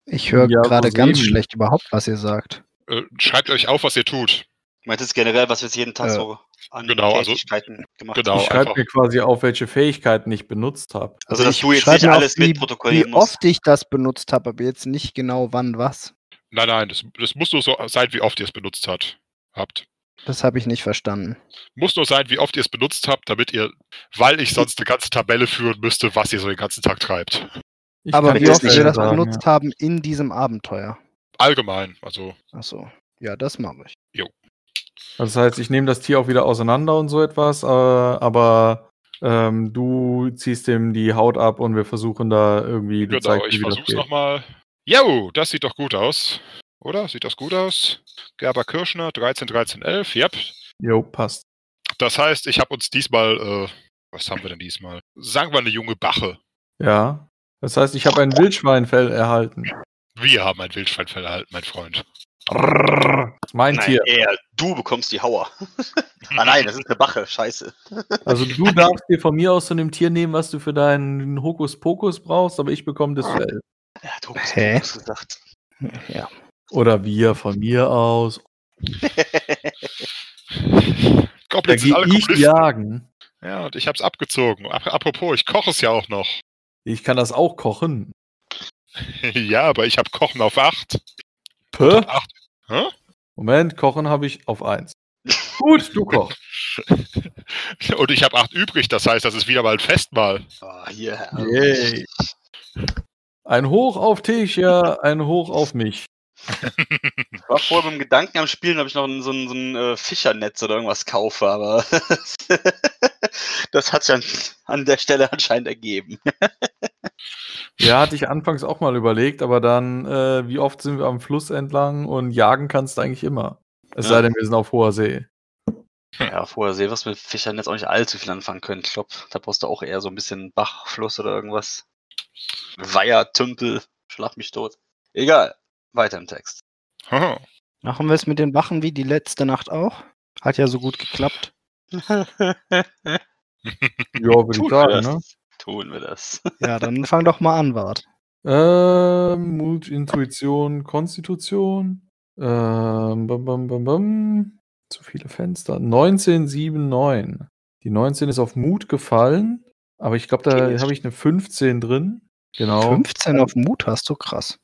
Ich 0.05 0.31
höre 0.31 0.47
Ja, 0.49 0.61
gerade 0.61 0.91
ganz 0.91 1.17
sehen. 1.17 1.27
schlecht 1.29 1.53
überhaupt, 1.55 1.87
was 1.91 2.07
ihr 2.07 2.17
sagt. 2.17 2.63
äh, 2.87 3.01
schreibt 3.19 3.49
euch 3.49 3.67
auf, 3.67 3.83
was 3.83 3.95
ihr 3.95 4.05
tut? 4.05 4.45
Meint 4.85 5.01
es 5.01 5.15
generell, 5.15 5.49
was 5.49 5.61
wir 5.61 5.67
jetzt 5.67 5.75
jeden 5.75 5.95
Tag 5.95 6.09
Äh, 6.09 6.13
so 6.13 6.37
an 6.69 6.85
genau, 6.87 7.13
also- 7.15 7.31
Tätigkeiten 7.31 7.85
gemacht 7.97 8.17
genau. 8.17 8.33
haben? 8.33 8.41
ich 8.41 8.45
schreibe 8.47 8.73
mir 8.75 8.85
quasi 8.85 9.19
auf, 9.19 9.41
welche 9.41 9.65
Fähigkeiten 9.65 10.31
ich 10.31 10.47
benutzt 10.47 10.93
habe. 10.93 11.15
Also, 11.25 11.43
dass 11.43 11.55
ich 11.55 11.61
du 11.61 11.71
jetzt 11.71 11.87
nicht 11.87 12.05
alles 12.07 12.37
wie, 12.37 12.49
mitprotokollieren 12.49 13.07
Wie 13.07 13.11
musst. 13.11 13.33
oft 13.35 13.45
ich 13.45 13.59
das 13.61 13.89
benutzt 13.89 14.31
habe, 14.31 14.49
aber 14.51 14.63
jetzt 14.63 14.85
nicht 14.85 15.15
genau 15.15 15.51
wann 15.53 15.77
was. 15.79 16.13
Nein, 16.51 16.67
nein, 16.67 16.89
das, 16.89 17.03
das 17.19 17.33
muss 17.33 17.51
nur 17.51 17.63
so 17.63 17.75
sein, 17.87 18.09
wie 18.11 18.21
oft 18.21 18.39
ihr 18.39 18.45
es 18.45 18.51
benutzt 18.51 18.87
hat, 18.87 19.17
habt. 19.53 19.87
Das 20.25 20.43
habe 20.43 20.57
ich 20.57 20.65
nicht 20.65 20.83
verstanden. 20.83 21.37
Muss 21.75 21.95
nur 21.95 22.05
sein, 22.05 22.29
wie 22.29 22.39
oft 22.39 22.55
ihr 22.55 22.61
es 22.61 22.69
benutzt 22.69 23.07
habt, 23.07 23.29
damit 23.29 23.53
ihr, 23.53 23.71
weil 24.15 24.39
ich 24.39 24.53
sonst 24.53 24.79
eine 24.79 24.85
ganze 24.85 25.09
Tabelle 25.09 25.45
führen 25.45 25.79
müsste, 25.81 26.15
was 26.15 26.31
ihr 26.31 26.39
so 26.39 26.47
den 26.47 26.55
ganzen 26.55 26.81
Tag 26.81 26.99
treibt. 26.99 27.47
Ich 28.03 28.13
aber 28.13 28.39
wie 28.39 28.49
oft 28.49 28.63
wir 28.63 28.83
das 28.83 28.95
sagen, 28.95 29.17
benutzt 29.17 29.45
haben 29.45 29.71
in 29.77 30.01
diesem 30.01 30.31
Abenteuer. 30.31 30.97
Allgemein, 31.37 31.97
also 32.01 32.33
Achso. 32.51 32.89
Ja, 33.19 33.35
das 33.35 33.59
mache 33.59 33.83
ich. 33.87 33.93
Ja. 34.13 34.25
Das 35.17 35.35
heißt, 35.35 35.59
ich 35.59 35.69
nehme 35.69 35.87
das 35.87 35.99
Tier 35.99 36.19
auch 36.19 36.27
wieder 36.27 36.45
auseinander 36.45 36.97
und 36.97 37.09
so 37.09 37.21
etwas, 37.21 37.63
äh, 37.63 37.67
aber 37.67 38.89
ähm, 39.21 39.73
du 39.73 40.29
ziehst 40.31 40.67
dem 40.67 40.93
die 40.93 41.13
Haut 41.13 41.37
ab 41.37 41.59
und 41.59 41.75
wir 41.75 41.85
versuchen 41.85 42.29
da 42.29 42.61
irgendwie. 42.61 43.07
du 43.07 43.19
Genau, 43.19 43.21
zeigst 43.21 43.47
ich 43.47 43.59
wie 43.59 43.63
das 43.63 43.75
versuch's 43.75 43.93
nochmal. 43.93 44.43
Jo, 44.85 45.31
das 45.33 45.49
sieht 45.49 45.63
doch 45.63 45.75
gut 45.75 45.95
aus. 45.95 46.39
Oder? 46.85 47.07
Sieht 47.07 47.23
das 47.23 47.35
gut 47.35 47.51
aus? 47.51 47.99
Gerber 48.37 48.63
Kirschner, 48.63 49.11
13, 49.11 49.47
13, 49.47 49.81
11. 49.81 50.15
Yep. 50.15 50.31
Jo, 50.79 51.01
passt. 51.01 51.47
Das 51.97 52.19
heißt, 52.19 52.45
ich 52.45 52.59
habe 52.59 52.75
uns 52.75 52.91
diesmal, 52.91 53.37
äh, 53.37 53.67
was 54.11 54.29
haben 54.29 54.43
wir 54.43 54.49
denn 54.49 54.59
diesmal? 54.59 55.01
Sagen 55.15 55.51
wir 55.51 55.59
eine 55.59 55.69
junge 55.69 55.95
Bache. 55.95 56.37
Ja. 56.77 57.27
Das 57.59 57.75
heißt, 57.75 57.95
ich 57.95 58.05
habe 58.05 58.21
ein 58.21 58.37
Wildschweinfell 58.37 59.11
erhalten. 59.11 59.63
Wir 60.13 60.45
haben 60.45 60.61
ein 60.61 60.75
Wildschweinfell 60.75 61.25
erhalten, 61.25 61.49
mein 61.51 61.63
Freund. 61.63 62.05
Das 62.45 63.29
ist 63.47 63.55
mein 63.55 63.75
Nein, 63.75 63.85
Tier. 63.85 64.05
eher 64.05 64.37
du 64.55 64.75
bekommst 64.75 65.11
die 65.11 65.19
Hauer. 65.19 65.49
ah 66.37 66.45
nein, 66.45 66.65
das 66.65 66.75
ist 66.75 66.85
eine 66.85 66.95
Bache. 66.95 67.25
Scheiße. 67.25 67.73
Also 68.25 68.45
du 68.45 68.63
darfst 68.75 69.05
dir 69.09 69.19
von 69.19 69.33
mir 69.33 69.51
aus 69.53 69.65
zu 69.65 69.73
dem 69.73 69.89
Tier 69.89 70.11
nehmen, 70.11 70.33
was 70.33 70.51
du 70.51 70.59
für 70.59 70.73
deinen 70.73 71.41
Hokuspokus 71.41 72.19
brauchst, 72.19 72.59
aber 72.59 72.71
ich 72.71 72.85
bekomme 72.85 73.15
das 73.15 73.25
Fell. 73.25 73.59
Er 74.01 74.15
hat 74.15 74.27
Hä? 74.53 74.73
Pokus 74.73 74.93
gesagt. 74.93 75.41
Ja. 76.09 76.29
Oder 76.75 77.05
wir 77.05 77.35
von 77.35 77.57
mir 77.59 77.89
aus. 77.89 78.41
Da 81.49 81.61
Goblins 81.61 81.81
sind 81.81 81.93
gehe 81.93 82.03
alle 82.03 82.17
ich 82.17 82.27
jagen. 82.37 83.07
Ja, 83.41 83.65
und 83.65 83.75
ich 83.75 83.87
hab's 83.87 84.01
abgezogen. 84.01 84.67
Ap 84.67 84.87
apropos, 84.87 85.35
ich 85.35 85.45
koche 85.45 85.69
es 85.69 85.81
ja 85.81 85.89
auch 85.89 86.07
noch. 86.09 86.27
Ich 86.83 87.03
kann 87.03 87.17
das 87.17 87.31
auch 87.31 87.55
kochen. 87.55 88.11
ja, 89.33 89.63
aber 89.63 89.85
ich 89.85 89.97
hab 89.97 90.11
Kochen 90.11 90.41
auf 90.41 90.57
8. 90.57 90.99
Puh. 91.71 92.01
Moment, 93.35 93.77
kochen 93.77 94.07
habe 94.07 94.27
ich 94.27 94.47
auf 94.47 94.63
1. 94.63 94.91
Gut, 95.59 95.95
du 95.95 96.05
kochst. 96.05 96.37
Und 97.97 98.11
ich 98.11 98.23
habe 98.23 98.37
8 98.37 98.53
übrig, 98.53 98.87
das 98.87 99.05
heißt, 99.05 99.25
das 99.25 99.33
ist 99.33 99.47
wieder 99.47 99.63
mal 99.63 99.73
ein 99.73 99.79
Festmahl. 99.79 100.45
Oh, 100.61 100.87
hier. 100.89 101.27
Yay. 101.37 102.05
Ein 103.45 103.69
Hoch 103.69 103.95
auf 103.97 104.21
Tisha, 104.21 104.99
ein 105.01 105.25
Hoch 105.25 105.49
auf 105.49 105.73
mich. 105.73 106.05
Ich 107.31 107.49
war 107.49 107.59
vorher 107.59 107.91
mit 107.91 107.99
dem 107.99 108.03
Gedanken 108.03 108.37
am 108.39 108.47
Spielen, 108.47 108.79
ob 108.79 108.87
ich 108.87 108.95
noch 108.95 109.07
so 109.07 109.31
ein, 109.31 109.47
so 109.47 109.53
ein 109.53 109.75
äh, 109.75 109.97
Fischernetz 109.97 110.61
oder 110.63 110.75
irgendwas 110.75 111.05
kaufe, 111.05 111.47
aber 111.47 111.85
das 113.71 113.93
hat 113.93 114.03
sich 114.03 114.15
an, 114.15 114.23
an 114.65 114.85
der 114.85 114.97
Stelle 114.97 115.31
anscheinend 115.31 115.67
ergeben. 115.67 116.19
Ja, 117.79 118.01
hatte 118.01 118.15
ich 118.15 118.29
anfangs 118.29 118.63
auch 118.63 118.79
mal 118.79 118.95
überlegt, 118.95 119.41
aber 119.41 119.61
dann, 119.61 120.05
äh, 120.05 120.47
wie 120.47 120.59
oft 120.59 120.81
sind 120.81 120.97
wir 120.97 121.05
am 121.05 121.19
Fluss 121.19 121.49
entlang 121.49 122.05
und 122.05 122.31
jagen 122.31 122.67
kannst 122.67 122.97
du 122.97 123.01
eigentlich 123.01 123.23
immer. 123.23 123.61
Es 123.95 124.07
sei 124.07 124.21
denn, 124.21 124.33
wir 124.35 124.43
sind 124.43 124.53
auf 124.53 124.71
hoher 124.71 124.91
See. 124.91 125.25
Ja, 126.19 126.45
vorher 126.45 126.73
sehe 126.73 126.91
was 126.91 127.05
mit 127.05 127.17
Fischernetz 127.17 127.67
auch 127.67 127.73
nicht 127.73 127.87
allzu 127.87 128.17
viel 128.17 128.31
anfangen 128.31 128.61
können. 128.61 128.81
Ich 128.85 128.93
glaube, 128.93 129.09
da 129.31 129.39
brauchst 129.39 129.63
du 129.63 129.67
auch 129.67 129.83
eher 129.83 129.99
so 130.01 130.09
ein 130.09 130.15
bisschen 130.15 130.51
Bach, 130.53 130.87
Fluss 130.87 131.19
oder 131.19 131.31
irgendwas. 131.31 131.85
Weiher, 132.77 133.31
Tümpel, 133.31 133.81
schlag 134.07 134.37
mich 134.37 134.51
tot. 134.51 134.77
Egal, 135.13 135.55
weiter 135.95 136.17
im 136.17 136.27
Text. 136.27 136.61
Haha. 137.09 137.39
Machen 137.81 138.07
wir 138.07 138.13
es 138.15 138.27
mit 138.27 138.39
den 138.39 138.53
Wachen 138.53 138.81
wie 138.81 138.91
die 138.91 139.03
letzte 139.03 139.45
Nacht 139.45 139.71
auch? 139.71 140.03
Hat 140.41 140.57
ja 140.57 140.67
so 140.67 140.79
gut 140.79 140.97
geklappt. 140.99 141.53
Ja, 144.13 144.21
würde 144.21 144.51
ich 144.51 144.57
Tun 144.57 144.69
wir 144.69 144.69
sagen, 144.69 144.91
das. 144.91 145.05
ne? 145.05 145.19
Tun 145.57 145.91
wir 145.91 145.99
das. 145.99 146.41
Ja, 146.59 146.79
dann 146.79 147.05
fang 147.05 147.25
doch 147.25 147.39
mal 147.39 147.59
an, 147.59 147.73
Wart. 147.73 148.05
Ähm, 148.45 149.57
Mut, 149.57 149.87
Intuition, 149.89 150.83
Konstitution. 150.83 152.11
Ähm, 152.37 153.27
bam, 153.27 153.45
bam, 153.45 153.67
bam, 153.67 153.83
bam. 153.83 154.59
Zu 154.89 155.03
viele 155.03 155.29
Fenster. 155.29 155.79
19, 155.79 156.47
7, 156.47 156.89
9. 156.89 157.47
Die 157.83 157.89
19 157.89 158.29
ist 158.29 158.39
auf 158.39 158.55
Mut 158.55 158.87
gefallen, 158.87 159.65
aber 159.97 160.15
ich 160.15 160.27
glaube, 160.27 160.43
da 160.43 160.79
habe 160.79 160.93
ich 160.93 161.03
eine 161.03 161.11
15 161.11 161.81
drin. 161.81 162.21
Genau. 162.55 162.81
15 162.93 163.39
auf 163.39 163.55
Mut 163.55 163.87
hast 163.87 164.09
du 164.09 164.15
krass. 164.15 164.59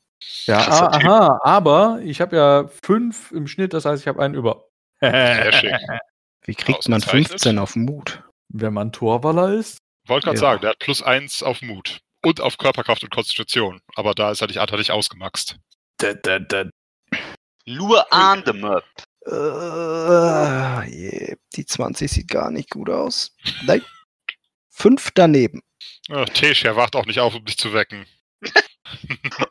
Ja, 0.46 0.58
ah, 0.60 0.88
aha, 0.98 1.40
aber 1.44 2.00
ich 2.04 2.22
habe 2.22 2.36
ja 2.36 2.70
5 2.84 3.32
im 3.32 3.48
Schnitt, 3.48 3.74
das 3.74 3.86
heißt, 3.86 4.02
ich 4.04 4.08
habe 4.08 4.22
einen 4.22 4.36
über. 4.36 4.68
Sehr 5.00 5.52
schick. 5.54 5.76
Wie 6.46 6.56
kriegt 6.56 6.88
man 6.90 6.98
Ausgezeichnet. 7.02 7.30
15 7.30 7.60
auf 7.60 7.76
Mut? 7.76 8.24
Wenn 8.50 8.74
man 8.74 8.92
Torwaller 8.92 9.54
ist. 9.54 9.78
Wollte 10.08 10.26
gerade 10.26 10.38
Ja. 10.38 10.42
sagen, 10.42 10.62
der 10.62 10.70
hat 10.72 10.80
plus 10.80 11.02
1 11.04 11.44
auf 11.44 11.62
Mut. 11.62 12.00
Und 12.24 12.40
auf 12.42 12.58
Körperkraft 12.58 13.04
und 13.04 13.10
Konstitution. 13.12 13.80
Aber 13.96 14.14
da 14.14 14.32
ist 14.32 14.42
er 14.42 14.48
nicht 14.48 14.60
anteilig 14.60 14.92
ausgemaxt. 14.92 15.58
Lure 17.66 18.06
on 18.12 18.44
the 18.46 18.54
map. 18.54 18.84
Äh, 19.28 20.90
je, 20.90 21.36
die 21.56 21.66
20 21.66 22.12
sieht 22.12 22.28
gar 22.28 22.52
nicht 22.52 22.70
gut 22.72 22.90
aus. 22.90 23.36
Nein. 23.66 23.82
Fünf 24.70 25.12
daneben. 25.14 25.62
Ach, 26.12 26.28
Tesha 26.30 26.76
wacht 26.76 26.96
auch 26.96 27.06
nicht 27.06 27.20
auf, 27.20 27.36
um 27.36 27.46
dich 27.46 27.58
zu 27.58 27.74
wecken. 27.74 28.06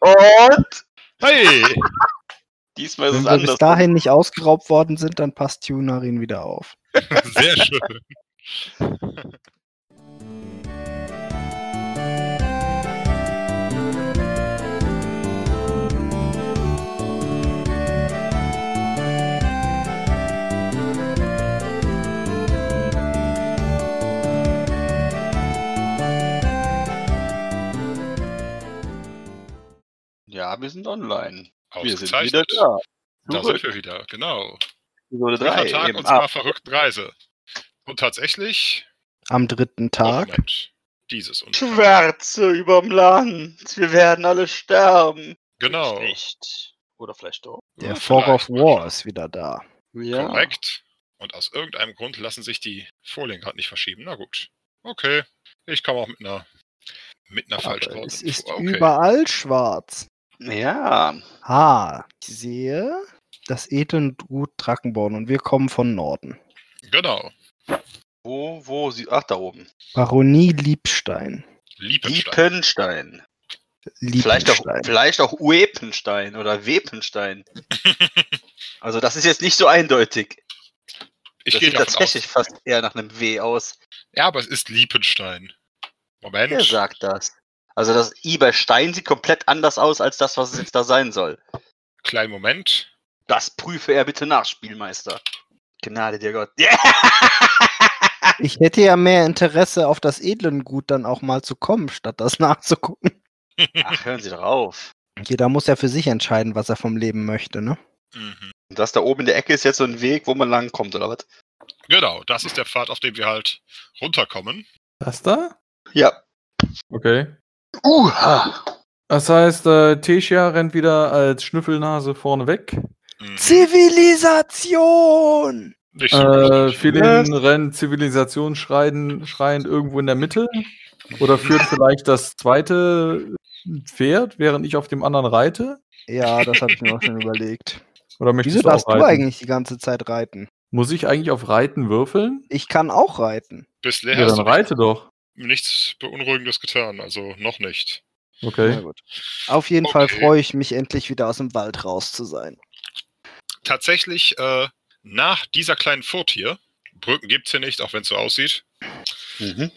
Und 0.01 0.85
Hey! 1.21 1.63
diesmal 2.79 3.09
ist 3.11 3.15
Wenn 3.15 3.21
es 3.21 3.25
wir 3.27 3.39
bis 3.39 3.49
anders. 3.51 3.59
dahin 3.59 3.93
nicht 3.93 4.09
ausgeraubt 4.09 4.71
worden 4.71 4.97
sind, 4.97 5.19
dann 5.19 5.35
passt 5.35 5.67
Tunarin 5.67 6.21
wieder 6.21 6.45
auf. 6.45 6.75
Sehr 7.25 7.57
schön. 7.57 8.01
Ja, 30.31 30.61
wir 30.61 30.71
sind 30.71 30.87
online. 30.87 31.51
Wir 31.83 31.97
sind 31.97 32.09
wieder 32.13 32.41
Ausgezeichnet. 32.41 32.53
da. 32.57 32.79
Da 33.27 33.43
Zurück. 33.43 33.61
sind 33.61 33.63
wir 33.71 33.75
wieder, 33.75 34.05
genau. 34.09 34.59
Episode 35.11 35.39
Dritter 35.39 35.57
3. 35.65 35.71
Tag 35.71 35.89
eben. 35.89 35.99
unserer 35.99 36.23
Ah, 36.23 36.29
verrückten 36.29 36.71
Reise. 36.73 37.13
Und 37.85 37.99
tatsächlich, 37.99 38.87
Am 39.29 39.49
dritten 39.49 39.87
oh, 39.87 39.91
Tag. 39.91 40.29
Moment, 40.29 40.73
dieses 41.11 41.43
und 41.43 41.57
Schwärze 41.57 42.51
überm 42.51 42.91
Land. 42.91 43.77
Wir 43.77 43.93
werden 43.93 44.25
alle 44.25 44.47
sterben. 44.49 45.37
genau, 45.59 45.99
Nicht. 46.01 46.75
Oder 46.99 47.15
vielleicht 47.15 47.45
doch. 47.47 47.61
Der 47.77 47.91
Ja, 47.91 47.95
Fog 47.97 48.29
of. 48.29 48.49
War 48.51 48.87
ist 48.87 49.05
wieder 49.07 49.29
da. 49.29 49.63
Ja. 49.95 50.27
korrekt. 50.27 50.85
Und 51.19 51.35
aus 51.35 51.51
irgendeinem 51.53 51.95
Grund 51.95 52.17
lassen 52.19 52.43
sich 52.43 52.61
die 52.61 52.87
Folien 53.03 53.41
gerade 53.41 53.57
nicht 53.57 53.69
verschieben. 53.69 54.05
Na 54.05 54.15
gut, 54.15 54.49
okay. 54.85 55.25
Ich 55.67 55.83
komme 55.83 55.99
auch 56.01 56.09
mit 56.09 56.21
einer 56.21 56.47
mit 57.29 57.47
einer 57.47 57.57
Aber 57.57 57.63
Falschwortung 57.73 58.05
es 58.05 58.23
ist. 58.23 58.47
Okay. 58.47 58.77
überall 58.77 59.27
schwarz. 59.27 60.07
Ja. 60.41 61.15
Ha, 61.43 62.07
ich 62.23 62.39
sehe 62.39 62.93
das 63.47 63.71
edlen 63.71 64.17
Gut 64.17 64.51
Drachenborn 64.57 65.15
und 65.15 65.29
wir 65.29 65.39
kommen 65.39 65.69
von 65.69 65.95
Norden. 65.95 66.39
Genau, 66.91 67.31
Wo, 68.23 68.65
wo 68.67 68.91
sie. 68.91 69.07
Ach, 69.11 69.23
da 69.25 69.37
oben. 69.37 69.69
Baronie 69.95 70.53
Liebstein. 70.53 71.45
Liebenstein. 71.77 73.23
Liepenstein. 74.01 74.23
Vielleicht 74.23 74.51
auch, 74.51 74.59
Liebenstein. 74.59 74.85
vielleicht 74.85 75.21
auch 75.21 75.33
Wepenstein 75.35 76.37
oder 76.37 76.67
Wepenstein. 76.67 77.45
also, 78.81 79.01
das 79.01 79.17
ist 79.17 79.25
jetzt 79.25 79.41
nicht 79.41 79.57
so 79.57 79.67
eindeutig. 79.67 80.43
Ich 81.45 81.55
das 81.55 81.61
gehe 81.61 81.71
sieht 81.71 81.79
tatsächlich 81.79 82.25
aus. 82.27 82.31
fast 82.31 82.61
eher 82.65 82.83
nach 82.83 82.95
einem 82.95 83.19
W 83.19 83.41
aus. 83.41 83.79
Ja, 84.15 84.27
aber 84.27 84.41
es 84.41 84.47
ist 84.47 84.69
Liebenstein. 84.69 85.53
Moment. 86.21 86.51
Wer 86.51 86.63
sagt 86.63 87.03
das? 87.03 87.33
Also, 87.75 87.95
das 87.95 88.13
I 88.25 88.39
bei 88.39 88.53
Stein 88.53 88.95
sieht 88.95 89.05
komplett 89.05 89.49
anders 89.49 89.79
aus 89.79 90.01
als 90.01 90.17
das, 90.17 90.37
was 90.37 90.53
es 90.53 90.59
jetzt 90.59 90.75
da 90.75 90.85
sein 90.85 91.13
soll. 91.13 91.39
Kleinen 92.03 92.31
Moment. 92.31 92.97
Das 93.27 93.51
prüfe 93.51 93.93
er 93.93 94.05
bitte 94.05 94.27
nach, 94.27 94.45
Spielmeister. 94.45 95.21
Gnade 95.83 96.19
dir 96.19 96.33
Gott. 96.33 96.51
Ich 98.43 98.59
hätte 98.59 98.81
ja 98.81 98.97
mehr 98.97 99.27
Interesse, 99.27 99.87
auf 99.87 100.01
das 100.01 100.19
edlen 100.21 100.65
Gut 100.65 100.91
dann 100.91 101.05
auch 101.05 101.21
mal 101.21 101.43
zu 101.43 101.57
kommen, 101.57 101.89
statt 101.89 102.21
das 102.21 102.39
nachzugucken. 102.39 103.23
Ach, 103.85 104.05
hören 104.05 104.21
Sie 104.21 104.31
doch 104.31 104.43
auf. 104.43 104.93
Jeder 105.23 105.49
muss 105.49 105.67
ja 105.67 105.77
für 105.77 105.89
sich 105.89 106.07
entscheiden, 106.07 106.55
was 106.55 106.69
er 106.69 106.77
vom 106.77 106.97
Leben 106.97 107.27
möchte, 107.27 107.61
ne? 107.61 107.77
Mhm. 108.15 108.53
Und 108.71 108.79
das 108.79 108.93
da 108.93 109.01
oben 109.01 109.21
in 109.21 109.27
der 109.27 109.37
Ecke 109.37 109.53
ist 109.53 109.65
jetzt 109.65 109.77
so 109.77 109.85
ein 109.85 110.01
Weg, 110.01 110.27
wo 110.27 110.35
man 110.35 110.49
langkommt, 110.49 110.95
oder 110.95 111.09
was? 111.09 111.27
Genau, 111.89 112.23
das 112.25 112.45
ist 112.45 112.57
der 112.57 112.65
Pfad, 112.65 112.89
auf 112.89 113.01
dem 113.01 113.17
wir 113.17 113.27
halt 113.27 113.61
runterkommen. 114.01 114.67
Das 114.99 115.23
da? 115.23 115.59
Ja. 115.93 116.23
Okay. 116.89 117.27
Uha. 117.85 118.65
Das 119.09 119.29
heißt, 119.29 119.67
äh, 119.67 120.01
Tesha 120.01 120.49
rennt 120.51 120.73
wieder 120.75 121.13
als 121.13 121.43
Schnüffelnase 121.45 122.15
vorne 122.15 122.47
weg. 122.47 122.77
Mhm. 123.21 123.37
Zivilisation! 123.37 125.75
Nicht 125.93 126.15
so 126.15 126.21
Äh, 126.21 126.27
richtig. 126.65 126.81
Philin 126.81 127.33
rennt 127.35 127.75
Zivilisation 127.75 128.55
schreiend, 128.55 129.29
schreiend 129.29 129.67
irgendwo 129.67 129.99
in 129.99 130.07
der 130.07 130.15
Mitte. 130.15 130.47
Oder 131.19 131.37
führt 131.39 131.63
vielleicht 131.63 132.07
das 132.07 132.37
zweite 132.37 133.35
Pferd, 133.87 134.39
während 134.39 134.65
ich 134.65 134.77
auf 134.77 134.87
dem 134.87 135.03
anderen 135.03 135.27
reite. 135.27 135.79
Ja, 136.07 136.45
das 136.45 136.63
habe 136.63 136.73
ich 136.73 136.81
mir 136.81 136.95
auch 136.95 137.03
schon 137.03 137.21
überlegt. 137.21 137.81
Oder 138.21 138.33
möchtest 138.33 138.59
Wieso 138.59 138.63
du 138.63 138.69
darfst 138.71 138.87
du 138.87 138.93
reiten? 138.93 139.05
eigentlich 139.05 139.39
die 139.39 139.47
ganze 139.47 139.77
Zeit 139.79 140.09
reiten? 140.09 140.49
Muss 140.71 140.93
ich 140.93 141.09
eigentlich 141.09 141.33
auf 141.33 141.49
Reiten 141.49 141.89
würfeln? 141.91 142.45
Ich 142.49 142.69
kann 142.69 142.93
auch 142.93 143.19
reiten. 143.19 143.67
Bisher 143.83 144.17
Ja, 144.17 144.27
hast 144.27 144.37
dann 144.39 144.45
du 144.45 144.51
reite 144.51 144.77
doch. 144.77 145.10
Nichts 145.35 145.95
Beunruhigendes 145.99 146.61
getan, 146.61 147.01
also 147.01 147.35
noch 147.39 147.59
nicht. 147.59 148.03
Okay. 148.43 148.81
gut. 148.81 149.01
Auf 149.49 149.69
jeden 149.71 149.87
Fall 149.87 150.05
Okay. 150.05 150.19
freue 150.21 150.41
ich 150.41 150.55
mich 150.55 150.73
endlich 150.73 151.11
wieder 151.11 151.29
aus 151.29 151.37
dem 151.39 151.53
Wald 151.55 151.85
raus 151.85 152.13
zu 152.13 152.25
sein. 152.25 152.59
Tatsächlich, 153.65 154.39
äh, 154.39 154.69
nach 155.03 155.47
dieser 155.47 155.77
kleinen 155.77 156.03
Furt 156.03 156.31
hier, 156.31 156.59
Brücken 156.95 157.29
gibt's 157.29 157.51
hier 157.51 157.61
nicht, 157.61 157.81
auch 157.83 157.93
wenn 157.93 158.03
es 158.03 158.09
so 158.09 158.17
aussieht, 158.17 158.65
Mhm. 159.39 159.71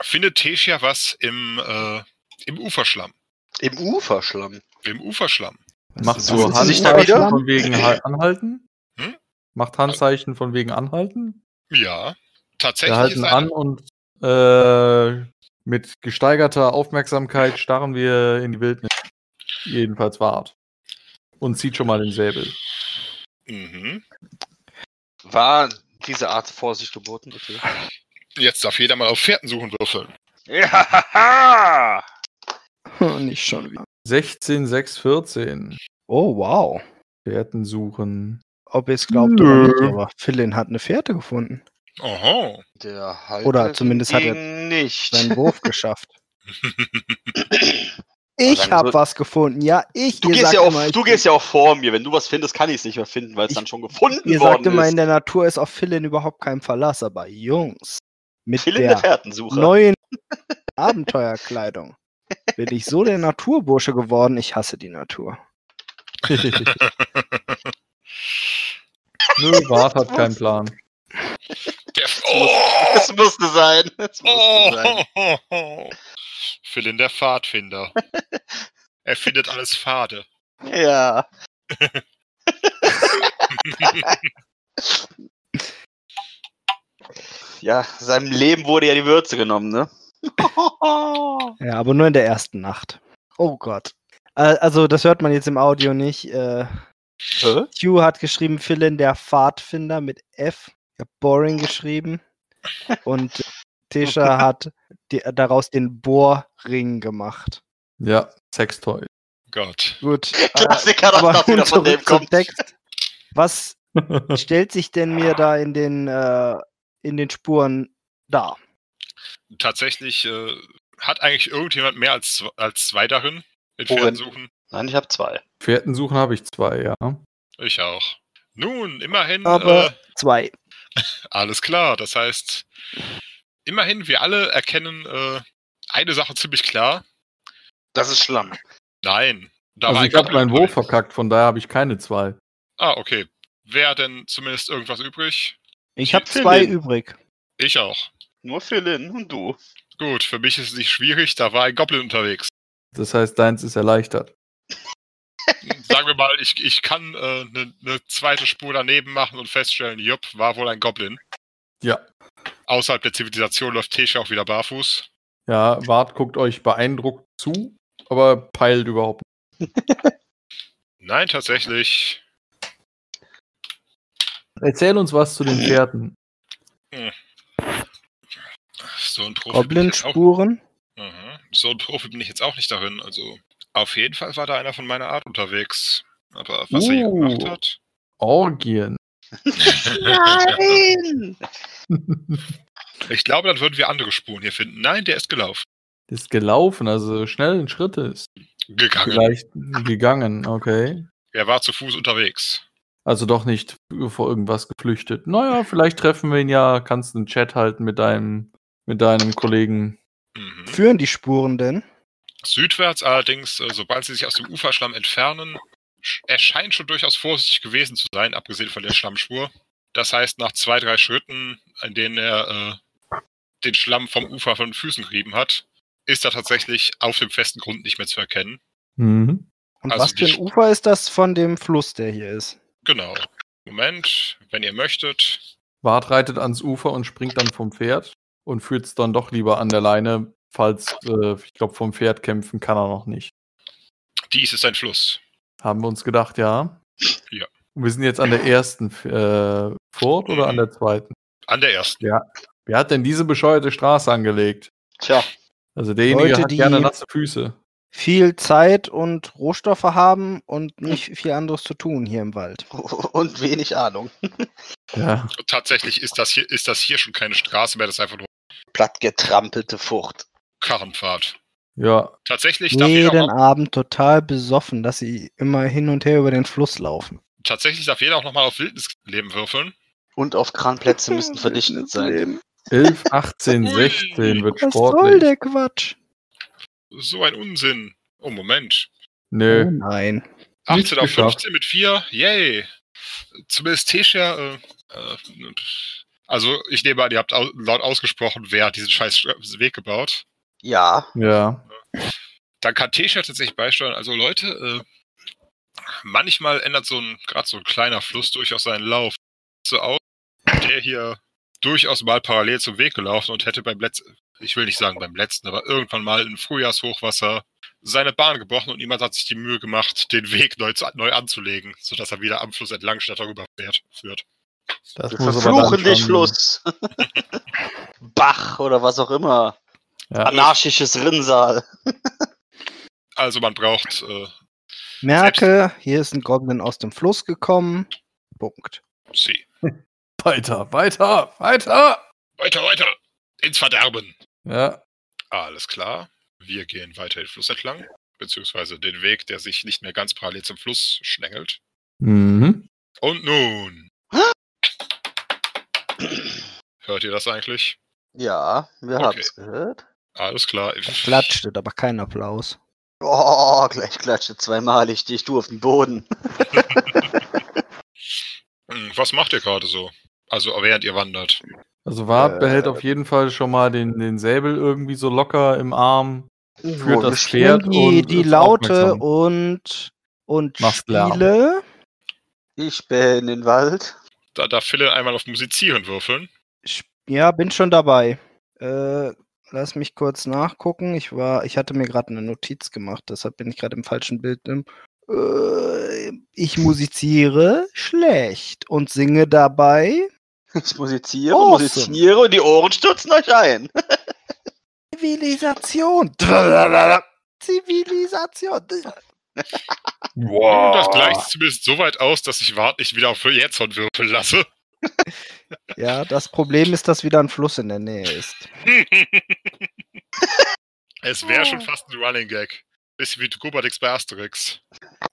findet 0.00 0.36
Tesha 0.36 0.80
was 0.82 1.16
im, 1.20 1.58
äh, 1.58 2.02
im 2.46 2.58
Uferschlamm. 2.58 3.12
Im 3.60 3.78
Uferschlamm. 3.78 4.60
Im 4.84 5.00
Uferschlamm. 5.00 5.58
Macht 6.02 6.20
so 6.22 6.36
Suchen 6.38 6.54
Sie 6.54 6.66
sich 6.66 6.82
da 6.82 6.90
Handzeichen 6.90 7.14
wieder? 7.16 7.28
von 7.30 7.46
wegen 7.46 7.82
Hal- 7.82 8.00
anhalten? 8.04 8.68
Hm? 8.98 9.16
Macht 9.54 9.76
Handzeichen 9.78 10.34
von 10.34 10.54
wegen 10.54 10.70
anhalten? 10.70 11.44
Ja, 11.70 12.10
Wir 12.10 12.16
tatsächlich 12.58 12.96
halten 12.96 13.24
ist 13.24 13.30
an 13.30 13.48
und 13.48 13.82
äh, 14.22 15.24
mit 15.64 16.00
gesteigerter 16.00 16.72
Aufmerksamkeit 16.74 17.58
starren 17.58 17.94
wir 17.94 18.42
in 18.42 18.52
die 18.52 18.60
Wildnis. 18.60 18.90
Jedenfalls 19.64 20.20
Wart. 20.20 20.54
Und 21.38 21.56
zieht 21.56 21.76
schon 21.76 21.86
mal 21.86 22.00
den 22.00 22.12
Säbel. 22.12 22.46
mhm. 23.46 24.02
War 25.24 25.68
diese 26.06 26.28
Art 26.28 26.48
Vorsicht 26.48 26.92
geboten? 26.92 27.32
Okay. 27.34 27.58
Jetzt 28.36 28.64
darf 28.64 28.78
jeder 28.78 28.96
mal 28.96 29.08
auf 29.08 29.18
Fährten 29.18 29.48
suchen 29.48 29.72
würfeln. 29.78 30.08
Ja! 30.46 32.02
Nicht 33.18 33.46
schon 33.46 33.70
wieder. 33.70 33.84
16, 34.06 34.66
6, 34.66 34.98
14. 34.98 35.78
Oh, 36.06 36.36
wow. 36.36 36.82
Fährten 37.24 37.64
suchen. 37.64 38.42
Ob 38.66 38.88
ihr 38.88 38.94
es 38.94 39.06
glaubt 39.06 39.40
oder 39.40 39.68
nicht, 39.68 39.82
aber 39.82 40.10
Philin 40.16 40.56
hat 40.56 40.68
eine 40.68 40.78
Fährte 40.78 41.12
gefunden. 41.14 41.62
Oho. 42.00 42.62
Der 42.82 43.28
Halbe 43.28 43.48
Oder 43.48 43.72
zumindest 43.74 44.12
hat 44.14 44.22
er 44.22 44.34
nicht. 44.34 45.14
Seinen 45.14 45.36
Wurf 45.36 45.60
geschafft. 45.60 46.08
Ich 48.38 48.60
dann 48.60 48.70
hab 48.70 48.86
so- 48.86 48.94
was 48.94 49.14
gefunden. 49.14 49.60
Ja, 49.60 49.84
ich. 49.92 50.20
Du, 50.20 50.30
gehst 50.30 50.40
sagt 50.42 50.54
ja, 50.54 50.60
auch, 50.62 50.68
immer, 50.68 50.86
ich 50.86 50.92
du 50.92 51.02
gehst 51.02 51.26
ja 51.26 51.32
auch 51.32 51.42
vor 51.42 51.76
mir. 51.76 51.92
Wenn 51.92 52.02
du 52.02 52.10
was 52.12 52.26
findest, 52.28 52.54
kann 52.54 52.70
ich 52.70 52.76
es 52.76 52.84
nicht 52.84 52.96
mehr 52.96 53.04
finden, 53.06 53.36
weil 53.36 53.46
es 53.46 53.54
dann 53.54 53.66
schon 53.66 53.82
gefunden 53.82 54.26
Ihr 54.28 54.38
sagt 54.38 54.60
worden 54.64 54.72
immer, 54.72 54.84
ist. 54.84 54.90
in 54.90 54.96
der 54.96 55.06
Natur 55.06 55.46
ist 55.46 55.58
auf 55.58 55.68
Philin 55.68 56.04
überhaupt 56.04 56.40
kein 56.40 56.62
Verlass, 56.62 57.02
aber 57.02 57.28
Jungs, 57.28 57.98
mit 58.46 58.66
in 58.66 58.74
der 58.76 59.00
der 59.00 59.20
neuen 59.52 59.94
Abenteuerkleidung 60.76 61.94
bin 62.56 62.68
ich 62.74 62.86
so 62.86 63.04
der 63.04 63.18
Naturbursche 63.18 63.92
geworden, 63.92 64.38
ich 64.38 64.56
hasse 64.56 64.78
die 64.78 64.88
Natur. 64.88 65.36
Nö, 69.38 69.50
Wart 69.68 69.94
hat 69.94 70.08
keinen 70.16 70.34
Plan. 70.34 70.70
Der, 72.02 72.08
oh, 72.34 72.48
Es 72.94 73.14
musste 73.16 73.46
sein. 73.48 73.90
Es 73.96 74.22
musste 74.22 74.40
oh, 74.40 74.72
sein. 74.72 75.04
oh. 75.50 75.88
Philin 76.64 76.98
der 76.98 77.10
Pfadfinder. 77.10 77.92
er 79.04 79.16
findet 79.16 79.48
alles 79.48 79.76
fade. 79.76 80.24
Ja. 80.64 81.28
ja, 87.60 87.84
seinem 87.98 88.32
Leben 88.32 88.64
wurde 88.66 88.86
ja 88.88 88.94
die 88.94 89.04
Würze 89.04 89.36
genommen, 89.36 89.68
ne? 89.68 89.88
Ja, 91.60 91.74
aber 91.74 91.94
nur 91.94 92.06
in 92.08 92.12
der 92.12 92.26
ersten 92.26 92.60
Nacht. 92.60 93.00
Oh 93.38 93.56
Gott. 93.58 93.92
Äh, 94.34 94.56
Also, 94.60 94.88
das 94.88 95.04
hört 95.04 95.22
man 95.22 95.32
jetzt 95.32 95.46
im 95.48 95.58
Audio 95.58 95.94
nicht. 95.94 96.32
Äh, 96.32 96.66
Hä? 97.20 97.66
Q 97.80 98.02
hat 98.02 98.18
geschrieben, 98.18 98.58
Philin 98.58 98.98
der 98.98 99.14
Pfadfinder 99.14 100.00
mit 100.00 100.24
F. 100.32 100.70
Ich 100.94 101.00
habe 101.00 101.10
Boring 101.20 101.58
geschrieben. 101.58 102.20
Und 103.04 103.32
Tesha 103.90 104.38
hat 104.38 104.72
die, 105.10 105.22
daraus 105.32 105.70
den 105.70 106.00
Bohrring 106.00 107.00
gemacht. 107.00 107.62
Ja, 107.98 108.30
Sextoy. 108.54 109.04
Gott. 109.50 109.98
Gut. 110.00 110.32
äh, 110.32 110.48
Klassiker, 110.48 111.10
dass 111.10 111.22
aber 111.22 111.32
das 111.32 111.46
wieder 111.46 111.56
nun 111.58 111.66
von 111.66 111.84
dem 111.84 112.04
kommt. 112.04 112.30
Text. 112.30 112.74
Was 113.34 113.76
stellt 114.36 114.72
sich 114.72 114.90
denn 114.90 115.14
mir 115.14 115.34
da 115.34 115.56
in 115.56 115.74
den, 115.74 116.08
äh, 116.08 116.56
in 117.02 117.16
den 117.16 117.30
Spuren 117.30 117.94
dar? 118.28 118.56
Tatsächlich 119.58 120.24
äh, 120.24 120.54
hat 120.98 121.20
eigentlich 121.20 121.50
irgendjemand 121.50 121.98
mehr 121.98 122.12
als, 122.12 122.44
als 122.56 122.86
zwei 122.86 123.06
darin 123.06 123.44
in 123.76 123.88
Worin? 123.88 124.02
Pferden 124.02 124.16
suchen? 124.16 124.48
Nein, 124.70 124.88
ich 124.88 124.94
habe 124.94 125.08
zwei. 125.08 125.40
Fährten 125.62 125.94
suchen 125.94 126.16
habe 126.16 126.34
ich 126.34 126.44
zwei, 126.44 126.82
ja. 126.82 126.94
Ich 127.58 127.80
auch. 127.80 128.16
Nun, 128.54 129.00
immerhin. 129.00 129.46
Aber 129.46 129.86
äh, 129.86 129.90
zwei. 130.16 130.50
Alles 131.30 131.62
klar, 131.62 131.96
das 131.96 132.16
heißt, 132.16 132.64
immerhin, 133.64 134.06
wir 134.08 134.22
alle 134.22 134.50
erkennen 134.50 135.06
äh, 135.06 135.40
eine 135.88 136.12
Sache 136.12 136.34
ziemlich 136.34 136.62
klar. 136.62 137.04
Das 137.94 138.10
ist 138.10 138.22
Schlamm. 138.22 138.52
Nein. 139.04 139.50
Da 139.74 139.88
Also 139.88 140.00
war 140.00 140.06
ich 140.06 140.14
ein 140.14 140.18
habe 140.18 140.32
meinen 140.32 140.50
Wurf 140.50 140.72
verkackt, 140.72 141.12
von 141.12 141.30
daher 141.30 141.46
habe 141.46 141.58
ich 141.58 141.68
keine 141.68 141.98
zwei. 141.98 142.34
Ah, 142.78 142.94
okay. 142.96 143.26
Wäre 143.64 143.94
denn 143.94 144.24
zumindest 144.26 144.68
irgendwas 144.70 145.00
übrig? 145.00 145.56
Ich 145.94 146.14
habe 146.14 146.24
zwei 146.24 146.64
übrig. 146.64 147.14
Ich 147.58 147.78
auch. 147.78 148.10
Nur 148.42 148.60
Philin 148.60 149.10
und 149.10 149.30
du. 149.30 149.56
Gut, 149.98 150.24
für 150.24 150.38
mich 150.38 150.58
ist 150.58 150.72
es 150.72 150.76
nicht 150.76 150.90
schwierig, 150.90 151.34
da 151.36 151.52
war 151.52 151.64
ein 151.64 151.74
Goblin 151.74 152.00
unterwegs. 152.00 152.48
Das 152.94 153.14
heißt, 153.14 153.38
deins 153.38 153.62
ist 153.62 153.76
erleichtert. 153.76 154.34
Sagen 155.82 156.06
wir 156.06 156.14
mal, 156.14 156.36
ich, 156.40 156.62
ich 156.62 156.82
kann 156.82 157.14
eine 157.16 157.50
ne 157.52 157.72
ne 157.80 158.00
zweite 158.06 158.46
Spur 158.46 158.72
daneben 158.72 159.12
machen 159.12 159.38
und 159.38 159.48
feststellen, 159.48 159.98
jupp, 159.98 160.20
war 160.34 160.56
wohl 160.56 160.68
ein 160.68 160.80
Goblin. 160.80 161.18
Ja. 161.82 161.98
Außerhalb 162.66 163.02
der 163.02 163.12
Zivilisation 163.12 163.74
läuft 163.74 163.92
Tesha 163.92 164.20
auch 164.20 164.30
wieder 164.30 164.44
barfuß. 164.44 165.10
Ja, 165.48 165.84
Wart 165.86 166.14
guckt 166.14 166.36
euch 166.36 166.62
beeindruckt 166.62 167.26
zu, 167.36 167.76
aber 168.08 168.36
peilt 168.52 168.86
überhaupt 168.86 169.22
nicht. 169.58 169.72
Nein, 170.98 171.26
tatsächlich. 171.28 172.22
Erzähl 174.60 174.96
uns 174.96 175.12
was 175.12 175.34
zu 175.34 175.42
den 175.42 175.58
Pferden. 175.58 176.14
So 178.98 179.24
ein 179.24 179.34
Profi 179.34 179.66
bin 179.66 179.78
ich 179.78 179.84
jetzt 179.86 180.04
auch 180.04 180.14
Goblin-Spuren. 180.14 180.60
Mhm. 180.96 181.38
So 181.50 181.70
ein 181.70 181.78
Profi 181.78 182.08
bin 182.08 182.20
ich 182.20 182.28
jetzt 182.28 182.42
auch 182.42 182.54
nicht 182.56 182.70
darin. 182.70 183.00
Also 183.02 183.38
auf 183.74 183.96
jeden 183.96 184.14
Fall 184.14 184.36
war 184.36 184.46
da 184.46 184.54
einer 184.58 184.72
von 184.72 184.86
meiner 184.86 185.08
Art 185.08 185.24
unterwegs. 185.26 186.02
Aber 186.34 186.66
was 186.70 186.86
er 186.88 186.94
hier 186.94 187.06
Uh. 187.08 187.20
gemacht 187.20 187.44
hat. 187.48 187.78
Orgien. 188.18 188.96
Nein! 190.00 191.36
Ich 193.08 193.24
glaube, 193.24 193.48
dann 193.48 193.58
würden 193.58 193.76
wir 193.76 193.88
andere 193.88 194.12
Spuren 194.12 194.42
hier 194.42 194.52
finden. 194.52 194.80
Nein, 194.80 195.04
der 195.04 195.16
ist 195.16 195.28
gelaufen. 195.28 195.64
ist 196.08 196.30
gelaufen, 196.30 196.86
also 196.86 197.26
schnell 197.26 197.58
in 197.58 197.66
Schritte 197.66 198.02
ist. 198.02 198.26
Gegangen. 198.68 199.10
Vielleicht 199.10 199.48
gegangen, 199.84 200.46
okay. 200.46 201.04
Er 201.32 201.48
war 201.48 201.60
zu 201.62 201.72
Fuß 201.72 201.96
unterwegs. 201.96 202.64
Also 203.04 203.26
doch 203.26 203.44
nicht 203.44 203.74
vor 204.06 204.28
irgendwas 204.28 204.68
geflüchtet. 204.68 205.26
Naja, 205.26 205.64
vielleicht 205.64 205.98
treffen 205.98 206.30
wir 206.30 206.38
ihn 206.38 206.48
ja, 206.48 206.78
kannst 206.78 207.16
einen 207.16 207.26
Chat 207.26 207.56
halten 207.56 207.82
mit 207.82 207.98
deinem, 207.98 208.52
mit 208.86 209.00
deinem 209.00 209.34
Kollegen. 209.34 209.98
Mhm. 210.36 210.66
Führen 210.68 210.98
die 210.98 211.08
Spuren 211.08 211.58
denn? 211.58 211.82
Südwärts 212.44 213.02
allerdings, 213.02 213.60
äh, 213.60 213.68
sobald 213.72 214.04
sie 214.04 214.12
sich 214.14 214.26
aus 214.26 214.34
dem 214.34 214.48
Uferschlamm 214.50 214.94
entfernen, 214.94 215.58
sch- 216.02 216.20
er 216.26 216.38
scheint 216.38 216.74
schon 216.74 216.86
durchaus 216.86 217.16
vorsichtig 217.16 217.60
gewesen 217.62 217.96
zu 217.96 218.06
sein, 218.12 218.34
abgesehen 218.34 218.70
von 218.70 218.82
der 218.82 218.92
Schlammspur. 218.92 219.50
Das 219.92 220.12
heißt, 220.12 220.38
nach 220.38 220.52
zwei, 220.52 220.80
drei 220.80 220.96
Schritten, 220.96 221.60
in 221.82 221.94
denen 221.94 222.18
er 222.18 222.80
äh, 223.12 223.16
den 223.64 223.74
Schlamm 223.74 224.08
vom 224.08 224.24
Ufer 224.24 224.56
von 224.56 224.68
den 224.68 224.74
Füßen 224.74 225.04
gerieben 225.04 225.34
hat, 225.34 225.66
ist 226.06 226.24
er 226.24 226.30
tatsächlich 226.32 226.90
auf 226.98 227.18
dem 227.18 227.30
festen 227.30 227.60
Grund 227.60 227.84
nicht 227.84 227.98
mehr 227.98 228.06
zu 228.08 228.20
erkennen. 228.20 228.60
Mhm. 228.96 229.50
Und 229.82 229.92
Also 229.92 230.04
was 230.04 230.12
für 230.12 230.26
ein 230.26 230.38
Ufer 230.38 230.70
ist 230.70 230.86
das 230.86 231.08
von 231.08 231.34
dem 231.34 231.56
Fluss, 231.56 231.94
der 231.94 232.10
hier 232.10 232.30
ist? 232.30 232.58
Genau. 232.84 233.14
Moment, 233.64 234.38
wenn 234.50 234.62
ihr 234.62 234.72
möchtet. 234.72 235.40
Wart 235.82 236.10
reitet 236.10 236.38
ans 236.38 236.62
Ufer 236.62 236.92
und 236.92 237.04
springt 237.04 237.36
dann 237.36 237.48
vom 237.48 237.70
Pferd 237.72 238.12
und 238.44 238.60
führt 238.60 238.86
es 238.86 238.94
dann 238.94 239.12
doch 239.12 239.30
lieber 239.30 239.58
an 239.60 239.68
der 239.68 239.80
Leine, 239.80 240.32
falls, 240.52 240.96
äh, 241.04 241.34
ich 241.34 241.54
glaube, 241.54 241.74
vom 241.74 241.92
Pferd 241.92 242.22
kämpfen 242.22 242.60
kann 242.60 242.76
er 242.76 242.88
noch 242.88 243.06
nicht. 243.06 243.30
Dies 244.32 244.52
ist 244.52 244.64
ein 244.64 244.74
Fluss. 244.74 245.20
Haben 245.62 245.80
wir 245.82 245.88
uns 245.88 246.04
gedacht, 246.04 246.38
ja. 246.38 246.80
Ja. 247.30 247.46
Und 247.74 247.84
wir 247.84 247.90
sind 247.90 248.02
jetzt 248.02 248.20
an 248.20 248.30
der 248.30 248.44
ersten 248.44 248.88
äh, 249.04 249.74
Furt 249.94 250.28
oder 250.28 250.46
an 250.46 250.56
der 250.56 250.70
zweiten? 250.70 251.12
An 251.46 251.60
der 251.60 251.74
ersten. 251.74 252.06
Wer 252.66 252.78
hat 252.78 252.90
denn 252.90 253.02
diese 253.04 253.24
bescheuerte 253.24 253.72
Straße 253.72 254.12
angelegt? 254.12 254.68
Tja, 255.00 255.22
Also 255.74 255.94
derjenige 255.94 256.28
Leute, 256.28 256.42
hat 256.42 256.50
die- 256.50 256.56
gerne 256.56 256.80
nasse 256.80 257.04
Füße. 257.08 257.54
Viel 257.94 258.36
Zeit 258.36 258.88
und 258.88 259.34
Rohstoffe 259.36 259.82
haben 259.82 260.40
und 260.46 260.80
nicht 260.80 261.14
viel 261.18 261.32
anderes 261.32 261.62
zu 261.62 261.74
tun 261.74 262.06
hier 262.06 262.22
im 262.22 262.34
Wald. 262.34 262.64
und 263.12 263.40
wenig 263.40 263.76
Ahnung. 263.76 264.10
Ja. 264.94 265.26
Tatsächlich 265.46 266.02
ist 266.02 266.18
das 266.18 266.30
hier, 266.32 266.44
ist 266.50 266.68
das 266.68 266.78
hier 266.80 266.98
schon 266.98 267.14
keine 267.14 267.34
Straße 267.34 267.78
mehr, 267.78 267.86
das 267.86 267.96
ist 267.96 268.00
einfach 268.00 268.18
nur 268.18 268.26
Plattgetrampelte 268.74 269.78
Frucht. 269.78 270.26
Karrenpfad. 270.62 271.34
Ja, 271.76 272.10
Tatsächlich 272.26 272.76
darf, 272.76 272.88
jeder 272.88 273.12
Jeden 273.14 273.30
auch, 273.30 273.36
Abend 273.38 273.72
total 273.72 274.20
besoffen, 274.22 274.82
dass 274.82 274.98
sie 274.98 275.30
immer 275.36 275.62
hin 275.64 275.88
und 275.88 276.04
her 276.04 276.18
über 276.18 276.30
den 276.30 276.44
Fluss 276.44 276.78
laufen. 276.78 277.20
tatsächlich 277.44 277.86
darf 277.86 278.00
jeder 278.00 278.16
auch 278.16 278.24
nochmal 278.24 278.44
auf 278.46 278.58
Wildnisleben 278.58 279.32
würfeln. 279.34 279.72
Und 280.14 280.34
auf 280.36 280.52
Kranplätze 280.52 281.14
müssten 281.14 281.38
verdichtet 281.38 281.88
sein. 281.90 282.38
11, 282.70 283.04
18, 283.10 283.64
Ui. 283.68 283.72
16 283.74 284.44
wird 284.44 284.60
Was 284.62 284.72
soll 284.74 284.90
sportlich. 284.90 285.20
der 285.20 285.36
Quatsch? 285.36 285.94
So 286.90 287.24
ein 287.24 287.34
Unsinn. 287.34 287.94
Oh, 288.18 288.28
Moment. 288.30 288.88
Oh 288.92 288.96
Nö. 289.30 289.64
nein. 289.70 290.22
18 290.66 290.98
auf 290.98 291.04
geschafft. 291.06 291.40
15 291.40 291.52
mit 291.52 291.64
4. 291.64 292.04
Yay. 292.10 292.64
Zumindest 293.48 293.88
Tesha, 293.88 294.36
äh, 294.36 294.54
äh, 294.90 295.52
also 296.26 296.62
ich 296.68 296.84
nehme 296.84 297.02
an, 297.02 297.10
ihr 297.10 297.18
habt 297.18 297.32
au 297.32 297.50
laut 297.54 297.80
ausgesprochen, 297.80 298.46
wer 298.50 298.66
hat 298.66 298.76
diesen 298.76 298.90
scheiß 298.90 299.16
Sch- 299.16 299.58
Weg 299.58 299.72
gebaut. 299.74 300.24
Ja, 300.62 301.06
Ja. 301.14 301.62
Dann 302.60 302.74
kann 302.74 302.92
Tesha 302.92 303.22
tatsächlich 303.22 303.56
beisteuern. 303.56 303.92
Also 303.92 304.14
Leute, 304.14 304.46
äh, 304.46 304.80
manchmal 306.04 306.60
ändert 306.60 306.86
so 306.86 306.98
ein, 306.98 307.18
gerade 307.26 307.48
so 307.48 307.56
ein 307.56 307.64
kleiner 307.64 308.00
Fluss 308.00 308.30
durchaus 308.30 308.62
seinen 308.62 308.84
Lauf. 308.84 309.14
So 309.66 309.80
aus, 309.80 309.98
der 310.46 310.80
hier 310.80 311.18
durchaus 311.60 312.02
mal 312.02 312.20
parallel 312.20 312.60
zum 312.60 312.78
Weg 312.78 312.94
gelaufen 312.94 313.32
und 313.32 313.46
hätte 313.46 313.62
beim 313.62 313.80
letzten, 313.80 314.16
ich 314.38 314.56
will 314.56 314.64
nicht 314.64 314.78
sagen 314.78 314.98
beim 314.98 315.14
letzten, 315.14 315.48
aber 315.48 315.66
irgendwann 315.66 316.04
mal 316.04 316.24
im 316.24 316.36
Frühjahrshochwasser 316.36 317.42
seine 317.80 318.12
Bahn 318.12 318.38
gebrochen 318.38 318.70
und 318.70 318.78
niemand 318.78 319.02
hat 319.02 319.14
sich 319.14 319.26
die 319.26 319.34
Mühe 319.34 319.58
gemacht, 319.58 320.12
den 320.12 320.30
Weg 320.30 320.58
neu, 320.58 320.72
zu, 320.72 320.86
neu 320.94 321.12
anzulegen, 321.12 321.74
sodass 321.80 322.12
er 322.12 322.20
wieder 322.20 322.40
am 322.40 322.52
Fluss 322.52 322.70
entlang 322.70 323.00
statt 323.00 323.18
darüber 323.18 323.44
fährt, 323.58 323.80
führt. 323.90 324.24
Das 324.94 325.10
Wir 325.10 325.18
muss 325.18 325.34
aber 325.34 325.40
verfluchen 325.42 325.84
dann 325.84 325.94
dich, 325.94 326.04
Fluss. 326.04 326.62
Bach 328.00 328.60
oder 328.60 328.82
was 328.82 328.98
auch 329.00 329.10
immer. 329.10 329.56
Ja. 330.12 330.24
Anarchisches 330.24 330.96
Rinnsal. 330.96 331.64
Also 333.14 333.40
man 333.40 333.52
braucht 333.52 334.02
äh, 334.08 334.26
Merke, 335.02 335.70
hier 335.80 336.00
ist 336.00 336.14
ein 336.14 336.22
Goblin 336.22 336.62
aus 336.62 336.78
dem 336.78 336.90
Fluss 336.90 337.26
gekommen. 337.26 337.86
Punkt. 338.38 338.82
sie. 339.12 339.44
Weiter, 340.24 340.72
weiter, 340.72 341.34
weiter! 341.38 342.00
Weiter, 342.38 342.62
weiter! 342.62 342.86
Ins 343.42 343.58
Verderben! 343.58 344.14
Ja. 344.44 344.82
Alles 345.28 345.68
klar. 345.68 346.08
Wir 346.38 346.64
gehen 346.64 346.96
weiter 346.96 347.20
den 347.20 347.26
Fluss 347.26 347.50
entlang, 347.50 347.84
beziehungsweise 348.18 348.78
den 348.78 349.02
Weg, 349.02 349.26
der 349.26 349.38
sich 349.40 349.62
nicht 349.64 349.82
mehr 349.82 349.92
ganz 349.92 350.14
parallel 350.14 350.42
zum 350.42 350.56
Fluss 350.56 350.98
schlängelt. 351.02 351.58
Mhm. 351.98 352.66
Und 353.02 353.24
nun. 353.24 353.90
Hört 356.80 357.04
ihr 357.04 357.10
das 357.10 357.26
eigentlich? 357.28 357.78
Ja, 358.14 358.68
wir 358.80 358.96
Okay. 358.96 359.04
haben 359.04 359.18
es 359.18 359.34
gehört. 359.34 359.86
Alles 360.14 360.46
klar. 360.46 360.74
Es 360.76 360.86
klatschte, 361.02 361.50
aber 361.54 361.70
kein 361.70 361.98
Applaus. 362.00 362.58
Oh, 363.00 363.66
gleich 363.68 363.98
klatsche 363.98 364.36
zweimalig 364.36 365.04
dich 365.04 365.24
du 365.24 365.38
auf 365.38 365.48
den 365.48 365.60
Boden. 365.60 366.06
Hm, 368.70 368.90
Was 368.94 369.12
macht 369.12 369.32
ihr 369.32 369.40
gerade 369.40 369.66
so? 369.66 369.90
Also 370.28 370.50
während 370.62 370.84
ihr 370.84 370.94
wandert. 370.94 371.40
Also 371.84 372.06
Wart 372.08 372.36
Äh, 372.36 372.38
behält 372.38 372.66
auf 372.68 372.82
jeden 372.82 373.04
Fall 373.04 373.30
schon 373.30 373.50
mal 373.50 373.70
den, 373.70 373.98
den 373.98 374.18
Säbel 374.18 374.56
irgendwie 374.56 374.94
so 374.94 375.10
locker 375.10 375.58
im 375.58 375.72
Arm. 375.72 376.28
Führt 376.60 377.02
das 377.04 377.24
Pferd 377.26 377.64
die, 377.64 377.68
und 378.00 378.06
die 378.10 378.22
Laute 378.22 378.94
und, 378.94 379.90
und 380.26 380.58
Lärm. 380.86 381.12
Spiele. 381.12 381.62
Ich 382.56 382.86
bin 382.88 383.18
in 383.18 383.26
den 383.26 383.44
Wald. 383.44 383.96
Da 384.34 384.46
darf 384.46 384.64
Phil 384.64 384.86
einmal 384.88 385.14
auf 385.14 385.26
Musizieren 385.26 385.86
würfeln. 385.86 386.28
Sp- 386.64 386.86
Ja, 387.08 387.30
bin 387.32 387.50
schon 387.50 387.70
dabei. 387.70 388.18
Äh, 388.60 389.10
lass 389.52 389.74
mich 389.74 389.94
kurz 389.94 390.26
nachgucken. 390.26 390.94
Ich 390.94 391.12
war, 391.12 391.44
ich 391.44 391.56
hatte 391.56 391.74
mir 391.74 391.86
gerade 391.86 392.08
eine 392.08 392.22
Notiz 392.22 392.70
gemacht, 392.70 393.04
deshalb 393.08 393.36
bin 393.36 393.50
ich 393.50 393.56
gerade 393.56 393.76
im 393.76 393.84
falschen 393.84 394.20
Bild. 394.20 394.40
Im, 394.48 394.64
äh, 395.08 396.12
ich 396.32 396.58
musiziere 396.58 397.66
schlecht 397.72 398.68
und 398.68 398.90
singe 398.90 399.26
dabei 399.28 400.08
Ich 400.54 400.76
musiziere, 400.76 401.34
Awesome. 401.34 401.62
musiziere 401.62 402.18
und 402.18 402.34
die 402.34 402.40
Ohren 402.40 402.72
stürzen 402.72 403.12
euch 403.12 403.34
ein. 403.34 403.68
Zivilisation. 404.94 406.12
Zivilisation. 407.40 408.60
Und 410.14 410.72
das 410.74 410.90
gleicht 410.90 411.30
zumindest 411.30 411.64
so 411.64 411.78
weit 411.78 412.00
aus, 412.00 412.22
dass 412.22 412.40
ich 412.40 412.54
Wart 412.54 412.78
nicht 412.78 412.94
wieder 412.94 413.08
auf 413.08 413.24
Jetson 413.24 413.74
würfeln 413.74 414.08
lasse. 414.10 414.44
Ja, 415.76 416.04
das 416.04 416.28
Problem 416.28 416.72
ist, 416.72 416.88
dass 416.88 417.04
wieder 417.04 417.20
ein 417.20 417.28
Fluss 417.28 417.58
in 417.58 417.68
der 417.68 417.78
Nähe 417.78 418.10
ist. 418.10 418.48
es 421.02 421.26
wäre 421.26 421.44
schon 421.44 421.60
fast 421.60 421.88
ein 421.88 422.02
Running 422.02 422.28
Gag. 422.28 422.64
Bisschen 422.96 423.22
wie 423.22 423.28
Gobadix 423.28 423.78
bei 423.78 423.90
Asterix. 423.90 424.60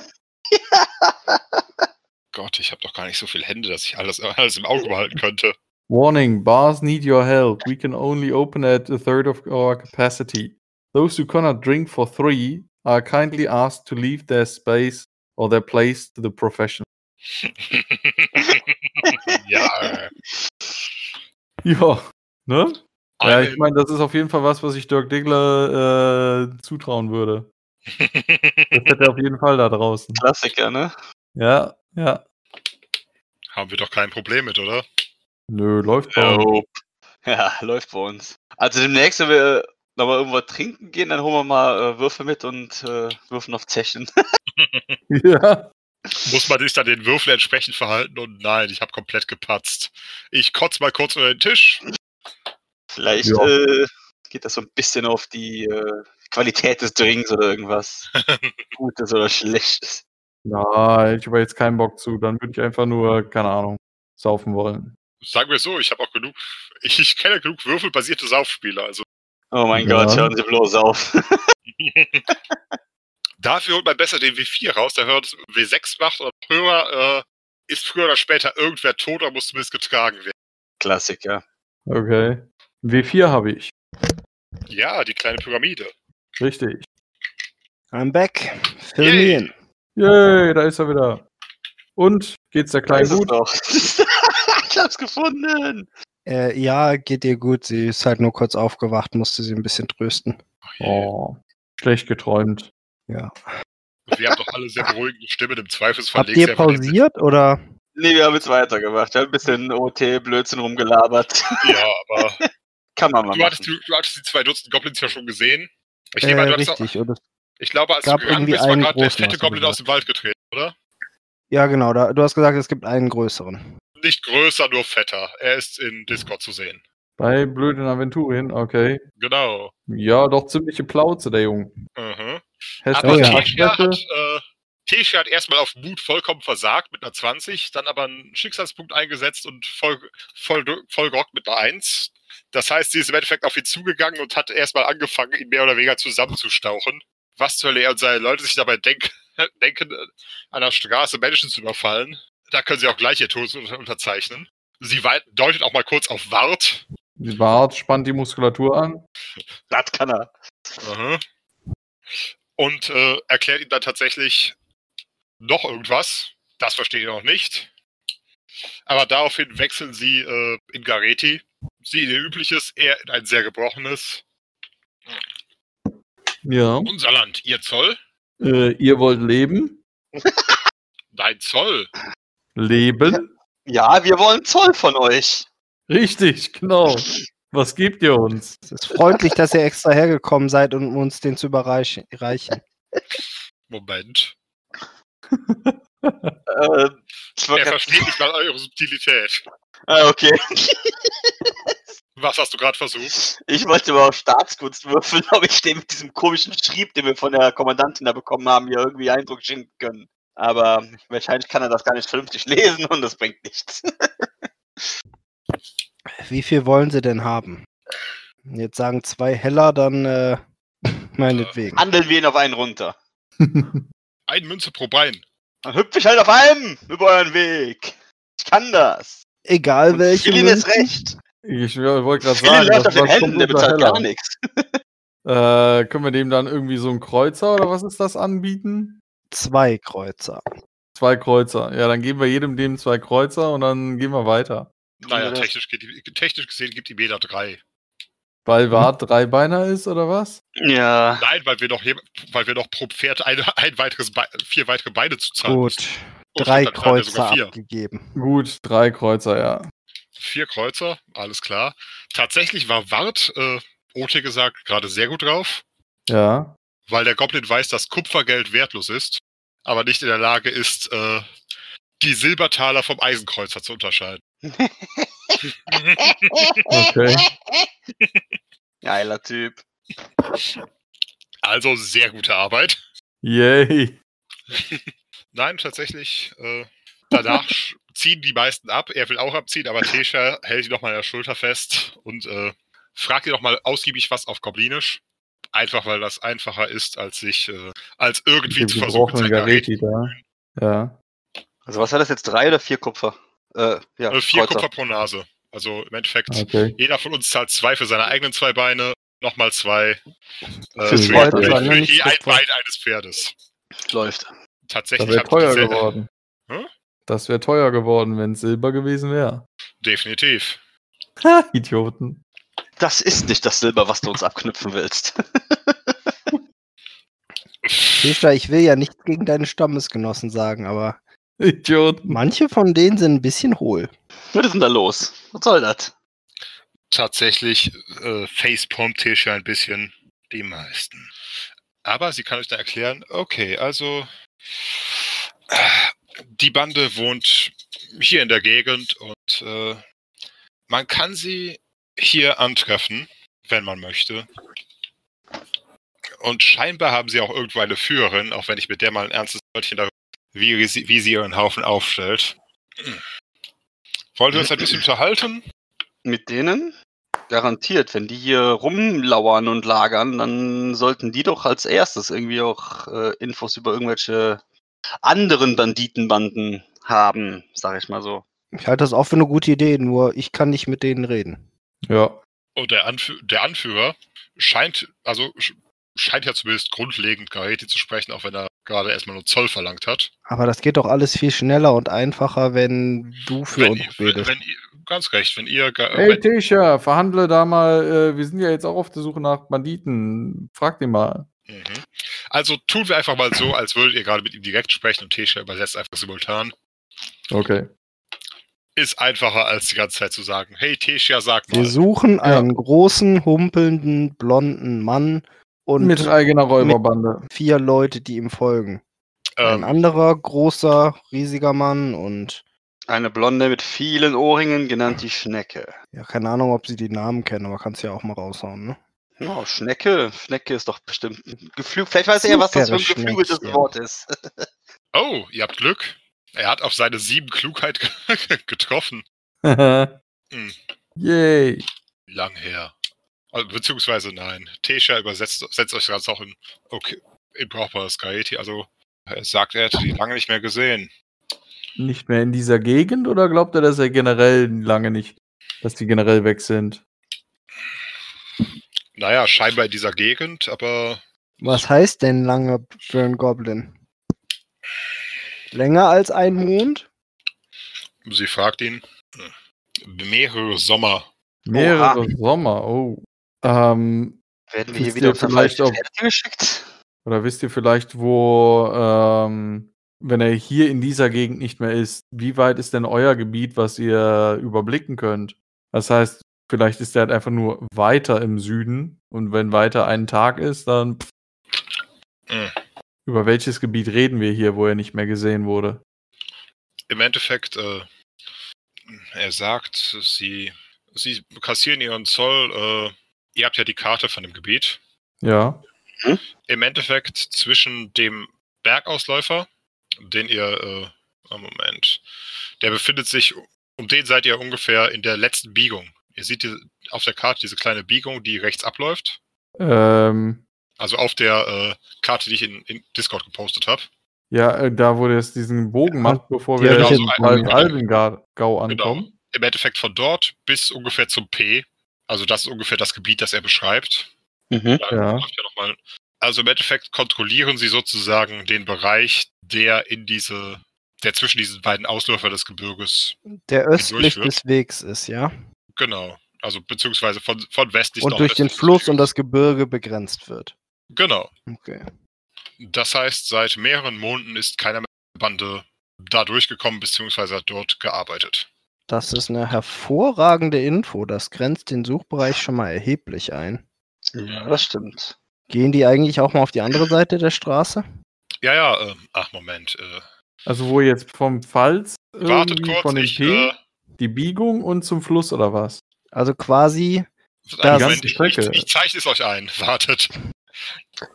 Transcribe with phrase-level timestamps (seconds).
[2.32, 4.88] Gott, ich habe doch gar nicht so viele Hände, dass ich alles, alles im Auge
[4.88, 5.54] behalten könnte.
[5.88, 7.62] Warning, bars need your help.
[7.66, 10.54] We can only open at a third of our capacity.
[10.94, 15.06] Those who cannot drink for three are kindly asked to leave their space
[15.36, 16.86] or their place to the professional.
[19.48, 19.68] ja.
[21.64, 22.02] Ja,
[22.46, 22.72] ne?
[23.22, 26.62] Ja, ich eine- meine, das ist auf jeden Fall was, was ich Dirk Diggler äh,
[26.62, 27.50] zutrauen würde.
[27.98, 30.14] Das hätte er auf jeden Fall da draußen.
[30.14, 30.92] Klassiker, ne?
[31.34, 32.24] Ja, ja.
[33.52, 34.84] Haben wir doch kein Problem mit, oder?
[35.50, 36.44] Nö, läuft bei uns.
[36.44, 36.68] Nope.
[37.24, 38.36] Ja, läuft bei uns.
[38.56, 39.64] Also demnächst, wenn wir
[39.96, 43.66] nochmal irgendwo trinken gehen, dann holen wir mal äh, Würfel mit und äh, würfen auf
[43.66, 44.06] Zechen.
[45.08, 45.70] Ja.
[46.32, 48.18] Muss man sich dann den Würfel entsprechend verhalten?
[48.18, 49.90] Und nein, ich habe komplett gepatzt.
[50.30, 51.82] Ich kotze mal kurz unter den Tisch.
[52.96, 53.46] Vielleicht Ja.
[53.46, 53.86] äh,
[54.30, 58.10] geht das so ein bisschen auf die äh, Qualität des Drinks oder irgendwas.
[58.76, 60.02] Gutes oder Schlechtes.
[60.44, 62.16] Na, ich habe jetzt keinen Bock zu.
[62.16, 63.76] Dann würde ich einfach nur, keine Ahnung,
[64.18, 64.94] saufen wollen.
[65.22, 66.34] Sagen wir so, ich habe auch genug.
[66.80, 68.82] Ich, ich kenne genug würfelbasierte Saufspiele.
[68.82, 69.02] Also
[69.50, 70.04] Oh mein Ja.
[70.04, 71.12] Gott, hören Sie bloß auf.
[73.38, 77.86] dafür holt man besser den W4 raus, der hört W6 macht oder höher äh, ist
[77.86, 80.32] früher oder später irgendwer tot oder muss zumindest getragen werden.
[80.80, 81.44] Klassiker.
[81.84, 82.42] Okay.
[82.86, 83.70] W4 habe ich.
[84.68, 85.86] Ja, die kleine Pyramide.
[86.40, 86.84] Richtig.
[87.90, 88.52] I'm back.
[88.94, 89.14] Fill Yay.
[89.14, 89.52] me in.
[89.96, 91.26] Yay, da ist er wieder.
[91.94, 93.30] Und geht's der Kleinen gut?
[93.30, 93.52] doch.
[93.68, 95.88] ich hab's gefunden.
[96.28, 97.64] Äh, ja, geht ihr gut.
[97.64, 100.42] Sie ist halt nur kurz aufgewacht, musste sie ein bisschen trösten.
[100.80, 101.36] Oh,
[101.80, 102.70] schlecht geträumt.
[103.08, 103.30] Ja.
[104.08, 105.58] Und wir haben doch alle sehr beruhigende Stimmen.
[105.58, 107.58] Im Zweifelsfall Habt ihr pausiert oder?
[107.94, 109.14] Nee, wir haben jetzt weitergemacht.
[109.14, 111.42] Wir haben ein bisschen OT-Blödsinn rumgelabert.
[111.64, 112.34] Ja, aber
[112.96, 113.78] Kann man mal du, hattest, machen.
[113.86, 115.68] du, du hattest die zwei Dutzend Goblins ja schon gesehen.
[116.14, 116.96] Ich, Äh, nehme an, auch, richtig.
[116.96, 117.18] Es,
[117.58, 119.76] ich glaube, als gab du gegangen irgendwie bist, war einen gerade der fette Goblin aus
[119.76, 120.74] dem Wald getreten, oder?
[121.50, 121.92] ja, genau.
[121.92, 123.78] Da, du hast gesagt, es gibt einen größeren.
[124.02, 125.30] Nicht größer, nur fetter.
[125.40, 126.82] Er ist in Discord zu sehen.
[127.16, 129.00] Bei blöden Aventurien, okay.
[129.16, 129.70] Genau.
[129.86, 131.70] Ja, doch ziemliche Plauze, der Junge.
[131.96, 132.40] Mhm.
[132.82, 133.78] Hässliche Aber Oh ja.
[133.78, 133.98] Hat,
[134.90, 139.46] äh, hat erstmal auf Mut vollkommen versagt mit einer 20, dann aber einen Schicksalspunkt eingesetzt
[139.46, 139.98] und voll,
[140.34, 142.12] voll, voll gerockt mit einer 1.
[142.52, 145.62] Das heißt, sie ist im Endeffekt auf ihn zugegangen und hat erstmal angefangen, ihn mehr
[145.64, 147.00] oder weniger zusammenzustauchen.
[147.38, 149.10] Was zur Hölle er und seine Leute sich dabei denk
[149.62, 149.90] denken,
[150.50, 152.18] an der Straße Menschen zu überfallen.
[152.50, 154.48] Da können sie auch gleich ihr Tod unter- unterzeichnen.
[154.80, 155.02] Sie
[155.32, 156.86] deutet auch mal kurz auf Wart.
[157.16, 159.06] Die Bart spannt die Muskulatur an.
[159.68, 160.32] Das kann er.
[160.96, 161.18] Mhm.
[162.56, 164.54] Und äh, erklärt ihm dann tatsächlich
[165.38, 166.30] noch irgendwas.
[166.58, 167.70] Das versteht ihr noch nicht.
[168.86, 171.42] Aber daraufhin wechseln sie äh, in Gareti.
[171.92, 174.24] Ihr übliches, er in ein sehr gebrochenes.
[176.42, 176.76] Ja.
[176.76, 177.96] Unser Land, ihr Zoll?
[178.40, 179.84] Äh, ihr wollt leben?
[181.12, 181.88] Dein Zoll.
[182.54, 183.38] Leben?
[183.66, 185.44] Ja, wir wollen Zoll von euch.
[185.88, 186.96] Richtig, genau.
[187.52, 188.56] Was gebt ihr uns?
[188.62, 192.04] Es ist freundlich, dass ihr extra hergekommen seid, um uns den zu überreichen.
[192.12, 192.60] reichen.
[193.68, 194.34] Moment.
[196.02, 196.88] Äh,
[197.48, 199.44] Er versteht nicht mal eure Subtilität.
[199.86, 200.32] ah, okay.
[202.18, 203.42] Was hast du gerade versucht?
[203.46, 207.14] Ich wollte mal auf Staatskunst würfeln, ob ich den mit diesem komischen Schrieb, den wir
[207.14, 210.08] von der Kommandantin da bekommen haben, hier irgendwie Eindruck schenken können.
[210.34, 213.82] Aber wahrscheinlich kann er das gar nicht vernünftig lesen und das bringt nichts.
[216.28, 217.64] Wie viel wollen sie denn haben?
[218.44, 220.38] Jetzt sagen zwei Heller, dann äh,
[221.12, 221.76] meinetwegen.
[221.78, 222.96] Handeln wir ihn auf einen runter.
[223.38, 225.20] Ein Münze pro Bein.
[225.62, 227.94] Dann hüpfe ich halt auf einem über euren Weg.
[228.38, 229.24] Ich kann das.
[229.44, 230.24] Egal Und welche.
[230.30, 231.18] Philin ist recht.
[231.42, 233.92] Ich wollte gerade Philin sagen, läuft was, auf den Händen, der bezahlt Heller?
[233.92, 234.36] gar nichts.
[235.26, 239.00] Äh, können wir dem dann irgendwie so einen Kreuzer oder was ist das anbieten?
[239.30, 240.40] Zwei Kreuzer.
[240.96, 241.76] Zwei Kreuzer.
[241.76, 244.70] Ja, dann geben wir jedem dem zwei Kreuzer und dann gehen wir weiter.
[245.08, 245.68] Naja, technisch,
[246.14, 247.58] technisch gesehen gibt ihm jeder drei.
[248.46, 250.42] Weil Wart Dreibeiner ist oder was?
[250.54, 251.18] Ja.
[251.20, 251.84] Nein, weil wir noch,
[252.32, 255.76] weil wir noch pro Pferd ein, ein weiteres Be vier weitere Beine zu zahlen Gut.
[255.76, 255.88] müssen.
[256.36, 258.00] Drei Kreuzer abgegeben.
[258.14, 259.62] Gut, drei Kreuzer, ja.
[260.18, 261.74] Vier Kreuzer, alles klar.
[262.14, 263.58] Tatsächlich war Wart, äh,
[263.94, 265.62] Ote gesagt, gerade sehr gut drauf,
[266.08, 266.54] Ja.
[266.88, 269.18] weil der Goblin weiß, dass Kupfergeld wertlos ist,
[269.64, 271.20] aber nicht in der Lage ist, äh,
[272.02, 274.20] die Silbertaler vom Eisenkreuzer zu unterscheiden.
[276.64, 277.16] Okay.
[278.82, 279.62] Geiler Typ.
[281.40, 282.76] Also sehr gute Arbeit.
[283.22, 283.98] Yay.
[285.32, 286.64] Nein, tatsächlich, äh,
[287.10, 287.44] danach
[287.94, 288.90] ziehen die meisten ab.
[288.90, 292.52] Er will auch abziehen, aber Tesha hält ihn nochmal an der Schulter fest und äh,
[292.94, 295.00] fragt ihn nochmal ausgiebig was auf Goblinisch.
[295.52, 300.10] Einfach weil das einfacher ist, als sich, äh, als irgendwie zu versuchen, Gareti da.
[300.60, 301.02] Ja.
[301.64, 302.24] Also was war das jetzt?
[302.24, 303.16] Drei oder vier Kupfer?
[303.56, 304.54] Äh, ja, Äh, vier Kreuzer.
[304.54, 305.24] Kupfer pro Nase.
[305.52, 306.74] Also im Endeffekt, Okay.
[306.78, 308.92] jeder von uns zahlt zwei für seine eigenen zwei Beine,
[309.22, 309.98] nochmal zwei
[310.42, 312.12] äh, Fürs für, Pferd, für, für nicht je ein.
[312.24, 313.32] Bein eines Pferdes.
[313.92, 314.24] Läuft.
[314.24, 314.34] Das
[314.68, 316.08] Tatsächlich wäre hat teuer diese- geworden.
[316.50, 316.66] Hm?
[317.06, 319.46] Das wäre teuer geworden, wenn es Silber gewesen wäre.
[319.80, 320.58] Definitiv.
[321.24, 322.22] Ha, Idioten.
[322.78, 325.14] Das ist nicht das Silber, was du uns abknüpfen willst.
[327.66, 330.98] Tisha, ich will ja nichts gegen deine Stammesgenossen sagen, aber
[331.42, 332.12] Idioten.
[332.12, 333.88] manche von denen sind ein bisschen hohl.
[334.32, 335.12] Was ist denn da los?
[335.32, 335.96] Was soll das?
[336.90, 337.72] Tatsächlich
[338.02, 339.92] äh, facepalmt Tisha ein bisschen
[340.32, 341.10] die meisten.
[341.82, 344.06] Aber sie kann euch dann erklären, okay, also
[345.48, 345.56] äh,
[346.40, 347.52] die Bande wohnt
[348.00, 349.76] hier in der Gegend und äh,
[350.68, 351.60] man kann sie
[351.98, 353.08] hier antreffen,
[353.48, 354.26] wenn man möchte.
[356.20, 359.10] Und scheinbar haben sie auch irgendwo eine Führerin, auch wenn ich mit der mal ein
[359.10, 359.92] ernstes Wörtchen darüber,
[360.38, 362.36] wie sie, wie sie ihren Haufen aufstellt.
[364.16, 365.42] Wollen wir uns ein bisschen unterhalten?
[366.02, 366.74] Mit denen?
[367.28, 372.86] Garantiert, wenn die hier rumlauern und lagern, dann sollten die doch als erstes irgendwie auch
[372.86, 374.40] äh, Infos über irgendwelche
[375.02, 378.24] anderen Banditenbanden haben, sag ich mal so.
[378.52, 381.50] Ich halte das auch für eine gute Idee, nur ich kann nicht mit denen reden.
[381.88, 382.20] Ja.
[382.54, 383.96] Und der, Anfü der Anführer
[384.36, 385.56] scheint, also sch-
[385.96, 389.86] scheint ja zumindest grundlegend Gareti zu sprechen, auch wenn er gerade erstmal nur Zoll verlangt
[389.86, 390.10] hat.
[390.24, 393.88] Aber das geht doch alles viel schneller und einfacher, wenn du für wenn, uns ihr,
[393.98, 394.28] wenn, redest.
[394.28, 397.84] wenn ihr, ganz recht, wenn ihr, Hey wenn, Tisha, verhandle da mal.
[397.84, 400.50] Äh, wir sind ja jetzt auch auf der Suche nach Banditen.
[400.52, 401.26] Frag den mal.
[401.46, 401.62] mhm.
[402.28, 405.10] also tun wir einfach mal so, als würdet ihr gerade mit ihm direkt sprechen und
[405.10, 406.52] Tesha übersetzt einfach simultan.
[407.30, 407.68] Okay.
[408.74, 411.66] ist einfacher, als die ganze Zeit zu sagen, hey Tessia, sag Wir mal.
[411.66, 412.38] suchen Ja.
[412.38, 415.22] einen großen, humpelnden, blonden Mann
[415.66, 417.20] und Mit eigener Räuberbande.
[417.30, 418.80] vier Leute, die ihm folgen.
[419.36, 422.42] Ein Ähm, anderer großer, riesiger Mann und
[422.86, 425.66] Eine Blonde mit vielen Ohrringen, genannt die Schnecke.
[425.92, 428.76] ja, keine Ahnung, ob sie die Namen kennen, aber kannst ja auch mal raushauen, ne?
[429.20, 430.12] Oh, Schnecke.
[430.12, 431.86] Schnecke ist doch bestimmt ein Geflügel.
[431.90, 433.54] Vielleicht weiß er, was das für ein geflügeltes Schneckchen.
[433.54, 434.06] Wort ist.
[434.94, 435.96] oh, ihr habt Glück.
[436.34, 437.80] Er hat auf seine sieben Klugheit
[438.46, 439.02] getroffen.
[440.96, 441.64] Yay.
[442.08, 442.72] Lang her.
[443.36, 444.48] Also, beziehungsweise nein.
[444.62, 446.34] Tesha übersetzt setzt euch das auch in,
[446.70, 447.02] okay,
[447.34, 448.38] in brauchbares Gaeti.
[448.38, 448.64] Also
[449.04, 450.90] er sagt, er hätte die lange nicht mehr gesehen.
[451.74, 455.18] Nicht mehr in dieser Gegend oder glaubt er, dass er generell lange nicht,
[455.60, 456.82] dass die generell weg sind?
[458.94, 461.02] Naja, scheinbar in dieser Gegend, aber
[461.38, 463.78] Was heißt denn lange für einen Goblin?
[465.50, 466.88] Länger als ein Mond?
[468.10, 468.80] sie fragt ihn.
[469.84, 471.04] Mehrere Sommer.
[471.44, 473.04] Mehrere Sommer, oh.
[473.46, 474.20] Ähm,
[474.52, 476.64] Werden wir hier Wisst wieder auf vielleicht, Fährte geschickt?
[477.06, 482.00] oder wisst ihr vielleicht, wo, ähm, wenn er hier in dieser Gegend nicht mehr ist,
[482.10, 485.36] wie weit ist denn euer Gebiet, was ihr überblicken könnt?
[485.72, 490.08] Das heißt, vielleicht ist er halt einfach nur weiter im Süden und wenn weiter ein
[490.08, 491.10] Tag ist, dann pff,
[492.28, 492.50] Hm.
[493.08, 495.80] über welches Gebiet reden wir hier, wo er nicht mehr gesehen wurde?
[496.88, 497.80] Im Endeffekt, äh,
[499.12, 500.52] er sagt, sie,
[500.94, 502.50] sie kassieren ihren Zoll.
[502.52, 502.90] Äh,
[503.36, 504.80] ihr habt ja die Karte von dem Gebiet.
[505.20, 505.62] Ja.
[506.46, 508.26] Im Endeffekt zwischen dem
[508.62, 509.46] Bergausläufer,
[510.00, 510.86] den ihr, äh,
[511.30, 512.00] oh Moment,
[512.62, 513.34] der befindet sich,
[513.76, 515.88] um den seid ihr ungefähr in der letzten Biegung.
[516.14, 516.54] Ihr seht die,
[516.90, 519.20] auf der Karte diese kleine Biegung, die rechts abläuft.
[519.58, 520.46] Ähm,
[520.78, 523.82] Also auf der äh, Karte, die ich in, in Discord gepostet habe.
[524.30, 527.48] ja, äh, da wo es diesen Bogen Ja, macht, bevor wir ich jetzt in.
[527.48, 528.68] Albengau ankommen.
[528.68, 529.12] Genau.
[529.32, 531.64] Im Endeffekt von dort bis ungefähr zum P.
[532.06, 534.10] Also das ist ungefähr das Gebiet, das er beschreibt.
[534.50, 534.78] Mhm.
[534.90, 535.18] Ja.
[535.18, 535.74] ja
[536.20, 540.60] Also im Endeffekt kontrollieren sie sozusagen den Bereich, der in diese,
[541.02, 543.16] der zwischen diesen beiden Ausläufer des Gebirges,
[543.50, 545.32] Der östlich des Wegs ist, ja?
[545.76, 550.56] genau, also beziehungsweise von, von westlich Und durch den Fluss und das Gebirge begrenzt wird.
[550.90, 551.28] Genau.
[551.50, 551.84] Okay.
[552.58, 555.64] Das heißt, seit mehreren Monaten ist keiner mehr der Bande
[555.98, 558.48] da durchgekommen, beziehungsweise hat dort gearbeitet.
[558.88, 561.04] Das ist eine hervorragende Info.
[561.04, 563.66] Das grenzt den Suchbereich schon mal erheblich ein.
[564.14, 565.18] Ja, das stimmt.
[565.48, 567.84] Gehen die eigentlich auch mal auf die andere Seite der Straße?
[568.42, 570.00] Ja, ja, ähm, ach Moment, äh,
[570.44, 573.52] Also wo jetzt vom Pfalz wartet irgendwie kurz, von dem ich, P, äh,
[573.98, 575.80] die Biegung und zum Fluss oder was?
[576.12, 577.04] Also quasi,
[577.60, 578.50] Das- Moment, ich, ich, Strecke.
[578.52, 580.08] ich zeichne es euch ein, wartet.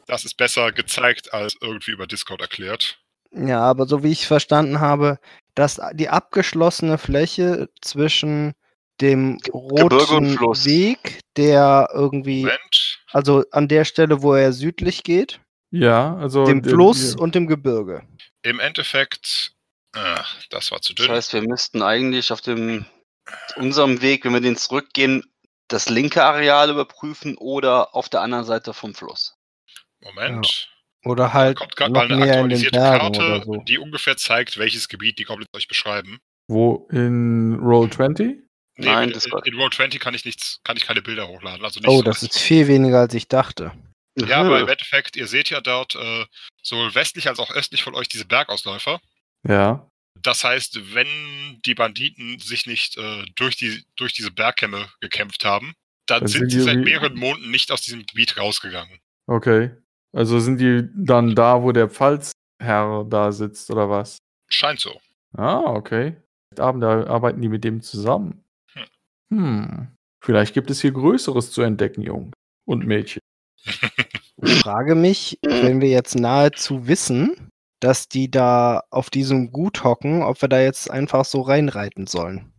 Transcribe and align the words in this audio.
Das 0.08 0.26
ist 0.26 0.36
besser 0.36 0.72
gezeigt 0.72 1.34
als 1.34 1.56
irgendwie 1.62 1.92
über 1.92 2.06
Discord 2.08 2.42
erklärt. 2.42 3.00
ja, 3.34 3.62
aber 3.62 3.86
so 3.88 4.04
wie 4.04 4.12
ich 4.12 4.28
verstanden 4.28 4.80
habe, 4.80 5.20
dass 5.56 5.80
die 5.94 6.10
abgeschlossene 6.10 6.98
Fläche 6.98 7.70
zwischen 7.82 8.54
dem 9.02 9.38
roten. 9.52 10.38
Weg, 10.40 11.20
der 11.38 11.90
irgendwie, 11.94 12.42
Moment, 12.44 13.00
also 13.12 13.44
an 13.52 13.68
der 13.68 13.84
Stelle, 13.86 14.22
wo 14.22 14.34
er 14.36 14.54
südlich 14.54 15.04
geht, 15.04 15.40
Ja, 15.72 16.16
also 16.18 16.46
dem 16.46 16.64
Fluss 16.64 17.16
und 17.16 17.34
dem 17.36 17.48
Gebirge. 17.48 18.04
im 18.44 18.60
Endeffekt, 18.60 19.54
ah, 19.96 20.24
das 20.50 20.72
war 20.72 20.82
zu 20.82 20.94
Das 20.94 21.06
dünn. 21.08 21.16
heißt, 21.16 21.34
wir 21.34 21.42
müssten 21.42 21.82
eigentlich 21.82 22.32
auf 22.32 22.42
dem 22.42 22.86
unserem 23.56 24.02
Weg, 24.02 24.26
wenn 24.26 24.34
wir 24.34 24.42
den 24.42 24.58
zurückgehen, 24.58 25.24
das 25.68 25.90
linke 25.90 26.24
Areal 26.24 26.70
überprüfen 26.70 27.38
oder 27.38 27.96
auf 27.96 28.10
der 28.10 28.22
anderen 28.22 28.46
Seite 28.46 28.74
vom 28.74 28.94
Fluss. 28.94 29.36
Moment. 30.02 30.71
Oder 31.04 31.34
halt 31.34 31.58
Kommt 31.58 31.76
gerade 31.76 31.92
mal 31.94 32.06
eine 32.06 32.16
in 32.16 32.30
aktualisierte 32.30 32.78
Karte, 32.78 33.44
so. 33.46 33.58
die 33.68 33.80
ungefähr 33.80 34.18
zeigt, 34.18 34.58
welches 34.58 34.88
Gebiet 34.88 35.18
die 35.18 35.24
Goblins 35.24 35.50
euch 35.56 35.68
beschreiben. 35.68 36.20
Wo 36.48 36.88
in 36.92 37.60
Roll 37.62 37.90
20? 37.90 38.38
Nein, 38.78 39.10
in, 39.10 39.14
Discord. 39.14 39.48
in 39.48 39.56
Roll20 39.56 40.00
kann 40.00 40.14
ich 40.14 40.26
nichts, 40.26 40.60
kann 40.64 40.78
ich 40.78 40.86
keine 40.86 41.02
Bilder 41.02 41.28
hochladen. 41.28 41.64
Also 41.64 41.80
nicht 41.80 41.90
Oh, 41.90 41.98
so, 41.98 42.04
das 42.04 42.24
ist 42.24 42.38
viel 42.40 42.68
weniger, 42.68 43.00
als 43.00 43.14
ich 43.14 43.28
dachte. 43.28 43.72
Ja, 44.18 44.42
aber 44.42 44.60
im 44.60 44.68
Endeffekt, 44.70 45.16
ihr 45.16 45.28
seht 45.28 45.50
ja 45.50 45.62
dort 45.62 45.96
äh, 45.96 46.26
sowohl 46.62 46.94
westlich 46.96 47.28
als 47.28 47.40
auch 47.40 47.52
östlich 47.52 47.84
von 47.84 47.96
euch 47.96 48.08
diese 48.08 48.26
Bergausläufer. 48.26 49.00
Ja. 49.48 49.88
Das 50.22 50.44
heißt, 50.44 50.94
wenn 50.94 51.08
die 51.66 51.74
Banditen 51.74 52.40
sich 52.40 52.66
nicht 52.68 52.98
äh, 52.98 53.26
durch, 53.36 53.56
die, 53.56 53.84
durch 53.96 54.14
diese 54.14 54.32
Bergkämme 54.32 54.88
gekämpft 55.00 55.46
haben, 55.46 55.74
dann 56.06 56.22
Dann 56.22 56.28
sind 56.28 56.50
sind 56.52 56.60
sie 56.60 56.62
seit 56.62 56.78
mehreren 56.78 57.16
Monaten 57.16 57.50
nicht 57.50 57.72
aus 57.72 57.82
diesem 57.82 58.06
Gebiet 58.06 58.38
rausgegangen. 58.38 59.00
Okay. 59.28 59.72
Also 60.14 60.40
sind 60.40 60.60
die 60.60 60.90
dann 60.94 61.36
da, 61.36 61.64
wo 61.64 61.72
der 61.72 61.90
Pfalzherr 61.90 63.06
da 63.10 63.32
sitzt 63.32 63.72
oder 63.72 63.90
was? 63.90 64.18
Scheint 64.50 64.80
so. 64.80 65.00
Ah, 65.38 65.62
okay. 65.62 66.18
Abend 66.58 66.84
da 66.84 67.06
arbeiten 67.06 67.42
die 67.42 67.50
mit 67.50 67.64
dem 67.64 67.82
zusammen. 67.82 68.44
Hm. 68.74 68.86
Hm. 69.30 69.88
Vielleicht 70.24 70.54
gibt 70.54 70.70
es 70.70 70.82
hier 70.82 70.92
Größeres 70.92 71.52
zu 71.52 71.62
entdecken, 71.62 72.02
Jungs 72.02 72.34
und 72.66 72.86
Mädchen. 72.86 73.22
Ich 74.44 74.62
frage 74.62 74.96
mich, 74.96 75.38
wenn 75.44 75.82
wir 75.82 75.90
jetzt 75.90 76.16
nahezu 76.16 76.88
wissen, 76.88 77.52
dass 77.80 78.08
die 78.08 78.32
da 78.32 78.82
auf 78.90 79.12
diesem 79.12 79.52
Gut 79.52 79.84
hocken, 79.84 80.24
ob 80.24 80.42
wir 80.42 80.50
da 80.50 80.60
jetzt 80.60 80.90
einfach 80.90 81.26
so 81.26 81.42
reinreiten 81.42 82.08
sollen. 82.08 82.52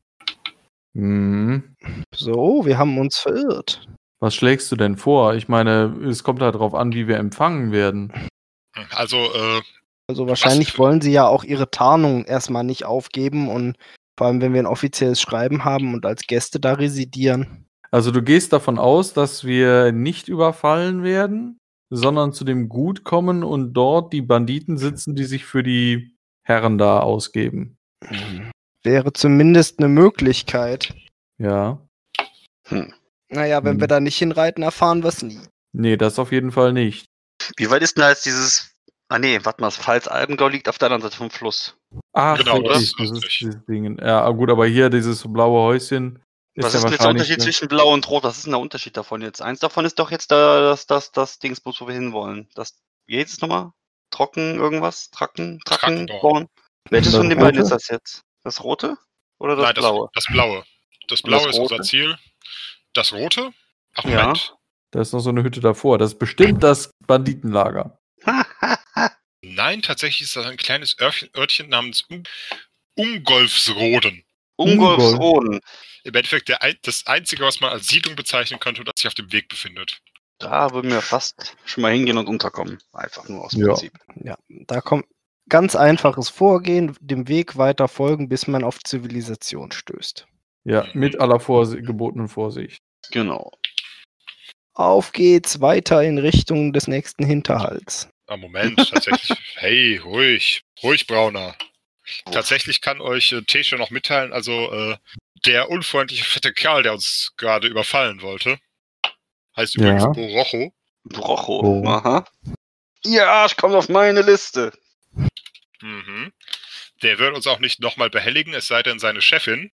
Hm. 0.95 1.75
So, 2.15 2.65
wir 2.65 2.79
haben 2.79 2.99
uns 2.99 3.19
verirrt. 3.19 3.89
Was 4.23 4.37
schlägst 4.37 4.71
du 4.71 4.77
denn 4.77 4.97
vor? 4.97 5.35
Ich 5.35 5.49
meine, 5.49 5.97
es 6.09 6.23
kommt 6.23 6.43
halt 6.43 6.55
darauf 6.55 6.75
an, 6.75 6.93
wie 6.93 7.09
wir 7.09 7.17
empfangen 7.17 7.73
werden. 7.73 8.13
Also, 8.95 9.17
äh, 9.17 9.61
Also 10.09 10.29
wahrscheinlich 10.29 10.73
für- 10.73 10.79
wollen 10.79 11.01
sie 11.01 11.11
ja 11.11 11.27
auch 11.27 11.43
ihre 11.43 11.73
Tarnung 11.73 12.25
erstmal 12.25 12.63
nicht 12.63 12.85
aufgeben 12.85 13.49
und 13.49 13.77
vor 14.17 14.29
allem, 14.29 14.41
wenn 14.41 14.53
wir 14.53 14.61
ein 14.63 14.67
offizielles 14.67 15.21
Schreiben 15.21 15.65
haben 15.65 15.93
und 15.93 16.07
als 16.07 16.23
Gäste 16.29 16.61
da 16.61 16.75
residieren. 16.75 17.67
Also 17.91 18.13
du 18.13 18.23
gehst 18.23 18.53
davon 18.53 18.79
aus, 18.79 19.13
dass 19.13 19.43
wir 19.45 19.91
nicht 19.91 20.29
überfallen 20.29 21.03
werden, 21.03 21.59
sondern 21.91 22.33
zu 22.33 22.45
dem 22.45 22.69
Gut 22.69 23.03
kommen 23.03 23.43
und 23.43 23.73
dort 23.73 24.13
die 24.13 24.23
Banditen 24.23 24.79
sitzen, 24.79 25.17
die 25.17 25.25
sich 25.25 25.45
für 25.45 25.65
die 25.65 26.15
Herren 26.47 26.79
da 26.79 27.01
ausgeben. 27.01 27.77
Wäre 28.85 29.13
zumindest 29.13 29.81
eine 29.81 29.89
Möglichkeit. 29.89 30.95
Ja. 31.39 31.81
Naja, 33.33 33.65
wenn 33.65 33.75
Hm. 33.75 33.81
wir 33.81 33.89
da 33.89 34.01
nicht 34.01 34.19
hinreiten, 34.19 34.63
erfahren 34.63 35.03
wir 35.03 35.09
es 35.09 35.23
nie. 35.23 35.41
Nee, 35.73 35.97
das 35.97 36.19
auf 36.19 36.33
jeden 36.33 36.53
Fall 36.53 36.73
nicht. 36.73 37.07
Wie 37.57 37.71
weit 37.71 37.83
ist 37.83 37.97
denn 37.97 38.03
da 38.03 38.11
jetzt 38.11 38.27
dieses 38.27 38.69
Ah 39.09 39.19
nee, 39.19 39.39
warte 39.43 39.61
mal, 39.61 39.67
das 39.67 39.77
Pfalz-Alpengau 39.77 40.49
liegt 40.49 40.71
auf 40.71 40.79
der 40.79 40.87
anderen 40.87 41.03
Seite 41.03 41.19
vom 41.19 41.31
Fluss. 41.31 41.77
Ach, 42.15 42.39
Genau, 42.39 42.57
richtig, 42.57 42.95
das 42.97 43.11
das, 43.11 43.19
ist 43.25 43.41
dieses 43.41 43.65
Ding. 43.67 43.99
Ja, 43.99 44.27
gut, 44.31 44.49
aber 44.51 44.67
hier 44.67 44.89
dieses 44.89 45.23
blaue 45.31 45.61
Häuschen 45.61 46.23
ist 46.55 46.65
Was 46.65 46.73
ja 46.73 46.79
ist 46.79 46.85
denn 46.85 46.93
jetzt 46.93 47.03
der. 47.03 47.11
Unterschied 47.11 47.43
zwischen 47.43 47.69
Blau 47.69 47.93
und 47.93 48.09
Rot? 48.09 48.25
Was 48.25 48.39
ist 48.39 48.45
denn 48.47 48.53
der 48.53 48.61
Unterschied 48.61 48.97
davon 48.97 49.21
jetzt? 49.21 49.43
Eins 49.43 49.61
davon 49.61 49.85
ist 49.85 49.99
doch 49.99 50.11
jetzt 50.11 50.31
da, 50.31 50.61
das, 50.63 50.87
das, 50.87 51.13
das 51.13 51.39
Dingsbus, 51.39 51.83
wo 51.83 51.87
wir 51.89 51.95
hinwollen. 51.95 52.49
Das, 52.55 52.81
wie 53.07 53.21
es 53.21 53.39
nochmal? 53.43 53.73
Trocken 54.11 54.57
irgendwas? 54.57 55.11
Tracken? 55.11 55.61
Tracken? 55.67 56.07
Born? 56.23 56.47
Welches 56.89 57.13
Das 57.13 57.21
von 57.21 57.29
den 57.29 57.39
beiden 57.39 57.61
ist 57.61 57.71
das 57.71 57.89
jetzt? 57.89 58.23
Das 58.45 58.65
Rote? 58.65 58.97
Oder 59.39 59.57
das 59.57 59.65
Nein, 59.67 59.75
das 59.75 59.83
Blaue? 59.85 60.09
Das 60.15 60.25
Blaue. 60.27 60.57
Das 60.59 60.65
Und 61.03 61.11
das 61.11 61.23
Blaue 61.23 61.51
ist 61.51 61.59
unser? 61.59 61.83
Ziel. 61.83 62.17
Das 62.95 63.13
Rote? 63.13 63.53
Ach, 63.95 64.05
Ja. 64.05 64.23
Moment. 64.23 64.55
Da 64.91 65.01
ist 65.01 65.13
noch 65.13 65.21
so 65.21 65.31
eine 65.31 65.43
Hütte 65.43 65.61
davor. 65.61 65.97
Das 65.99 66.13
ist 66.13 66.19
bestimmt 66.19 66.63
das 66.63 66.91
Banditenlager. 67.07 67.99
Nein, 69.43 69.83
tatsächlich 69.83 70.23
ist 70.29 70.37
das 70.37 70.47
ein 70.47 70.57
kleines 70.59 70.99
Örtchen, 71.01 71.31
Örtchen 71.37 71.69
namens 71.71 72.03
um 72.11 72.23
Ungolfsroden. 72.97 74.23
Ungolfsroden. 74.57 75.61
Im 76.05 76.15
Endeffekt 76.15 76.49
der, 76.49 76.63
ein- 76.63 76.77
das 76.83 77.07
Einzige, 77.07 77.43
was 77.45 77.61
man 77.61 77.71
als 77.71 77.87
Siedlung 77.89 78.17
bezeichnen 78.17 78.61
könnte, 78.61 78.85
das 78.85 78.93
sich 78.99 79.07
auf 79.07 79.15
dem 79.15 79.33
Weg 79.33 79.49
befindet. 79.49 79.99
Da 80.39 80.73
würden 80.73 80.91
wir 80.91 81.01
fast 81.03 81.57
schon 81.65 81.83
mal 81.83 81.93
hingehen 81.93 82.19
und 82.19 82.27
unterkommen. 82.27 82.79
Einfach 82.93 83.29
nur 83.29 83.45
aus 83.45 83.53
Ja. 83.55 83.69
Prinzip. 83.69 83.93
Da 84.49 84.81
kommt 84.81 85.07
ganz 85.49 85.75
einfaches 85.77 86.29
Vorgehen, 86.29 86.97
dem 87.01 87.29
Weg 87.29 87.57
weiter 87.57 87.89
folgen, 87.89 88.29
bis 88.29 88.47
man 88.47 88.63
auf 88.65 88.79
Zivilisation 88.83 89.73
stößt. 89.73 90.27
Ja, 90.65 90.87
mit 90.95 91.21
aller 91.21 91.41
Vorsi 91.41 91.83
gebotenen 91.83 92.29
Vorsicht. 92.29 92.79
Genau. 93.11 93.51
Auf 94.75 95.13
geht's 95.13 95.61
weiter 95.61 96.03
in 96.03 96.19
Richtung 96.19 96.73
des 96.73 96.87
nächsten 96.87 97.25
Hinterhalts. 97.25 98.09
Ah, 98.27 98.37
Moment, 98.37 98.77
tatsächlich. 98.91 99.37
hey, 99.57 99.97
ruhig. 99.99 100.63
Ruhig, 100.83 101.07
Brauner. 101.07 101.55
Tatsächlich 102.31 102.81
kann 102.81 103.01
euch 103.01 103.33
äh, 103.33 103.43
Tesha 103.43 103.77
noch 103.77 103.91
mitteilen, 103.91 104.33
also 104.33 104.73
äh, 104.73 104.97
der 105.45 105.69
unfreundliche 105.71 106.25
fette 106.25 106.53
Kerl, 106.53 106.83
der 106.83 106.93
uns 106.95 107.33
gerade 107.37 107.69
überfallen 107.69 108.23
wollte, 108.23 108.59
heißt 109.57 109.75
Ja. 109.77 109.83
übrigens 109.83 110.05
Borocho. 110.15 110.73
Brocho. 111.05 111.61
Oh. 111.63 111.87
Aha. 111.87 112.25
Ja, 113.05 113.45
ich 113.47 113.57
komme 113.57 113.77
auf 113.77 113.89
meine 113.89 114.23
Liste. 114.23 114.73
Mhm. 115.81 116.33
Der 117.03 117.19
wird 117.19 117.35
uns 117.35 117.47
auch 117.49 117.59
nicht 117.59 117.81
nochmal 117.81 118.11
behelligen, 118.11 118.55
es 118.55 118.69
sei 118.69 118.83
denn 118.83 119.01
seine 119.01 119.21
Chefin, 119.21 119.71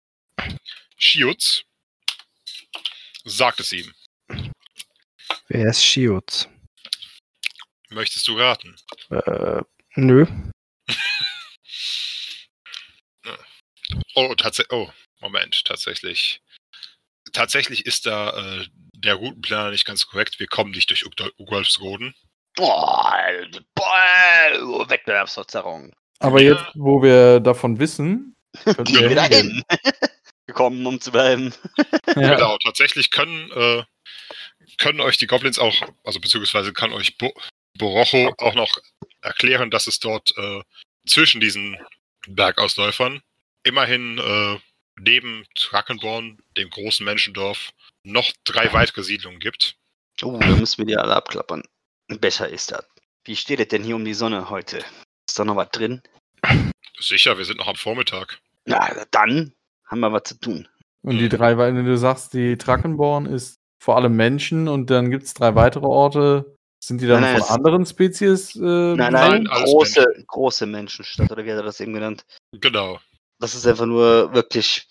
Shiutz, 0.97 1.62
sagt 3.24 3.60
es 3.60 3.73
ihm. 3.73 3.93
Wer 5.48 5.69
ist 5.70 5.85
Shiutz? 5.85 6.48
Möchtest 7.90 8.28
du 8.28 8.36
raten? 8.39 8.77
Äh, 9.10 9.62
nö. 9.97 10.27
Oh, 14.15 14.35
tatsächlich. 14.35 14.73
Oh, 14.73 14.90
Moment, 15.20 15.65
tatsächlich. 15.65 16.40
Tatsächlich 17.32 17.86
ist 17.86 18.06
da 18.06 18.59
äh, 18.60 18.66
der 18.94 19.15
Routenplaner 19.15 19.70
nicht 19.70 19.85
ganz 19.85 20.06
korrekt. 20.06 20.39
Wir 20.40 20.47
kommen 20.48 20.70
nicht 20.73 20.90
durch 20.90 21.05
Ugol- 21.05 21.32
Ugolfsroden. 21.39 22.15
Boah, 22.56 23.47
boah, 23.74 24.89
Wettbewerbsverzerrung. 24.90 25.94
Aber 26.19 26.43
Ja. 26.43 26.52
jetzt, 26.55 26.65
wo 26.74 27.02
wir 27.02 27.40
davon 27.40 27.78
wissen, 27.78 28.35
können 28.65 28.85
Gehen 28.85 29.10
wir 29.10 29.23
hingehen. 29.23 29.65
hin. 29.70 30.07
Gekommen, 30.59 30.85
um 30.86 31.01
zu 31.01 31.12
bleiben. 31.12 31.55
Ja. 32.16 32.35
Genau, 32.35 32.59
tatsächlich 32.59 33.12
können, 33.12 33.48
äh, 33.52 33.85
können 34.78 35.01
euch 35.01 35.18
die 35.18 35.28
Goblins 35.28 35.60
auch, 35.60 35.76
also 36.02 36.18
beziehungsweise 36.18 36.72
kann 36.72 36.93
euch 36.93 37.16
Bo 37.16 37.32
Borocho 37.76 38.35
auch 38.39 38.55
noch 38.55 38.78
erklären, 39.22 39.70
dass 39.70 39.86
es 39.86 40.01
dort 40.01 40.36
äh, 40.36 40.62
zwischen 41.06 41.40
diesen 41.40 41.78
Bergausläufern 42.26 43.20
immerhin 43.62 44.18
äh, 44.18 44.59
neben 44.98 45.47
Trackenborn, 45.55 46.39
dem 46.56 46.70
großen 46.70 47.05
Menschendorf, 47.05 47.70
noch 48.02 48.32
drei 48.43 48.72
weitere 48.72 49.05
Siedlungen 49.05 49.39
gibt. 49.39 49.76
Oh, 50.22 50.39
da 50.40 50.48
müssen 50.48 50.78
wir 50.78 50.86
die 50.86 50.97
alle 50.97 51.14
abklappern. 51.14 51.62
Besser 52.09 52.48
ist 52.48 52.72
das. 52.72 52.85
Wie 53.22 53.36
steht 53.36 53.60
es 53.60 53.68
denn 53.68 53.85
hier 53.85 53.94
um 53.94 54.05
die 54.05 54.14
Sonne 54.14 54.51
heute? 54.51 54.78
Ist 55.28 55.39
da 55.39 55.44
noch 55.44 55.55
was 55.55 55.70
drin? 55.70 56.02
Sicher, 56.98 57.39
wir 57.39 57.44
sind 57.44 57.59
noch 57.59 57.68
am 57.68 57.76
Vormittag. 57.76 58.40
Na, 58.64 59.05
dann 59.12 59.55
haben 59.89 60.01
wir 60.01 60.12
was 60.12 60.24
zu 60.24 60.35
tun. 60.39 60.69
Und 61.02 61.19
die 61.19 61.28
drei, 61.28 61.56
weil 61.56 61.73
du 61.73 61.97
sagst, 61.97 62.35
die 62.35 62.56
Trackenborn 62.56 63.27
ist 63.27 63.59
vor 63.82 63.97
allem 63.97 64.16
Menschen 64.16 64.69
und 64.69 64.90
dann 64.90 65.10
gibt 65.10 65.24
es 65.24 65.35
drei 65.35 65.55
weitere 65.55 65.86
Orte. 65.86 66.55
Sind 66.82 67.01
die 67.01 67.06
dann 67.06 67.23
Nein, 67.23 67.35
nein, 67.35 67.43
von 67.43 67.56
anderen 67.56 67.86
Spezies? 67.86 68.55
Äh, 68.55 68.60
Nein, 68.60 68.97
Nein, 68.97 69.12
nein, 69.12 69.47
alles 69.48 69.70
große, 69.70 70.24
große 70.27 70.66
Menschenstadt, 70.66 71.31
oder 71.31 71.44
wie 71.44 71.51
hat 71.51 71.59
er 71.59 71.65
das 71.65 71.81
eben 71.81 71.93
genannt? 71.93 72.24
Genau. 72.52 73.01
Das 73.40 73.55
ist 73.55 73.66
einfach 73.66 73.86
nur 73.86 74.32
wirklich 74.32 74.86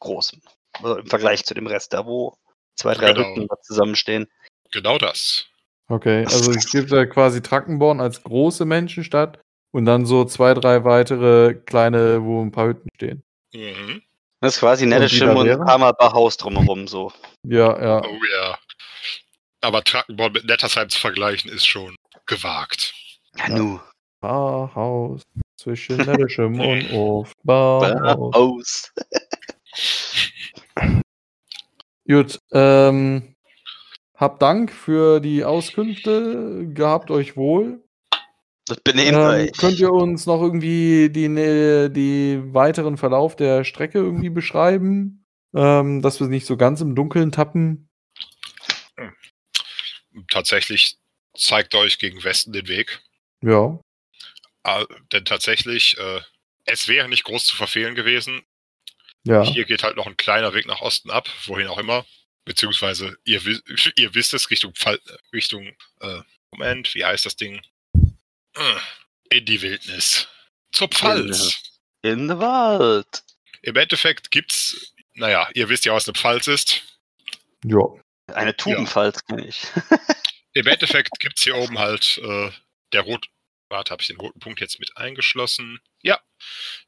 groß. 0.00 0.36
Also 0.74 0.98
Im 0.98 1.06
Vergleich 1.06 1.44
zu 1.44 1.54
dem 1.54 1.66
Rest 1.66 1.92
da, 1.92 2.04
wo 2.04 2.36
zwei, 2.76 2.94
drei 2.94 3.12
Genau. 3.12 3.28
Hütten 3.28 3.46
da 3.48 3.60
zusammenstehen. 3.62 4.28
Genau 4.70 4.98
das. 4.98 5.46
Okay, 5.88 6.24
also 6.26 6.50
es 6.52 6.70
gibt 6.70 6.92
da 6.92 7.06
quasi 7.06 7.40
Trackenborn 7.40 8.00
als 8.00 8.22
große 8.22 8.66
Menschenstadt 8.66 9.40
und 9.72 9.86
dann 9.86 10.04
so 10.04 10.24
zwei, 10.26 10.52
drei 10.52 10.84
weitere 10.84 11.54
kleine, 11.54 12.22
wo 12.22 12.42
ein 12.42 12.52
paar 12.52 12.68
Hütten 12.68 12.88
stehen. 12.94 13.22
Mhm. 13.54 14.02
Das 14.40 14.54
ist 14.54 14.60
quasi 14.60 14.84
die 14.84 14.90
Netteschim 14.90 15.28
da 15.28 15.34
und 15.34 15.46
wären? 15.46 15.66
Hammerbach 15.66 16.12
Haus 16.12 16.36
drumherum 16.36 16.86
so. 16.86 17.12
Ja, 17.42 17.80
ja. 17.82 18.02
Oh 18.04 18.20
ja. 18.32 18.58
Aber 19.60 19.82
Trackenborn 19.82 20.32
mit 20.32 20.44
Nettersheim 20.44 20.88
zu 20.88 21.00
vergleichen 21.00 21.50
ist 21.50 21.66
schon 21.66 21.96
gewagt. 22.26 22.94
Ja, 23.36 23.48
nu. 23.48 23.80
Barhaus 24.20 25.22
zwischen 25.56 25.96
Netteschem 25.96 26.60
und 26.60 26.92
Orf. 26.92 27.32
Barhaus. 27.42 28.34
Aus. 28.34 28.92
Gut, 32.08 32.38
ähm, 32.52 33.34
habt 34.14 34.40
Dank 34.40 34.72
für 34.72 35.20
die 35.20 35.44
Auskünfte. 35.44 36.66
Gehabt 36.72 37.10
euch 37.10 37.36
wohl. 37.36 37.82
Das 38.68 38.80
benehmt 38.80 39.16
Ähm, 39.18 39.50
könnt 39.56 39.78
ihr 39.78 39.90
uns 39.90 40.26
noch 40.26 40.40
irgendwie 40.42 41.10
die, 41.10 41.28
ne- 41.28 41.90
die 41.90 42.40
weiteren 42.52 42.96
Verlauf 42.96 43.34
der 43.36 43.64
Strecke 43.64 43.98
irgendwie 43.98 44.30
beschreiben? 44.30 45.24
Ähm, 45.54 46.02
dass 46.02 46.20
wir 46.20 46.28
nicht 46.28 46.46
so 46.46 46.56
ganz 46.56 46.80
im 46.80 46.94
Dunkeln 46.94 47.32
tappen? 47.32 47.88
Tatsächlich 50.30 50.98
zeigt 51.36 51.74
euch 51.74 51.98
gegen 51.98 52.22
Westen 52.24 52.52
den 52.52 52.68
Weg. 52.68 53.00
Ja. 53.42 53.80
Ah, 54.64 54.84
denn 55.12 55.24
tatsächlich, 55.24 55.96
äh, 55.98 56.20
es 56.64 56.88
wäre 56.88 57.08
nicht 57.08 57.24
groß 57.24 57.46
zu 57.46 57.56
verfehlen 57.56 57.94
gewesen. 57.94 58.42
Ja. 59.24 59.42
Hier 59.42 59.64
geht 59.64 59.82
halt 59.82 59.96
noch 59.96 60.06
ein 60.06 60.16
kleiner 60.16 60.54
Weg 60.54 60.66
nach 60.66 60.80
Osten 60.80 61.10
ab, 61.10 61.28
wohin 61.46 61.68
auch 61.68 61.78
immer. 61.78 62.04
Beziehungsweise 62.44 63.16
ihr, 63.24 63.40
ihr 63.96 64.14
wisst 64.14 64.34
es, 64.34 64.50
Richtung, 64.50 64.74
Pfal 64.74 64.98
Richtung 65.32 65.68
äh, 66.00 66.20
Moment, 66.50 66.94
wie 66.94 67.04
heißt 67.04 67.24
das 67.26 67.36
Ding? 67.36 67.60
Äh, 68.58 69.36
In 69.38 69.44
die 69.44 69.62
Wildnis. 69.62 70.28
Zur 70.72 70.88
Pfalz. 70.88 71.80
In 72.02 72.28
the 72.28 72.38
Wald. 72.38 73.22
Im 73.62 73.76
Endeffekt 73.76 74.30
gibt's, 74.30 74.94
naja, 75.14 75.48
ihr 75.54 75.68
wisst 75.68 75.84
ja, 75.84 75.94
was 75.94 76.06
eine 76.06 76.14
Pfalz 76.14 76.46
ist. 76.46 76.82
Ja. 77.64 77.84
Eine 78.28 78.56
Tubenpfalz 78.56 79.24
kenne 79.24 79.46
ich. 79.46 79.62
Im 80.52 80.66
Endeffekt 80.66 81.18
gibt's 81.20 81.42
hier 81.42 81.56
oben 81.56 81.78
halt 81.78 82.18
äh, 82.18 82.50
der 82.92 83.02
rot. 83.02 83.28
Warte, 83.70 83.90
habe 83.90 84.00
ich 84.00 84.08
den 84.08 84.18
roten 84.18 84.40
Punkt 84.40 84.60
jetzt 84.60 84.80
mit 84.80 84.96
eingeschlossen? 84.96 85.80
Ja. 86.02 86.18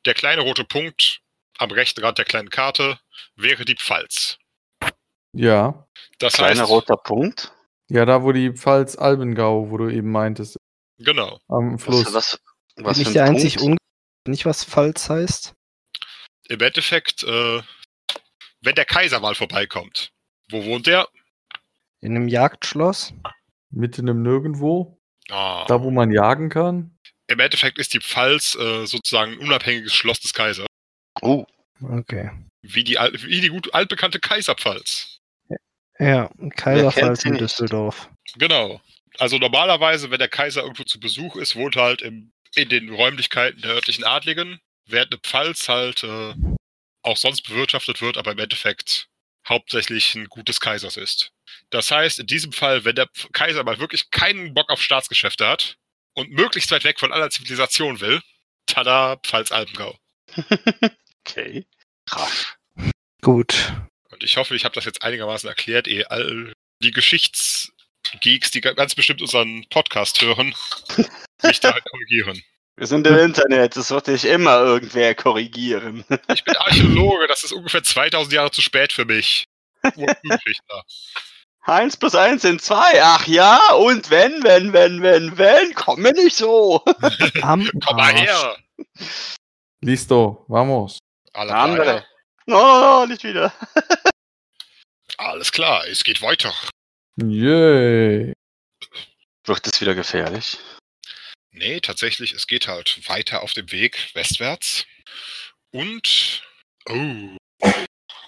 Der 0.07 0.15
kleine 0.15 0.43
rote 0.43 0.65
Punkt 0.65 1.21
am 1.59 1.71
rechten 1.71 2.03
Rand 2.03 2.19
der 2.19 2.25
kleinen 2.25 2.51
Karte 2.51 2.99
wäre 3.37 3.65
die 3.65 3.77
Pfalz. 3.77 4.39
Ja. 5.33 5.87
Das 6.19 6.35
Kleiner 6.35 6.63
heißt, 6.63 6.71
roter 6.71 6.97
Punkt. 6.97 7.53
Ja, 7.91 8.05
da 8.07 8.23
wo 8.23 8.33
die 8.33 8.53
Pfalz 8.53 8.97
Albengau, 8.97 9.71
wo 9.71 9.77
du 9.77 9.89
eben 9.91 10.11
meintest, 10.11 10.57
genau. 11.01 11.41
am 11.49 11.79
Fluss. 11.79 12.07
Was, 12.07 12.15
was, 12.77 12.85
was 12.85 12.99
ich 12.99 13.13
der 13.13 13.25
ein 13.25 13.35
einzig 13.35 13.59
nicht 14.27 14.47
was 14.47 14.65
Pfalz 14.65 15.09
heißt? 15.09 15.55
Im 16.49 16.61
Endeffekt, 16.61 17.23
äh, 17.25 17.63
wenn 18.63 18.75
der 18.75 18.85
Kaiser 18.85 19.21
mal 19.21 19.35
vorbeikommt, 19.35 20.13
wo 20.51 20.65
wohnt 20.65 20.87
der? 20.87 21.09
In 22.01 22.17
einem 22.17 22.29
Jagdschloss? 22.29 23.15
Mitten 23.71 24.09
im 24.09 24.23
Nirgendwo. 24.23 24.99
Ah, 25.31 25.65
Da, 25.67 25.83
wo 25.83 25.91
man 25.91 26.11
jagen 26.11 26.49
kann. 26.49 26.97
Im 27.29 27.39
Endeffekt 27.39 27.79
ist 27.79 27.95
die 27.95 28.01
Pfalz 28.01 28.57
äh, 28.57 28.87
sozusagen 28.87 29.33
ein 29.33 29.39
unabhängiges 29.39 29.95
Schloss 29.95 30.21
des 30.21 30.35
Kaisers. 30.35 30.67
Oh, 31.23 31.47
Okay. 31.83 32.31
Wie 32.63 32.85
die, 32.85 32.95
wie 32.95 33.41
die 33.41 33.49
gut 33.49 33.73
altbekannte 33.75 34.21
Kaiserpfalz. 34.21 35.19
Ja, 35.99 36.31
Kaiserpfalz 36.57 37.25
in 37.25 37.33
nicht? 37.33 37.43
Düsseldorf. 37.43 38.11
Genau. 38.37 38.81
Also 39.21 39.37
normalerweise, 39.37 40.11
wenn 40.11 40.19
der 40.19 40.29
Kaiser 40.29 40.63
irgendwo 40.63 40.85
zu 40.85 40.99
Besuch 40.99 41.37
ist, 41.37 41.55
wohnt 41.55 41.77
er 41.77 41.83
halt 41.83 42.01
im, 42.01 42.33
in 42.55 42.71
den 42.71 42.89
Räumlichkeiten 42.89 43.61
der 43.61 43.73
örtlichen 43.73 44.03
Adligen, 44.03 44.61
während 44.87 45.13
eine 45.13 45.21
Pfalz 45.21 45.69
halt 45.69 46.03
äh, 46.05 46.35
auch 47.03 47.19
sonst 47.19 47.43
bewirtschaftet 47.43 48.01
wird, 48.01 48.17
aber 48.17 48.33
im 48.33 48.39
Endeffekt 48.39 49.09
hauptsächlich 49.47 50.15
ein 50.15 50.25
Gut 50.27 50.49
des 50.49 50.59
Kaisers 50.59 50.97
ist. 50.97 51.33
Das 51.69 51.91
heißt, 51.91 52.19
in 52.19 52.29
diesem 52.29 52.53
Fall, 52.53 52.87
wenn 52.87 52.95
der 52.95 53.11
Kaiser 53.35 53.63
mal 53.63 53.79
wirklich 53.79 54.11
keinen 54.11 54.55
Bock 54.55 54.71
auf 54.71 54.81
Staatsgeschäfte 54.81 55.47
hat 55.47 55.77
und 56.15 56.31
möglichst 56.31 56.71
weit 56.71 56.85
weg 56.85 56.99
von 56.99 57.13
aller 57.13 57.29
Zivilisation 57.29 58.01
will, 58.01 58.23
tada, 58.67 59.17
Pfalz-Alpengau. 59.17 59.99
Okay. 61.27 61.67
Krass. 62.07 62.57
Gut. 63.21 63.55
Und 64.09 64.25
ich 64.25 64.39
hoffe, 64.39 64.57
ich 64.57 64.65
habe 64.65 64.75
das 64.75 64.87
jetzt 64.87 65.03
einigermaßen 65.03 65.49
erklärt, 65.49 65.87
ehe 65.87 66.11
all 66.11 66.55
die 66.83 66.93
Geschichtsgeeks, 68.11 68.51
die 68.51 68.61
ganz 68.61 68.95
bestimmt 68.95 69.23
unseren 69.23 69.67
Podcast 69.71 70.21
hören, 70.21 70.55
mich 71.43 71.61
da 71.61 71.73
halt 71.73 71.85
korrigieren. 71.91 72.43
Wir 72.77 72.87
sind 72.87 73.07
im 73.07 73.17
Internet, 73.19 73.77
das 73.77 73.91
wird 73.91 74.07
dich 74.07 74.25
immer 74.25 74.61
irgendwer 74.61 75.15
korrigieren. 75.15 76.05
Ich 76.33 76.45
bin 76.45 76.57
Archäologe, 76.57 77.27
das 77.27 77.45
ist 77.45 77.53
ungefähr 77.53 77.83
2000 77.83 78.33
Jahre 78.33 78.51
zu 78.51 78.63
spät 78.63 78.93
für 78.93 79.05
mich. 79.05 79.45
Eins 81.63 81.97
plus 81.97 82.15
eins 82.15 82.43
sind 82.43 82.63
zwei. 82.63 83.03
Ach 83.03 83.27
ja, 83.27 83.73
und 83.75 84.11
wenn, 84.11 84.43
wenn, 84.43 84.73
wenn, 84.73 85.03
wenn, 85.03 85.37
wenn, 85.37 85.75
komm 85.75 86.01
mir 86.01 86.13
nicht 86.13 86.37
so. 86.37 86.83
Am 87.43 87.69
Komm 87.85 87.97
mal 87.97 88.13
Arsch. 88.15 88.21
her! 88.23 88.57
Listo, 89.83 90.45
vamos. 90.49 90.99
Alle 91.33 91.49
Der 91.49 91.59
andere. 91.59 91.83
klar? 91.83 92.07
No, 92.47 92.59
no, 92.61 92.81
no, 93.01 93.07
nicht 93.07 93.23
wieder. 93.25 93.53
Alles 95.19 95.53
klar, 95.53 95.87
es 95.87 96.03
geht 96.03 96.23
weiter. 96.23 96.53
Yay. 97.17 98.33
Wird 99.45 99.67
es 99.67 99.81
wieder 99.81 99.95
gefährlich? 99.95 100.59
Nee, 101.53 101.81
tatsächlich, 101.81 102.33
es 102.33 102.47
geht 102.47 102.69
halt 102.69 103.09
weiter 103.09 103.43
auf 103.43 103.53
dem 103.53 103.71
Weg 103.73 104.15
westwärts. 104.15 104.87
Und. 105.73 106.43
Oh. 106.89 107.37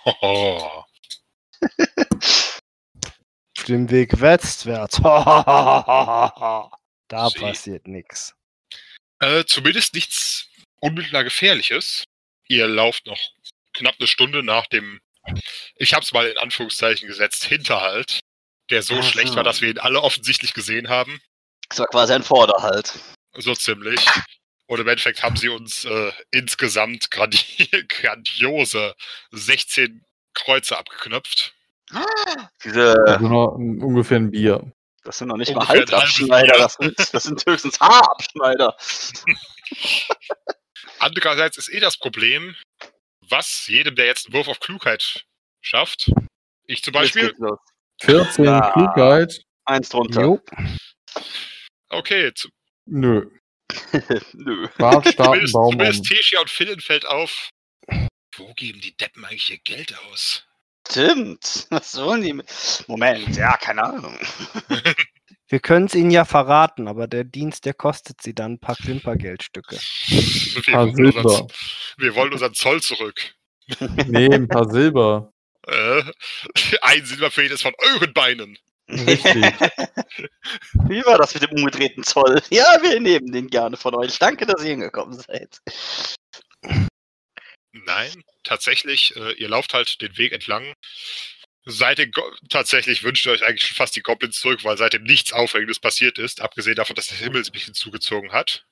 Hoho. 0.04 0.84
Auf 1.60 1.60
dem 3.68 3.88
Weg 3.90 4.20
westwärts. 4.20 4.96
da 5.02 6.70
Sie. 7.30 7.38
passiert 7.38 7.86
nix. 7.86 8.34
Äh, 9.20 9.44
zumindest 9.44 9.94
nichts 9.94 10.48
unmittelbar 10.80 11.22
Gefährliches. 11.24 12.04
Ihr 12.48 12.66
lauft 12.66 13.06
noch 13.06 13.20
knapp 13.72 13.94
eine 13.98 14.08
Stunde 14.08 14.42
nach 14.42 14.66
dem, 14.66 15.00
ich 15.76 15.94
hab's 15.94 16.12
mal 16.12 16.26
in 16.26 16.38
Anführungszeichen 16.38 17.06
gesetzt, 17.06 17.44
Hinterhalt, 17.44 18.18
der 18.72 18.82
so 18.82 18.96
Ach 18.98 19.02
schlecht 19.04 19.36
war, 19.36 19.44
dass 19.44 19.60
wir 19.60 19.70
ihn 19.70 19.78
alle 19.78 20.00
offensichtlich 20.02 20.54
gesehen 20.54 20.88
haben. 20.88 21.20
Das 21.68 21.78
war 21.78 21.86
quasi 21.86 22.12
ein 22.12 22.22
Vorderhalt. 22.22 22.92
So 23.36 23.54
ziemlich. 23.54 24.04
Und 24.66 24.80
im 24.80 24.88
Endeffekt 24.88 25.22
haben 25.22 25.36
sie 25.36 25.48
uns 25.48 25.84
äh, 25.84 26.12
insgesamt 26.30 27.10
grandi 27.10 27.38
grandiose 27.88 28.94
16 29.30 30.04
Kreuze 30.34 30.76
abgeknöpft. 30.78 31.54
Diese, 32.64 32.96
Also 33.06 33.28
noch 33.28 33.56
ein- 33.56 33.82
ungefähr 33.82 34.18
ein 34.18 34.30
Bier. 34.30 34.72
das 35.04 35.18
sind 35.18 35.28
noch 35.28 35.36
nicht 35.36 35.54
mal 35.54 35.60
Ungefähr 35.60 35.80
ein 35.82 35.90
Halsabschneider, 35.90 36.58
das 36.58 36.74
sind, 36.74 37.14
das 37.14 37.22
sind 37.24 37.44
höchstens 37.46 37.78
Haarabschneider. 37.80 38.76
Andererseits 40.98 41.58
ist 41.58 41.72
eh 41.72 41.80
das 41.80 41.96
Problem, 41.98 42.54
was 43.28 43.66
jedem, 43.66 43.96
der 43.96 44.06
jetzt 44.06 44.26
einen 44.26 44.34
Wurf 44.34 44.48
auf 44.48 44.60
Klugheit 44.60 45.24
schafft. 45.60 46.10
Ich 46.66 46.82
zum 46.82 46.92
Beispiel. 46.92 47.34
Geht's 48.06 48.36
los. 48.36 48.36
14 48.36 48.44
Ja. 48.44 48.70
Klugheit? 48.72 49.40
Eins 49.64 49.88
drunter. 49.88 50.22
Jo. 50.22 50.40
Okay, 51.90 52.32
zu- 52.34 52.48
Nö. 52.86 53.26
Nö. 54.32 54.66
Bart, 54.78 55.06
Starten, 55.08 55.46
zumindest, 55.46 55.52
Baum 55.54 55.72
zumindest 55.72 56.00
um. 56.00 56.04
Teschia 56.16 56.40
und 56.40 56.50
Philin 56.50 56.80
fällt 56.80 57.06
auf. 57.06 57.50
Wo 58.36 58.52
geben 58.54 58.80
die 58.80 58.96
Deppen 58.96 59.24
eigentlich 59.24 59.50
ihr 59.50 59.58
Geld 59.58 59.94
aus? 60.10 60.44
Stimmt. 60.88 61.66
Was 61.70 61.92
sollen 61.92 62.22
die? 62.22 62.32
mit- 62.32 62.84
Moment, 62.88 63.36
ja, 63.36 63.56
keine 63.56 63.84
Ahnung. 63.84 64.18
Wir 65.48 65.60
können 65.60 65.84
es 65.84 65.94
ihnen 65.94 66.10
ja 66.10 66.24
verraten, 66.24 66.88
aber 66.88 67.06
der 67.06 67.24
Dienst, 67.24 67.66
der 67.66 67.74
kostet 67.74 68.22
sie 68.22 68.34
dann 68.34 68.52
ein 68.54 68.58
paar 68.58 68.74
Klimpergeldstücke. 68.76 69.76
Wir, 69.76 70.62
Paar 70.72 70.86
wollen 70.86 71.06
unseren, 71.06 71.28
Silber. 71.28 71.46
wir 71.98 72.14
wollen 72.14 72.32
unseren 72.32 72.54
Zoll 72.54 72.80
zurück. 72.80 73.34
Nee, 74.06 74.32
ein 74.34 74.48
paar 74.48 74.70
Silber. 74.70 75.31
Äh, 75.66 76.02
ein 76.82 77.04
Silber 77.04 77.30
für 77.30 77.42
jedes 77.42 77.62
von 77.62 77.74
euren 77.78 78.12
Beinen. 78.12 78.58
Richtig. 78.88 79.34
Wie 80.88 81.04
war 81.04 81.18
das 81.18 81.34
mit 81.34 81.44
dem 81.44 81.52
umgedrehten 81.52 82.04
Zoll? 82.04 82.42
Ja, 82.50 82.78
wir 82.82 83.00
nehmen 83.00 83.32
den 83.32 83.48
gerne 83.48 83.76
von 83.76 83.94
euch. 83.94 84.18
Danke, 84.18 84.44
dass 84.46 84.62
ihr 84.62 84.70
hingekommen 84.70 85.14
seid. 85.18 85.58
Nein, 87.72 88.22
tatsächlich, 88.44 89.16
äh, 89.16 89.32
ihr 89.34 89.48
lauft 89.48 89.72
halt 89.72 90.00
den 90.02 90.16
Weg 90.18 90.32
entlang. 90.32 90.74
Seitdem 91.64 92.10
Go 92.10 92.22
tatsächlich 92.50 93.04
wünscht 93.04 93.24
ihr 93.24 93.32
euch 93.32 93.44
eigentlich 93.44 93.66
schon 93.66 93.76
fast 93.76 93.94
die 93.94 94.02
Goblins 94.02 94.40
zurück, 94.40 94.64
weil 94.64 94.76
seitdem 94.76 95.04
nichts 95.04 95.32
Aufregendes 95.32 95.78
passiert 95.78 96.18
ist, 96.18 96.40
abgesehen 96.40 96.74
davon, 96.74 96.96
dass 96.96 97.06
der 97.06 97.18
Himmel 97.18 97.44
sich 97.44 97.50
ein 97.50 97.54
bisschen 97.54 97.74
zugezogen 97.74 98.32
hat. 98.32 98.66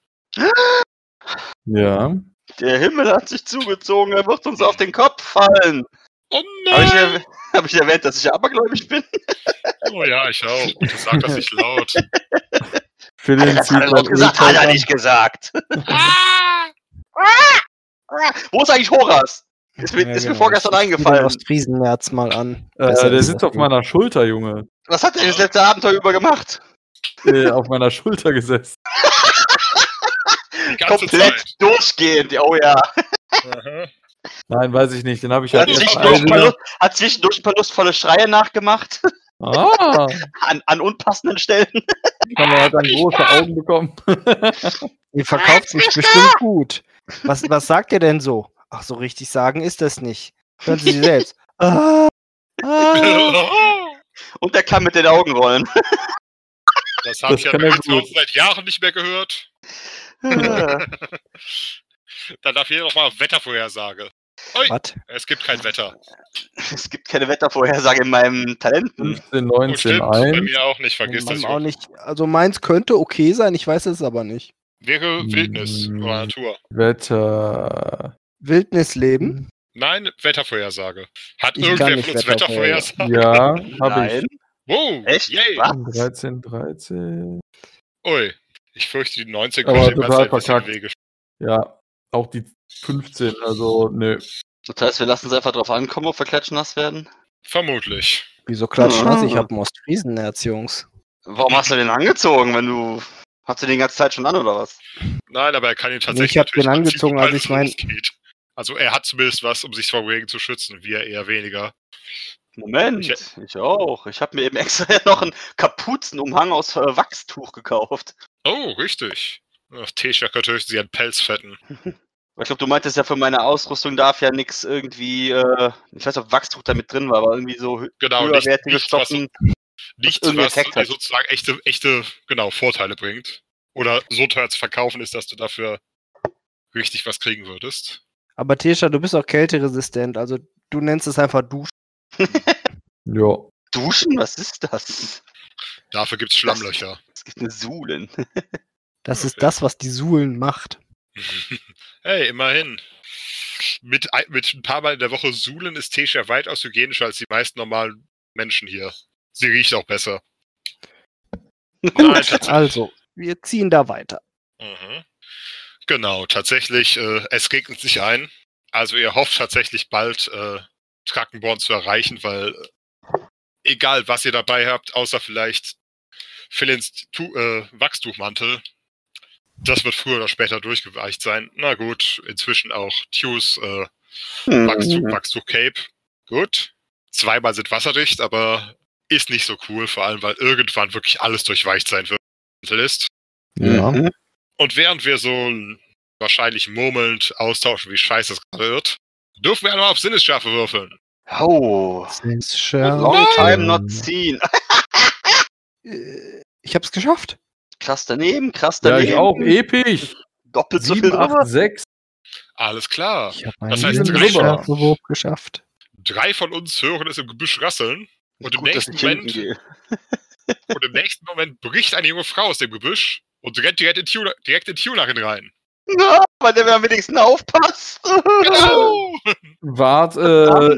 Ja. 1.64 2.16
Der 2.58 2.78
Himmel 2.78 3.08
hat 3.08 3.28
sich 3.28 3.44
zugezogen, 3.44 4.12
er 4.12 4.26
wird 4.26 4.44
uns 4.46 4.60
auf 4.60 4.76
den 4.76 4.90
Kopf 4.90 5.22
fallen. 5.22 5.84
Oh 6.32 6.42
Habe 6.72 7.16
ich, 7.18 7.24
hab 7.52 7.66
ich 7.66 7.74
erwähnt, 7.74 8.04
dass 8.04 8.16
ich 8.16 8.32
abergläubig 8.32 8.86
bin? 8.88 9.02
Oh 9.92 10.04
ja, 10.04 10.28
ich 10.28 10.44
auch. 10.46 10.78
Bitte 10.78 10.96
sag 10.96 11.18
das 11.20 11.34
nicht 11.34 11.50
laut. 11.52 11.92
Philin 13.16 13.56
Das 13.56 13.66
zieht 13.66 13.78
hat 13.78 13.84
er 13.84 13.90
laut 13.90 14.08
gesagt, 14.08 14.38
hat 14.38 14.54
er 14.54 14.66
nicht 14.66 14.86
gesagt. 14.86 15.50
Wo 18.52 18.62
ist 18.62 18.70
eigentlich 18.70 18.90
Horas? 18.90 19.44
Ist 19.76 19.94
mir, 19.94 20.02
Ja, 20.02 20.10
ist 20.12 20.22
mir 20.24 20.28
genau. 20.28 20.38
vorgestern 20.38 20.74
eingefallen. 20.74 21.24
Ostfriesenmärz 21.24 22.12
mal 22.12 22.32
an. 22.32 22.70
Äh, 22.76 22.92
der 22.92 23.22
sitzt 23.22 23.42
das 23.42 23.50
auf 23.50 23.54
meiner 23.54 23.82
Schulter, 23.82 24.24
Junge. 24.24 24.68
Was 24.86 25.02
hat 25.02 25.16
er 25.16 25.26
das 25.26 25.38
letzte 25.38 25.62
Abenteuer 25.62 25.92
über 25.94 26.12
gemacht? 26.12 26.60
Äh, 27.24 27.50
auf 27.50 27.66
meiner 27.68 27.90
Schulter 27.90 28.32
gesessen. 28.32 28.76
Komplett 30.86 31.38
Zeit. 31.38 31.44
durchgehend. 31.58 32.38
Oh 32.40 32.54
ja. 32.62 32.74
Aha. 33.30 33.86
Nein, 34.48 34.72
weiß 34.72 34.92
ich 34.92 35.04
nicht. 35.04 35.22
Den 35.22 35.32
habe 35.32 35.46
ich 35.46 35.54
Hat 35.54 35.66
halt 35.66 35.76
zwischendurch, 35.76 36.20
ein 36.20 36.26
paar 36.26 36.36
eine- 36.36 36.46
Lust, 36.46 36.58
hat 36.80 36.96
zwischendurch 36.96 37.38
ein 37.38 37.42
paar 37.42 37.54
lustvolle 37.56 37.92
Schreie 37.92 38.28
nachgemacht. 38.28 39.00
Ah, 39.42 40.06
An, 40.42 40.62
an 40.66 40.80
unpassenden 40.80 41.38
Stellen. 41.38 41.66
kann 42.36 42.48
man 42.50 42.60
halt 42.60 42.74
dann 42.74 42.82
große 42.84 43.28
Augen 43.28 43.54
bekommen. 43.54 43.96
Ihr 45.12 45.24
verkauft 45.24 45.70
sich 45.70 45.86
bestimmt 45.94 46.34
gut. 46.38 46.82
Was, 47.24 47.48
was 47.48 47.66
sagt 47.66 47.92
ihr 47.92 47.98
denn 47.98 48.20
so? 48.20 48.46
Ach, 48.68 48.82
so 48.82 48.94
richtig 48.94 49.30
sagen 49.30 49.62
ist 49.62 49.80
das 49.80 50.00
nicht. 50.00 50.34
Hören 50.60 50.78
Sie 50.78 50.92
sie 50.92 51.00
selbst. 51.02 51.36
Ah, 51.62 52.08
ah. 52.62 53.86
Und 54.40 54.54
der 54.54 54.62
kann 54.62 54.82
mit 54.82 54.94
den 54.94 55.06
Augen 55.06 55.32
rollen. 55.32 55.68
Das 57.04 57.22
habe 57.22 57.34
ich 57.34 57.44
ja 57.44 57.52
seit 57.52 58.30
Jahren 58.32 58.64
nicht 58.64 58.80
mehr 58.80 58.92
gehört. 58.92 59.50
Dann 62.42 62.54
darf 62.54 62.70
jeder 62.70 62.84
nochmal 62.84 63.10
Wettervorhersage. 63.18 64.08
Was? 64.54 64.94
es 65.08 65.26
gibt 65.26 65.44
kein 65.44 65.62
Wetter. 65.64 65.94
es 66.56 66.88
gibt 66.88 67.06
keine 67.08 67.28
Wettervorhersage 67.28 68.02
in 68.04 68.10
meinem 68.10 68.58
Talenten. 68.58 69.16
15, 69.16 69.50
Oh, 69.50 69.58
19, 69.58 69.76
stimmt, 69.76 70.10
bei 70.10 70.22
1. 70.32 70.40
mir 70.40 70.62
auch 70.64 70.78
nicht, 70.78 70.96
vergiss 70.96 71.26
das. 71.26 71.44
auch 71.44 71.58
nicht. 71.60 71.88
Also 71.98 72.26
meins 72.26 72.60
könnte 72.62 72.96
okay 72.98 73.32
sein, 73.34 73.54
ich 73.54 73.66
weiß 73.66 73.86
es 73.86 74.02
aber 74.02 74.24
nicht. 74.24 74.52
Wäre 74.82 75.24
Wildnis 75.26 75.88
Mm. 75.88 76.02
oder 76.02 76.20
Natur. 76.26 76.56
Wetter. 76.70 78.16
Wildnisleben? 78.40 79.50
Nein, 79.74 80.10
Wettervorhersage. 80.22 81.06
Hat 81.40 81.56
Ich 81.58 81.64
irgendwer 81.64 81.96
nicht 81.96 82.06
von 82.08 82.16
uns 82.16 82.26
Wettervorhersage. 82.26 83.12
Ja, 83.12 83.56
habe 83.82 84.06
ich. 84.06 84.12
Nein. 84.12 84.26
Wow, 84.66 85.06
Echt? 85.06 85.28
yay. 85.28 85.56
Was? 85.58 85.96
13, 85.96 86.40
13. 86.40 87.40
Ui, 88.06 88.32
ich 88.72 88.88
fürchte, 88.88 89.24
die 89.24 89.30
19 89.30 89.66
Aber 89.66 89.92
total 89.94 90.28
verkackt. 90.28 90.66
Wege. 90.68 90.88
Ja, 91.40 91.78
auch 92.12 92.26
die 92.28 92.44
15. 92.82 93.34
Also, 93.44 93.88
nö. 93.92 94.18
Das 94.66 94.80
heißt, 94.80 95.00
wir 95.00 95.06
lassen 95.06 95.26
es 95.28 95.32
einfach 95.32 95.52
drauf 95.52 95.70
ankommen, 95.70 96.06
ob 96.06 96.18
wir 96.18 96.26
klatschnass 96.26 96.76
werden. 96.76 97.08
Vermutlich. 97.42 98.24
Wieso 98.46 98.66
klatschen 98.66 99.06
das? 99.06 99.22
Ich 99.22 99.34
Ah. 99.34 99.38
habe 99.38 99.54
ein 99.54 99.58
Ostfriesenherz, 99.58 100.44
Jungs. 100.44 100.86
Warum 101.24 101.56
hast 101.56 101.70
du 101.70 101.76
den 101.76 101.90
angezogen, 101.90 102.54
wenn 102.54 102.66
du. 102.66 103.02
Hast 103.44 103.62
du 103.62 103.66
den 103.66 103.72
die 103.74 103.78
ganze 103.78 103.96
Zeit 103.96 104.14
schon 104.14 104.26
an 104.26 104.36
oder 104.36 104.54
was? 104.56 104.78
Nein, 105.28 105.54
aber 105.54 105.68
er 105.68 105.74
kann 105.74 105.92
ihn 105.92 106.00
tatsächlich. 106.00 106.32
ich 106.32 106.38
hab 106.38 106.46
den 106.52 106.68
angezogen, 106.68 107.18
als 107.18 107.34
ich 107.34 107.48
mein-. 107.48 107.74
Also 108.54 108.76
er 108.76 108.92
hat 108.92 109.06
zumindest 109.06 109.42
was, 109.42 109.64
um 109.64 109.72
sich 109.72 109.90
vor 109.90 110.06
Regen 110.06 110.28
zu 110.28 110.38
schützen, 110.38 110.82
wir 110.82 111.04
eher 111.04 111.26
weniger. 111.26 111.72
Moment, 112.56 113.08
Ich- 113.08 113.36
ich, 113.44 113.56
auch. 113.56 114.06
Ich 114.06 114.20
habe 114.20 114.36
mir 114.36 114.42
eben 114.44 114.56
extra 114.86 114.86
noch 115.04 115.22
einen 115.22 115.34
Kapuzenumhang 115.56 116.52
aus 116.52 116.76
äh, 116.76 116.80
Wachstuch 116.96 117.52
gekauft. 117.52 118.14
Oh, 118.46 118.72
richtig. 118.72 119.42
Tesha 119.94 120.28
könnte 120.28 120.52
höchstens 120.52 120.74
ihren 120.74 120.88
Pelz 120.88 121.20
fetten. 121.20 121.56
Ich 122.38 122.46
glaube, 122.46 122.60
du 122.60 122.66
meintest 122.66 122.96
ja, 122.96 123.04
für 123.04 123.16
meine 123.16 123.42
Ausrüstung 123.42 123.98
darf 123.98 124.22
ja 124.22 124.30
nichts 124.30 124.64
irgendwie, 124.64 125.30
äh, 125.30 125.72
ich 125.92 126.06
weiß 126.06 126.16
nicht, 126.16 126.24
ob 126.24 126.32
Wachstuch 126.32 126.62
da 126.62 126.72
mit 126.72 126.90
drin 126.90 127.10
war, 127.10 127.18
aber 127.18 127.34
irgendwie 127.34 127.58
so 127.58 127.86
Genau, 127.98 128.24
höherwertige 128.24 128.76
nichts, 128.76 128.90
was, 128.92 129.08
Stoffen. 129.08 129.28
nichts, 129.98 130.26
was 130.26 130.46
Effekt 130.46 130.74
dir 130.74 130.80
hat. 130.80 130.86
sozusagen 130.86 131.26
echte, 131.28 131.58
echte, 131.66 132.02
genau, 132.28 132.50
Vorteile 132.50 132.96
bringt. 132.96 133.42
Oder 133.74 134.02
so 134.08 134.26
teuer 134.26 134.48
zu 134.48 134.58
verkaufen 134.58 135.02
ist, 135.02 135.12
dass 135.14 135.26
du 135.26 135.36
dafür 135.36 135.80
richtig 136.74 137.04
was 137.04 137.20
kriegen 137.20 137.44
würdest. 137.44 138.06
Aber 138.36 138.56
Tesha, 138.56 138.88
du 138.88 139.00
bist 139.00 139.14
auch 139.14 139.26
kälteresistent, 139.26 140.16
also 140.16 140.38
du 140.70 140.80
nennst 140.80 141.08
es 141.08 141.18
einfach 141.18 141.42
Duschen. 141.42 141.68
Ja. 143.04 143.36
Duschen? 143.72 144.16
Was 144.16 144.36
ist 144.36 144.64
das? 144.64 145.22
Dafür 145.90 146.16
gibt's 146.16 146.36
Schlammlöcher. 146.36 146.98
Es 147.12 147.24
gibt 147.24 147.38
eine 147.38 147.50
Suhlen. 147.50 148.08
Das 149.02 149.24
ist 149.24 149.42
das, 149.42 149.62
was 149.62 149.78
die 149.78 149.90
Suhlen 149.90 150.38
macht. 150.38 150.78
Hey, 152.02 152.28
immerhin. 152.28 152.80
Mit, 153.82 154.12
ein- 154.14 154.24
mit 154.28 154.54
ein 154.54 154.62
paar 154.62 154.80
Mal 154.80 154.94
in 154.94 155.00
der 155.00 155.10
Woche 155.10 155.34
suhlen 155.34 155.76
ist 155.76 155.90
Tesha 155.90 156.26
weitaus 156.28 156.64
hygienischer 156.64 157.04
als 157.04 157.18
die 157.18 157.26
meisten 157.28 157.58
normalen 157.58 158.08
Menschen 158.32 158.66
hier. 158.66 158.90
Sie 159.32 159.48
riecht 159.48 159.74
auch 159.74 159.84
besser. 159.84 160.22
Nein. 161.82 162.24
Also, 162.48 162.90
wir 163.16 163.42
ziehen 163.42 163.68
da 163.68 163.86
weiter. 163.88 164.22
Mhm. 164.62 165.04
Genau, 165.86 166.24
tatsächlich, 166.24 166.96
äh, 166.96 167.26
es 167.30 167.52
regnet 167.52 167.80
sich 167.80 168.00
ein. 168.00 168.30
Also 168.70 168.96
ihr 168.96 169.14
hofft 169.14 169.36
tatsächlich 169.36 169.90
bald 169.90 170.28
äh, 170.28 170.60
Trackenborn 171.04 171.58
zu 171.60 171.74
erreichen, 171.74 172.22
weil 172.22 172.54
äh, 172.54 173.18
egal 173.64 174.08
was 174.08 174.24
ihr 174.24 174.32
dabei 174.32 174.68
habt, 174.68 174.94
außer 174.94 175.20
vielleicht 175.20 175.76
Philins 176.48 177.08
tu 177.12 177.34
äh, 177.36 177.66
Wachstuchmantel, 177.72 178.62
das 179.62 179.84
wird 179.84 179.94
früher 179.94 180.16
oder 180.16 180.28
später 180.28 180.60
durchgeweicht 180.60 181.22
sein. 181.22 181.50
Na 181.54 181.74
gut, 181.74 182.22
inzwischen 182.26 182.72
auch 182.72 182.92
Tues 183.12 183.58
äh, 183.62 183.86
Hm. 184.44 184.66
Wachstuch, 184.66 185.02
Wachstuch 185.12 185.46
Cape. 185.46 185.80
Gut. 186.28 186.72
Zweimal 187.12 187.54
sind 187.54 187.70
wasserdicht, 187.70 188.20
aber 188.20 188.74
ist 189.08 189.30
nicht 189.30 189.44
so 189.46 189.56
cool, 189.68 189.86
vor 189.86 190.04
allem 190.04 190.22
weil 190.22 190.34
irgendwann 190.34 190.94
wirklich 190.94 191.20
alles 191.20 191.44
durchweicht 191.44 191.88
sein 191.88 192.08
wird. 192.08 192.20
Ist. 192.68 193.06
Ja. 193.58 193.90
Mhm. 193.90 194.10
Und 194.58 194.76
während 194.76 195.04
wir 195.04 195.16
so 195.18 195.50
wahrscheinlich 196.18 196.68
murmelnd 196.68 197.32
austauschen, 197.38 197.90
wie 197.90 197.96
scheiße 197.96 198.34
es 198.34 198.40
gerade 198.52 198.70
wird, 198.70 198.96
dürfen 199.38 199.64
wir 199.66 199.72
einmal 199.72 199.90
auf 199.90 199.98
Sinnesschärfe 199.98 200.50
würfeln. 200.50 200.90
Oh. 201.40 202.06
Long 202.72 203.26
time 203.34 203.58
not 203.64 203.90
seen. 203.90 204.38
Äh, 205.82 206.42
Ich 206.62 206.74
hab's 206.74 206.92
geschafft. 206.92 207.38
Krass 207.80 208.06
daneben, 208.06 208.52
krass 208.52 208.80
Ja, 208.84 208.90
daneben. 208.90 209.08
ich 209.08 209.14
auch. 209.16 209.36
Episch. 209.40 210.14
Doppelt 210.44 210.82
so 210.82 210.94
viel 210.94 211.04
7, 211.04 211.16
drüber. 211.18 211.40
8, 211.40 211.48
6. 211.48 211.82
Alles 212.54 212.88
klar. 212.88 213.32
Ich 213.34 213.44
habe 213.46 213.54
meinen 213.60 213.70
Das 213.70 213.84
heißt, 213.84 214.00
drei- 214.08 214.28
Schärfewurf 214.28 214.98
geschafft. 215.08 215.64
Drei 215.98 216.32
von 216.34 216.52
uns 216.52 216.80
hören 216.82 217.06
es 217.08 217.18
im 217.18 217.26
Gebüsch 217.26 217.60
rasseln. 217.60 218.06
Und 218.42 218.54
im, 218.54 218.60
Gut, 218.62 218.74
nächsten 218.74 218.94
Moment, 218.96 219.36
und 220.68 220.84
im 220.84 220.92
nächsten 220.92 221.24
Moment 221.26 221.60
bricht 221.60 221.94
eine 221.94 222.08
junge 222.08 222.24
Frau 222.24 222.44
aus 222.44 222.58
dem 222.58 222.70
Gebüsch 222.70 223.22
und 223.42 223.58
rennt 223.62 223.80
direkt 223.80 223.98
in, 223.98 224.06
Tuna, 224.06 224.32
direkt 224.46 224.68
in 224.68 224.76
Tunarin 224.76 225.18
rein. 225.18 225.50
Ja, 225.98 226.22
weil 226.40 226.52
der 226.54 226.64
mir 226.64 226.74
am 226.74 226.82
wenigsten 226.82 227.18
aufpasst. 227.18 228.00
Genau! 228.04 229.14
Wart 229.60 230.16
äh, 230.16 230.76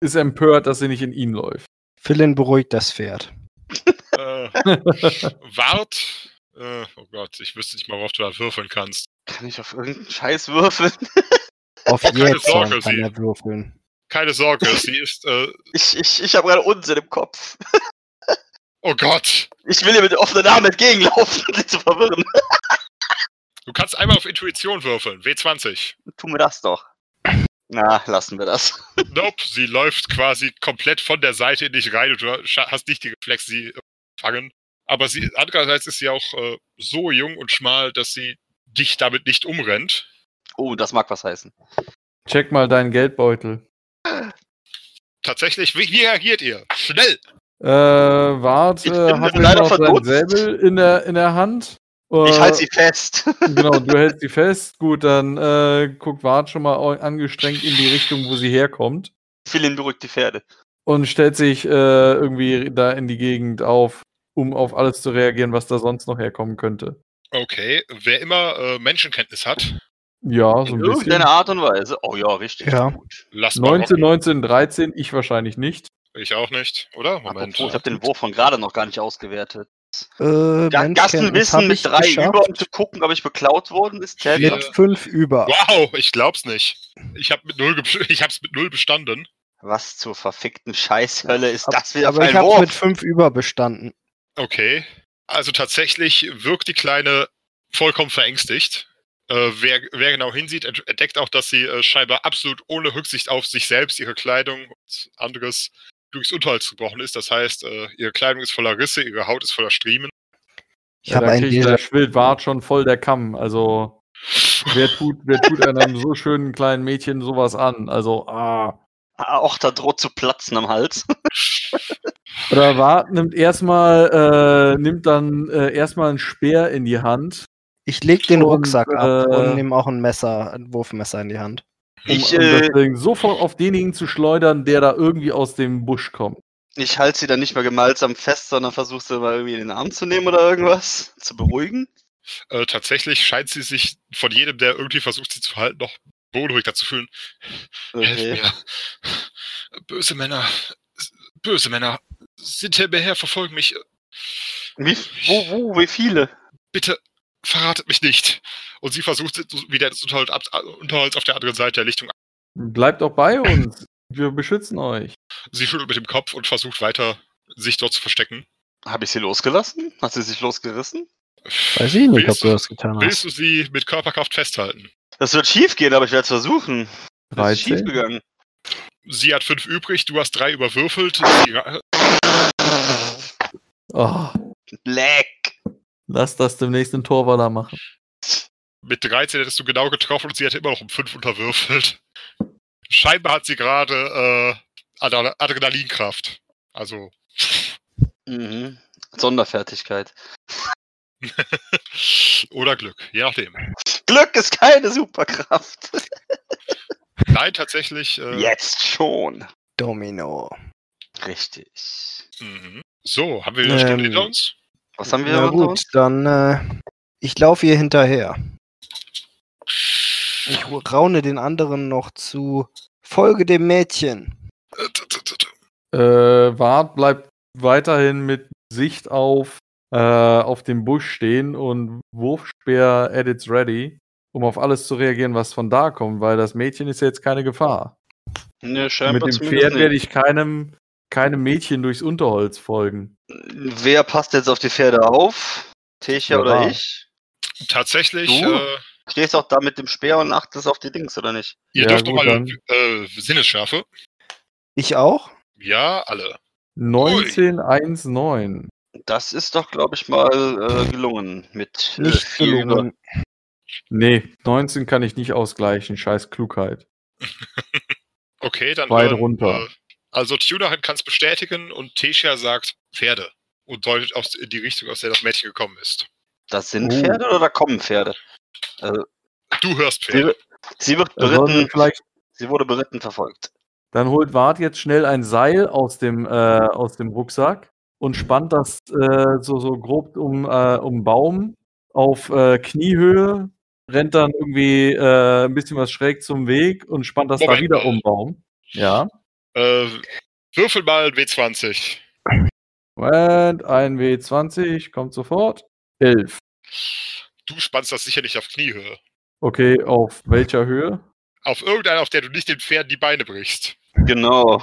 ist 0.00 0.14
empört, 0.14 0.66
dass 0.66 0.78
sie 0.78 0.88
nicht 0.88 1.02
in 1.02 1.12
ihn 1.12 1.32
läuft. 1.32 1.66
Philin 2.00 2.34
beruhigt 2.34 2.72
das 2.72 2.92
Pferd. 2.92 3.32
Äh, 4.18 4.50
Wart. 5.56 6.30
Äh, 6.56 6.84
oh 6.96 7.06
Gott, 7.12 7.38
ich 7.40 7.54
wüsste 7.56 7.76
nicht 7.76 7.88
mal, 7.88 7.98
worauf 7.98 8.12
du 8.12 8.22
da 8.22 8.36
würfeln 8.38 8.68
kannst. 8.68 9.06
Kann 9.26 9.46
ich 9.46 9.60
auf 9.60 9.72
irgendeinen 9.74 10.10
Scheiß 10.10 10.48
würfeln? 10.48 10.92
Auf 11.84 12.02
Oh, 12.04 12.10
keine 12.10 12.30
jetzt 12.30 12.44
Sorge, 12.46 12.80
kann 12.80 12.94
sie- 12.94 13.00
er 13.00 13.16
würfeln. 13.16 13.80
Keine 14.08 14.34
Sorge, 14.34 14.66
sie 14.76 14.98
ist. 14.98 15.24
Äh, 15.24 15.48
Ich, 15.72 15.96
ich, 15.96 16.22
ich 16.22 16.34
habe 16.34 16.48
gerade 16.48 16.62
Unsinn 16.62 16.98
im 16.98 17.08
Kopf. 17.08 17.56
oh 18.82 18.94
Gott! 18.94 19.48
Ich 19.64 19.82
will 19.84 19.94
ihr 19.94 20.02
mit 20.02 20.14
offenen 20.16 20.46
Armen 20.46 20.66
entgegenlaufen, 20.66 21.44
um 21.48 21.54
sie 21.54 21.66
zu 21.66 21.78
verwirren. 21.78 22.24
Du 23.64 23.72
kannst 23.72 23.96
einmal 23.96 24.16
auf 24.16 24.26
Intuition 24.26 24.82
würfeln. 24.82 25.22
W20. 25.22 25.94
Tu 26.16 26.26
mir 26.26 26.38
das 26.38 26.60
doch. 26.60 26.84
Na, 27.68 28.02
lassen 28.06 28.38
wir 28.38 28.46
das. 28.46 28.82
Nope, 29.10 29.44
sie 29.46 29.66
läuft 29.66 30.08
quasi 30.10 30.52
komplett 30.60 31.00
von 31.02 31.20
der 31.20 31.34
Seite 31.34 31.66
in 31.66 31.72
dich 31.72 31.92
rein 31.92 32.10
und 32.10 32.20
du 32.22 32.32
hast 32.32 32.88
nicht 32.88 33.04
die 33.04 33.10
Reflexe, 33.10 33.50
sie 33.50 33.72
fangen. 34.20 34.50
Aber 34.86 35.08
sie, 35.08 35.30
andererseits 35.36 35.86
ist 35.86 35.98
sie 35.98 36.08
auch 36.08 36.34
äh, 36.34 36.56
so 36.78 37.10
jung 37.10 37.36
und 37.36 37.50
schmal, 37.50 37.92
dass 37.92 38.12
sie 38.12 38.36
dich 38.66 38.96
damit 38.96 39.26
nicht 39.26 39.44
umrennt. 39.44 40.08
Oh, 40.56 40.74
das 40.74 40.92
mag 40.92 41.10
was 41.10 41.24
heißen. 41.24 41.52
Check 42.26 42.52
mal 42.52 42.68
deinen 42.68 42.90
Geldbeutel. 42.90 43.66
Tatsächlich, 45.22 45.76
wie, 45.76 45.90
wie 45.90 46.04
reagiert 46.04 46.42
ihr? 46.42 46.64
Schnell! 46.74 47.18
Äh, 47.60 47.66
Wart 47.68 48.84
Ich 48.86 48.92
bin 48.92 49.20
hat 49.20 49.36
leider 49.36 49.60
noch 49.62 49.68
sein 49.68 49.78
verdutzt. 49.78 50.06
Säbel 50.06 50.54
in 50.56 50.76
der, 50.76 51.04
in 51.04 51.14
der 51.14 51.34
Hand. 51.34 51.76
Ich 52.10 52.16
Äh, 52.16 52.38
halte 52.38 52.56
sie 52.56 52.68
fest. 52.72 53.28
Genau, 53.40 53.78
du 53.78 53.98
hältst 53.98 54.20
sie 54.20 54.28
fest. 54.28 54.78
Gut, 54.78 55.04
dann 55.04 55.36
äh, 55.36 55.94
guckt 55.98 56.22
Wart 56.22 56.48
schon 56.50 56.62
mal 56.62 56.76
angestrengt 56.98 57.62
in 57.64 57.74
die 57.76 57.88
Richtung, 57.88 58.24
wo 58.26 58.36
sie 58.36 58.50
herkommt. 58.50 59.12
Philin 59.46 59.76
beruhigt 59.76 60.02
die 60.02 60.08
Pferde. 60.08 60.42
Und 60.84 61.06
stellt 61.06 61.36
sich 61.36 61.64
äh, 61.66 61.68
irgendwie 61.68 62.70
da 62.72 62.92
in 62.92 63.08
die 63.08 63.18
Gegend 63.18 63.60
auf, 63.60 64.02
um 64.38 64.54
auf 64.54 64.74
alles 64.74 65.02
zu 65.02 65.10
reagieren, 65.10 65.52
was 65.52 65.66
da 65.66 65.78
sonst 65.78 66.06
noch 66.06 66.18
herkommen 66.18 66.56
könnte. 66.56 67.02
Okay, 67.30 67.82
wer 68.02 68.20
immer 68.20 68.56
äh, 68.58 68.78
Menschenkenntnis 68.78 69.44
hat, 69.46 69.74
Ja, 70.22 70.52
so 70.52 70.58
In 70.60 70.74
ein 70.74 70.78
bisschen. 70.78 70.84
irgendeiner 70.94 71.28
Art 71.28 71.48
und 71.50 71.60
Weise. 71.60 71.96
Oh 72.02 72.16
ja, 72.16 72.26
richtig 72.34 72.68
Ja. 72.72 72.90
gut. 72.90 73.26
lasst 73.30 73.60
mal 73.60 73.70
19, 73.78 73.96
rocken. 73.96 74.00
19, 74.00 74.42
13, 74.42 74.92
ich 74.96 75.12
wahrscheinlich 75.12 75.56
nicht. 75.58 75.88
Ich 76.14 76.34
auch 76.34 76.50
nicht, 76.50 76.88
oder? 76.96 77.20
Moment. 77.20 77.54
Apropos, 77.54 77.68
ich 77.68 77.74
habe 77.74 77.84
den 77.90 78.02
Wurf 78.02 78.16
von 78.18 78.32
gerade 78.32 78.58
noch 78.58 78.72
gar 78.72 78.86
nicht 78.86 78.98
ausgewertet. 78.98 79.68
Äh, 80.18 80.68
Gassenwissen 80.70 81.60
hab 81.60 81.64
mit 81.66 81.72
ich 81.78 81.82
drei 81.82 81.98
geschafft. 82.00 82.28
über, 82.28 82.46
um 82.48 82.54
zu 82.54 82.64
gucken, 82.66 83.02
ob 83.02 83.10
ich 83.12 83.22
beklaut 83.22 83.70
worden 83.70 84.02
ist. 84.02 84.22
Mit 84.24 84.50
das? 84.52 84.66
fünf 84.68 85.06
über. 85.06 85.46
Wow, 85.46 85.90
ich 85.94 86.12
glaub's 86.12 86.44
nicht. 86.44 86.92
Ich 87.14 87.30
habe 87.30 87.42
mit 87.44 87.58
null, 87.58 87.80
ich 88.08 88.22
hab's 88.22 88.40
mit 88.42 88.54
null 88.54 88.70
bestanden. 88.70 89.26
Was 89.60 89.96
zur 89.96 90.14
verfickten 90.14 90.72
Scheißhölle 90.74 91.50
ist 91.50 91.66
das 91.70 91.94
wieder 91.94 92.08
Aber 92.08 92.18
für 92.18 92.24
ich 92.24 92.28
ein 92.30 92.36
habe 92.36 92.46
Wurf? 92.48 92.60
mit 92.60 92.70
fünf 92.70 93.02
über 93.02 93.30
bestanden. 93.30 93.92
Okay. 94.38 94.84
Also 95.26 95.52
tatsächlich 95.52 96.30
wirkt 96.32 96.68
die 96.68 96.74
Kleine 96.74 97.28
vollkommen 97.70 98.10
verängstigt. 98.10 98.88
Äh, 99.28 99.50
wer, 99.60 99.82
wer 99.92 100.12
genau 100.12 100.32
hinsieht, 100.32 100.64
ent- 100.64 100.88
entdeckt 100.88 101.18
auch, 101.18 101.28
dass 101.28 101.50
sie 101.50 101.64
äh, 101.64 101.82
scheinbar 101.82 102.24
absolut 102.24 102.62
ohne 102.66 102.94
Rücksicht 102.94 103.28
auf 103.28 103.44
sich 103.46 103.66
selbst, 103.66 104.00
ihre 104.00 104.14
Kleidung 104.14 104.68
und 104.68 105.10
anderes 105.16 105.70
durchs 106.12 106.32
Unterholz 106.32 106.70
gebrochen 106.70 107.00
ist. 107.00 107.14
Das 107.14 107.30
heißt, 107.30 107.64
äh, 107.64 107.88
ihre 107.98 108.12
Kleidung 108.12 108.42
ist 108.42 108.52
voller 108.52 108.78
Risse, 108.78 109.02
ihre 109.02 109.26
Haut 109.26 109.44
ist 109.44 109.52
voller 109.52 109.70
Striemen. 109.70 110.08
Ich 111.02 111.14
habe 111.14 111.26
da 111.26 111.32
ein 111.32 111.44
Déjà 111.44 111.70
der 111.70 111.78
schwillt 111.78 112.14
Wart 112.14 112.40
schon 112.40 112.62
voll 112.62 112.84
der 112.84 112.96
Kamm. 112.96 113.34
Also, 113.34 114.02
wer 114.72 114.88
tut, 114.88 115.16
wer 115.24 115.40
tut 115.42 115.66
einem 115.66 115.96
so 116.00 116.14
schönen 116.14 116.52
kleinen 116.52 116.82
Mädchen 116.84 117.20
sowas 117.20 117.54
an? 117.54 117.90
Also, 117.90 118.26
ah. 118.28 118.87
Auch 119.18 119.58
da 119.58 119.72
droht 119.72 120.00
zu 120.00 120.10
platzen 120.10 120.56
am 120.56 120.68
Hals. 120.68 121.04
Oder 122.50 122.78
Wart 122.78 123.10
nimmt 123.10 123.34
erstmal, 123.34 124.76
äh, 124.76 124.80
nimmt 124.80 125.06
dann 125.06 125.48
äh, 125.50 125.72
erstmal 125.72 126.10
einen 126.10 126.18
Speer 126.18 126.70
in 126.70 126.84
die 126.84 127.00
Hand. 127.00 127.46
Ich 127.84 128.04
leg 128.04 128.26
den 128.26 128.42
Und, 128.42 128.50
Rucksack 128.50 128.88
ab 128.94 129.26
äh, 129.28 129.36
und 129.36 129.54
nehme 129.56 129.74
auch 129.74 129.86
ein 129.86 130.00
Messer, 130.00 130.52
ein 130.52 130.72
Wurfmesser 130.72 131.20
in 131.20 131.28
die 131.30 131.38
Hand. 131.38 131.64
Um, 132.06 132.12
Ich, 132.14 132.32
um 132.34 132.40
äh, 132.40 132.94
sofort 132.94 133.40
auf 133.40 133.56
denjenigen 133.56 133.92
zu 133.92 134.06
schleudern, 134.06 134.64
der 134.64 134.80
da 134.80 134.92
irgendwie 134.92 135.32
aus 135.32 135.54
dem 135.54 135.84
Busch 135.84 136.12
kommt. 136.12 136.38
Ich 136.76 136.98
halte 136.98 137.18
sie 137.18 137.26
dann 137.26 137.40
nicht 137.40 137.54
mehr 137.56 137.64
gemeinsam 137.64 138.14
fest, 138.14 138.50
sondern 138.50 138.70
versuche 138.70 139.02
sie 139.02 139.18
mal 139.18 139.32
irgendwie 139.34 139.54
in 139.54 139.60
den 139.60 139.70
Arm 139.72 139.90
zu 139.90 140.06
nehmen 140.06 140.28
oder 140.28 140.48
irgendwas. 140.48 141.12
Zu 141.18 141.36
beruhigen. 141.36 141.88
Äh, 142.50 142.66
tatsächlich 142.66 143.26
scheint 143.26 143.48
sie 143.48 143.62
sich 143.62 143.96
von 144.14 144.30
jedem, 144.30 144.58
der 144.58 144.76
irgendwie 144.76 145.00
versucht, 145.00 145.32
sie 145.32 145.40
zu 145.40 145.56
halten, 145.56 145.78
noch 145.78 145.96
beunruhigter 146.32 146.74
zu 146.74 146.84
fühlen. 146.84 147.08
Helft 147.92 148.20
Okay. 148.20 148.42
mir. 148.42 149.80
Böse 149.86 150.14
Männer, 150.14 150.46
böse 151.42 151.68
Männer 151.68 152.00
sind 152.36 152.76
hinter 152.76 152.96
mir 152.96 153.02
her, 153.02 153.16
verfolgen 153.16 153.54
mich. 153.54 153.74
Wie, 154.76 154.96
wo, 155.26 155.50
wo, 155.50 155.76
wie 155.78 155.86
viele? 155.86 156.30
Bitte 156.72 156.98
verratet 157.44 157.88
mich 157.88 158.02
nicht. 158.02 158.40
Und 158.80 158.92
sie 158.92 159.02
versucht 159.02 159.36
wieder 159.70 159.90
das 159.90 160.02
Unterholz, 160.02 160.30
Unterholz 160.80 161.16
auf 161.16 161.24
der 161.24 161.34
anderen 161.34 161.54
Seite 161.54 161.72
der 161.80 161.84
Lichtung. 161.84 162.10
Bleibt 162.54 163.02
auch 163.02 163.14
bei 163.14 163.40
uns. 163.40 163.84
Wir 164.08 164.30
beschützen 164.30 164.78
euch. 164.78 165.14
Sie 165.52 165.66
schüttelt 165.66 165.88
mit 165.88 165.96
dem 165.96 166.06
Kopf 166.06 166.32
und 166.34 166.46
versucht 166.46 166.80
weiter, 166.80 167.20
sich 167.56 167.76
dort 167.76 167.92
zu 167.92 168.00
verstecken. 168.00 168.46
Habe 168.86 169.04
ich 169.04 169.10
sie 169.10 169.18
losgelassen? 169.18 169.92
Hat 170.00 170.12
sie 170.12 170.22
sich 170.22 170.40
losgerissen? 170.40 171.08
Weiß 171.76 171.94
ich 171.94 172.08
nicht, 172.08 172.10
ob 172.10 172.16
Willst 172.26 172.42
du 172.42 172.46
du- 172.48 172.52
das 172.52 172.68
getan 172.68 173.00
Willst 173.00 173.18
hast. 173.18 173.24
du 173.24 173.28
sie 173.42 173.68
mit 173.72 173.86
Körperkraft 173.86 174.34
festhalten? 174.34 174.90
Das 175.18 175.34
wird 175.34 175.46
schief 175.46 175.76
gehen, 175.76 175.94
aber 175.94 176.04
ich 176.04 176.12
werde 176.12 176.22
es 176.22 176.28
versuchen. 176.28 176.88
Das 177.30 177.52
ist 177.52 177.60
schief 177.62 177.78
13. 177.82 177.86
gegangen. 177.86 178.20
Sie 179.10 179.34
hat 179.34 179.42
fünf 179.44 179.66
übrig, 179.66 180.04
du 180.04 180.18
hast 180.20 180.32
drei 180.32 180.52
überwürfelt. 180.52 181.20
Oh, 183.92 184.28
Leck. 184.84 185.26
lass 186.06 186.36
das 186.36 186.56
demnächst 186.58 186.92
den 186.92 187.02
Torwaller 187.04 187.48
machen. 187.50 187.78
mit 188.82 189.02
13 189.02 189.40
hättest 189.40 189.58
du 189.58 189.64
genau 189.64 189.88
getroffen 189.90 190.28
und 190.28 190.36
sie 190.36 190.44
hat 190.46 190.54
immer 190.54 190.70
noch 190.70 190.80
um 190.82 190.88
fünf 190.88 191.14
unterwürfelt. 191.14 191.98
Scheinbar 192.90 193.34
hat 193.34 193.46
sie 193.46 193.56
gerade 193.56 193.94
äh, 195.00 195.04
Adre- 195.04 195.34
Adrenalinkraft. 195.38 196.40
Also, 196.72 197.10
Mhm. 198.26 198.78
Sonderfertigkeit. 199.16 200.12
oder 202.50 202.76
Glück, 202.76 202.96
je 203.12 203.22
nachdem. 203.22 203.54
Glück 204.06 204.34
ist 204.36 204.58
keine 204.58 204.90
Superkraft. 204.90 205.90
Nein, 207.26 207.52
tatsächlich. 207.52 208.18
Äh, 208.20 208.36
Jetzt 208.40 208.82
schon. 208.86 209.44
Domino. 209.76 210.48
Richtig. 211.26 212.28
mhm. 212.40 212.82
So, 213.04 213.44
haben 213.44 213.56
wir 213.56 213.64
wieder 213.64 213.74
eine 213.74 213.80
Stunde 213.82 214.04
Ähm, 214.04 214.10
hinter 214.10 214.26
uns? 214.26 214.54
Was 214.96 215.12
haben 215.12 215.24
wir 215.24 215.32
Na 215.32 215.46
gut, 215.48 215.68
uns? 215.70 215.84
dann 215.92 216.26
äh, 216.26 216.60
Ich 217.20 217.38
laufe 217.38 217.66
ihr 217.66 217.76
hinterher. 217.76 218.36
Ich 219.66 220.64
raune 220.92 221.22
den 221.22 221.38
anderen 221.38 221.88
noch 221.88 222.10
zu. 222.12 222.68
Folge 223.06 223.44
dem 223.46 223.66
Mädchen. 223.66 224.36
Äh, 224.76 225.96
Äh, 225.96 226.58
Wart 226.58 226.94
bleibt 226.96 227.28
weiterhin 227.58 228.20
mit 228.26 228.48
Sicht 228.72 229.10
auf, 229.10 229.58
äh, 229.90 229.98
auf 229.98 230.62
dem 230.62 230.84
Busch 230.84 231.10
stehen 231.10 231.54
und 231.56 232.00
Wurfspeer 232.14 233.10
at 233.12 233.26
its 233.26 233.48
ready, 233.48 233.98
um 234.32 234.44
auf 234.44 234.58
alles 234.58 234.86
zu 234.86 234.94
reagieren, 234.96 235.34
was 235.34 235.52
von 235.52 235.70
da 235.70 235.90
kommt, 235.90 236.20
weil 236.20 236.36
das 236.36 236.54
Mädchen 236.54 236.88
ist 236.88 237.00
ja 237.00 237.06
jetzt 237.08 237.22
keine 237.22 237.44
Gefahr. 237.44 237.96
Ne, 238.62 238.90
scheinbar 238.90 239.28
mit 239.28 239.40
dem 239.40 239.48
Pferd 239.48 239.74
werde 239.74 239.94
ich 239.94 240.10
keinem, 240.10 240.74
keinem 241.10 241.42
Mädchen 241.42 241.82
durchs 241.82 242.02
Unterholz 242.02 242.58
folgen. 242.58 243.16
Wer 243.28 244.02
passt 244.02 244.32
jetzt 244.32 244.48
auf 244.48 244.58
die 244.58 244.70
Pferde 244.70 245.08
auf? 245.08 245.72
Techa 246.00 246.34
Ja, 246.34 246.40
oder 246.40 246.68
ich? 246.68 247.06
Tatsächlich, 247.68 248.40
Du? 248.40 248.52
äh, 248.54 248.76
Stehst 249.10 249.34
auch 249.34 249.48
da 249.48 249.58
mit 249.60 249.78
dem 249.78 249.86
Speer 249.86 250.18
und 250.18 250.32
achtest 250.32 250.68
auf 250.68 250.78
die 250.78 250.92
Dings, 250.92 251.16
oder 251.16 251.32
nicht? 251.32 251.56
ihr 251.72 251.84
Ja, 251.84 251.88
dürft 251.88 252.06
doch 252.06 252.12
mal 252.12 252.44
äh, 252.66 253.06
Sinnesschärfe. 253.06 253.84
Ich 254.74 254.96
auch? 254.96 255.30
Ja, 255.56 256.02
alle. 256.02 256.36
1919. 256.76 258.68
Das 259.06 259.32
ist 259.32 259.54
doch, 259.54 259.70
glaube 259.70 259.94
ich, 259.96 260.08
mal 260.08 260.28
äh, 260.86 260.90
gelungen 260.90 261.48
mit 261.52 261.96
äh, 261.98 262.02
Nicht 262.02 262.40
über- 262.40 262.58
gelungen. 262.58 262.96
Nee, 263.90 264.32
19 264.44 264.86
kann 264.86 265.02
ich 265.02 265.16
nicht 265.16 265.32
ausgleichen. 265.32 265.96
Scheiß 265.96 266.30
Klugheit. 266.30 266.86
Okay, 268.40 268.72
dann. 268.74 268.88
Weit 268.88 269.10
hören, 269.10 269.18
runter. 269.18 269.64
Äh, 269.64 269.68
also 270.12 270.36
Tudor 270.36 270.76
kann 270.76 270.94
es 270.94 271.02
bestätigen 271.02 271.72
und 271.72 271.96
Tesha 271.96 272.36
sagt 272.36 272.76
Pferde 272.94 273.30
und 273.64 273.84
deutet 273.84 274.14
aus 274.14 274.36
in 274.36 274.48
die 274.48 274.58
Richtung, 274.58 274.88
aus 274.90 275.00
der 275.00 275.10
das 275.10 275.24
Mädchen 275.24 275.48
gekommen 275.48 275.76
ist. 275.82 276.06
Das 276.48 276.70
sind 276.70 276.92
Oh. 276.92 276.96
Pferde 277.00 277.26
oder 277.28 277.40
da 277.40 277.48
kommen 277.48 277.80
Pferde? 277.80 278.14
Du 279.60 279.76
hörst 279.76 280.04
Sie, 280.04 280.12
Pferde. 280.12 280.36
sie 280.78 280.96
wird 280.98 281.10
Da 281.16 281.26
sollen 281.26 281.32
wir 281.48 281.54
beritten, 281.54 281.70
vielleicht 281.70 282.00
sie 282.32 282.48
wurde 282.48 282.64
beritten 282.64 283.00
verfolgt. 283.00 283.50
Dann 283.90 284.08
holt 284.08 284.32
Wart 284.34 284.60
jetzt 284.60 284.78
schnell 284.78 285.04
ein 285.04 285.24
Seil 285.24 285.66
aus 285.66 285.98
dem, 285.98 286.24
äh, 286.24 286.28
aus 286.28 286.96
dem 286.96 287.08
Rucksack 287.08 287.72
und 287.98 288.16
spannt 288.16 288.52
das 288.52 288.78
äh, 288.90 289.38
so, 289.40 289.58
so 289.58 289.72
grob 289.72 290.16
um, 290.16 290.44
äh, 290.44 290.76
um 290.76 291.04
Baum 291.04 291.54
auf 291.92 292.30
äh, 292.30 292.58
Kniehöhe, 292.58 293.50
rennt 293.90 294.14
dann 294.14 294.30
irgendwie 294.32 294.92
äh, 294.92 295.46
ein 295.46 295.54
bisschen 295.54 295.76
was 295.76 295.90
schräg 295.90 296.22
zum 296.22 296.46
Weg 296.46 296.84
und 296.86 297.04
spannt 297.04 297.30
das 297.30 297.40
da 297.40 297.46
Moment 297.46 297.62
wieder 297.62 297.78
mal. 297.78 297.86
um 297.86 298.00
Baum. 298.02 298.42
Ja. 298.70 299.08
Äh, 299.54 299.86
würfel 300.54 300.82
mal 300.82 301.08
W20. 301.08 301.98
Moment, 302.96 303.64
ein 303.64 303.98
W20, 303.98 304.90
kommt 304.90 305.14
sofort. 305.14 305.64
11. 306.00 306.38
Du 307.46 307.58
spannst 307.58 307.92
das 307.92 308.04
sicher 308.04 308.22
nicht 308.22 308.36
auf 308.36 308.48
Kniehöhe. 308.48 308.98
Okay, 309.40 309.82
auf 309.82 310.22
welcher 310.26 310.66
Höhe? 310.66 311.00
Auf 311.44 311.62
irgendeiner, 311.62 312.02
auf 312.02 312.10
der 312.10 312.22
du 312.22 312.28
nicht 312.28 312.48
den 312.48 312.60
Pferden 312.60 312.88
die 312.88 312.96
Beine 312.96 313.24
brichst. 313.24 313.76
Genau. 313.94 314.62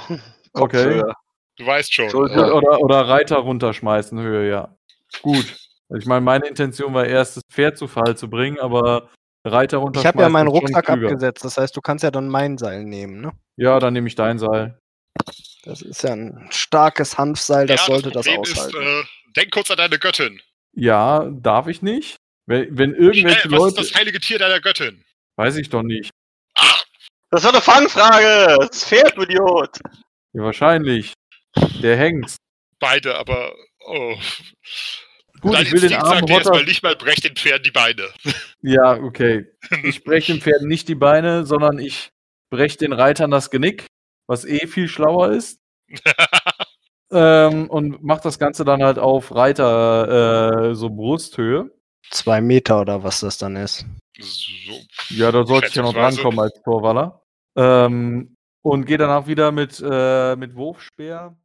Okay. 0.52 1.00
Kopfhöhe. 1.00 1.14
Du 1.56 1.66
weißt 1.66 1.92
schon. 1.92 2.10
Schulter. 2.10 2.34
Gut, 2.34 2.46
Ja. 2.46 2.52
oder, 2.52 2.80
oder 2.80 3.08
Reiter 3.08 3.36
runterschmeißen, 3.36 4.18
Höhe, 4.20 4.48
ja. 4.50 4.76
Gut. 5.22 5.56
Ich 5.96 6.04
meine, 6.06 6.20
meine 6.20 6.46
Intention 6.46 6.92
war 6.94 7.06
erst, 7.06 7.36
das 7.36 7.42
Pferd 7.50 7.78
zu 7.78 7.86
Fall 7.88 8.16
zu 8.16 8.28
bringen, 8.28 8.58
aber 8.58 9.08
Reiter 9.44 9.76
Ich 9.78 9.82
runterschmeißen. 9.82 10.08
habe 10.08 10.22
ja 10.22 10.28
meinen 10.28 10.48
Rucksack 10.48 10.88
abgesetzt. 10.90 11.44
Das 11.44 11.56
heißt, 11.56 11.76
du 11.76 11.80
kannst 11.80 12.02
ja 12.02 12.10
dann 12.10 12.28
mein 12.28 12.58
Seil 12.58 12.84
nehmen, 12.84 13.20
ne? 13.20 13.32
Ja, 13.56 13.78
dann 13.78 13.92
nehme 13.94 14.08
ich 14.08 14.16
dein 14.16 14.38
Seil. 14.38 14.78
Das 15.64 15.82
ist 15.82 16.02
ja 16.02 16.12
ein 16.12 16.48
starkes 16.50 17.16
Hanfseil, 17.16 17.66
das 17.66 17.80
Ja, 17.86 17.86
sollte 17.94 18.10
das, 18.10 18.26
Problem 18.26 18.40
aushalten. 18.40 18.76
Ist, 18.76 19.04
äh, 19.04 19.04
denk 19.36 19.52
kurz 19.52 19.70
an 19.70 19.76
deine 19.78 19.98
Göttin. 19.98 20.40
Ja, 20.72 21.24
darf 21.30 21.68
ich 21.68 21.80
nicht? 21.82 22.16
Wenn, 22.46 22.76
wenn 22.76 22.90
Schnell, 22.94 23.02
irgendwelche 23.06 23.50
was 23.50 23.58
Leute. 23.58 23.80
ist 23.80 23.90
das 23.92 23.98
heilige 23.98 24.20
Tier 24.20 24.38
deiner 24.38 24.60
Göttin? 24.60 25.04
Weiß 25.36 25.56
ich 25.56 25.68
doch 25.70 25.82
nicht. 25.82 26.10
Das 27.30 27.42
war 27.44 27.52
eine 27.52 27.60
Fangfrage! 27.60 28.56
Das 28.68 28.84
Pferd, 28.84 29.16
du 29.16 29.22
Idiot! 29.22 29.78
Ja, 30.32 30.42
wahrscheinlich. 30.42 31.12
Der 31.82 31.96
hängt. 31.96 32.36
Beide, 32.78 33.16
aber. 33.16 33.52
Oh. 33.86 34.14
Gut, 35.40 35.54
Dein 35.54 35.62
ich 35.62 35.72
will 35.72 35.80
den 35.80 35.92
Instinkt 35.92 36.04
armen 36.04 36.18
sagt 36.18 36.28
dir 36.28 36.34
erstmal 36.34 36.58
Rotter. 36.58 36.68
nicht 36.68 36.82
mal, 36.82 36.96
brech 36.96 37.20
den 37.20 37.36
Pferden 37.36 37.62
die 37.62 37.70
Beine. 37.70 38.08
Ja, 38.62 38.94
okay. 38.94 39.46
Ich 39.82 40.02
breche 40.02 40.32
dem 40.32 40.40
Pferd 40.40 40.62
nicht 40.62 40.88
die 40.88 40.94
Beine, 40.94 41.44
sondern 41.44 41.78
ich 41.78 42.10
breche 42.50 42.78
den 42.78 42.92
Reitern 42.92 43.30
das 43.30 43.50
Genick, 43.50 43.86
was 44.26 44.44
eh 44.44 44.66
viel 44.66 44.88
schlauer 44.88 45.32
ist. 45.32 45.58
Ähm, 47.12 47.70
und 47.70 48.02
mach 48.02 48.20
das 48.20 48.38
Ganze 48.38 48.64
dann 48.64 48.82
halt 48.82 48.98
auf 48.98 49.32
Reiter, 49.34 50.70
äh, 50.70 50.74
so 50.74 50.90
Brusthöhe. 50.90 51.70
Zwei 52.10 52.40
Meter 52.40 52.80
oder 52.80 53.02
was 53.04 53.20
das 53.20 53.38
dann 53.38 53.56
ist. 53.56 53.86
so. 54.18 54.72
Ja, 55.10 55.30
da 55.30 55.46
sollte 55.46 55.68
ich 55.68 55.74
ja 55.74 55.82
noch 55.82 55.92
drankommen 55.92 56.40
als 56.40 56.60
Torwaller. 56.64 57.22
Ähm, 57.56 58.34
und 58.62 58.86
gehe 58.86 58.98
danach 58.98 59.28
wieder 59.28 59.52
mit, 59.52 59.80
äh, 59.88 60.34
mit 60.34 60.56
Wurfspeer. 60.56 61.36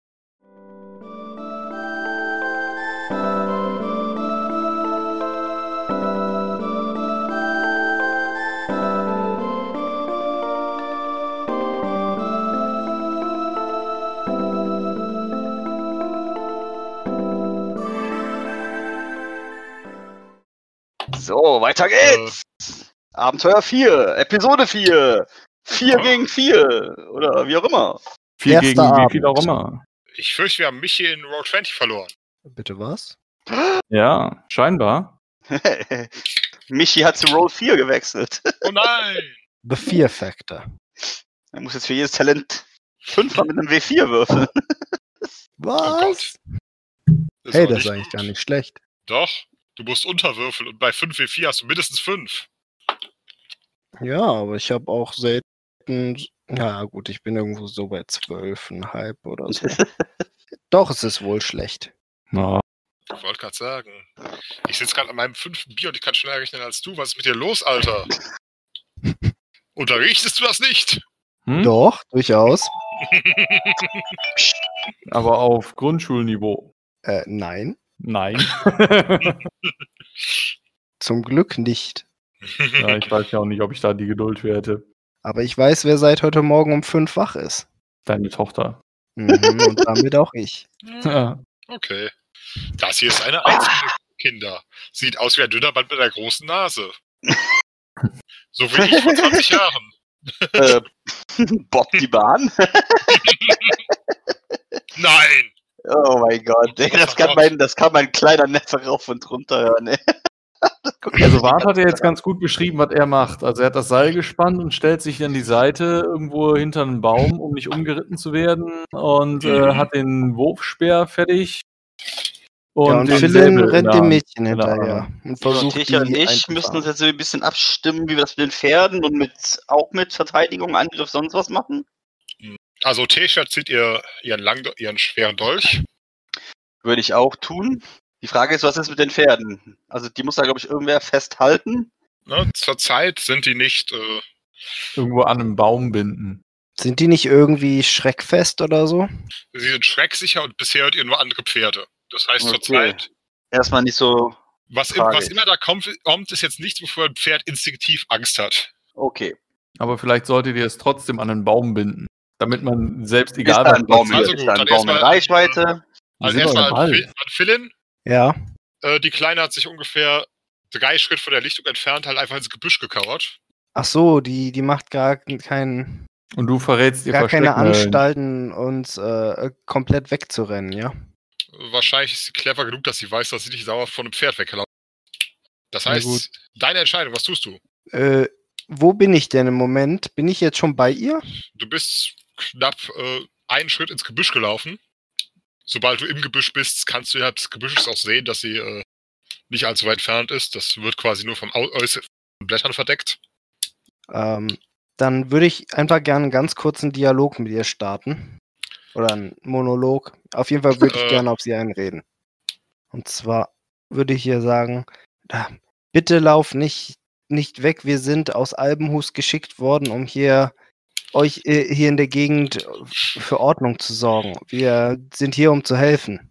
So, 21.31 21.61
weiter 21.61 21.87
geht's! 21.87 22.41
Abenteuer 23.13 23.61
4, 23.61 24.17
Episode 24.17 24.67
4, 24.67 25.25
4 25.63 25.87
Ja. 25.87 26.01
gegen 26.01 26.27
4 26.27 27.07
oder 27.13 27.47
wie 27.47 27.55
auch 27.55 27.63
immer. 27.63 28.01
Viel 28.37 28.51
Erster 28.51 28.67
gegen 28.91 29.07
wie 29.07 29.11
viel 29.13 29.25
auch 29.25 29.29
Abend. 29.37 29.43
immer. 29.45 29.85
Ich 30.15 30.33
fürchte, 30.35 30.59
wir 30.59 30.67
haben 30.67 30.81
mich 30.81 30.91
hier 30.91 31.13
in 31.13 31.23
Roll 31.23 31.45
20 31.45 31.73
verloren. 31.73 32.09
Bitte 32.43 32.77
was? 32.77 33.15
Ja, 33.89 34.43
scheinbar. 34.49 35.19
Michi 36.67 36.99
hat 37.01 37.15
zu 37.17 37.27
Roll 37.33 37.47
4 37.49 37.77
gewechselt. 37.77 38.41
Oh 38.65 38.71
nein! 38.71 39.17
The 39.63 39.77
Fear 39.77 40.09
Factor. 40.09 40.65
Er 41.53 41.61
muss 41.61 41.75
jetzt 41.75 41.87
für 41.87 41.93
jedes 41.93 42.11
Talent 42.11 42.65
5 43.03 43.37
mal 43.37 43.45
mit 43.45 43.57
einem 43.57 43.67
W4 43.69 44.09
würfeln. 44.09 44.47
Was? 45.59 46.35
Das 47.45 47.53
hey, 47.55 47.67
das 47.67 47.79
ist 47.85 47.87
eigentlich 47.89 48.03
gut. 48.09 48.13
gar 48.13 48.23
nicht 48.23 48.41
schlecht. 48.41 48.79
Doch, 49.05 49.29
du 49.81 49.89
musst 49.89 50.05
unterwürfeln 50.05 50.69
und 50.69 50.79
bei 50.79 50.89
5W4 50.89 51.47
hast 51.47 51.61
du 51.61 51.65
mindestens 51.65 51.99
5. 51.99 52.47
Ja, 54.01 54.21
aber 54.21 54.55
ich 54.55 54.71
habe 54.71 54.87
auch 54.91 55.13
selten. 55.13 56.17
Ja, 56.49 56.83
gut, 56.83 57.09
ich 57.09 57.21
bin 57.23 57.35
irgendwo 57.35 57.67
so 57.67 57.87
bei 57.87 58.03
zwölfeinhalb 58.07 59.17
oder 59.25 59.51
so. 59.51 59.67
Doch, 60.69 60.89
es 60.89 61.03
ist 61.03 61.21
wohl 61.21 61.41
schlecht. 61.41 61.93
Ja. 62.31 62.59
Ich 63.13 63.23
wollte 63.23 63.39
gerade 63.39 63.55
sagen. 63.55 63.91
Ich 64.69 64.77
sitze 64.77 64.95
gerade 64.95 65.09
an 65.09 65.15
meinem 65.15 65.35
fünften 65.35 65.75
Bier 65.75 65.89
und 65.89 65.95
ich 65.95 66.01
kann 66.01 66.13
schneller 66.13 66.39
rechnen 66.39 66.61
als 66.61 66.81
du. 66.81 66.95
Was 66.97 67.09
ist 67.09 67.17
mit 67.17 67.25
dir 67.25 67.35
los, 67.35 67.63
Alter? 67.63 68.07
Unterrichtest 69.73 70.39
du 70.39 70.45
das 70.45 70.59
nicht? 70.59 71.01
Hm? 71.45 71.63
Doch, 71.63 72.03
durchaus. 72.11 72.67
Aber 75.11 75.39
auf 75.39 75.75
Grundschulniveau. 75.75 76.73
Äh, 77.03 77.23
nein, 77.25 77.77
Nein. 78.03 78.37
zum 80.99 81.21
Glück 81.23 81.57
nicht. 81.57 82.05
ja, 82.57 82.97
ich 82.97 83.09
weiß 83.09 83.31
ja 83.31 83.39
auch 83.39 83.45
nicht, 83.45 83.61
ob 83.61 83.71
ich 83.71 83.81
da 83.81 83.93
die 83.93 84.07
Geduld 84.07 84.39
für 84.39 84.55
hätte. 84.55 84.83
Aber 85.23 85.43
ich 85.43 85.57
weiß, 85.57 85.85
wer 85.85 85.97
seit 85.97 86.23
heute 86.23 86.41
Morgen 86.41 86.73
um 86.73 86.83
fünf 86.83 87.15
wach 87.15 87.35
ist. 87.35 87.67
Deine 88.05 88.29
Tochter. 88.29 88.81
Mhm, 89.15 89.61
und 89.67 89.81
damit 89.85 90.15
auch 90.15 90.33
ich. 90.33 90.67
Ja. 91.03 91.39
Okay. 91.67 92.09
Das 92.77 92.97
hier 92.99 93.09
ist 93.09 93.21
eine 93.21 93.45
einzige 93.45 93.91
Kinder. 94.17 94.63
Sieht 94.91 95.19
aus 95.19 95.37
wie 95.37 95.43
ein 95.43 95.49
dünner 95.49 95.71
Mann 95.71 95.85
mit 95.89 95.99
einer 95.99 96.09
großen 96.09 96.47
Nase. 96.47 96.91
So 98.53 98.65
wie 98.65 98.95
ich 98.95 99.01
vor 99.01 99.15
20 99.15 99.49
Jahren. 99.49 99.91
äh, 100.53 100.81
Bob 101.69 101.89
die 101.91 102.07
Bahn? 102.07 102.51
Nein! 104.97 105.51
Oh 105.87 106.19
mein 106.19 106.43
Gott, 106.45 106.79
ey, 106.79 106.89
das, 106.91 107.15
kann 107.15 107.31
mein, 107.35 107.57
das 107.57 107.75
kann 107.75 107.91
mein 107.93 108.11
kleiner 108.11 108.47
Neffe 108.47 108.83
rauf 108.85 109.07
und 109.07 109.29
runter 109.29 109.61
hören. 109.63 109.87
Ey. 109.87 109.97
Also 111.13 111.41
Wart 111.41 111.65
hat 111.65 111.77
ja 111.77 111.87
jetzt 111.87 112.03
ganz 112.03 112.21
gut 112.21 112.39
beschrieben, 112.39 112.77
was 112.77 112.91
er 112.91 113.07
macht. 113.07 113.43
Also 113.43 113.63
er 113.63 113.67
hat 113.67 113.75
das 113.75 113.87
Seil 113.87 114.13
gespannt 114.13 114.59
und 114.59 114.75
stellt 114.75 115.01
sich 115.01 115.23
an 115.23 115.33
die 115.33 115.41
Seite 115.41 116.03
irgendwo 116.05 116.55
hinter 116.55 116.83
einen 116.83 117.01
Baum, 117.01 117.39
um 117.39 117.53
nicht 117.53 117.67
umgeritten 117.73 118.15
zu 118.15 118.31
werden 118.31 118.71
und 118.91 119.43
äh, 119.43 119.47
Mhm. 119.59 119.77
hat 119.77 119.95
den 119.95 120.35
Wurfspeer 120.35 121.07
fertig. 121.07 121.61
ja, 122.75 122.83
und 122.83 123.09
den 123.09 123.17
Philin 123.17 123.59
rennt 123.59 123.91
dem. 123.91 124.07
Mädchen 124.07 124.45
der 124.45 124.55
hinterher 124.55 125.07
und 125.23 125.39
So, 125.39 125.49
versucht 125.51 125.75
und 125.93 126.07
die 126.09 126.17
ich 126.17 126.47
müssen 126.47 126.75
uns 126.75 126.85
jetzt 126.85 126.99
so 126.99 127.05
ein 127.05 127.17
bisschen 127.17 127.41
abstimmen, 127.41 128.07
wie 128.07 128.15
wir 128.15 128.21
das 128.21 128.37
mit 128.37 128.45
den 128.45 128.51
Pferden 128.51 129.03
und 129.03 129.13
mit 129.15 129.33
auch 129.67 129.89
mit 129.93 130.13
Verteidigung, 130.13 130.75
Angriff, 130.75 131.09
sonst 131.09 131.33
was 131.33 131.49
machen. 131.49 131.85
Also 132.83 133.05
Tesha 133.05 133.45
zieht 133.45 133.69
ihr 133.69 134.01
ihren, 134.23 134.39
lang, 134.41 134.67
ihren 134.77 134.97
schweren 134.97 135.35
Dolch. 135.37 135.81
Würde 136.83 137.01
ich 137.01 137.13
auch 137.13 137.35
tun. 137.35 137.83
Die 138.21 138.27
Frage 138.27 138.55
ist, 138.55 138.63
was 138.63 138.77
ist 138.77 138.89
mit 138.89 138.99
den 138.99 139.09
Pferden? 139.09 139.77
Also 139.89 140.09
die 140.09 140.23
muss 140.23 140.35
da, 140.35 140.43
glaube 140.43 140.59
ich, 140.59 140.69
irgendwer 140.69 141.01
festhalten. 141.01 141.91
Ne? 142.25 142.49
Zurzeit 142.53 143.19
sind 143.19 143.45
die 143.45 143.55
nicht. 143.55 143.91
Äh, 143.91 144.21
Irgendwo 144.95 145.21
an 145.21 145.39
einem 145.41 145.55
Baum 145.55 145.91
binden. 145.91 146.43
Sind 146.79 146.99
die 146.99 147.07
nicht 147.07 147.25
irgendwie 147.25 147.83
schreckfest 147.83 148.61
oder 148.61 148.87
so? 148.87 149.07
sie 149.53 149.69
sind 149.69 149.85
schrecksicher 149.85 150.43
und 150.43 150.55
bisher 150.57 150.83
hört 150.83 150.95
ihr 150.95 151.03
nur 151.03 151.19
andere 151.19 151.43
Pferde. 151.43 151.85
Das 152.11 152.27
heißt 152.27 152.45
Okay. 152.45 152.59
zurzeit. 152.59 153.09
Erstmal 153.51 153.81
nicht 153.83 153.95
so. 153.95 154.35
Was, 154.69 154.91
im, 154.91 155.01
was 155.03 155.25
ist- 155.25 155.31
immer 155.31 155.45
da 155.45 155.57
kommt, 155.57 155.89
kommt, 156.03 156.31
ist 156.31 156.41
jetzt 156.41 156.59
nichts, 156.59 156.81
wovor 156.81 157.05
ein 157.05 157.15
Pferd 157.15 157.41
instinktiv 157.45 158.05
Angst 158.09 158.39
hat. 158.39 158.71
Okay. 158.93 159.35
Aber 159.79 159.97
vielleicht 159.97 160.25
solltet 160.27 160.55
ihr 160.57 160.65
es 160.65 160.77
trotzdem 160.77 161.19
an 161.19 161.29
einen 161.29 161.43
Baum 161.43 161.73
binden. 161.73 162.07
Damit 162.41 162.63
man 162.63 163.05
selbst 163.05 163.33
Ist 163.33 163.37
egal 163.37 163.63
da 163.63 163.73
ein 163.73 163.85
Baum, 163.85 164.11
Also 164.11 164.33
ist 164.33 164.49
ein 164.49 164.65
Baum 164.65 164.89
in 164.89 164.95
Reichweite? 164.95 165.83
Also 166.19 166.39
erstmal 166.39 166.73
an, 166.73 167.13
Philin. 167.27 167.69
Ja. 168.03 168.35
Äh, 168.81 168.99
die 168.99 169.11
Kleine 169.11 169.43
hat 169.43 169.53
sich 169.53 169.67
ungefähr 169.67 170.25
drei 170.71 170.97
Schritt 170.97 171.19
von 171.19 171.33
der 171.33 171.41
Lichtung 171.41 171.67
entfernt 171.67 172.07
halt 172.07 172.17
einfach 172.17 172.37
ins 172.37 172.49
Gebüsch 172.49 172.79
gekauert. 172.79 173.37
Ach 173.75 173.85
so, 173.85 174.21
die, 174.21 174.51
die 174.51 174.63
macht 174.63 174.89
gar 174.89 175.17
kein, 175.17 176.07
Und 176.35 176.47
du 176.47 176.57
verrätst 176.57 177.05
ihr 177.05 177.13
gar 177.13 177.27
keine. 177.27 177.53
Anstalten, 177.55 178.51
uns 178.51 178.97
äh, 178.97 179.51
komplett 179.67 180.09
wegzurennen, 180.09 180.71
ja? 180.71 180.93
Wahrscheinlich 181.69 182.13
ist 182.13 182.25
sie 182.25 182.31
clever 182.31 182.65
genug, 182.65 182.83
dass 182.85 182.97
sie 182.97 183.11
weiß, 183.11 183.29
dass 183.29 183.43
sie 183.43 183.51
nicht 183.51 183.65
sauer 183.65 183.85
von 183.85 184.05
einem 184.05 184.13
Pferd 184.13 184.39
weggelaufen 184.39 184.65
ist. 185.13 185.29
Das 185.69 185.85
heißt, 185.85 186.29
deine 186.55 186.79
Entscheidung, 186.79 187.13
was 187.13 187.21
tust 187.21 187.45
du? 187.45 187.59
Äh, 187.91 188.27
wo 188.67 188.93
bin 188.93 189.13
ich 189.13 189.29
denn 189.29 189.45
im 189.45 189.53
Moment? 189.53 190.15
Bin 190.15 190.27
ich 190.27 190.41
jetzt 190.41 190.57
schon 190.57 190.75
bei 190.75 190.89
ihr? 190.89 191.21
Du 191.53 191.69
bist 191.69 192.15
knapp 192.41 192.75
äh, 192.97 193.21
einen 193.47 193.69
Schritt 193.69 193.89
ins 193.89 194.03
Gebüsch 194.03 194.31
gelaufen. 194.31 194.79
Sobald 195.65 196.01
du 196.01 196.05
im 196.05 196.21
Gebüsch 196.21 196.51
bist, 196.53 196.85
kannst 196.85 197.13
du 197.13 197.17
innerhalb 197.19 197.35
des 197.37 197.49
Gebüsches 197.49 197.87
auch 197.87 197.95
sehen, 197.97 198.25
dass 198.25 198.41
sie 198.41 198.57
äh, 198.57 198.83
nicht 199.49 199.65
allzu 199.65 199.85
weit 199.85 199.93
entfernt 199.99 200.31
ist. 200.31 200.55
Das 200.55 200.77
wird 200.77 200.97
quasi 200.97 201.25
nur 201.25 201.35
vom 201.35 201.51
äußeren 201.53 202.05
Blättern 202.43 202.73
verdeckt. 202.73 203.19
Ähm, 204.11 204.57
dann 204.97 205.31
würde 205.31 205.45
ich 205.45 205.73
einfach 205.73 206.01
gerne 206.03 206.23
einen 206.23 206.31
ganz 206.31 206.55
kurzen 206.55 206.91
Dialog 206.91 207.39
mit 207.39 207.51
ihr 207.51 207.63
starten. 207.63 208.39
Oder 208.93 209.13
einen 209.13 209.35
Monolog. 209.43 210.17
Auf 210.33 210.51
jeden 210.51 210.63
Fall 210.63 210.79
würde 210.81 210.95
ich 210.97 211.03
Äh. 211.05 211.09
gerne 211.09 211.31
auf 211.31 211.39
sie 211.39 211.53
einreden. 211.53 212.03
Und 212.89 213.07
zwar 213.07 213.53
würde 213.89 214.13
ich 214.13 214.25
ihr 214.25 214.41
sagen, 214.41 214.85
"Ah, 215.29 215.49
bitte 215.93 216.19
lauf 216.19 216.53
nicht, 216.53 216.95
nicht 217.29 217.63
weg. 217.63 217.85
Wir 217.85 217.99
sind 217.99 218.35
aus 218.35 218.53
Albenhus 218.53 219.13
geschickt 219.13 219.59
worden, 219.59 219.89
um 219.91 220.05
hier 220.05 220.53
euch 221.13 221.41
äh, 221.45 221.73
hier 221.73 221.89
in 221.89 221.97
der 221.97 222.07
Gegend 222.07 222.65
für 222.91 223.39
Ordnung 223.39 223.79
zu 223.79 223.93
sorgen. 223.93 224.33
Wir 224.47 224.97
sind 225.13 225.35
hier, 225.35 225.51
um 225.51 225.63
zu 225.63 225.77
helfen. 225.77 226.29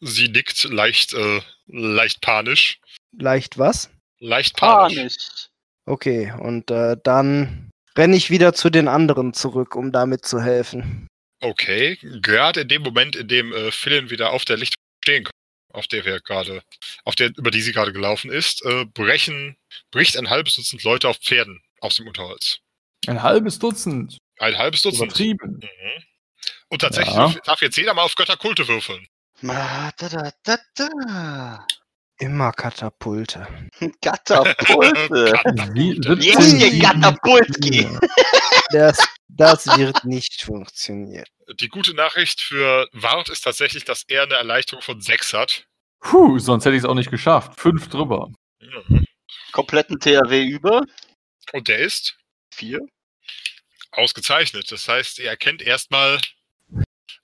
Sie 0.00 0.28
nickt 0.28 0.64
leicht, 0.64 1.14
äh, 1.14 1.40
leicht 1.66 2.20
panisch. 2.20 2.80
Leicht 3.16 3.58
was? 3.58 3.90
Leicht 4.18 4.56
panisch. 4.56 4.96
nicht. 4.96 5.50
Okay, 5.86 6.32
und 6.38 6.70
äh, 6.70 6.96
dann 7.02 7.70
renne 7.96 8.16
ich 8.16 8.30
wieder 8.30 8.52
zu 8.52 8.70
den 8.70 8.88
anderen 8.88 9.34
zurück, 9.34 9.76
um 9.76 9.92
damit 9.92 10.24
zu 10.24 10.40
helfen. 10.40 11.08
Okay, 11.40 11.98
gerade 12.20 12.60
in 12.60 12.68
dem 12.68 12.82
Moment, 12.82 13.16
in 13.16 13.28
dem 13.28 13.52
äh, 13.52 13.72
Philin 13.72 14.10
wieder 14.10 14.30
auf 14.30 14.44
der 14.44 14.56
Lichtung 14.56 14.80
stehen 15.02 15.24
kann, 15.24 15.32
auf 15.72 15.88
der 15.88 16.04
wir 16.04 16.20
gerade, 16.20 16.62
auf 17.04 17.16
der, 17.16 17.32
über 17.36 17.50
die 17.50 17.62
sie 17.62 17.72
gerade 17.72 17.92
gelaufen 17.92 18.30
ist, 18.30 18.64
äh, 18.64 18.84
brechen, 18.84 19.56
bricht 19.90 20.16
ein 20.16 20.30
halbes 20.30 20.54
Dutzend 20.54 20.84
Leute 20.84 21.08
auf 21.08 21.18
Pferden 21.18 21.60
aus 21.80 21.96
dem 21.96 22.06
Unterholz. 22.06 22.58
Ein 23.06 23.22
halbes 23.22 23.58
Dutzend. 23.58 24.18
Ein 24.38 24.56
halbes 24.58 24.82
Dutzend. 24.82 25.04
Übertrieben. 25.04 25.60
Mhm. 25.62 26.02
Und 26.68 26.80
tatsächlich 26.80 27.14
Ja. 27.14 27.34
darf 27.44 27.60
jetzt 27.62 27.76
jeder 27.76 27.94
mal 27.94 28.02
auf 28.02 28.14
Götterkulte 28.14 28.66
würfeln. 28.66 29.06
Da, 29.42 29.90
da, 29.98 30.30
da, 30.44 30.56
da. 30.76 31.66
Immer 32.18 32.52
Katapulte. 32.52 33.46
Katapulte. 34.02 35.32
Wie, 35.74 35.98
wird 36.04 36.22
Jeske 36.22 36.78
Katapultki. 36.80 37.88
Das, 38.70 38.96
das 39.28 39.66
wird 39.76 40.02
nicht 40.06 40.40
funktionieren. 40.42 41.26
Die 41.60 41.68
gute 41.68 41.92
Nachricht 41.92 42.40
für 42.40 42.88
Wart 42.92 43.28
ist 43.28 43.42
tatsächlich, 43.42 43.84
dass 43.84 44.04
er 44.08 44.22
eine 44.22 44.34
Erleichterung 44.36 44.80
von 44.82 44.98
6 45.02 45.34
hat. 45.34 45.66
Puh, 46.00 46.38
sonst 46.38 46.64
hätte 46.64 46.74
ich 46.76 46.82
es 46.82 46.88
auch 46.88 46.94
nicht 46.94 47.10
geschafft. 47.10 47.60
Fünf 47.60 47.88
drüber. 47.90 48.28
Mhm. 48.60 49.04
Kompletten 49.52 50.00
THW 50.00 50.42
über. 50.42 50.84
Und 51.52 51.68
der 51.68 51.80
ist 51.80 52.16
Vier. 52.52 52.80
ausgezeichnet. 53.92 54.70
Das 54.72 54.88
heißt, 54.88 55.18
ihr 55.18 55.28
erkennt 55.28 55.60
erstmal, 55.62 56.20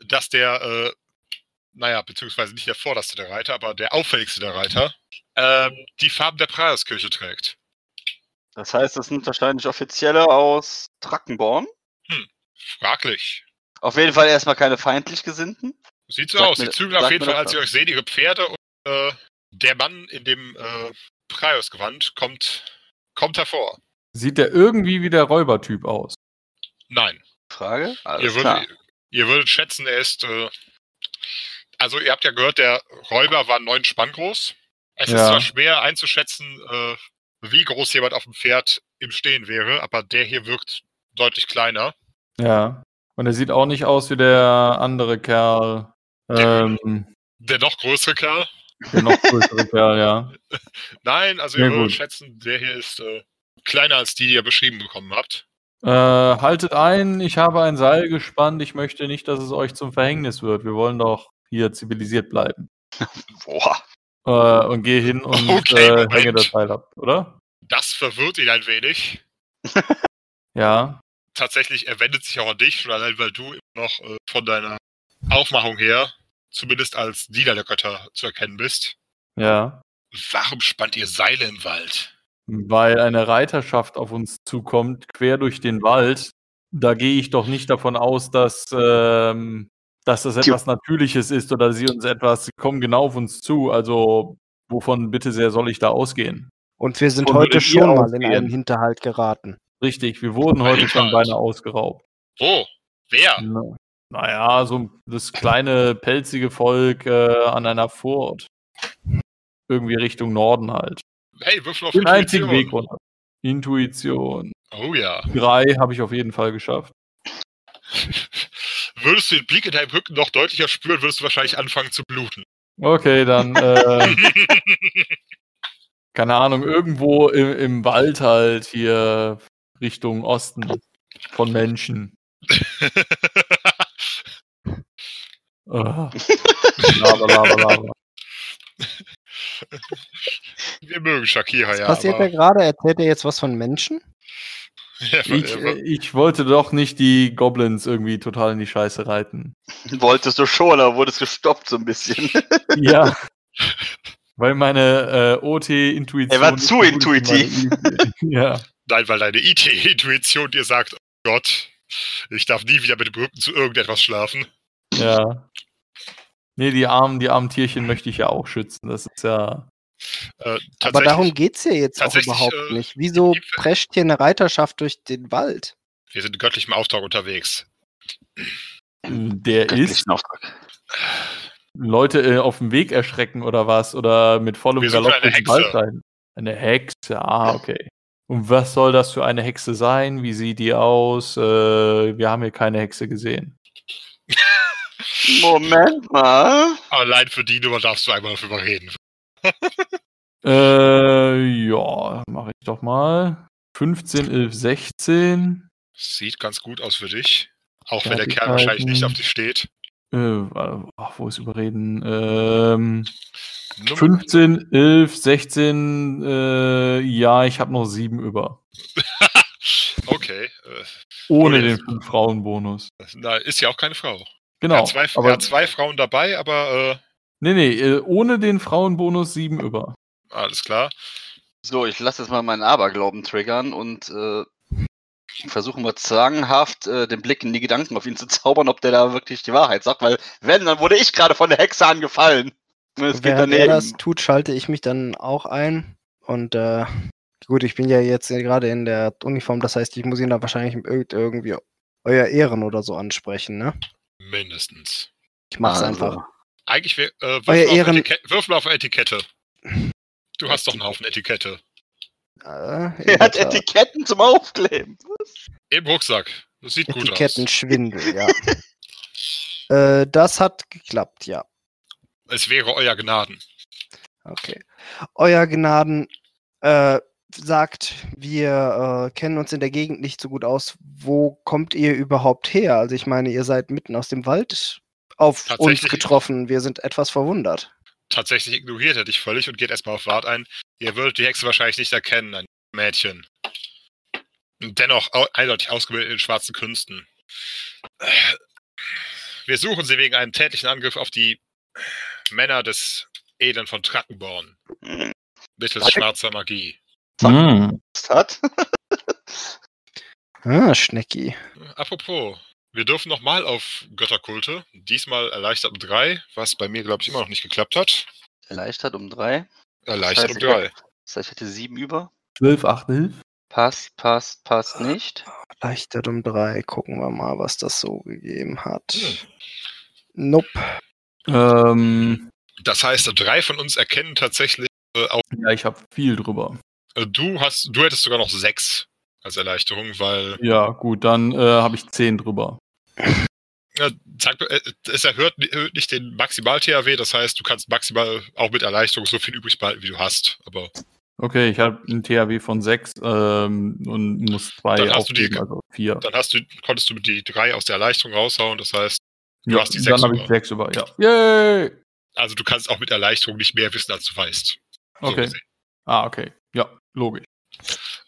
dass 0.01 0.29
der, 0.29 0.61
äh, 0.61 0.93
naja, 1.73 2.03
beziehungsweise 2.03 2.53
nicht 2.55 2.67
der 2.67 2.75
vorderste 2.75 3.17
der 3.17 3.31
Reiter, 3.31 3.55
aber 3.55 3.75
der 3.75 3.93
auffälligste 3.95 4.41
der 4.41 4.55
Reiter, 4.55 4.95
ähm, 5.37 5.87
die 6.01 6.11
Farben 6.11 6.37
der 6.39 6.47
Preiskirche 6.47 7.09
trägt. 7.11 7.57
Das 8.55 8.75
heißt, 8.75 8.97
das 8.97 9.07
sind 9.07 9.25
wahrscheinlich 9.25 9.67
Offizielle 9.67 10.27
aus 10.29 10.89
Trackenborn. 11.01 11.67
Fraglich. 12.79 13.45
Auf 13.81 13.97
jeden 13.97 14.13
Fall 14.13 14.27
erstmal 14.29 14.57
keine 14.57 14.77
feindlich 14.77 15.23
Gesinnten. 15.23 15.73
Sieht 16.09 16.31
so 16.31 16.39
Sag 16.39 16.49
aus. 16.49 16.59
mir- 16.59 16.65
Sie 16.67 16.71
zügeln 16.73 17.03
auf 17.03 17.11
jeden 17.11 17.25
Fall, 17.25 17.35
als 17.37 17.53
sie 17.53 17.59
euch 17.59 17.71
sehen, 17.71 17.87
ihre 17.89 18.03
Pferde 18.03 18.47
und 18.49 18.57
äh, 18.85 19.13
der 19.53 19.75
Mann 19.77 20.05
in 20.09 20.25
dem 20.25 20.57
äh, 20.57 20.93
Praiosgewand 21.29 22.15
kommt, 22.17 22.65
kommt 23.15 23.39
hervor. 23.39 23.79
Sieht 24.13 24.39
der 24.39 24.51
irgendwie 24.53 25.03
wie 25.03 25.11
der 25.11 25.25
Räubertyp 25.25 25.85
aus? 25.85 26.15
Nein. 26.89 27.23
Frage? 27.51 27.89
Ihr 27.91 27.97
Alles 28.05 28.35
klar. 28.35 28.61
würdet, 28.63 28.77
ihr 29.11 29.27
würdet 29.29 29.49
schätzen, 29.49 29.87
er 29.87 29.99
ist. 29.99 30.25
Äh, 30.25 30.49
also, 31.79 32.01
ihr 32.01 32.11
habt 32.13 32.25
ja 32.25 32.31
gehört, 32.33 32.59
der 32.59 32.83
Räuber 33.11 33.47
war 33.49 33.61
neun 33.61 33.85
Spann 33.85 34.13
groß. 34.13 34.55
Es 34.97 35.09
ist 35.09 35.15
Ja. 35.15 35.29
zwar 35.29 35.41
schwer 35.41 35.83
einzuschätzen, 35.83 36.61
äh, 36.71 36.97
wie 37.43 37.65
groß 37.65 37.93
jemand 37.95 38.15
auf 38.15 38.25
dem 38.25 38.33
Pferd 38.35 38.81
im 38.99 39.11
Stehen 39.13 39.47
wäre, 39.47 39.83
aber 39.83 40.03
der 40.03 40.25
hier 40.25 40.45
wirkt 40.47 40.83
deutlich 41.15 41.47
kleiner. 41.47 41.95
Ja. 42.39 42.83
Und 43.15 43.27
er 43.27 43.33
sieht 43.33 43.51
auch 43.51 43.67
nicht 43.67 43.85
aus 43.85 44.11
wie 44.11 44.17
der 44.17 44.79
andere 44.81 45.19
Kerl. 45.21 45.93
Ähm, 46.29 47.07
Der 47.39 47.59
noch 47.59 47.79
größere 47.79 48.15
Kerl. 48.15 48.47
der 48.93 49.03
noch 49.03 49.21
größere 49.23 49.67
Kerl, 49.69 49.99
ja. 49.99 50.33
Nein, 51.03 51.41
also 51.41 51.59
Ja, 51.59 51.67
ihr 51.67 51.73
würdet 51.73 51.93
schätzen, 51.93 52.39
der 52.41 52.59
hier 52.59 52.75
ist 52.75 53.01
äh, 53.01 53.23
kleiner 53.65 53.97
als 53.97 54.15
die, 54.15 54.27
die 54.27 54.35
ihr 54.35 54.43
beschrieben 54.43 54.79
bekommen 54.79 55.13
habt. 55.15 55.47
Äh, 55.83 55.89
haltet 55.91 56.73
ein, 56.73 57.21
ich 57.21 57.39
habe 57.39 57.63
ein 57.63 57.77
Seil 57.77 58.09
gespannt. 58.09 58.61
Ich 58.63 58.75
möchte 58.75 59.07
nicht, 59.07 59.29
dass 59.29 59.41
es 59.41 59.53
euch 59.53 59.75
zum 59.75 59.93
Verhängnis 59.93 60.43
wird. 60.43 60.65
Wir 60.65 60.75
wollen 60.75 60.99
doch 60.99 61.31
hier 61.51 61.73
zivilisiert 61.73 62.31
bleiben. 62.31 62.69
Boah. 63.45 63.83
Äh, 64.27 64.67
und 64.67 64.83
gehe 64.83 65.01
hin 65.01 65.23
und 65.23 65.35
Okay, 65.49 65.87
äh, 65.87 66.07
hänge 66.11 66.33
das 66.33 66.51
Seil 66.51 66.71
ab, 66.71 66.91
oder? 66.97 67.39
Das 67.61 67.93
verwirrt 67.93 68.39
ihn 68.39 68.49
ein 68.49 68.67
wenig. 68.67 69.25
Ja. 70.55 71.01
Tatsächlich, 71.35 71.87
er 71.87 72.01
wendet 72.01 72.25
sich 72.25 72.41
auch 72.41 72.51
an 72.51 72.59
dich, 72.59 72.81
schon 72.81 72.91
allein, 72.91 73.17
weil 73.17 73.31
du 73.31 73.53
immer 73.53 73.61
noch 73.77 74.01
äh, 74.01 74.17
von 74.29 74.45
deiner 74.45 74.77
Aufmachung 75.31 75.79
her, 75.79 76.13
zumindest 76.51 76.97
als 76.97 77.27
Diener 77.29 77.55
der 77.55 77.63
Götter 77.63 78.09
zu 78.13 78.27
erkennen 78.27 78.57
bist. 78.57 78.97
Ja. 79.37 79.83
Warum 80.33 80.61
spannt 80.61 80.97
ihr 80.97 81.07
Seile 81.07 81.45
im 81.45 81.63
Wald? 81.63 82.18
Weil 82.49 82.99
eine 82.99 83.29
Reiterschaft 83.29 83.97
auf 83.97 84.11
uns 84.11 84.39
zukommt, 84.45 85.07
quer 85.13 85.37
durch 85.37 85.61
den 85.61 85.83
Wald. 85.83 86.31
Da 86.71 86.95
gehe 86.95 87.19
ich 87.19 87.31
doch 87.31 87.47
nicht 87.47 87.69
davon 87.69 87.97
aus, 87.97 88.31
dass, 88.31 88.67
ähm, 88.73 89.69
dass 90.05 90.23
das 90.23 90.37
etwas 90.37 90.67
Natürliches 90.67 91.31
ist 91.31 91.53
oder 91.53 91.73
sie 91.73 91.87
uns 91.89 92.05
etwas, 92.05 92.47
sie 92.47 92.51
kommen 92.59 92.81
genau 92.81 93.05
auf 93.05 93.17
uns 93.17 93.41
zu. 93.41 93.71
Also, 93.71 94.39
wovon 94.71 95.11
bitte 95.11 95.33
sehr 95.33 95.51
soll 95.51 95.71
ich 95.71 95.79
da 95.79 95.89
ausgehen? 95.89 96.49
Und 96.79 97.01
wir 97.01 97.11
sind 97.11 97.29
Wovon 97.29 97.43
heute 97.43 97.61
schon 97.61 97.95
mal 97.95 98.15
in 98.15 98.25
einen 98.25 98.49
Hinterhalt 98.49 99.03
geraten. 99.03 99.59
Richtig, 99.83 100.23
wir 100.23 100.35
wurden 100.35 100.63
heute 100.63 100.89
schon 100.89 101.11
beinahe 101.11 101.37
ausgeraubt. 101.37 102.05
Wo? 102.39 102.65
Wer? 103.11 103.41
Na, 103.43 103.63
naja, 104.11 104.65
so 104.65 104.91
das 105.07 105.33
kleine 105.33 105.95
pelzige 105.95 106.51
Volk 106.51 107.05
äh, 107.07 107.45
an 107.45 107.67
einer 107.67 107.89
Furt. 107.89 108.47
Irgendwie 109.69 109.97
Richtung 109.97 110.33
Norden 110.33 110.73
halt. 110.73 111.01
Hey, 111.41 111.65
würfel 111.65 111.89
auf 111.89 111.93
Den 111.93 112.07
einzigen 112.07 112.51
Weg 112.51 112.73
runter. 112.73 112.97
Intuition. 113.43 114.53
Oh 114.73 114.95
ja. 114.95 115.23
Drei 115.33 115.65
habe 115.79 115.93
ich 115.93 116.03
auf 116.03 116.13
jeden 116.13 116.33
Fall 116.33 116.53
geschafft. 116.53 116.93
Würdest 119.03 119.31
du 119.31 119.37
den 119.37 119.47
Blick 119.47 119.65
in 119.65 119.73
deinem 119.73 119.91
Rücken 119.91 120.15
noch 120.15 120.31
deutlicher 120.31 120.67
spüren, 120.67 121.01
würdest 121.03 121.21
du 121.21 121.25
wahrscheinlich 121.25 121.57
anfangen 121.57 121.93
zu 121.93 122.03
bluten. 122.03 122.43
Okay, 122.81 123.25
dann, 123.25 123.55
äh, 123.55 124.17
keine 126.15 126.35
Ahnung, 126.35 126.65
irgendwo 126.65 127.29
im, 127.29 127.57
im 127.57 127.85
Wald 127.85 128.21
halt 128.21 128.67
hier 128.67 129.39
Richtung 129.81 130.25
Osten 130.25 130.81
von 131.31 131.53
Menschen. 131.53 132.15
Ah. 135.71 136.11
Laber, 136.99 137.27
laber, 137.29 137.57
laber. 137.59 137.93
Wir 140.81 141.01
mögen 141.01 141.27
Shakira, 141.27 141.71
Was 141.71 141.79
ja. 141.79 141.87
passiert 141.87 142.15
da 142.15 142.19
aber, 142.25 142.31
gerade? 142.31 142.65
Erzählt 142.65 142.99
er 142.99 143.07
jetzt 143.07 143.25
was 143.25 143.39
von 143.39 143.55
Menschen? 143.55 144.01
Ja, 145.01 145.21
Ich, 145.27 145.55
äh, 145.57 145.81
ich 145.83 146.13
wollte 146.15 146.45
doch 146.45 146.73
nicht 146.73 146.99
die 146.99 147.35
Goblins 147.35 147.87
irgendwie 147.87 148.19
total 148.19 148.53
in 148.53 148.59
die 148.59 148.67
Scheiße 148.67 149.07
reiten. 149.07 149.55
Wolltest 149.99 150.39
du 150.39 150.47
schon, 150.47 150.81
aber 150.81 150.97
wurdest 150.97 151.21
gestoppt 151.21 151.69
so 151.69 151.77
ein 151.77 151.85
bisschen. 151.85 152.29
Ja, 152.77 153.17
Weil 154.37 154.55
meine 154.55 155.39
äh, 155.43 155.45
OT-Intuition. 155.45 156.31
Er 156.31 156.41
war 156.41 156.57
zu 156.57 156.67
so 156.67 156.75
gut 156.81 157.07
ist 157.07 157.33
wie 157.65 157.69
meine 157.69 158.13
I- 158.21 158.35
ja. 158.35 158.61
Nein, 158.89 159.09
weil 159.09 159.19
deine 159.19 159.39
IT-Intuition 159.39 160.51
dir 160.51 160.65
sagt, 160.65 160.95
oh 160.95 160.99
Gott, 161.25 161.69
ich 162.31 162.47
darf 162.47 162.65
nie 162.65 162.83
wieder 162.83 162.97
mit 162.97 163.15
dem 163.15 163.23
Rücken 163.23 163.41
zu 163.41 163.53
irgendetwas 163.55 164.01
schlafen. 164.03 164.47
Ja. 164.95 165.49
Nee, 166.59 166.73
die 166.73 166.89
armen, 166.89 167.21
die 167.21 167.31
armen 167.31 167.51
Tierchen 167.51 167.87
möchte 167.87 168.11
ich 168.11 168.17
ja 168.17 168.31
auch 168.31 168.49
schützen. 168.49 168.89
Das 168.89 169.07
ist 169.07 169.23
ja. 169.23 169.69
Äh, 170.39 170.59
Aber 170.83 171.03
darum 171.05 171.33
geht's 171.33 171.63
ja 171.63 171.71
jetzt 171.71 172.03
auch 172.03 172.13
überhaupt 172.17 172.53
äh, 172.71 172.75
nicht. 172.75 172.95
Wieso 172.97 173.37
prescht 173.55 173.95
hier 173.95 174.03
eine 174.03 174.19
Reiterschaft 174.19 174.81
durch 174.81 175.05
den 175.05 175.31
Wald? 175.31 175.77
Wir 176.11 176.21
sind 176.21 176.35
in 176.35 176.39
göttlichem 176.41 176.75
Auftrag 176.75 177.05
unterwegs. 177.05 177.65
Der 179.07 179.63
ist 179.63 179.69
Göttlichen 179.69 180.11
Auftrag. 180.11 180.69
Leute 181.75 182.23
äh, 182.23 182.39
auf 182.39 182.59
dem 182.59 182.73
Weg 182.73 182.91
erschrecken 182.91 183.43
oder 183.43 183.69
was? 183.69 183.95
Oder 183.95 184.41
mit 184.41 184.57
vollem 184.57 184.83
Wir 184.83 184.91
Galopp 184.91 185.13
eine 185.13 185.23
durch 185.23 185.35
den 185.35 185.47
Hexe. 185.47 185.53
Wald 185.53 185.75
rein. 185.75 186.03
Eine 186.35 186.57
Hexe, 186.57 187.23
ah, 187.23 187.55
okay. 187.55 187.87
Und 188.27 188.51
was 188.51 188.75
soll 188.75 188.91
das 188.91 189.13
für 189.13 189.25
eine 189.25 189.45
Hexe 189.45 189.75
sein? 189.75 190.25
Wie 190.25 190.33
sieht 190.33 190.59
die 190.59 190.75
aus? 190.75 191.37
Äh, 191.37 192.19
wir 192.19 192.29
haben 192.29 192.43
hier 192.43 192.51
keine 192.51 192.81
Hexe 192.81 193.07
gesehen. 193.07 193.58
Moment 195.43 196.11
mal. 196.13 196.77
Allein 196.91 197.29
für 197.29 197.45
die 197.45 197.61
Nummer 197.61 197.81
darfst 197.81 198.07
du 198.07 198.13
einmal 198.13 198.35
darüber 198.35 198.63
reden. 198.63 198.91
Äh, 200.45 201.67
ja, 201.69 202.23
mache 202.31 202.53
ich 202.59 202.65
doch 202.65 202.81
mal. 202.81 203.49
15, 203.77 204.31
11, 204.31 204.55
16. 204.55 205.69
Sieht 205.97 206.39
ganz 206.39 206.61
gut 206.61 206.81
aus 206.81 206.95
für 206.95 207.09
dich. 207.09 207.51
Auch 207.87 208.05
wenn 208.07 208.17
der 208.19 208.29
Kerl 208.29 208.51
wahrscheinlich 208.51 208.87
nicht 208.87 209.03
auf 209.05 209.13
dich 209.15 209.29
steht. 209.29 209.69
Äh, 210.15 210.45
ach, 210.97 211.19
wo 211.19 211.27
ist 211.29 211.39
Überreden? 211.39 212.03
Ähm, 212.07 213.05
Nummer- 213.79 213.97
15, 213.97 214.73
11, 214.73 215.17
16, 215.17 216.23
äh, 216.25 217.01
ja, 217.01 217.45
ich 217.45 217.59
habe 217.61 217.73
noch 217.73 217.85
sieben 217.85 218.21
über. 218.21 218.63
Okay. 220.07 220.45
Äh, 220.65 220.85
Ohne 221.29 221.57
Oh, 221.59 221.61
den 221.61 221.71
jetzt- 221.71 221.85
fünf 221.85 222.07
Frauen-Bonus. 222.07 222.89
na, 223.17 223.37
ist 223.37 223.61
ja 223.61 223.69
auch 223.69 223.77
keine 223.77 223.95
Frau. 223.95 224.25
Genau. 224.61 224.75
Er, 224.75 224.81
hat 224.81 224.89
zwei, 224.89 225.07
aber, 225.15 225.29
er 225.29 225.33
hat 225.35 225.43
zwei 225.43 225.67
Frauen 225.67 225.97
dabei, 225.97 226.39
aber 226.39 227.01
nee, 227.41 227.55
nee, 227.55 227.73
äh, 227.75 228.01
ohne 228.01 228.39
den 228.39 228.59
Frauenbonus 228.61 229.35
sieben 229.35 229.61
über. 229.61 229.95
äh, 230.31 230.35
alles 230.35 230.65
klar. 230.65 230.91
So, 231.63 231.87
ich 231.87 231.99
lasse 231.99 232.23
jetzt 232.23 232.31
mal 232.31 232.43
meinen 232.43 232.63
Aberglauben 232.63 233.23
triggern 233.25 233.73
und 233.73 234.09
äh, 234.09 234.45
versuche 235.47 235.81
mal 235.81 235.95
zwanghaft 235.95 236.87
äh, 236.87 237.07
den 237.07 237.23
Blick 237.23 237.45
in 237.45 237.53
die 237.53 237.61
Gedanken 237.61 237.97
auf 237.97 238.07
ihn 238.07 238.17
zu 238.17 238.27
zaubern, 238.27 238.69
ob 238.69 238.81
der 238.81 238.91
da 238.91 239.13
wirklich 239.13 239.43
die 239.43 239.53
Wahrheit 239.53 239.85
sagt, 239.85 240.03
weil 240.03 240.19
wenn, 240.41 240.65
dann 240.65 240.81
wurde 240.81 240.97
ich 240.97 241.13
gerade 241.13 241.35
von 241.35 241.51
der 241.51 241.59
Hexe 241.59 241.87
angefallen. 241.87 242.53
Es 243.01 243.23
geht 243.23 243.33
er 243.33 243.39
daneben. 243.47 243.67
das 243.69 243.93
tut, 243.93 244.21
schalte 244.21 244.53
ich 244.53 244.69
mich 244.69 244.81
dann 244.81 245.15
auch 245.15 245.47
ein. 245.47 245.97
Und 246.27 246.57
äh, 246.57 246.85
gut, 247.47 247.63
ich 247.63 247.77
bin 247.77 247.89
ja 247.89 248.01
jetzt 248.01 248.29
gerade 248.29 248.69
in 248.69 248.85
der 248.85 249.15
Uniform, 249.23 249.61
das 249.61 249.77
heißt, 249.77 249.97
ich 249.97 250.05
muss 250.05 250.19
ihn 250.21 250.31
da 250.31 250.43
wahrscheinlich 250.43 250.75
irg- 250.75 251.15
irgendwie 251.15 251.55
euer 252.05 252.27
Ehren 252.27 252.65
oder 252.65 252.83
so 252.83 252.97
ansprechen, 252.97 253.59
ne? 253.59 253.75
Mindestens. 254.19 255.09
Ich 255.51 255.59
mach's 255.59 255.81
Also, 255.83 256.05
einfach. 256.05 256.25
Eigentlich 256.67 256.97
wär, 256.99 257.09
äh, 257.23 257.47
wirf, 257.47 257.49
Euer 257.49 257.67
auf 257.71 257.73
Ehren- 257.77 257.97
Etikette, 257.97 258.51
mal 258.51 258.57
auf 258.57 258.67
Etikette. 258.67 259.21
Du 260.39 260.51
hast 260.51 260.67
doch 260.67 260.73
einen 260.75 260.83
Haufen 260.83 261.07
Etikette. 261.07 261.61
Äh, 262.45 263.03
in 263.03 263.09
Er 263.09 263.19
hat. 263.21 263.37
Etiketten 263.37 264.05
zum 264.07 264.21
Aufkleben. 264.21 264.99
Im 265.71 265.87
Rucksack. 265.87 266.31
Das 266.61 266.75
sieht 266.75 266.87
gut 266.87 266.97
aus. 266.97 267.03
Etikettenschwindel, 267.09 268.15
ja. 268.15 268.29
äh, 270.03 270.07
das 270.07 270.41
hat 270.41 270.69
geklappt, 270.71 271.27
ja. 271.27 271.45
Es 272.29 272.49
wäre 272.49 272.75
euer 272.75 272.95
Gnaden. 272.97 273.41
Okay. 274.25 274.63
Euer 275.15 275.47
Gnaden 275.47 276.07
äh, 276.61 277.01
sagt, 277.35 277.95
wir 278.17 279.09
äh, 279.09 279.19
kennen 279.19 279.39
uns 279.39 279.53
in 279.53 279.61
der 279.61 279.71
Gegend 279.71 280.01
nicht 280.01 280.21
so 280.21 280.29
gut 280.29 280.45
aus. 280.45 280.77
Wo 280.81 281.41
kommt 281.45 281.75
ihr 281.75 281.95
überhaupt 281.95 282.53
her? 282.53 282.77
Also 282.77 282.95
ich 282.95 283.07
meine, 283.07 283.31
ihr 283.31 283.45
seid 283.45 283.71
mitten 283.71 283.97
aus 283.97 284.09
dem 284.09 284.27
Wald 284.27 284.81
auf 285.17 285.51
uns 285.59 285.83
getroffen. 285.83 286.49
Wir 286.49 286.61
sind 286.61 286.83
etwas 286.85 287.11
verwundert. 287.11 287.73
Tatsächlich 288.09 288.57
ignoriert 288.57 288.97
er 288.97 289.05
dich 289.05 289.21
völlig 289.21 289.49
und 289.49 289.59
geht 289.59 289.71
erstmal 289.71 289.97
auf 289.97 290.07
Wart 290.07 290.25
ein. 290.25 290.47
Ihr 290.79 290.97
würdet 290.97 291.19
die 291.19 291.27
Hexe 291.27 291.45
wahrscheinlich 291.45 291.79
nicht 291.79 291.93
erkennen, 291.93 292.35
ein 292.35 292.47
Mädchen. 292.73 293.27
Und 294.63 294.79
dennoch 294.79 295.11
eindeutig 295.35 295.71
ausgebildet 295.71 296.13
in 296.13 296.19
schwarzen 296.19 296.55
Künsten. 296.55 297.07
Wir 299.47 299.59
suchen 299.59 299.85
sie 299.85 299.99
wegen 299.99 300.15
einem 300.15 300.33
tätlichen 300.33 300.69
Angriff 300.69 300.97
auf 300.97 301.11
die 301.11 301.41
Männer 302.31 302.63
des 302.63 303.09
Edlen 303.39 303.67
von 303.67 303.83
Trackenborn. 303.83 304.57
Mittels 305.57 305.93
schwarzer 305.93 306.31
Magie. 306.31 306.79
Hm. 307.23 307.81
was 307.95 308.11
hat? 308.11 308.41
Ah, 310.45 310.73
Schnecki. 310.75 311.35
Apropos, 311.75 312.39
wir 312.73 312.85
dürfen 312.85 313.09
nochmal 313.09 313.45
auf 313.45 313.85
Götterkulte. 313.97 314.65
Diesmal 314.73 315.31
erleichtert 315.31 315.73
um 315.73 315.79
drei, 315.79 316.23
was 316.37 316.55
bei 316.55 316.69
mir, 316.69 316.85
glaube 316.85 317.03
ich, 317.03 317.09
immer 317.09 317.21
noch 317.21 317.29
nicht 317.29 317.43
geklappt 317.43 317.77
hat. 317.77 318.07
Erleichtert 318.47 318.95
um 318.95 319.11
drei. 319.11 319.47
Erleichtert 319.85 320.31
um 320.31 320.39
Das 320.39 320.49
heißt, 320.49 320.63
drei. 320.65 320.71
Das 321.05 321.17
heißt, 321.17 321.29
ich 321.29 321.31
hätte 321.33 321.47
sieben 321.47 321.77
über. 321.77 322.13
12, 322.39 322.65
8, 322.65 322.89
11. 322.89 323.13
Passt, 323.49 323.97
passt, 323.97 324.45
passt 324.45 324.81
nicht. 324.81 325.25
Leichtert 325.61 326.07
um 326.07 326.23
drei. 326.23 326.63
Gucken 326.63 327.01
wir 327.01 327.11
mal, 327.11 327.39
was 327.39 327.57
das 327.57 327.81
so 327.81 327.99
gegeben 328.01 328.65
hat. 328.65 328.85
Hm. 328.93 329.17
Nope. 330.15 330.49
Ähm, 331.27 332.31
Das 332.63 332.85
heißt, 332.85 333.11
drei 333.17 333.43
von 333.43 333.59
uns 333.59 333.77
erkennen 333.77 334.15
tatsächlich 334.15 334.69
äh, 334.97 335.09
auch. 335.09 335.23
ja, 335.37 335.51
ich 335.51 335.65
habe 335.65 335.79
viel 335.93 336.17
drüber. 336.17 336.59
Äh, 336.99 337.07
du 337.07 337.41
hast, 337.41 337.69
du 337.73 337.83
hättest 337.85 338.03
sogar 338.03 338.19
noch 338.19 338.31
sechs 338.31 338.87
als 339.23 339.37
Erleichterung, 339.37 339.99
weil 339.99 340.39
Ja, 340.43 340.69
gut, 340.71 341.05
dann 341.05 341.33
äh, 341.33 341.37
habe 341.39 341.77
ich 341.77 341.87
10 341.89 342.19
drüber. 342.19 342.59
äh, 342.97 343.91
sag, 344.21 344.41
äh, 344.41 344.61
es 344.91 345.05
erhöht, 345.05 345.35
erhöht 345.53 345.75
nicht 345.75 345.93
den 345.93 346.15
Maximal-THW, 346.17 346.97
das 346.97 347.15
heißt, 347.15 347.39
du 347.39 347.43
kannst 347.45 347.69
maximal 347.69 348.23
auch 348.35 348.51
mit 348.51 348.63
Erleichterung 348.63 349.07
so 349.07 349.19
viel 349.19 349.35
übrig 349.37 349.59
behalten, 349.59 349.83
wie 349.83 349.89
du 349.89 349.99
hast. 349.99 350.39
Aber 350.45 350.71
Okay, 351.21 351.51
ich 351.51 351.59
habe 351.59 351.83
einen 351.89 352.05
THW 352.05 352.39
von 352.39 352.63
6 352.63 352.95
ähm, 353.03 353.83
und 353.87 354.21
muss 354.21 354.55
2 354.57 354.77
Dann 354.77 354.91
hast 354.95 355.09
du 355.11 355.15
die- 355.15 355.25
aufgeben, 355.25 355.39
also 355.41 355.61
4. 355.73 355.95
dann 355.97 356.13
hast 356.15 356.33
du, 356.33 356.39
konntest 356.65 356.89
du 356.91 356.95
die 356.95 357.25
drei 357.25 357.55
aus 357.55 357.65
der 357.65 357.75
Erleichterung 357.75 358.15
raushauen, 358.15 358.57
das 358.59 358.73
heißt, 358.73 358.99
du 359.47 359.57
Ja, 359.57 359.61
hast 359.61 359.75
die 359.75 359.81
sechs 359.81 360.01
dann 360.01 360.05
habe 360.11 360.15
ich 360.17 360.23
über. 360.23 360.29
6 360.35 360.51
über, 360.53 360.73
ja. 360.75 360.85
Yay! 360.99 361.73
also 362.15 362.35
du 362.37 362.45
kannst 362.45 362.71
auch 362.71 362.79
mit 362.79 362.91
Erleichterung 362.93 363.37
nicht 363.37 363.55
mehr 363.57 363.73
wissen, 363.75 363.91
als 363.93 364.05
du 364.05 364.15
weißt. 364.17 364.59
So 365.01 365.07
Okay. 365.09 365.25
gesehen. 365.27 365.41
Ah, 365.87 366.05
okay. 366.07 366.33
Ja, 366.55 366.69
logisch. 366.99 367.25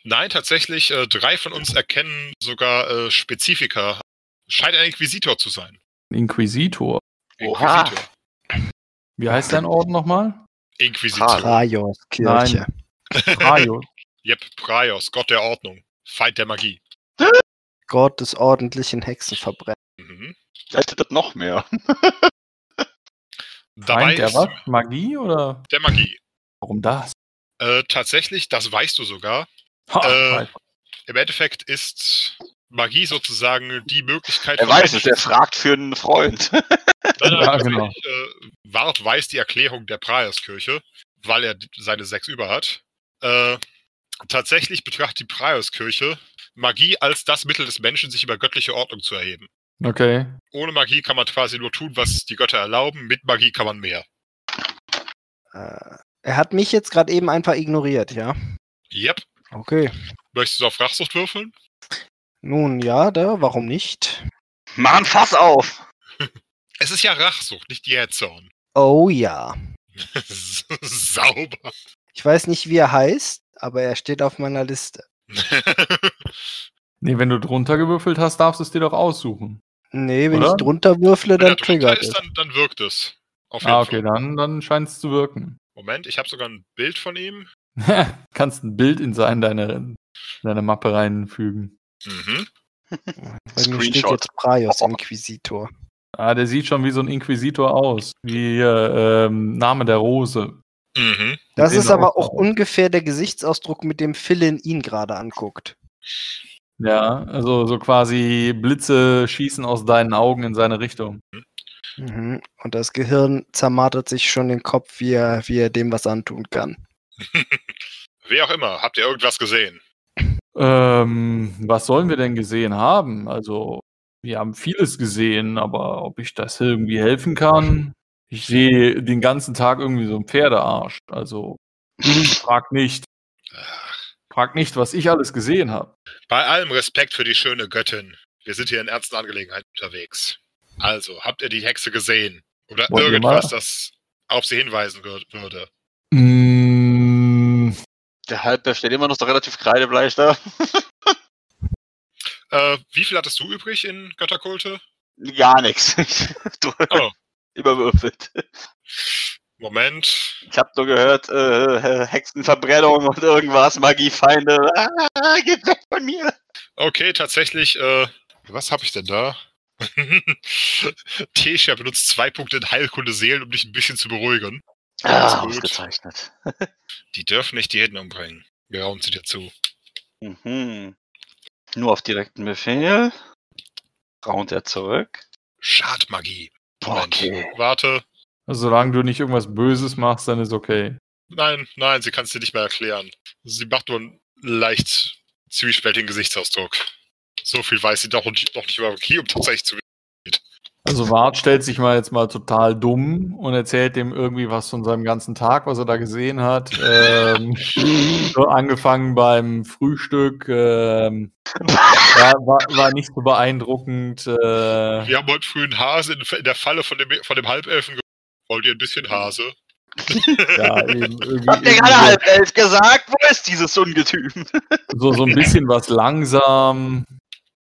Nein, 0.05 0.31
tatsächlich, 0.31 0.91
äh, 0.91 1.07
drei 1.07 1.37
von 1.37 1.53
uns 1.53 1.75
erkennen 1.75 2.33
sogar 2.43 2.91
äh, 2.91 3.11
Spezifika. 3.11 4.01
Scheint 4.49 4.77
ein 4.77 4.87
Inquisitor 4.87 5.37
zu 5.39 5.49
sein. 5.49 5.79
Inquisitor. 6.13 6.99
Oha. 7.41 7.83
Inquisitor. 7.83 8.11
Wie 9.17 9.31
heißt 9.31 9.53
dein 9.53 9.65
Orden 9.65 9.93
nochmal? 9.93 10.35
Inquisitor. 10.79 11.29
Rajos 11.29 11.99
Kirche. 12.11 12.67
Rajo. 13.13 13.81
Yep, 14.23 14.55
Praios, 14.57 15.11
Gott 15.11 15.31
der 15.31 15.41
Ordnung. 15.41 15.83
Feind 16.07 16.37
der 16.37 16.45
Magie. 16.45 16.79
Gott 17.87 18.21
des 18.21 18.35
ordentlichen 18.35 19.01
Hexenverbrennens. 19.01 19.81
Mhm. 19.99 20.37
Vielleicht 20.69 21.01
das 21.01 21.11
noch 21.11 21.35
mehr. 21.35 21.65
Dabei 23.77 24.03
Feind 24.03 24.19
der 24.19 24.35
was? 24.35 24.49
Magie 24.67 25.17
oder 25.17 25.63
der 25.73 25.81
Magie. 25.81 26.19
warum 26.61 26.83
das? 26.83 27.13
Äh, 27.61 27.83
tatsächlich, 27.89 28.49
das 28.49 28.73
weißt 28.73 28.99
du 28.99 29.05
sogar. 29.05 29.47
Ha, 29.91 30.41
Äh. 30.41 30.47
Im 31.07 31.17
Endeffekt 31.17 31.63
ist 31.65 32.39
Magie 32.69 33.05
sozusagen 33.05 33.85
die 33.87 34.03
Möglichkeit. 34.03 34.61
Er 34.61 34.69
weiß 34.69 34.93
es, 34.95 35.05
er 35.05 35.17
fragt 35.17 35.57
für 35.57 35.73
einen 35.73 35.97
Freund. 35.97 36.51
Nein, 36.53 36.63
nein, 37.21 37.43
Ja, 37.43 37.57
genau. 37.57 37.87
äh, 37.87 38.27
Wart 38.65 39.05
weiß 39.05 39.29
die 39.29 39.39
Erklärung 39.39 39.87
der 39.87 39.99
Praierskirche, 39.99 40.81
weil 41.25 41.45
er 41.45 41.57
seine 41.79 42.05
sechs 42.05 42.29
über 42.29 42.49
hat. 42.49 42.83
Äh, 43.23 43.59
tatsächlich 44.29 44.85
betrachtet 44.85 45.21
die 45.21 45.25
Praierskirche 45.25 46.19
Magie 46.55 46.97
als 47.01 47.25
das 47.25 47.45
Mittel 47.45 47.67
des 47.67 47.81
Menschen, 47.81 48.11
sich 48.11 48.23
über 48.23 48.39
göttliche 48.39 48.75
Ordnung 48.75 49.01
zu 49.01 49.17
erheben. 49.17 49.49
Okay. 49.83 50.27
Ohne 50.53 50.73
Magie 50.73 51.03
kann 51.03 51.17
man 51.17 51.27
quasi 51.27 51.59
nur 51.59 51.73
tun, 51.73 51.97
was 51.97 52.25
die 52.25 52.37
Götter 52.37 52.59
erlauben. 52.59 53.07
Mit 53.07 53.25
Magie 53.25 53.51
kann 53.51 53.67
man 53.67 53.79
mehr. 53.81 54.05
Äh, 55.53 55.97
er 56.23 56.37
hat 56.37 56.53
mich 56.53 56.73
jetzt 56.73 56.91
gerade 56.91 57.13
eben 57.13 57.29
einfach 57.31 57.55
ignoriert, 57.55 58.13
ja? 58.13 58.35
Yep. 58.93 59.23
Okay. 59.53 59.91
Möchtest 60.33 60.61
du 60.61 60.67
auf 60.67 60.79
Rachsucht 60.81 61.15
würfeln? 61.15 61.53
Nun 62.43 62.81
ja, 62.81 63.11
da, 63.11 63.41
warum 63.41 63.67
nicht? 63.67 64.25
Mach 64.77 64.95
ein 64.95 65.05
Fass 65.05 65.35
auf! 65.35 65.87
Es 66.83 66.91
ist 66.91 67.03
ja 67.03 67.13
Rachsucht, 67.13 67.69
nicht 67.69 67.87
Jähzorn. 67.87 68.49
Oh 68.75 69.11
ja. 69.11 69.55
Sauber. 70.81 71.71
Ich 72.15 72.25
weiß 72.25 72.47
nicht, 72.47 72.71
wie 72.71 72.79
er 72.79 72.91
heißt, 72.91 73.43
aber 73.57 73.83
er 73.83 73.97
steht 73.97 74.23
auf 74.23 74.39
meiner 74.39 74.65
Liste. 74.65 75.05
Nee, 77.03 77.17
wenn 77.19 77.31
du 77.31 77.41
drunter 77.41 77.79
gewürfelt 77.79 78.19
hast, 78.19 78.39
darfst 78.41 78.61
du 78.61 78.63
es 78.63 78.71
dir 78.71 78.81
doch 78.81 78.93
aussuchen. 78.93 79.61
Nee, 79.91 80.31
wenn 80.31 80.39
Oder? 80.43 80.51
ich 80.51 80.57
drunter 80.59 81.01
würfle, 81.01 81.35
Wenn 81.39 81.47
er 81.47 81.49
dann 81.49 81.57
triggert 81.57 81.99
es. 82.03 82.11
dann, 82.11 82.31
dann 82.35 82.55
wirkt 82.55 82.81
es. 82.83 83.15
Auf 83.49 83.63
jeden 83.63 83.73
Ah, 83.73 83.81
okay, 83.81 84.03
Fall. 84.03 84.13
dann, 84.15 84.37
dann 84.37 84.61
scheint 84.63 84.87
es 84.89 85.01
zu 85.01 85.11
wirken. 85.11 85.57
Moment, 85.81 86.07
ich 86.07 86.19
habe 86.19 86.29
sogar 86.29 86.47
ein 86.47 86.67
Bild 86.77 86.99
von 86.99 87.17
ihm. 87.17 87.47
Kannst 88.35 88.63
ein 88.63 88.77
Bild 88.77 89.01
in 89.01 89.15
sein, 89.15 89.41
deine, 89.41 89.95
deine 90.43 90.61
Mappe 90.61 90.93
reinfügen. 90.93 91.79
Mhm. 92.05 92.47
Bei 92.91 92.99
mir 92.99 93.41
steht 93.55 93.65
Screenshot. 93.65 94.11
jetzt 94.11 94.37
Praios 94.37 94.81
Inquisitor. 94.83 95.71
Ah, 96.19 96.35
der 96.35 96.47
sieht 96.47 96.67
schon 96.67 96.85
wie 96.85 96.91
so 96.91 97.01
ein 97.01 97.09
Inquisitor 97.09 97.73
aus. 97.73 98.13
Wie 98.23 98.59
äh, 98.59 99.27
ähm, 99.27 99.57
Name 99.57 99.87
der 99.87 99.97
Rose. 99.97 100.61
Mhm. 100.99 101.39
Das 101.57 101.73
ist 101.73 101.91
aber 101.91 102.11
auch 102.19 102.27
auch 102.27 102.33
aus. 102.33 102.39
ungefähr 102.39 102.91
der 102.91 103.03
Gesichtsausdruck, 103.03 103.83
mit 103.83 104.01
dem 104.01 104.15
Philin 104.15 104.59
ihn 104.59 104.83
gerade 104.83 105.17
anguckt. 105.17 105.79
Ja, 106.79 107.25
also 107.25 107.67
so 107.67 107.79
quasi 107.79 108.53
Blitze 108.55 109.27
schießen 109.29 109.65
aus 109.65 109.87
deinen 109.87 110.13
Augen 110.13 110.43
in 110.43 110.55
seine 110.55 110.79
Richtung. 110.81 111.21
Mhm. 111.33 111.45
Und 111.99 112.75
das 112.75 112.93
Gehirn 112.93 113.47
zermartert 113.53 114.09
sich 114.09 114.31
schon 114.31 114.49
den 114.49 114.63
Kopf, 114.63 115.01
wie 115.01 115.13
er, 115.13 115.43
wie 115.47 115.59
er 115.59 115.71
dem 115.71 115.93
was 115.93 116.07
antun 116.07 116.49
kann. 116.51 116.77
Wie 118.29 118.41
auch 118.43 118.51
immer, 118.51 118.81
habt 118.81 118.97
ihr 118.97 119.05
irgendwas 119.05 119.39
gesehen? 119.39 119.81
Ähm, 120.57 121.53
was 121.59 121.87
sollen 121.87 122.09
wir 122.09 122.17
denn 122.17 122.37
gesehen 122.37 122.75
haben? 122.75 123.29
Also, 123.29 123.81
wir 124.23 124.39
haben 124.39 124.55
vieles 124.55 124.99
gesehen, 124.99 125.59
aber 125.59 126.05
ob 126.05 126.21
ich 126.21 126.35
das 126.35 126.61
irgendwie 126.61 127.01
helfen 127.01 127.35
kann? 127.35 127.93
Ich 128.29 128.47
sehe 128.47 129.03
den 129.03 129.21
ganzen 129.21 129.55
Tag 129.55 129.81
irgendwie 129.81 130.07
so 130.07 130.15
einen 130.15 130.29
Pferdearsch. 130.29 130.99
Also, 131.11 131.57
frag 132.41 132.71
nicht. 132.71 133.05
Frag 134.33 134.55
nicht, 134.55 134.77
was 134.77 134.95
ich 134.95 135.11
alles 135.11 135.33
gesehen 135.33 135.73
habe. 135.73 135.95
Bei 136.29 136.45
allem 136.45 136.71
Respekt 136.71 137.15
für 137.15 137.25
die 137.25 137.35
schöne 137.35 137.69
Göttin. 137.69 138.17
Wir 138.45 138.55
sind 138.55 138.69
hier 138.69 138.81
in 138.81 138.89
ernsten 138.89 139.17
Angelegenheiten 139.17 139.69
unterwegs. 139.77 140.40
Also, 140.83 141.21
habt 141.23 141.43
ihr 141.43 141.49
die 141.49 141.65
Hexe 141.65 141.91
gesehen? 141.91 142.43
Oder 142.69 142.87
Wollt 142.91 143.05
irgendwas, 143.05 143.49
das 143.49 143.91
auf 144.29 144.45
sie 144.47 144.57
hinweisen 144.57 145.03
wür- 145.03 145.25
würde? 145.33 145.69
Mm, 146.13 147.73
Der 148.29 148.45
Halbär 148.45 148.75
steht 148.75 148.93
immer 148.93 149.09
noch 149.09 149.17
so 149.19 149.25
relativ 149.25 149.59
kreidebleich 149.59 150.15
da. 150.15 150.37
Äh, 152.53 152.79
wie 152.93 153.05
viel 153.05 153.17
hattest 153.17 153.39
du 153.39 153.45
übrig 153.53 153.85
in 153.85 154.13
Götterkulte? 154.17 154.81
Gar 155.37 155.63
nichts. 155.63 155.95
Du 156.61 156.73
Oh, 156.91 157.11
überwürfelt. 157.55 158.33
Moment. 159.59 160.37
Ich 160.51 160.59
habe 160.59 160.71
nur 160.77 160.87
gehört, 160.87 161.29
äh, 161.29 162.07
Hexenverbrennung 162.07 163.07
und 163.07 163.23
irgendwas, 163.23 163.79
Magiefeinde. 163.79 164.69
Ah, 165.15 165.39
geht 165.45 165.65
weg 165.65 165.79
von 165.93 166.05
mir. 166.05 166.35
Okay, 166.75 167.13
tatsächlich, 167.13 167.79
äh, 167.79 168.09
was 168.49 168.73
habe 168.73 168.83
ich 168.83 168.91
denn 168.91 169.07
da? 169.07 169.37
Tesha 171.35 171.75
benutzt 171.75 172.09
zwei 172.09 172.31
Punkte 172.31 172.59
in 172.59 172.71
Heilkunde 172.71 173.13
Seelen, 173.13 173.43
um 173.43 173.51
dich 173.51 173.65
ein 173.65 173.73
bisschen 173.73 173.97
zu 173.97 174.09
beruhigen. 174.09 174.63
Ah, 175.03 175.41
gut. 175.41 175.57
ausgezeichnet. 175.57 176.33
Die 177.15 177.25
dürfen 177.25 177.57
nicht 177.57 177.73
jeden 177.75 177.97
umbringen. 177.97 178.45
Wir 178.69 178.83
rauben 178.83 179.01
sie 179.01 179.11
dir 179.11 179.23
zu. 179.23 179.51
Mhm. 180.21 180.95
Nur 181.75 181.93
auf 181.93 182.03
direkten 182.03 182.45
Befehl. 182.45 183.13
Raunt 184.27 184.53
er 184.53 184.65
zurück. 184.65 185.21
Schadmagie. 185.59 186.53
Moment. 186.85 187.07
Okay. 187.07 187.47
Warte. 187.57 188.05
also, 188.47 188.63
solange 188.63 188.93
du 188.93 189.03
nicht 189.03 189.21
irgendwas 189.21 189.53
Böses 189.53 189.97
machst, 189.97 190.29
dann 190.29 190.41
ist 190.41 190.53
okay. 190.53 190.97
Nein, 191.29 191.69
nein, 191.77 192.03
sie 192.03 192.11
kann 192.11 192.25
es 192.25 192.31
dir 192.31 192.41
nicht 192.41 192.55
mehr 192.55 192.65
erklären. 192.65 193.11
Sie 193.45 193.67
macht 193.67 193.89
nur 193.89 193.99
einen 193.99 194.21
leicht 194.43 195.19
zwiespältigen 195.49 196.07
Gesichtsausdruck. 196.07 196.77
So 197.45 197.63
viel 197.63 197.83
weiß 197.83 198.03
sie 198.03 198.09
doch 198.09 198.25
nicht, 198.25 198.55
noch 198.55 198.67
nicht 198.67 198.79
über 198.79 198.91
Magie, 198.91 199.19
um 199.19 199.27
tatsächlich 199.27 199.65
zu 199.65 199.77
Also 200.89 201.11
Wart 201.11 201.37
stellt 201.37 201.63
sich 201.63 201.79
mal 201.79 201.97
jetzt 201.97 202.13
mal 202.13 202.27
total 202.27 202.75
dumm 202.75 203.35
und 203.35 203.55
erzählt 203.55 203.97
dem 203.97 204.13
irgendwie 204.13 204.51
was 204.51 204.71
von 204.71 204.85
seinem 204.85 205.05
ganzen 205.05 205.35
Tag, 205.35 205.67
was 205.67 205.79
er 205.79 205.85
da 205.85 205.97
gesehen 205.97 206.41
hat. 206.41 206.71
Ähm, 206.83 207.57
so 208.35 208.45
angefangen 208.47 209.15
beim 209.15 209.65
Frühstück, 209.65 210.49
ähm, 210.49 211.33
war, 211.61 212.33
war, 212.47 212.77
war 212.77 212.93
nicht 212.93 213.11
so 213.15 213.21
beeindruckend. 213.21 214.27
Äh, 214.27 215.07
Wir 215.07 215.19
haben 215.19 215.29
heute 215.29 215.47
früh 215.47 215.65
einen 215.65 215.79
Hase 215.79 216.15
in, 216.15 216.45
der 216.45 216.55
Falle 216.55 216.83
von 216.83 216.99
dem, 216.99 217.09
von 217.23 217.37
dem 217.37 217.47
Halbelfen. 217.47 218.01
Wollt 218.49 218.67
ihr 218.67 218.73
ein 218.73 218.79
bisschen 218.79 219.09
Hase? 219.09 219.45
ja, 220.59 220.83
eben 220.89 221.21
irgendwie, 221.23 221.47
Habt 221.47 221.67
ihr 221.67 221.75
gerade 221.75 222.01
halb 222.01 222.27
elf 222.27 222.55
gesagt? 222.55 223.05
Wo 223.09 223.17
ist 223.31 223.47
dieses 223.47 223.77
Ungetüm? 223.77 224.31
so, 224.97 225.13
so 225.13 225.25
ein 225.25 225.35
bisschen 225.35 225.69
was 225.69 225.89
langsam. 225.89 227.07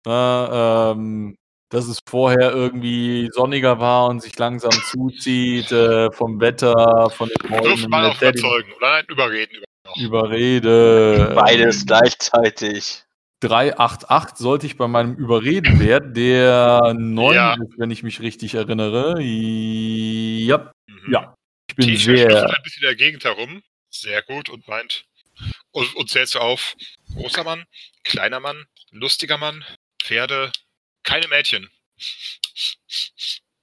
Ne, 0.07 0.93
ähm, 0.95 1.37
dass 1.71 1.87
es 1.89 1.99
vorher 2.09 2.53
irgendwie 2.53 3.29
sonniger 3.33 3.81
war 3.81 4.07
und 4.09 4.21
sich 4.21 4.39
langsam 4.39 4.71
zuzieht 4.91 5.73
äh, 5.73 6.13
vom 6.13 6.39
Wetter, 6.41 7.11
von 7.11 7.29
den 7.29 7.51
Bäumen. 7.51 7.89
mal 7.91 8.11
auf 8.11 8.21
ihm 8.23 8.29
Überzeugen. 8.29 8.73
Oder 8.77 8.91
nein, 8.91 9.05
überreden. 9.09 9.65
Überrede. 9.99 11.33
Beides 11.35 11.85
gleichzeitig. 11.87 13.03
388 13.41 14.37
sollte 14.39 14.67
ich 14.67 14.77
bei 14.77 14.89
meinem 14.89 15.15
Überredenwert, 15.17 16.17
der 16.17 16.95
9 16.97 17.35
Ja. 17.35 17.55
ist, 17.55 17.79
wenn 17.79 17.91
ich 17.91 18.03
mich 18.03 18.21
richtig 18.21 18.55
erinnere. 18.55 19.21
Ja, 19.21 20.73
Mhm. 20.87 21.13
ja. 21.13 21.35
Ich 21.69 21.77
bin 21.77 21.97
schnüffelt 21.99 22.31
sehr. 22.31 22.45
ein 22.49 22.63
bisschen 22.63 22.83
in 22.83 22.89
der 22.89 22.97
Gegend 22.97 23.25
herum. 23.25 23.63
Sehr 23.91 24.23
gut 24.23 24.49
und 24.49 24.67
meint. 24.69 25.05
Und, 25.73 25.95
und 25.97 26.09
zählst 26.09 26.35
du 26.37 26.39
auf. 26.39 26.75
Großer 27.15 27.43
Mann, 27.45 27.65
kleiner 28.05 28.39
Mann, 28.41 28.65
lustiger 28.93 29.39
Mann, 29.39 29.65
Pferde, 30.05 30.53
keine 31.03 31.29
Mädchen. 31.29 31.71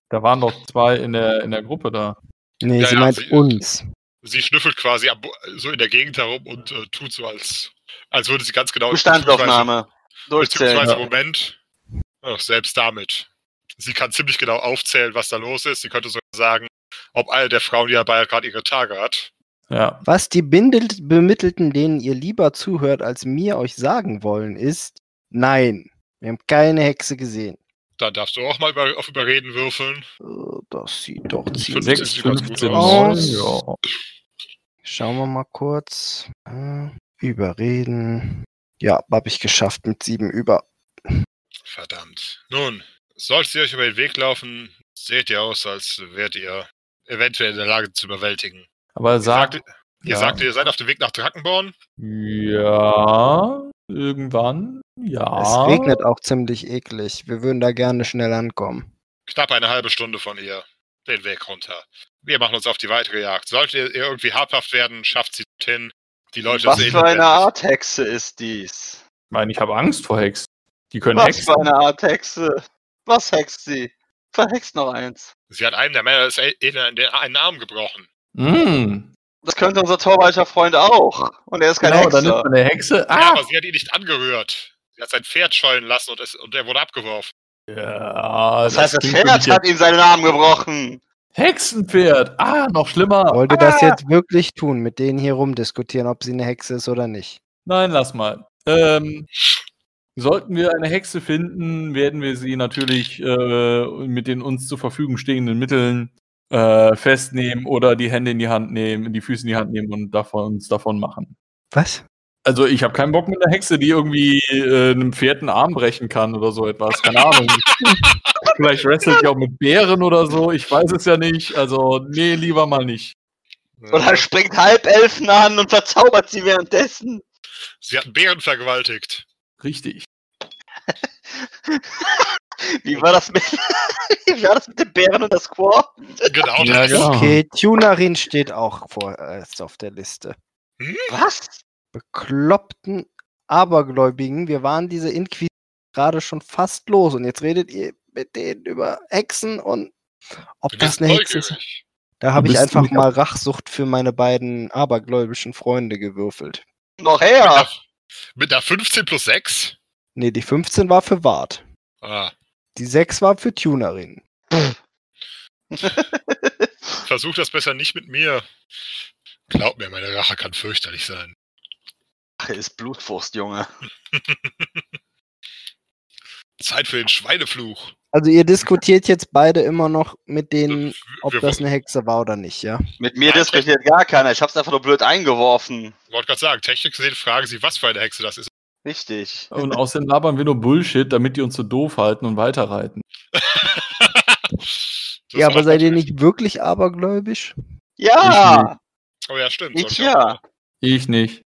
Da 0.09 0.23
waren 0.23 0.41
doch 0.41 0.65
zwei 0.65 0.95
in 0.97 1.13
der, 1.13 1.43
in 1.43 1.51
der 1.51 1.61
Gruppe 1.63 1.91
da. 1.91 2.17
Nee, 2.61 2.81
Ja, 2.81 2.87
sie 2.87 2.95
ja, 2.95 2.99
meint 2.99 3.15
sie- 3.17 3.29
uns. 3.29 3.85
Sie 4.23 4.41
schnüffelt 4.41 4.75
quasi 4.75 5.09
am 5.09 5.19
Bo- 5.21 5.33
so 5.57 5.71
in 5.71 5.79
der 5.79 5.87
Gegend 5.89 6.17
herum 6.17 6.45
und 6.45 6.71
äh, 6.71 6.85
tut 6.91 7.11
so, 7.11 7.25
als, 7.25 7.71
als 8.11 8.29
würde 8.29 8.43
sie 8.43 8.51
ganz 8.51 8.71
genau. 8.71 8.91
Bestandsaufnahme. 8.91 9.87
Beziehungsweise, 10.29 10.95
Durchzählen. 10.95 10.99
Moment. 10.99 11.59
Ach, 12.21 12.39
selbst 12.39 12.77
damit. 12.77 13.31
Sie 13.77 13.93
kann 13.93 14.11
ziemlich 14.11 14.37
genau 14.37 14.57
aufzählen, 14.57 15.15
was 15.15 15.29
da 15.29 15.37
los 15.37 15.65
ist. 15.65 15.81
Sie 15.81 15.89
könnte 15.89 16.09
sogar 16.09 16.21
sagen, 16.35 16.67
ob 17.13 17.29
eine 17.29 17.49
der 17.49 17.61
Frauen, 17.61 17.87
die 17.87 17.93
dabei 17.95 18.23
gerade 18.25 18.47
ihre 18.47 18.61
Tage 18.61 18.99
hat. 19.01 19.31
Ja. 19.69 19.99
Was 20.05 20.29
die 20.29 20.43
Bindel 20.43 20.87
Bemittelten, 21.01 21.71
denen 21.73 21.99
ihr 21.99 22.13
lieber 22.13 22.53
zuhört, 22.53 23.01
als 23.01 23.25
mir 23.25 23.57
euch 23.57 23.75
sagen 23.75 24.21
wollen, 24.21 24.55
ist, 24.55 24.97
nein, 25.31 25.89
wir 26.21 26.29
haben 26.29 26.39
keine 26.47 26.81
Hexe 26.83 27.17
gesehen. 27.17 27.57
Dann 27.97 28.13
darfst 28.13 28.35
du 28.35 28.41
auch 28.41 28.57
mal 28.59 28.71
über, 28.71 28.97
auf 28.97 29.07
Überreden 29.09 29.53
würfeln. 29.53 30.03
Äh, 30.21 30.61
Das 30.69 31.03
sieht 31.03 31.31
doch 31.31 31.45
ziemlich... 31.51 31.97
6, 31.97 32.11
sieht 32.13 32.23
ganz 32.23 32.39
gut 32.41 32.59
15, 32.59 32.69
aus. 32.69 33.31
9. 33.31 33.37
Ja. 33.37 33.75
Schauen 34.83 35.17
wir 35.17 35.25
mal 35.27 35.45
kurz. 35.51 36.29
Äh, 36.47 36.87
überreden. 37.19 38.43
Ja, 38.81 39.01
habe 39.11 39.27
ich 39.27 39.39
geschafft 39.39 39.85
mit 39.85 40.01
sieben 40.01 40.31
über. 40.31 40.63
Verdammt. 41.63 42.43
Nun, 42.49 42.83
solltet 43.15 43.55
ihr 43.55 43.61
euch 43.63 43.73
über 43.73 43.85
den 43.85 43.97
Weg 43.97 44.17
laufen, 44.17 44.69
seht 44.95 45.29
ihr 45.29 45.41
aus, 45.41 45.65
als 45.65 46.01
wärt 46.13 46.35
ihr 46.35 46.67
eventuell 47.05 47.51
in 47.51 47.57
der 47.57 47.67
Lage 47.67 47.93
zu 47.93 48.07
überwältigen. 48.07 48.65
Aber 48.95 49.13
Ihr 49.13 49.21
sagt, 49.21 49.53
sagt, 49.53 49.65
ihr 50.03 50.09
ja. 50.11 50.17
sagt, 50.17 50.41
ihr 50.41 50.53
seid 50.53 50.67
auf 50.67 50.75
dem 50.75 50.87
Weg 50.87 50.99
nach 50.99 51.11
Drakenborn? 51.11 51.73
ja, 51.97 53.70
irgendwann, 53.95 54.81
ja. 54.95 55.41
Es 55.41 55.69
regnet 55.71 56.03
auch 56.03 56.19
ziemlich 56.19 56.67
eklig. 56.67 57.27
Wir 57.27 57.41
würden 57.41 57.59
da 57.59 57.71
gerne 57.71 58.05
schnell 58.05 58.33
ankommen. 58.33 58.91
Knapp 59.27 59.51
eine 59.51 59.69
halbe 59.69 59.89
Stunde 59.89 60.19
von 60.19 60.37
ihr. 60.37 60.63
Den 61.07 61.23
Weg 61.23 61.47
runter. 61.47 61.83
Wir 62.21 62.37
machen 62.37 62.55
uns 62.55 62.67
auf 62.67 62.77
die 62.77 62.89
weitere 62.89 63.21
Jagd. 63.21 63.47
Solltet 63.47 63.73
ihr 63.73 63.95
irgendwie 63.95 64.33
habhaft 64.33 64.71
werden, 64.73 65.03
schafft 65.03 65.35
sie 65.35 65.43
hin. 65.61 65.91
Die 66.35 66.41
Leute 66.41 66.67
Was 66.67 66.77
sehen 66.77 66.91
für 66.91 67.03
eine 67.03 67.25
Art 67.25 67.63
Hexe 67.63 68.03
ist 68.03 68.39
dies? 68.39 69.03
Ich 69.03 69.31
meine, 69.31 69.51
ich 69.51 69.59
habe 69.59 69.75
Angst 69.75 70.05
vor 70.05 70.19
Hexen. 70.19 70.45
Die 70.93 70.99
können 70.99 71.17
Was 71.17 71.37
hexen. 71.37 71.45
für 71.45 71.59
eine 71.59 71.73
Art 71.73 72.03
Hexe? 72.03 72.63
Was 73.05 73.31
hext 73.31 73.65
sie? 73.65 73.91
Verhext 74.33 74.75
noch 74.75 74.93
eins. 74.93 75.33
Sie 75.49 75.65
hat 75.65 75.73
einem 75.73 75.93
der 75.93 76.03
Männer 76.03 76.25
des 76.25 76.37
Elenden 76.37 76.95
den 76.95 77.09
einen 77.09 77.35
Arm 77.35 77.59
gebrochen. 77.59 78.07
Mm, 78.33 79.13
Das 79.43 79.55
könnte 79.55 79.79
unser 79.81 79.97
torwalcher 79.97 80.45
Freund 80.45 80.75
auch. 80.75 81.31
Und 81.45 81.61
er 81.63 81.71
ist 81.71 81.79
kein 81.79 81.91
genau, 81.93 82.09
dann 82.09 82.25
ist 82.25 82.29
man 82.31 82.53
eine 82.53 82.63
Hexe. 82.63 82.97
Ja, 82.97 83.05
Ah! 83.09 83.29
aber 83.31 83.43
sie 83.43 83.57
hat 83.57 83.63
ihn 83.63 83.71
nicht 83.71 83.93
angerührt. 83.93 84.75
Sie 84.95 85.01
hat 85.01 85.09
sein 85.09 85.23
Pferd 85.23 85.55
scheuen 85.55 85.83
lassen 85.85 86.11
und, 86.11 86.19
es, 86.19 86.35
und 86.35 86.53
er 86.53 86.65
wurde 86.67 86.79
abgeworfen. 86.79 87.31
Ja, 87.67 88.63
Das 88.63 88.77
heißt, 88.77 88.93
das 88.95 88.99
klingt 88.99 89.17
für 89.17 89.23
Pferd 89.27 89.47
hat 89.49 89.65
ihm 89.67 89.77
seinen 89.77 89.99
Arm 89.99 90.21
gebrochen. 90.21 91.01
Hexenpferd! 91.33 92.33
Ah, 92.39 92.67
noch 92.71 92.87
schlimmer. 92.87 93.31
Wollt 93.33 93.51
ihr 93.51 93.61
ah! 93.61 93.65
das 93.71 93.81
jetzt 93.81 94.09
wirklich 94.09 94.53
tun, 94.53 94.79
mit 94.79 94.99
denen 94.99 95.17
hier 95.17 95.33
rumdiskutieren, 95.33 96.07
ob 96.07 96.23
sie 96.23 96.33
eine 96.33 96.45
Hexe 96.45 96.75
ist 96.75 96.89
oder 96.89 97.07
nicht? 97.07 97.39
Nein, 97.65 97.91
lass 97.91 98.13
mal. 98.13 98.45
Ähm, 98.67 99.25
sollten 100.15 100.55
wir 100.55 100.71
eine 100.75 100.87
Hexe 100.87 101.21
finden, 101.21 101.95
werden 101.95 102.21
wir 102.21 102.35
sie 102.35 102.55
natürlich 102.57 103.19
äh, 103.21 103.85
mit 104.07 104.27
den 104.27 104.41
uns 104.41 104.67
zur 104.67 104.77
Verfügung 104.77 105.17
stehenden 105.17 105.57
Mitteln 105.57 106.11
äh, 106.51 106.95
festnehmen 106.95 107.65
oder 107.65 107.95
die 107.95 108.11
Hände 108.11 108.31
in 108.31 108.39
die 108.39 108.49
Hand 108.49 108.71
nehmen, 108.71 109.13
die 109.13 109.21
Füße 109.21 109.43
in 109.43 109.47
die 109.47 109.55
Hand 109.55 109.71
nehmen 109.71 109.91
und 109.91 110.11
davon, 110.11 110.53
uns 110.53 110.67
davon 110.67 110.99
machen. 110.99 111.35
Was? 111.71 112.03
Also 112.43 112.65
ich 112.65 112.83
habe 112.83 112.93
keinen 112.93 113.11
Bock 113.11 113.27
mit 113.27 113.41
einer 113.41 113.53
Hexe, 113.53 113.77
die 113.77 113.89
irgendwie 113.89 114.39
äh, 114.49 114.91
einem 114.91 115.13
Pferd 115.13 115.39
einen 115.39 115.49
Arm 115.49 115.73
brechen 115.73 116.09
kann 116.09 116.35
oder 116.35 116.51
so 116.51 116.67
etwas. 116.67 117.01
Keine 117.01 117.23
Ahnung. 117.23 117.47
Vielleicht 118.55 118.83
wrestelt 118.83 119.21
die 119.21 119.27
auch 119.27 119.35
mit 119.35 119.57
Bären 119.59 120.01
oder 120.03 120.25
so. 120.25 120.51
Ich 120.51 120.69
weiß 120.69 120.91
es 120.91 121.05
ja 121.05 121.17
nicht. 121.17 121.55
Also 121.55 122.05
nee, 122.09 122.35
lieber 122.35 122.65
mal 122.65 122.83
nicht. 122.83 123.13
Oder 123.91 124.15
springt 124.15 124.55
Halbelfen 124.57 125.29
an 125.29 125.57
und 125.57 125.69
verzaubert 125.69 126.29
sie 126.29 126.43
währenddessen. 126.43 127.21
Sie 127.79 127.97
hatten 127.97 128.13
Bären 128.13 128.41
vergewaltigt. 128.41 129.25
Richtig. 129.63 130.05
Wie 132.83 133.01
war 133.01 133.11
das 133.13 133.31
mit, 133.31 133.43
wie 134.25 134.43
war 134.43 134.55
das 134.55 134.67
mit 134.67 134.79
den 134.79 134.93
Bären 134.93 135.23
und 135.23 135.31
der 135.33 135.39
Squaw? 135.39 135.83
Genau 136.31 136.63
Ja, 136.63 136.81
das. 136.87 136.91
genau. 136.91 137.15
Okay, 137.15 137.47
Tunerin 137.57 138.15
steht 138.15 138.51
auch 138.51 138.87
vorerst 138.89 139.61
auf 139.61 139.77
der 139.77 139.91
Liste. 139.91 140.35
Was? 141.09 141.61
Bekloppten 141.91 143.05
Abergläubigen, 143.47 144.47
wir 144.47 144.63
waren 144.63 144.87
diese 144.89 145.09
Inquisition 145.09 145.47
gerade 145.93 146.21
schon 146.21 146.39
fast 146.41 146.87
los 146.89 147.15
und 147.15 147.25
jetzt 147.25 147.41
redet 147.41 147.69
ihr 147.69 147.93
mit 148.13 148.35
denen 148.35 148.63
über 148.65 148.99
Hexen 149.09 149.59
und 149.59 149.91
ob 150.61 150.71
das 150.79 151.01
eine 151.01 151.13
Hexe 151.13 151.39
ist. 151.39 151.53
Da 152.19 152.33
habe 152.33 152.47
ich 152.49 152.57
einfach 152.59 152.89
mal 152.91 153.09
Rachsucht 153.09 153.67
für 153.69 153.85
meine 153.85 154.13
beiden 154.13 154.71
abergläubischen 154.71 155.53
Freunde 155.53 155.97
gewürfelt. 155.97 156.63
Noch 157.01 157.19
Mit, 157.19 157.29
her. 157.29 157.43
der, 157.49 157.67
mit 158.35 158.51
der 158.51 158.61
15 158.61 159.05
plus 159.05 159.25
6? 159.25 159.75
Ne, 160.13 160.31
die 160.31 160.41
15 160.43 160.87
war 160.89 161.01
für 161.01 161.23
Wart. 161.23 161.65
Ah, 162.01 162.31
Die 162.77 162.85
6 162.85 163.21
war 163.21 163.37
für 163.37 163.53
Tunerin. 163.53 164.21
versuch 167.11 167.35
das 167.35 167.49
besser 167.49 167.73
nicht 167.73 167.93
mit 167.93 168.07
mir. 168.07 168.41
Glaub 169.49 169.77
mir, 169.77 169.89
meine 169.89 170.15
Rache 170.15 170.37
kann 170.37 170.53
fürchterlich 170.53 171.05
sein. 171.05 171.35
Ach, 172.37 172.49
ist 172.49 172.77
Blutwurst, 172.77 173.35
Junge. 173.35 173.67
Zeit 176.61 176.87
für 176.87 176.97
den 176.97 177.09
Schweinefluch. 177.09 177.91
Also 178.11 178.31
ihr 178.31 178.45
diskutiert 178.45 179.09
jetzt 179.09 179.33
beide 179.33 179.61
immer 179.61 179.89
noch 179.89 180.15
mit 180.25 180.53
denen, 180.53 180.93
ob 181.21 181.33
wir 181.33 181.41
das 181.41 181.59
eine 181.59 181.69
Hexe 181.69 182.05
war 182.05 182.21
oder 182.21 182.37
nicht, 182.37 182.63
ja? 182.63 182.79
Mit 182.99 183.17
mir 183.17 183.31
Nein, 183.31 183.39
diskutiert 183.39 183.83
gar 183.83 184.05
keiner. 184.05 184.31
Ich 184.31 184.41
hab's 184.41 184.55
einfach 184.55 184.71
nur 184.71 184.81
blöd 184.81 185.01
eingeworfen. 185.01 185.93
wollte 186.11 186.27
gerade 186.27 186.39
sagen, 186.39 186.61
technisch 186.61 186.95
gesehen 186.95 187.15
fragen 187.15 187.47
Sie, 187.47 187.61
was 187.61 187.77
für 187.77 187.89
eine 187.89 187.99
Hexe 187.99 188.23
das 188.23 188.37
ist. 188.37 188.47
Richtig. 188.83 189.47
Und 189.51 189.75
außerdem 189.75 190.07
labern 190.07 190.37
wir 190.37 190.45
nur 190.45 190.59
Bullshit, 190.59 191.11
damit 191.11 191.37
die 191.37 191.41
uns 191.41 191.55
so 191.55 191.63
doof 191.63 191.97
halten 191.97 192.25
und 192.25 192.37
weiterreiten. 192.37 193.01
Ja, 195.33 195.47
aber 195.47 195.63
seid 195.63 195.81
ihr 195.81 195.91
nicht 195.91 196.19
wirklich 196.19 196.61
abergläubisch? 196.61 197.55
Ja, 197.95 198.77
Oh 199.29 199.37
ja, 199.37 199.49
stimmt. 199.49 199.79
ich 199.79 199.97
ja. 199.97 200.41
Ich 200.81 201.07
nicht. 201.07 201.43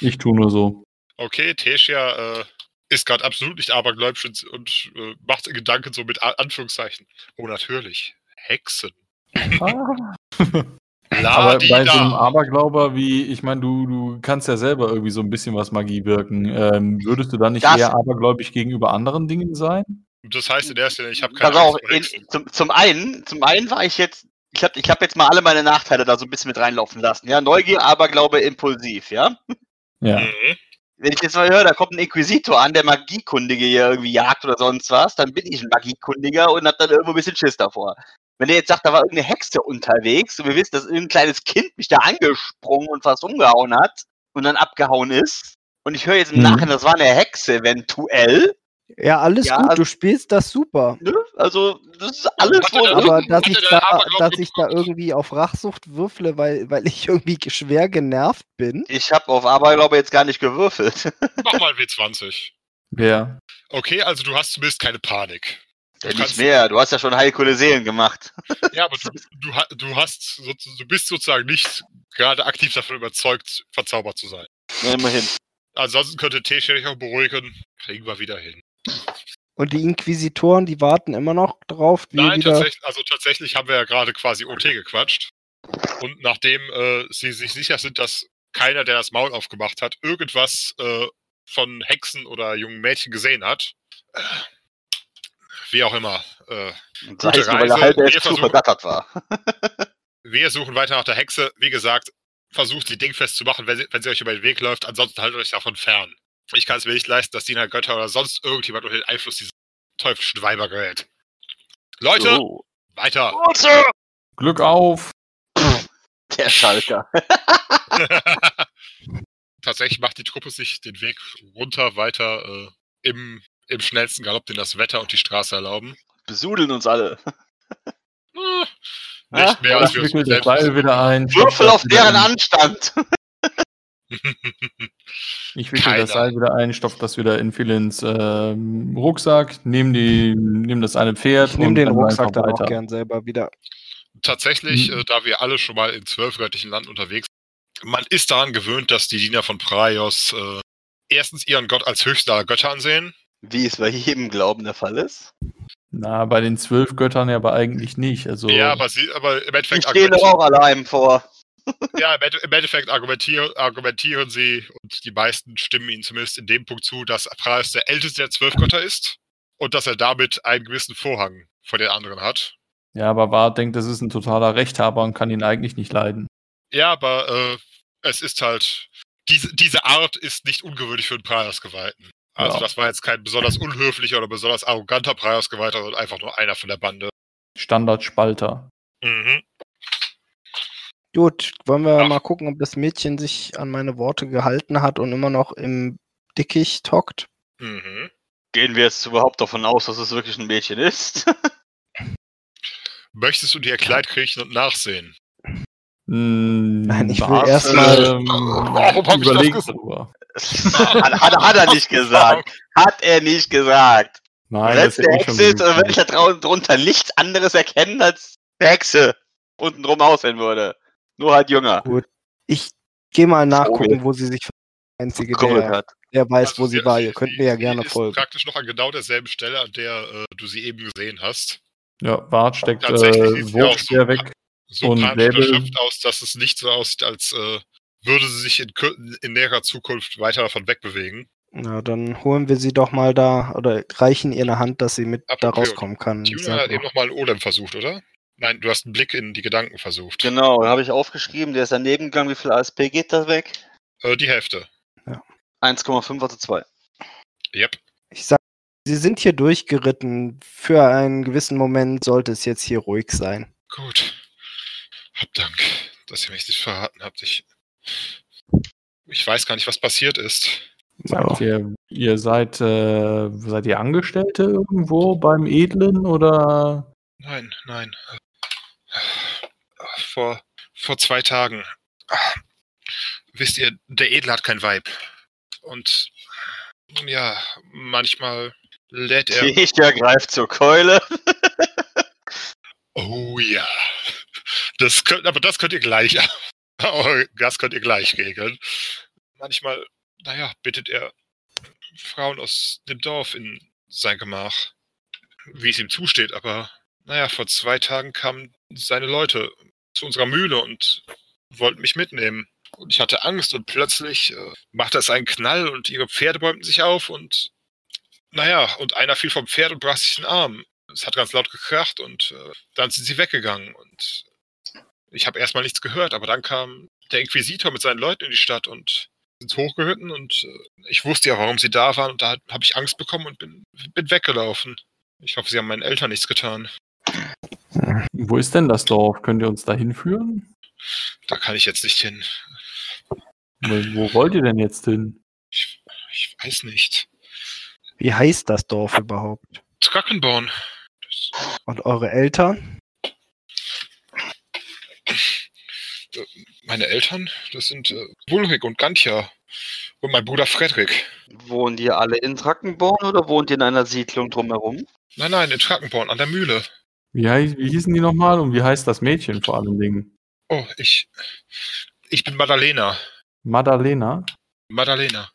Ich 0.00 0.18
tu 0.18 0.32
nur 0.32 0.50
so. 0.50 0.84
Okay, 1.16 1.54
Tesia 1.54 2.40
äh, 2.40 2.44
ist 2.88 3.06
gerade 3.06 3.24
absolut 3.24 3.56
nicht 3.56 3.70
abergläubisch 3.70 4.26
und, 4.26 4.44
und 4.52 4.92
äh, 4.94 5.14
macht 5.26 5.46
Gedanken 5.46 5.92
so 5.92 6.04
mit 6.04 6.22
A 6.22 6.30
Anführungszeichen. 6.32 7.06
Oh, 7.36 7.48
natürlich. 7.48 8.14
Hexen. 8.36 8.90
La 9.34 10.06
Aber 11.10 11.58
bei 11.58 11.84
so 11.84 11.92
einem. 11.92 12.12
Aberglauber 12.14 12.94
wie, 12.94 13.22
ich 13.24 13.42
meine, 13.42 13.60
du, 13.60 13.86
du 13.86 14.18
kannst 14.20 14.48
ja 14.48 14.56
selber 14.56 14.88
irgendwie 14.88 15.10
so 15.10 15.20
ein 15.20 15.30
bisschen 15.30 15.54
was 15.54 15.72
Magie 15.72 16.04
wirken. 16.04 16.44
Ähm, 16.46 17.00
würdest 17.04 17.32
du 17.32 17.36
dann 17.36 17.52
nicht 17.52 17.64
Das- 17.64 17.78
eher 17.78 17.94
abergläubig 17.94 18.52
gegenüber 18.52 18.92
anderen 18.92 19.28
Dingen 19.28 19.54
sein? 19.54 19.84
Das 20.28 20.50
heißt 20.50 20.70
in 20.70 20.76
erster 20.76 21.04
Linie, 21.04 21.12
ich 21.12 21.22
habe 21.22 21.34
keine 21.34 21.52
Pass 21.54 21.62
auf, 21.62 21.76
in, 21.90 22.04
zum, 22.28 22.52
zum 22.52 22.70
einen, 22.70 23.24
zum 23.26 23.42
einen 23.44 23.70
war 23.70 23.84
ich 23.84 23.96
jetzt, 23.96 24.26
ich 24.50 24.64
habe 24.64 24.72
ich 24.78 24.90
hab 24.90 25.00
jetzt 25.00 25.16
mal 25.16 25.28
alle 25.28 25.40
meine 25.40 25.62
Nachteile 25.62 26.04
da 26.04 26.18
so 26.18 26.24
ein 26.24 26.30
bisschen 26.30 26.48
mit 26.48 26.58
reinlaufen 26.58 27.00
lassen. 27.00 27.28
Ja, 27.28 27.40
Neugier, 27.40 27.80
aber 27.82 28.08
glaube 28.08 28.40
impulsiv, 28.40 29.10
ja. 29.10 29.36
Ja. 30.00 30.18
Mhm. 30.20 30.56
Wenn 30.98 31.12
ich 31.12 31.22
jetzt 31.22 31.36
mal 31.36 31.48
höre, 31.48 31.62
da 31.64 31.72
kommt 31.74 31.92
ein 31.92 31.98
Inquisitor 31.98 32.60
an, 32.60 32.72
der 32.72 32.84
Magiekundige 32.84 33.66
hier 33.66 33.90
irgendwie 33.90 34.12
jagt 34.12 34.44
oder 34.44 34.56
sonst 34.58 34.90
was, 34.90 35.14
dann 35.14 35.32
bin 35.32 35.44
ich 35.46 35.62
ein 35.62 35.68
Magiekundiger 35.70 36.50
und 36.52 36.66
hab 36.66 36.78
dann 36.78 36.90
irgendwo 36.90 37.10
ein 37.12 37.16
bisschen 37.16 37.36
Schiss 37.36 37.56
davor. 37.56 37.94
Wenn 38.38 38.48
der 38.48 38.56
jetzt 38.58 38.68
sagt, 38.68 38.84
da 38.86 38.92
war 38.92 39.00
irgendeine 39.00 39.26
Hexe 39.26 39.62
unterwegs 39.62 40.38
und 40.38 40.46
wir 40.46 40.54
wissen, 40.56 40.70
dass 40.72 40.84
irgendein 40.84 41.08
kleines 41.08 41.44
Kind 41.44 41.76
mich 41.76 41.88
da 41.88 41.96
angesprungen 41.98 42.88
und 42.88 43.02
fast 43.02 43.24
umgehauen 43.24 43.74
hat 43.74 44.02
und 44.34 44.42
dann 44.44 44.56
abgehauen 44.56 45.10
ist 45.10 45.54
und 45.84 45.94
ich 45.94 46.06
höre 46.06 46.16
jetzt 46.16 46.32
im 46.32 46.38
Mhm. 46.38 46.44
Nachhinein, 46.44 46.68
das 46.68 46.84
war 46.84 46.94
eine 46.94 47.04
Hexe 47.04 47.56
eventuell, 47.56 48.54
Ja, 48.98 49.18
alles 49.20 49.46
Ja, 49.46 49.56
gut, 49.56 49.70
also- 49.70 49.82
du 49.82 49.84
spielst 49.84 50.30
das 50.30 50.48
super. 50.50 50.96
ne? 51.00 51.12
Also, 51.36 51.80
das 51.98 52.18
ist 52.18 52.26
alles 52.38 52.72
wohl 52.72 52.86
denn- 52.88 52.96
Aber 52.98 53.16
Hat 53.16 53.24
dass 53.28 53.42
er 53.42 53.50
ich, 53.50 53.68
da, 53.68 54.00
dass 54.20 54.38
ich 54.38 54.50
da 54.56 54.68
irgendwie 54.68 55.12
auf 55.12 55.32
Rachsucht 55.32 55.92
würfle, 55.92 56.38
weil, 56.38 56.70
weil 56.70 56.86
ich 56.86 57.08
irgendwie 57.08 57.36
schwer 57.50 57.88
genervt 57.88 58.46
bin. 58.56 58.84
Ich 58.86 59.10
habe 59.10 59.26
auf 59.26 59.44
Aberglaube 59.44 59.96
jetzt 59.96 60.12
gar 60.12 60.22
nicht 60.24 60.38
gewürfelt. 60.38 61.12
Mach 61.42 61.58
mal 61.58 61.72
W20. 61.72 62.50
Wer? 62.92 63.40
Okay, 63.70 64.02
also 64.02 64.22
du 64.22 64.36
hast 64.36 64.52
zumindest 64.52 64.78
keine 64.78 65.00
Panik. 65.00 65.60
Du 66.00 66.08
Ja, 66.08 66.12
nicht 66.12 66.18
kannst- 66.18 66.36
mehr, 66.38 66.68
du 66.68 66.78
hast 66.78 66.92
ja 66.92 66.98
schon 66.98 67.14
heilkunde 67.14 67.54
Seelen 67.56 67.84
gemacht. 67.84 68.32
Ja, 68.72 68.84
aber 68.84 68.96
du, 68.98 69.10
du, 69.40 69.76
du 69.76 69.96
hast, 69.96 70.36
so- 70.36 70.52
du 70.78 70.86
bist 70.86 71.06
sozusagen 71.08 71.46
nicht 71.46 71.82
gerade 72.14 72.44
aktiv 72.46 72.72
davon 72.74 72.96
überzeugt, 72.96 73.64
verzaubert 73.72 74.18
zu 74.18 74.28
sein. 74.28 74.46
Ja, 74.82 74.94
immerhin. 74.94 75.26
Ansonsten 75.74 76.16
könnte 76.16 76.42
Tesia 76.42 76.74
dich 76.74 76.86
auch 76.86 76.96
beruhigen. 76.96 77.54
Kriegen 77.84 78.06
wir 78.06 78.18
wieder 78.18 78.38
hin. 78.38 78.60
Und 79.54 79.72
die 79.72 79.82
Inquisitoren, 79.82 80.66
die 80.66 80.80
warten 80.80 81.14
immer 81.14 81.32
noch 81.34 81.58
drauf, 81.66 82.06
wie 82.10 82.16
Nein, 82.18 82.40
wieder. 82.40 82.52
tatsächlich, 82.52 82.84
also 82.84 83.02
tatsächlich 83.02 83.56
haben 83.56 83.68
wir 83.68 83.76
ja 83.76 83.84
gerade 83.84 84.12
quasi 84.12 84.44
OT 84.44 84.62
gequatscht. 84.64 85.30
Und 86.00 86.20
nachdem 86.22 86.60
äh, 86.72 87.04
sie 87.10 87.32
sich 87.32 87.52
sicher 87.52 87.78
sind, 87.78 87.98
dass 87.98 88.26
keiner, 88.52 88.84
der 88.84 88.96
das 88.96 89.12
Maul 89.12 89.32
aufgemacht 89.32 89.80
hat, 89.82 89.96
irgendwas 90.02 90.74
äh, 90.78 91.06
von 91.46 91.82
Hexen 91.86 92.26
oder 92.26 92.54
jungen 92.54 92.80
Mädchen 92.80 93.10
gesehen 93.12 93.44
hat, 93.44 93.72
äh, 94.12 94.20
wie 95.70 95.84
auch 95.84 95.94
immer, 95.94 96.24
äh, 96.48 96.72
sei 97.20 97.30
es 97.38 97.46
nur, 97.46 97.54
weil 97.58 97.66
der 97.68 97.76
Reise, 97.76 97.80
halbe 97.80 98.04
wir 98.04 98.20
versuchen- 98.20 98.52
war. 98.52 99.06
wir 100.24 100.50
suchen 100.50 100.74
weiter 100.74 100.96
nach 100.96 101.04
der 101.04 101.14
Hexe. 101.14 101.52
Wie 101.56 101.70
gesagt, 101.70 102.10
versucht 102.52 102.88
sie 102.88 102.98
dingfest 102.98 103.36
zu 103.36 103.44
machen, 103.44 103.66
wenn 103.66 103.76
sie, 103.78 103.86
wenn 103.90 104.02
sie 104.02 104.08
euch 104.10 104.20
über 104.20 104.32
den 104.32 104.42
Weg 104.42 104.60
läuft. 104.60 104.86
Ansonsten 104.86 105.20
haltet 105.22 105.38
euch 105.40 105.50
davon 105.50 105.76
fern. 105.76 106.14
Ich 106.54 106.66
kann 106.66 106.78
es 106.78 106.84
mir 106.84 106.92
nicht 106.94 107.08
leisten, 107.08 107.36
dass 107.36 107.44
Diener 107.44 107.66
Götter 107.68 107.96
oder 107.96 108.08
sonst 108.08 108.44
irgendjemand 108.44 108.84
unter 108.84 108.96
den 108.96 109.04
Einfluss 109.04 109.36
dieser 109.36 109.50
teuflischen 109.98 110.42
Weiber 110.42 110.68
gerät. 110.68 111.08
Leute, 112.00 112.36
So. 112.36 112.64
weiter. 112.94 113.32
Glück 114.36 114.60
auf! 114.60 115.10
Der 116.36 116.50
Schalker. 116.50 117.08
Tatsächlich 119.62 119.98
macht 120.00 120.18
die 120.18 120.24
Truppe 120.24 120.50
sich 120.50 120.80
den 120.80 121.00
Weg 121.00 121.18
runter 121.54 121.96
weiter 121.96 122.44
äh, 122.46 122.68
im, 123.02 123.42
im 123.68 123.80
schnellsten 123.80 124.22
Galopp, 124.22 124.46
den 124.46 124.56
das 124.56 124.78
Wetter 124.78 125.00
und 125.00 125.12
die 125.12 125.16
Straße 125.16 125.54
erlauben. 125.54 125.96
Besudeln 126.26 126.70
uns 126.70 126.86
alle. 126.86 127.18
Ah, 129.32 129.44
nicht 129.50 129.62
mehr, 129.62 129.78
als 129.78 129.92
wir 129.92 130.04
Ich 130.04 130.14
uns 130.14 130.26
wickel 130.26 130.36
das 130.36 130.44
Seil 130.44 130.76
wieder 130.76 131.00
ein. 131.04 131.28
Würfel 131.34 131.68
auf 131.68 131.82
deren 131.90 132.14
Anstand. 132.14 132.92
Ich 135.56 135.72
wickel 135.72 135.82
Keiner. 135.84 135.98
das 136.02 136.12
Seil 136.12 136.30
wieder 136.30 136.54
ein, 136.54 136.72
stopf 136.72 136.96
das 136.98 137.16
wieder 137.16 137.38
in 137.40 137.50
Philins 137.50 138.02
ähm, 138.04 138.94
Rucksack, 138.96 139.64
nehm, 139.66 139.92
die, 139.92 140.32
nehm 140.36 140.80
das 140.80 140.94
eine 140.94 141.16
Pferd 141.16 141.50
Ich 141.50 141.58
nehme 141.58 141.74
den 141.74 141.88
Rucksack 141.88 142.32
dann 142.32 142.44
auch 142.44 142.66
gern 142.66 142.88
selber 142.88 143.24
wieder. 143.26 143.50
Tatsächlich, 144.22 144.90
Mhm. 144.90 145.00
äh, 145.00 145.04
da 145.04 145.24
wir 145.24 145.40
alle 145.42 145.58
schon 145.58 145.74
mal 145.74 145.90
in 145.90 146.06
zwölfgöttlichen 146.06 146.70
Land 146.70 146.86
unterwegs 146.86 147.26
sind, 147.80 147.90
man 147.90 148.04
ist 148.10 148.30
daran 148.30 148.52
gewöhnt, 148.52 148.90
dass 148.92 149.08
die 149.08 149.18
Diener 149.18 149.42
von 149.42 149.58
Praios 149.58 150.32
äh, 150.38 150.60
erstens 151.08 151.46
ihren 151.48 151.66
Gott 151.66 151.84
als 151.86 152.04
höchster 152.06 152.34
aller 152.34 152.44
Götter 152.44 152.70
ansehen. 152.70 153.12
Wie 153.42 153.66
es 153.66 153.76
bei 153.76 153.88
jedem 153.88 154.28
Glauben 154.28 154.64
der 154.64 154.74
Fall 154.74 154.98
ist. 154.98 155.30
Na, 155.90 156.24
bei 156.24 156.40
den 156.40 156.56
zwölf 156.58 156.96
Göttern 156.96 157.28
ja 157.28 157.36
aber 157.36 157.52
eigentlich 157.52 157.96
nicht. 157.96 158.26
Also, 158.28 158.48
Ja, 158.48 158.72
aber, 158.72 158.88
sie, 158.88 159.08
aber 159.14 159.46
im 159.46 159.54
Endeffekt, 159.54 159.84
doch 159.84 159.90
argumentieren, 159.90 160.32
auch 160.34 160.42
alle 160.44 160.62
einem 160.62 160.84
vor. 160.86 161.24
ja, 161.98 162.14
im 162.14 162.22
Ende- 162.22 162.38
im 162.42 162.52
Endeffekt 162.52 162.88
argumentieren, 162.90 163.50
argumentieren 163.56 164.30
sie 164.30 164.64
und 164.82 165.04
die 165.04 165.10
meisten 165.10 165.56
stimmen 165.56 165.88
ihnen 165.88 166.02
zumindest 166.02 166.38
in 166.38 166.46
dem 166.46 166.64
Punkt 166.64 166.84
zu, 166.84 167.04
dass 167.04 167.28
Praios 167.38 167.72
der 167.72 167.88
älteste 167.88 168.22
der 168.22 168.30
zwölf 168.30 168.54
Götter 168.56 168.82
ist 168.82 169.16
und 169.58 169.74
dass 169.74 169.86
er 169.86 169.96
damit 169.96 170.44
einen 170.44 170.64
gewissen 170.64 170.94
Vorhang 170.94 171.46
vor 171.64 171.78
den 171.78 171.88
anderen 171.88 172.20
hat. 172.20 172.54
ja, 172.94 173.10
aber 173.10 173.28
Bart 173.28 173.58
denkt, 173.58 173.74
das 173.76 173.86
ist 173.86 174.00
ein 174.00 174.10
totaler 174.10 174.54
Rechthaber 174.54 175.02
und 175.02 175.14
kann 175.14 175.30
ihn 175.30 175.42
eigentlich 175.42 175.76
nicht 175.76 175.92
leiden. 175.92 176.26
Ja, 176.72 176.92
aber 176.92 177.28
äh, 177.28 177.56
es 178.02 178.20
ist 178.20 178.42
halt, 178.42 178.88
diese, 179.28 179.54
diese 179.54 179.84
Art 179.84 180.16
ist 180.16 180.44
nicht 180.44 180.62
ungewöhnlich 180.62 181.08
für 181.08 181.14
einen 181.14 181.22
Praios-Geweihten. 181.24 182.10
Also 182.36 182.56
Ja. 182.58 182.60
das 182.62 182.76
war 182.76 182.86
jetzt 182.86 183.00
kein 183.02 183.24
besonders 183.24 183.56
unhöflicher 183.56 184.18
oder 184.18 184.28
besonders 184.28 184.62
arroganter 184.62 185.14
Praios-Geweihter, 185.14 185.82
sondern 185.82 186.00
einfach 186.00 186.18
nur 186.20 186.38
einer 186.38 186.54
von 186.54 186.68
der 186.68 186.76
Bande. 186.76 187.08
Standardspalter. 187.56 188.68
Mhm. 189.02 189.42
Gut, 191.14 191.52
wollen 191.64 191.82
wir 191.84 191.98
Ach. 192.02 192.08
mal 192.08 192.20
gucken, 192.20 192.46
ob 192.48 192.58
das 192.58 192.76
Mädchen 192.76 193.16
sich 193.16 193.58
an 193.58 193.70
meine 193.70 193.96
Worte 193.96 194.28
gehalten 194.28 194.82
hat 194.82 194.98
und 194.98 195.12
immer 195.12 195.30
noch 195.30 195.52
im 195.52 195.98
Dickicht 196.36 196.92
hockt. 196.92 197.26
Mhm. 197.58 198.10
Gehen 198.52 198.74
wir 198.76 198.84
jetzt 198.84 199.06
überhaupt 199.06 199.40
davon 199.40 199.64
aus, 199.64 199.86
dass 199.86 199.96
es 199.96 200.10
wirklich 200.10 200.36
ein 200.38 200.46
Mädchen 200.46 200.78
ist? 200.78 201.24
Möchtest 203.14 203.54
du 203.54 203.58
dir 203.58 203.70
ihr 203.70 203.76
Kleid 203.78 204.08
kriechen 204.08 204.42
und 204.42 204.52
nachsehen? 204.52 205.16
Nein, 206.08 207.10
ich 207.10 207.20
will 207.20 207.48
erstmal- 207.48 208.04
ähm, 208.04 208.26
Warum 208.28 209.22
ich 209.22 209.28
das 209.52 209.66
gesagt? 209.66 210.14
hat, 211.02 211.20
hat, 211.20 211.36
hat 211.42 211.56
er 211.56 211.74
nicht 211.74 211.88
gesagt. 211.88 212.52
Hat 212.76 213.02
er 213.02 213.20
nicht 213.22 213.50
gesagt. 213.50 214.20
Nein, 214.48 214.76
ja 214.76 214.86
der 214.88 215.08
eh 215.10 215.18
Hexe 215.18 215.42
ist, 215.42 215.60
oder 215.60 215.76
wenn 215.78 215.90
ich 215.90 215.96
da 215.96 216.04
drunter 216.04 216.76
nichts 216.78 217.10
anderes 217.16 217.54
erkennen 217.54 218.00
als 218.00 218.36
eine 218.60 218.70
Hexe 218.70 219.16
unten 219.56 219.82
drum 219.82 220.00
aussehen 220.00 220.38
würde. 220.38 220.76
Nur 221.16 221.34
halt 221.34 221.50
jünger. 221.50 221.82
Ich 222.46 222.70
gehe 223.12 223.26
mal 223.26 223.44
nachgucken, 223.46 224.04
wo 224.04 224.12
sie 224.12 224.26
sich 224.26 224.48
einzige, 224.98 225.34
der, 225.36 225.68
hat. 225.70 225.86
der 226.14 226.30
weiß, 226.30 226.50
Also 226.50 226.62
wo 226.62 226.66
sie 226.68 226.78
sie- 226.78 226.84
war. 226.84 227.00
Ihr 227.00 227.12
könnt 227.12 227.36
mir 227.36 227.46
ja 227.46 227.54
sie 227.54 227.60
gerne 227.60 227.82
ist 227.84 227.90
folgen. 227.92 228.14
praktisch 228.14 228.46
noch 228.46 228.54
an 228.54 228.66
genau 228.66 228.92
derselben 228.92 229.26
Stelle, 229.26 229.58
an 229.60 229.72
der 229.72 229.92
äh, 230.02 230.24
du 230.36 230.46
sie 230.46 230.64
eben 230.64 230.88
gesehen 230.94 231.18
hast. 231.20 231.58
Ja, 232.02 232.18
Bart 232.18 232.54
steckt 232.56 232.84
äh, 232.84 232.92
Wurfspeer 233.52 234.02
so- 234.02 234.08
weg. 234.08 234.30
So 234.76 234.90
Und 234.90 235.00
panisch 235.00 235.34
erschöpft 235.36 235.78
aus, 235.78 236.00
dass 236.00 236.22
es 236.22 236.34
nicht 236.34 236.58
so 236.58 236.70
aussieht, 236.70 237.02
als 237.02 237.32
äh, 237.32 237.58
würde 238.04 238.26
sie 238.26 238.40
sich 238.40 238.60
in, 238.60 238.72
in 239.22 239.32
näherer 239.32 239.62
Zukunft 239.62 240.18
weiter 240.18 240.42
davon 240.42 240.68
wegbewegen. 240.68 241.28
Na, 241.52 241.80
dann 241.80 242.22
holen 242.22 242.48
wir 242.50 242.56
sie 242.56 242.74
doch 242.74 242.92
mal 242.92 243.14
da 243.14 243.52
oder 243.52 243.84
reichen 243.94 244.32
ihr 244.32 244.42
eine 244.42 244.58
Hand, 244.58 244.82
dass 244.82 244.96
sie 244.96 245.06
mit 245.06 245.24
da 245.28 245.34
Apropos, 245.34 245.70
rauskommen 245.70 245.96
kann. 245.96 246.24
Tuna 246.24 246.56
hat 246.56 246.70
eben 246.70 246.82
noch, 246.82 246.90
nochmal 246.90 247.04
einen 247.04 247.18
Odem 247.18 247.40
versucht, 247.40 247.74
oder? 247.74 248.02
Nein, 248.36 248.60
du 248.60 248.68
hast 248.68 248.84
einen 248.84 248.92
Blick 248.92 249.14
in 249.14 249.32
die 249.32 249.40
Gedanken 249.40 249.78
versucht. 249.78 250.20
Genau, 250.20 250.62
habe 250.66 250.82
ich 250.82 250.90
aufgeschrieben. 250.90 251.54
Der 251.54 251.62
ist 251.62 251.72
daneben 251.72 252.06
gegangen. 252.06 252.28
Wie 252.28 252.34
viel 252.34 252.52
ASP 252.52 252.90
geht 252.90 253.12
das 253.12 253.26
weg? 253.28 253.50
Äh, 254.02 254.16
die 254.18 254.28
Hälfte. 254.28 254.68
1,5 255.62 256.22
also 256.22 256.36
2. 256.36 256.62
Yep. 257.54 257.78
ich 258.10 258.26
sag, 258.26 258.38
sie 258.86 258.96
sind 258.96 259.20
hier 259.20 259.32
durchgeritten. 259.32 260.38
Für 260.44 260.84
einen 260.84 261.24
gewissen 261.24 261.56
Moment 261.56 262.04
sollte 262.04 262.32
es 262.32 262.44
jetzt 262.44 262.62
hier 262.62 262.80
ruhig 262.80 263.10
sein. 263.10 263.54
Gut. 263.74 264.15
Hab 265.16 265.32
Dank, 265.34 265.56
dass 266.08 266.26
ihr 266.26 266.32
mich 266.32 266.46
nicht 266.46 266.60
verraten 266.60 267.02
habt. 267.02 267.22
Ich, 267.22 267.44
ich 269.06 269.26
weiß 269.26 269.46
gar 269.46 269.54
nicht, 269.54 269.66
was 269.66 269.78
passiert 269.78 270.18
ist. 270.18 270.60
Sagt 271.04 271.40
ihr, 271.40 271.74
ihr 271.88 272.18
seid, 272.18 272.60
äh, 272.60 273.28
seid 273.30 273.66
ihr 273.66 273.78
Angestellte 273.78 274.44
irgendwo 274.44 275.16
beim 275.16 275.46
Edlen 275.46 276.06
oder? 276.06 276.92
Nein, 277.18 277.52
nein. 277.66 277.94
Vor, 279.98 280.40
vor 280.74 280.98
zwei 280.98 281.22
Tagen. 281.22 281.64
Wisst 283.32 283.58
ihr, 283.58 283.72
der 283.88 284.12
Edel 284.12 284.32
hat 284.32 284.44
kein 284.44 284.62
Weib. 284.62 284.84
Und 285.62 286.10
ja, 287.06 287.36
manchmal 287.72 288.54
lädt 288.90 289.30
er. 289.30 289.42
Ich 289.56 289.76
ja 289.76 289.90
greift 289.90 290.30
zur 290.30 290.48
Keule. 290.48 291.00
Oh 292.94 293.38
ja. 293.38 293.66
Das 294.78 295.04
könnt, 295.04 295.26
aber 295.26 295.40
das 295.40 295.58
könnt 295.58 295.72
ihr 295.72 295.80
gleich. 295.80 296.16
Das 297.38 297.58
könnt 297.58 297.72
ihr 297.72 297.80
gleich 297.80 298.18
regeln. 298.18 298.58
Manchmal, 299.38 299.86
naja, 300.18 300.52
bittet 300.62 300.90
er 300.90 301.10
Frauen 301.96 302.38
aus 302.38 302.82
dem 302.86 303.00
Dorf 303.00 303.34
in 303.34 303.58
sein 303.88 304.18
Gemach, 304.18 304.72
wie 305.54 305.70
es 305.70 305.78
ihm 305.78 305.88
zusteht. 305.88 306.32
Aber 306.32 306.70
naja, 307.04 307.30
vor 307.30 307.46
zwei 307.46 307.78
Tagen 307.78 308.12
kamen 308.12 308.54
seine 308.74 309.06
Leute 309.06 309.50
zu 309.94 310.04
unserer 310.04 310.26
Mühle 310.26 310.58
und 310.62 311.02
wollten 311.50 311.80
mich 311.80 311.96
mitnehmen. 311.96 312.46
Und 312.76 312.92
ich 312.92 313.00
hatte 313.00 313.24
Angst 313.24 313.54
und 313.54 313.64
plötzlich 313.64 314.32
äh, 314.32 314.52
machte 314.72 314.98
es 314.98 315.08
einen 315.08 315.24
Knall 315.24 315.68
und 315.68 315.88
ihre 315.88 316.08
Pferde 316.08 316.38
bäumten 316.40 316.64
sich 316.64 316.82
auf 316.82 317.08
und 317.08 317.50
naja, 318.32 318.74
und 318.74 318.96
einer 318.96 319.16
fiel 319.16 319.30
vom 319.30 319.46
Pferd 319.46 319.72
und 319.72 319.80
brach 319.80 319.96
sich 319.96 320.16
den 320.16 320.26
Arm. 320.26 320.64
Es 320.92 321.06
hat 321.06 321.16
ganz 321.16 321.32
laut 321.32 321.50
gekracht 321.50 322.00
und 322.00 322.32
äh, 322.32 322.52
dann 322.74 322.90
sind 322.90 323.04
sie 323.04 323.16
weggegangen 323.16 323.74
und 323.74 324.24
ich 325.10 325.26
habe 325.26 325.38
erstmal 325.38 325.62
nichts 325.62 325.80
gehört, 325.80 326.14
aber 326.14 326.26
dann 326.26 326.42
kam 326.42 326.88
der 327.12 327.20
Inquisitor 327.20 327.70
mit 327.70 327.82
seinen 327.82 327.98
Leuten 327.98 328.24
in 328.24 328.30
die 328.30 328.36
Stadt 328.36 328.66
und 328.66 329.08
sind 329.40 329.56
hochgeritten 329.56 330.10
und 330.10 330.44
äh, 330.44 330.88
ich 330.88 331.04
wusste 331.04 331.28
ja, 331.28 331.38
warum 331.38 331.58
sie 331.58 331.70
da 331.70 331.96
waren 331.96 332.12
und 332.12 332.22
da 332.22 332.36
habe 332.50 332.64
ich 332.64 332.76
Angst 332.76 332.96
bekommen 332.96 333.26
und 333.26 333.38
bin, 333.38 333.64
bin 333.94 334.10
weggelaufen. 334.10 334.76
Ich 335.20 335.36
hoffe, 335.36 335.50
sie 335.50 335.58
haben 335.58 335.66
meinen 335.66 335.82
Eltern 335.82 336.10
nichts 336.10 336.26
getan. 336.26 336.68
Wo 338.12 338.36
ist 338.36 338.54
denn 338.54 338.68
das 338.68 338.84
Dorf? 338.84 339.22
Könnt 339.22 339.42
ihr 339.42 339.48
uns 339.48 339.64
da 339.64 339.74
hinführen? 339.74 340.54
Da 341.28 341.36
kann 341.36 341.56
ich 341.56 341.66
jetzt 341.66 341.84
nicht 341.84 341.98
hin. 341.98 342.24
Wo, 343.60 343.74
wo 343.94 344.14
wollt 344.14 344.34
ihr 344.34 344.42
denn 344.42 344.58
jetzt 344.58 344.84
hin? 344.84 345.22
Ich, 345.50 345.82
ich 346.12 346.36
weiß 346.42 346.64
nicht. 346.64 347.08
Wie 347.98 348.12
heißt 348.12 348.48
das 348.50 348.66
Dorf 348.66 348.98
überhaupt? 348.98 349.62
Drachenborn. 349.80 350.50
Das, 351.02 351.30
Und 351.64 351.84
eure 351.86 352.10
Eltern? 352.10 352.78
Meine 356.64 356.86
Eltern, 356.86 357.28
das 357.52 357.68
sind 357.68 357.90
äh, 357.90 358.06
Wulrich 358.28 358.62
und 358.62 358.78
Gantja 358.78 359.30
und 360.00 360.12
mein 360.12 360.24
Bruder 360.24 360.46
Frederik. 360.46 361.06
Wohnen 361.46 361.76
die 361.76 361.90
alle 361.90 362.16
in 362.18 362.36
Trackenborn 362.36 363.06
oder 363.06 363.28
wohnt 363.28 363.50
ihr 363.50 363.56
in 363.56 363.62
einer 363.62 363.86
Siedlung 363.86 364.30
drumherum? 364.30 364.86
Nein, 365.16 365.30
nein, 365.30 365.50
in 365.50 365.58
Trackenborn 365.58 366.10
an 366.10 366.18
der 366.18 366.26
Mühle. 366.26 366.62
Wie, 367.12 367.24
wie 367.24 367.70
hießen 367.70 367.92
die 367.94 368.00
nochmal 368.00 368.38
und 368.40 368.52
wie 368.52 368.62
heißt 368.62 368.86
das 368.86 369.00
Mädchen 369.00 369.42
vor 369.42 369.56
allen 369.56 369.78
Dingen? 369.78 370.18
Oh, 370.48 370.64
ich. 370.76 371.08
Ich 372.10 372.24
bin 372.24 372.36
Madalena. 372.36 372.98
Madalena? 373.42 374.24
Madalena. 374.68 375.30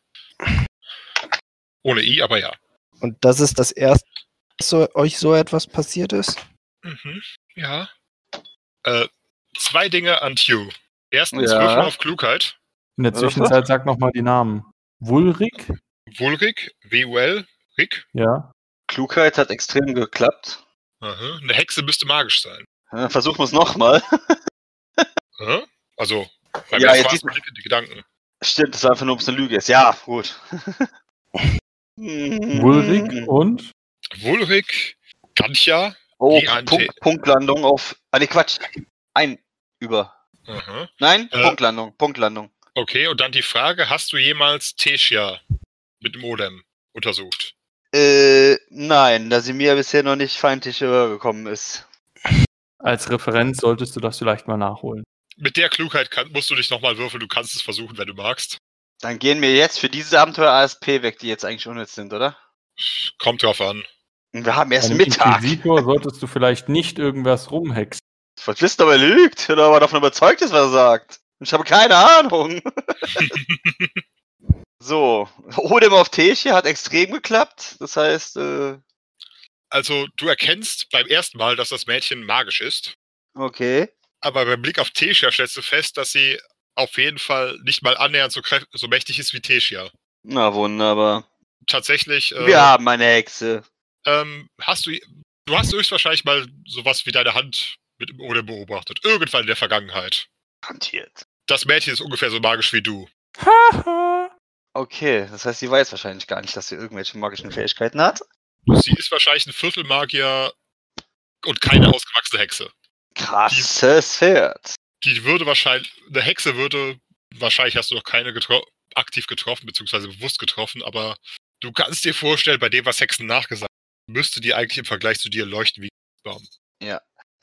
Ohne 1.82 2.02
I, 2.02 2.22
aber 2.22 2.38
ja. 2.38 2.52
Und 3.00 3.16
das 3.24 3.40
ist 3.40 3.58
das 3.58 3.72
erste, 3.72 4.08
dass 4.56 4.68
so, 4.68 4.88
euch 4.94 5.18
so 5.18 5.34
etwas 5.34 5.66
passiert 5.66 6.12
ist? 6.12 6.38
Mhm. 6.82 7.22
Ja. 7.56 7.90
Äh, 8.84 9.08
zwei 9.62 9.88
Dinge 9.88 10.22
an 10.22 10.34
Hugh. 10.36 10.70
Erstens, 11.10 11.50
Ja. 11.50 11.60
Würfel 11.60 11.82
auf 11.82 11.98
Klugheit. 11.98 12.58
In 12.96 13.04
der? 13.04 13.14
Zwischenzeit 13.14 13.66
sag 13.66 13.86
nochmal 13.86 14.10
die 14.12 14.22
Namen. 14.22 14.64
Wulrik? 15.00 15.72
Wulrik, 16.16 16.74
W-U-L, 16.84 17.46
Rick. 17.78 18.06
Ja. 18.12 18.52
Klugheit 18.86 19.38
hat 19.38 19.50
extrem 19.50 19.94
geklappt. 19.94 20.64
Aha. 21.00 21.38
Eine 21.42 21.54
Hexe 21.54 21.82
müsste 21.82 22.06
magisch 22.06 22.42
sein. 22.42 22.64
Versuchen 23.10 23.38
wir 23.38 23.44
es 23.44 23.52
nochmal. 23.52 24.02
Also, 25.96 26.28
beim 26.70 26.80
Ja, 26.80 26.94
ersten 26.94 27.28
jetzt 27.28 27.48
die 27.58 27.62
Gedanken. 27.62 28.04
Stimmt, 28.42 28.74
das 28.74 28.84
war 28.84 28.92
einfach 28.92 29.04
nur, 29.04 29.14
ob 29.14 29.20
es 29.20 29.28
eine 29.28 29.36
Lüge 29.38 29.56
ist. 29.56 29.68
Ja, 29.68 29.96
gut. 30.04 30.40
Wulrik 31.96 33.28
und? 33.28 33.72
Wulrik, 34.20 34.96
Gantja. 35.34 35.94
Oh, 36.18 36.40
Punkt, 36.66 37.00
Punktlandung 37.00 37.64
auf. 37.64 37.96
Ah, 38.12 38.18
nee, 38.18 38.26
Quatsch. 38.28 38.58
Ein 39.14 39.38
über. 39.82 40.14
Aha. 40.46 40.88
Nein, 40.98 41.28
Äh. 41.32 41.42
Punktlandung, 41.42 41.96
Punktlandung. 41.96 42.50
Okay, 42.74 43.08
und 43.08 43.20
dann 43.20 43.32
die 43.32 43.42
Frage, 43.42 43.90
hast 43.90 44.12
du 44.12 44.16
jemals 44.16 44.74
Teschia 44.76 45.40
mit 46.00 46.14
dem 46.14 46.22
Modem 46.22 46.62
untersucht? 46.92 47.54
Äh, 47.94 48.56
nein, 48.70 49.28
da 49.28 49.40
sie 49.40 49.52
mir 49.52 49.74
bisher 49.74 50.02
noch 50.02 50.16
nicht 50.16 50.36
feindlich 50.38 50.78
gekommen 50.78 51.46
ist. 51.46 51.86
Als 52.78 53.10
Referenz 53.10 53.58
solltest 53.58 53.94
du 53.94 54.00
das 54.00 54.18
vielleicht 54.18 54.48
mal 54.48 54.56
nachholen. 54.56 55.04
Mit 55.36 55.56
der 55.56 55.68
Klugheit 55.68 56.10
kann, 56.10 56.30
musst 56.32 56.48
du 56.50 56.54
dich 56.54 56.70
nochmal 56.70 56.96
würfeln, 56.96 57.20
du 57.20 57.28
kannst 57.28 57.54
es 57.54 57.62
versuchen, 57.62 57.98
wenn 57.98 58.06
du 58.06 58.14
magst. 58.14 58.58
Dann 59.00 59.18
gehen 59.18 59.42
wir 59.42 59.54
jetzt 59.54 59.78
für 59.78 59.88
dieses 59.88 60.14
Abenteuer 60.14 60.52
ASP 60.52 61.02
weg, 61.02 61.18
die 61.18 61.28
jetzt 61.28 61.44
eigentlich 61.44 61.66
unnütz 61.66 61.94
sind, 61.94 62.12
oder? 62.12 62.36
Kommt 63.18 63.42
drauf 63.42 63.60
an. 63.60 63.84
Wir 64.32 64.56
haben 64.56 64.72
erst 64.72 64.94
Mittag. 64.94 65.42
Inquisitor 65.42 65.82
solltest 65.82 66.22
du 66.22 66.26
vielleicht 66.26 66.68
nicht 66.68 66.98
irgendwas 66.98 67.50
rumhexen. 67.50 68.01
Ihr, 68.38 68.80
ob 68.80 68.88
er 68.88 68.98
lügt? 68.98 69.48
Oder 69.50 69.68
ob 69.68 69.74
er 69.74 69.80
davon 69.80 69.98
überzeugt 69.98 70.42
ist, 70.42 70.52
was 70.52 70.66
er 70.66 70.70
sagt? 70.70 71.20
Ich 71.40 71.52
habe 71.52 71.64
keine 71.64 71.96
Ahnung. 71.96 72.60
so, 74.80 75.28
Odem 75.56 75.92
auf 75.92 76.08
Tesche 76.08 76.52
hat 76.52 76.66
extrem 76.66 77.12
geklappt. 77.12 77.76
Das 77.80 77.96
heißt, 77.96 78.36
äh, 78.36 78.78
Also, 79.70 80.06
du 80.16 80.28
erkennst 80.28 80.90
beim 80.90 81.06
ersten 81.06 81.38
Mal, 81.38 81.56
dass 81.56 81.68
das 81.70 81.86
Mädchen 81.86 82.24
magisch 82.24 82.60
ist, 82.60 82.94
okay. 83.34 83.88
aber 84.20 84.44
beim 84.44 84.62
Blick 84.62 84.78
auf 84.78 84.90
Teschia 84.90 85.30
stellst 85.30 85.56
du 85.56 85.62
fest, 85.62 85.96
dass 85.96 86.12
sie 86.12 86.38
auf 86.74 86.96
jeden 86.96 87.18
Fall 87.18 87.58
nicht 87.64 87.82
mal 87.82 87.96
annähernd 87.96 88.32
so, 88.32 88.40
so 88.72 88.88
mächtig 88.88 89.18
ist 89.18 89.32
wie 89.34 89.40
Teschia. 89.40 89.90
Na 90.24 90.54
wunderbar. 90.54 91.28
Tatsächlich, 91.66 92.34
äh, 92.34 92.46
Wir 92.46 92.60
haben 92.60 92.88
eine 92.88 93.04
Hexe. 93.04 93.62
ähm, 94.06 94.48
hast 94.60 94.86
du, 94.86 94.92
du 95.46 95.58
hast 95.58 95.72
höchstwahrscheinlich 95.72 96.24
mal 96.24 96.46
sowas 96.66 97.06
wie 97.06 97.12
deine 97.12 97.34
Hand 97.34 97.76
mit 98.02 98.10
dem 98.10 98.20
Odem 98.20 98.46
beobachtet. 98.46 98.98
Irgendwann 99.04 99.42
in 99.42 99.46
der 99.46 99.56
Vergangenheit. 99.56 100.26
Hantiert. 100.64 101.24
Das 101.46 101.64
Mädchen 101.64 101.92
ist 101.92 102.00
ungefähr 102.00 102.30
so 102.30 102.40
magisch 102.40 102.72
wie 102.72 102.82
du. 102.82 103.08
Okay, 104.74 105.26
das 105.30 105.44
heißt, 105.44 105.60
sie 105.60 105.70
weiß 105.70 105.92
wahrscheinlich 105.92 106.26
gar 106.26 106.40
nicht, 106.40 106.56
dass 106.56 106.68
sie 106.68 106.76
irgendwelche 106.76 107.18
magischen 107.18 107.52
Fähigkeiten 107.52 108.00
hat. 108.00 108.20
Sie 108.66 108.92
ist 108.92 109.10
wahrscheinlich 109.10 109.46
ein 109.46 109.52
Viertelmagier 109.52 110.52
und 111.44 111.60
keine 111.60 111.88
ausgewachsene 111.88 112.40
Hexe. 112.40 112.70
Krasses 113.14 114.16
Pferd. 114.16 114.74
Die 115.04 115.24
würde 115.24 115.46
wahrscheinlich, 115.46 115.92
eine 116.08 116.22
Hexe 116.22 116.56
würde, 116.56 116.98
wahrscheinlich 117.34 117.76
hast 117.76 117.90
du 117.90 117.96
noch 117.96 118.04
keine 118.04 118.32
getro 118.32 118.64
aktiv 118.94 119.26
getroffen, 119.26 119.66
beziehungsweise 119.66 120.08
bewusst 120.08 120.38
getroffen, 120.38 120.82
aber 120.82 121.16
du 121.60 121.72
kannst 121.72 122.04
dir 122.04 122.14
vorstellen, 122.14 122.60
bei 122.60 122.68
dem, 122.68 122.84
was 122.84 123.00
Hexen 123.00 123.26
nachgesagt 123.26 123.68
haben, 123.70 124.14
müsste 124.14 124.40
die 124.40 124.54
eigentlich 124.54 124.78
im 124.78 124.84
Vergleich 124.84 125.18
zu 125.18 125.28
dir 125.28 125.46
leuchten 125.46 125.82
wie 125.82 125.88
ein 125.88 126.22
Baum. 126.22 126.46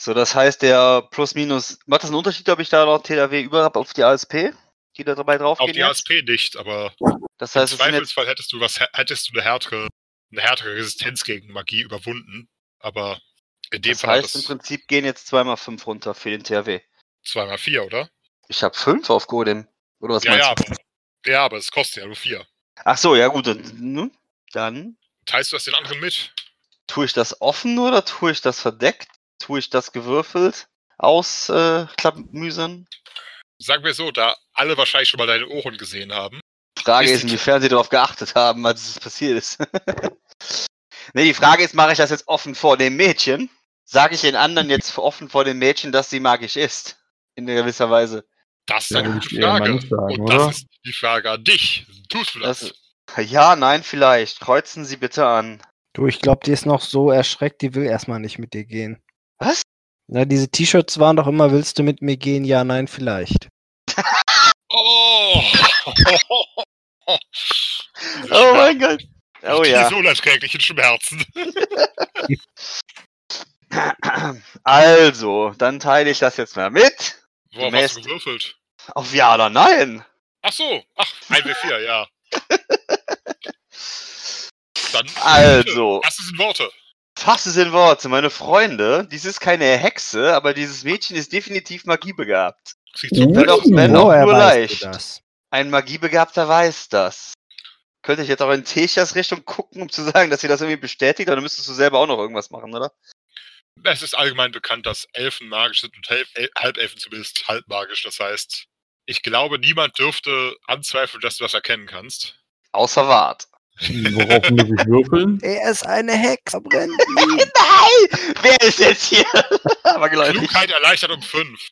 So, 0.01 0.13
das 0.13 0.33
heißt, 0.33 0.61
der 0.61 1.01
plus 1.11 1.35
minus. 1.35 1.77
Macht 1.85 2.03
das 2.03 2.09
einen 2.09 2.17
Unterschied, 2.17 2.47
ob 2.49 2.59
ich 2.59 2.69
da 2.69 2.85
noch 2.85 3.03
THW 3.03 3.41
über 3.41 3.63
habe 3.63 3.77
auf 3.79 3.93
die 3.93 4.03
ASP? 4.03 4.53
Die 4.97 5.03
da 5.03 5.13
dabei 5.13 5.37
drauf 5.37 5.59
Auf 5.59 5.71
die 5.71 5.79
jetzt? 5.79 5.89
ASP 5.89 6.21
nicht, 6.25 6.55
aber 6.57 6.93
Das 7.37 7.55
im 7.55 7.61
heißt, 7.61 7.73
jetzt, 7.73 7.79
Zweifelsfall 7.81 8.27
hättest 8.27 8.51
du 8.53 8.59
was, 8.59 8.79
hättest 8.93 9.29
du 9.29 9.33
eine 9.33 9.43
härtere, 9.43 9.87
eine 10.31 10.41
härtere 10.41 10.75
Resistenz 10.75 11.23
gegen 11.23 11.51
Magie 11.51 11.81
überwunden. 11.81 12.47
Aber 12.79 13.19
in 13.71 13.81
dem 13.81 13.91
das 13.91 14.01
Fall 14.01 14.21
heißt, 14.21 14.35
im 14.35 14.41
das 14.41 14.47
Prinzip 14.47 14.87
gehen 14.87 15.03
jetzt 15.05 15.31
2x5 15.33 15.83
runter 15.85 16.13
für 16.13 16.29
den 16.31 16.43
THW. 16.43 16.79
zweimal 17.23 17.57
vier, 17.57 17.83
oder? 17.85 18.09
Ich 18.47 18.63
habe 18.63 18.75
5 18.75 19.09
auf 19.09 19.27
Godem. 19.27 19.67
Oder 19.99 20.15
was 20.15 20.23
Ja, 20.23 20.31
meinst 20.31 20.47
ja, 20.47 20.55
du? 20.55 20.63
aber, 20.63 20.75
ja, 21.25 21.45
aber 21.45 21.57
es 21.57 21.71
kostet 21.71 21.97
ja 21.97 22.05
nur 22.07 22.15
vier. 22.15 22.47
Ach 22.85 22.97
so, 22.97 23.15
ja 23.17 23.27
gut. 23.27 23.47
Dann, 23.47 23.61
ne? 23.77 24.11
dann 24.53 24.97
Teilst 25.25 25.51
du 25.51 25.57
das 25.57 25.65
den 25.65 25.75
anderen 25.75 25.99
mit? 25.99 26.33
tue 26.87 27.05
ich 27.05 27.13
das 27.13 27.41
offen 27.41 27.77
oder 27.77 28.03
tue 28.05 28.31
ich 28.31 28.41
das 28.41 28.61
verdeckt? 28.61 29.09
Tue 29.39 29.59
ich 29.59 29.69
das 29.69 29.91
gewürfelt? 29.91 30.67
Ausklabmüsern? 30.97 31.87
Äh, 31.89 31.95
klappmüsern? 31.95 32.87
Sagen 33.61 33.83
wir 33.83 33.93
so, 33.93 34.11
da 34.11 34.35
alle 34.53 34.77
wahrscheinlich 34.77 35.09
schon 35.09 35.17
mal 35.17 35.27
deine 35.27 35.47
Ohren 35.47 35.77
gesehen 35.77 36.13
haben. 36.13 36.39
Frage 36.77 37.09
Ist 37.11 37.23
inwiefern 37.23 37.61
sie 37.61 37.67
darauf 37.69 37.89
geachtet 37.89 38.35
haben, 38.35 38.65
als 38.65 38.87
es 38.87 38.99
passiert 38.99 39.37
ist. 39.37 39.59
ne, 41.13 41.23
die 41.23 41.33
Frage 41.33 41.63
ist, 41.63 41.73
mache 41.73 41.91
ich 41.91 41.97
das 41.97 42.09
jetzt 42.09 42.27
offen 42.27 42.55
vor 42.55 42.77
dem 42.77 42.95
Mädchen? 42.95 43.49
Sage 43.85 44.15
ich 44.15 44.21
den 44.21 44.35
anderen 44.35 44.69
jetzt 44.69 44.97
offen 44.97 45.29
vor 45.29 45.43
dem 45.43 45.59
Mädchen, 45.59 45.91
dass 45.91 46.09
sie 46.09 46.19
magisch 46.19 46.55
ist? 46.55 46.97
In 47.35 47.45
gewisser 47.47 47.89
Weise. 47.89 48.25
Das 48.65 48.85
ist 48.85 48.91
Ja, 48.91 48.99
eine 48.99 49.13
würde 49.13 49.19
gute 49.29 49.41
Frage. 49.41 49.81
sagen, 49.81 50.03
Und 50.13 50.19
oder? 50.21 50.37
das 50.47 50.57
ist 50.57 50.67
die 50.85 50.93
Frage 50.93 51.31
an 51.31 51.43
dich. 51.43 51.85
Tust 52.09 52.35
du 52.35 52.39
das? 52.39 52.59
Das- 52.59 53.29
Ja, 53.29 53.55
nein, 53.55 53.83
vielleicht. 53.83 54.39
Kreuzen 54.39 54.85
Sie 54.85 54.97
bitte 54.97 55.25
an. 55.25 55.61
Du, 55.93 56.05
ich 56.07 56.21
glaube, 56.21 56.41
die 56.45 56.51
ist 56.51 56.65
noch 56.65 56.81
so 56.81 57.09
erschreckt, 57.11 57.61
die 57.61 57.73
will 57.73 57.85
erstmal 57.85 58.19
nicht 58.19 58.37
mit 58.37 58.53
dir 58.53 58.63
gehen. 58.65 59.01
Na, 60.11 60.25
diese 60.25 60.49
T-Shirts 60.49 60.97
waren 60.97 61.17
doch 61.17 61.27
immer, 61.27 61.51
willst 61.51 61.77
du 61.77 61.83
mit 61.83 62.01
mir 62.01 62.17
gehen? 62.17 62.43
Ja, 62.43 62.63
nein, 62.63 62.88
vielleicht. 62.88 63.47
Oh! 64.71 65.43
Oh 68.31 68.53
mein 68.53 68.79
Gott. 68.79 69.03
Oh 69.43 69.63
die 69.63 69.71
ja. 69.71 69.89
so 69.89 69.95
unerträglichen 69.97 70.61
Schmerzen. 70.61 71.25
Also, 74.63 75.53
dann 75.57 75.79
teile 75.79 76.09
ich 76.09 76.19
das 76.19 76.38
jetzt 76.38 76.55
mal 76.55 76.69
mit. 76.69 77.21
Worauf 77.53 77.73
hast 77.73 77.97
du 77.97 78.01
gewürfelt? 78.01 78.55
Auf 78.95 79.13
Ja 79.13 79.35
oder 79.35 79.49
Nein. 79.49 80.03
Ach 80.41 80.51
so, 80.51 80.83
ach, 80.95 81.11
1W4, 81.29 81.79
ja. 81.79 82.07
Dann, 84.93 85.07
Also, 85.21 86.01
das 86.03 86.15
sind 86.15 86.38
Worte. 86.39 86.71
Fass 87.19 87.45
es 87.45 87.57
in 87.57 87.72
Worte, 87.72 88.09
meine 88.09 88.30
Freunde. 88.30 89.07
Dies 89.11 89.25
ist 89.25 89.39
keine 89.39 89.77
Hexe, 89.77 90.33
aber 90.33 90.53
dieses 90.53 90.83
Mädchen 90.83 91.15
ist 91.15 91.31
definitiv 91.31 91.85
magiebegabt. 91.85 92.75
Sieht 92.95 93.15
so 93.15 93.22
Wenn 93.35 93.49
auch, 93.49 93.61
aus. 93.61 93.72
wenn 93.72 93.95
auch 93.95 94.15
nur 94.15 94.33
leicht. 94.33 94.88
Ein 95.51 95.69
Magiebegabter 95.69 96.48
weiß 96.48 96.89
das. 96.89 97.33
Könnte 98.01 98.23
ich 98.23 98.30
jetzt 98.30 98.41
auch 98.41 98.51
in 98.51 98.64
Techas 98.64 99.15
Richtung 99.15 99.43
gucken, 99.43 99.81
um 99.81 99.89
zu 99.89 100.03
sagen, 100.03 100.30
dass 100.30 100.41
sie 100.41 100.48
das 100.48 100.61
irgendwie 100.61 100.80
bestätigt, 100.80 101.30
oder 101.30 101.41
müsstest 101.41 101.67
du 101.67 101.73
selber 101.73 101.99
auch 101.99 102.07
noch 102.07 102.17
irgendwas 102.17 102.49
machen, 102.49 102.73
oder? 102.73 102.91
Es 103.83 104.01
ist 104.01 104.17
allgemein 104.17 104.51
bekannt, 104.51 104.85
dass 104.85 105.06
Elfen 105.14 105.49
magisch 105.49 105.81
sind 105.81 105.95
und 105.95 106.09
Hel- 106.09 106.25
El- 106.33 106.49
Halbelfen 106.57 106.99
zumindest 106.99 107.48
halbmagisch. 107.48 108.03
Das 108.03 108.19
heißt, 108.19 108.65
ich 109.06 109.22
glaube, 109.22 109.59
niemand 109.59 109.99
dürfte 109.99 110.56
anzweifeln, 110.67 111.22
dass 111.22 111.38
du 111.38 111.43
das 111.43 111.53
erkennen 111.53 111.88
kannst. 111.88 112.35
Außer 112.72 113.07
Wart. 113.07 113.48
Worauf 113.82 114.49
muss 114.49 114.66
ich 114.66 114.88
würfeln? 114.88 115.40
Er 115.41 115.72
ist 115.72 115.85
eine 115.85 116.11
Hexe, 116.11 116.59
brennt 116.59 116.91
Nein! 117.16 118.33
Wer 118.41 118.67
ist 118.67 118.80
jetzt 118.80 119.03
hier? 119.06 119.25
aber. 119.83 120.09
Klugheit 120.09 120.69
erleichtert 120.69 121.11
um 121.11 121.22
5. 121.22 121.69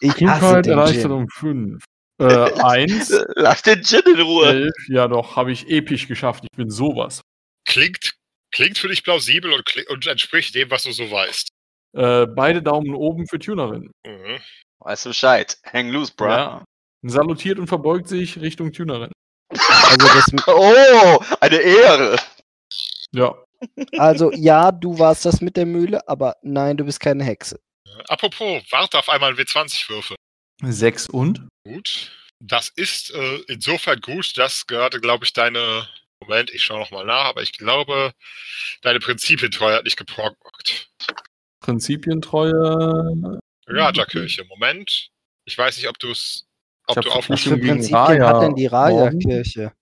Ich 0.00 0.10
hasse 0.12 0.14
Klugheit 0.14 0.66
den 0.66 0.72
erleichtert 0.72 1.02
Gin. 1.02 1.12
um 1.12 1.28
5. 1.28 1.84
Äh, 2.20 2.24
1, 2.62 3.24
Lass 3.34 3.62
den 3.62 3.82
Gin 3.82 4.02
in 4.06 4.20
Ruhe. 4.20 4.46
11, 4.46 4.72
ja 4.88 5.08
doch, 5.08 5.34
habe 5.36 5.50
ich 5.50 5.68
episch 5.68 6.06
geschafft. 6.06 6.44
Ich 6.44 6.56
bin 6.56 6.70
sowas. 6.70 7.22
Klingt, 7.66 8.14
klingt 8.52 8.78
für 8.78 8.88
dich 8.88 9.02
plausibel 9.02 9.52
und, 9.52 9.64
und 9.88 10.06
entspricht 10.06 10.54
dem, 10.54 10.70
was 10.70 10.84
du 10.84 10.92
so 10.92 11.10
weißt. 11.10 11.48
Äh, 11.96 12.26
beide 12.26 12.62
Daumen 12.62 12.94
oben 12.94 13.26
für 13.26 13.40
Tunerin. 13.40 13.90
Mhm. 14.06 14.38
Weißt 14.78 15.06
du 15.06 15.10
Bescheid? 15.10 15.58
Hang 15.72 15.90
loose, 15.90 16.12
bro. 16.16 16.28
Ja. 16.28 16.64
Salutiert 17.02 17.58
und 17.58 17.66
verbeugt 17.66 18.08
sich 18.08 18.40
Richtung 18.40 18.72
Tunerin. 18.72 19.10
Also, 19.50 20.06
das, 20.06 20.26
Oh, 20.46 21.18
eine 21.40 21.56
Ehre. 21.56 22.16
Ja. 23.12 23.34
also, 23.98 24.32
ja, 24.32 24.70
du 24.72 24.98
warst 24.98 25.24
das 25.24 25.40
mit 25.40 25.56
der 25.56 25.66
Mühle, 25.66 26.06
aber 26.08 26.36
nein, 26.42 26.76
du 26.76 26.84
bist 26.84 27.00
keine 27.00 27.24
Hexe. 27.24 27.60
Apropos, 28.08 28.62
warte 28.70 28.98
auf 28.98 29.08
einmal 29.08 29.30
einen 29.30 29.38
W20 29.38 29.88
würfe. 29.88 30.14
6 30.62 31.08
und? 31.08 31.46
Gut. 31.64 32.12
Das 32.38 32.70
ist 32.70 33.10
äh, 33.10 33.40
insofern 33.48 34.00
gut, 34.00 34.38
dass 34.38 34.66
gerade, 34.66 35.00
glaube 35.00 35.24
ich, 35.24 35.32
deine. 35.32 35.88
Moment, 36.22 36.50
ich 36.50 36.62
schaue 36.62 36.80
nochmal 36.80 37.06
nach, 37.06 37.24
aber 37.24 37.40
ich 37.42 37.52
glaube, 37.52 38.12
deine 38.82 38.98
Prinzipientreue 38.98 39.76
hat 39.76 39.84
nicht 39.84 39.96
geprockt. 39.96 40.90
Prinzipientreue. 41.60 43.40
Raja-Kirche, 43.66 44.44
Moment. 44.44 45.08
Ich 45.46 45.56
weiß 45.56 45.78
nicht, 45.78 45.88
ob 45.88 45.98
du 45.98 46.10
es. 46.10 46.46
Ob 46.90 46.98
Ich 46.98 47.04
du 47.04 47.10
hab 47.10 47.16
auf. 47.18 47.30
Was 47.30 47.40
Stimmt, 47.40 47.54
für 47.56 47.60
gegen 47.60 47.74
Prinzipien 47.74 48.24
hat 48.24 48.42
denn 48.42 48.54
die. 48.54 48.66
Raja-Kirche? 48.66 49.72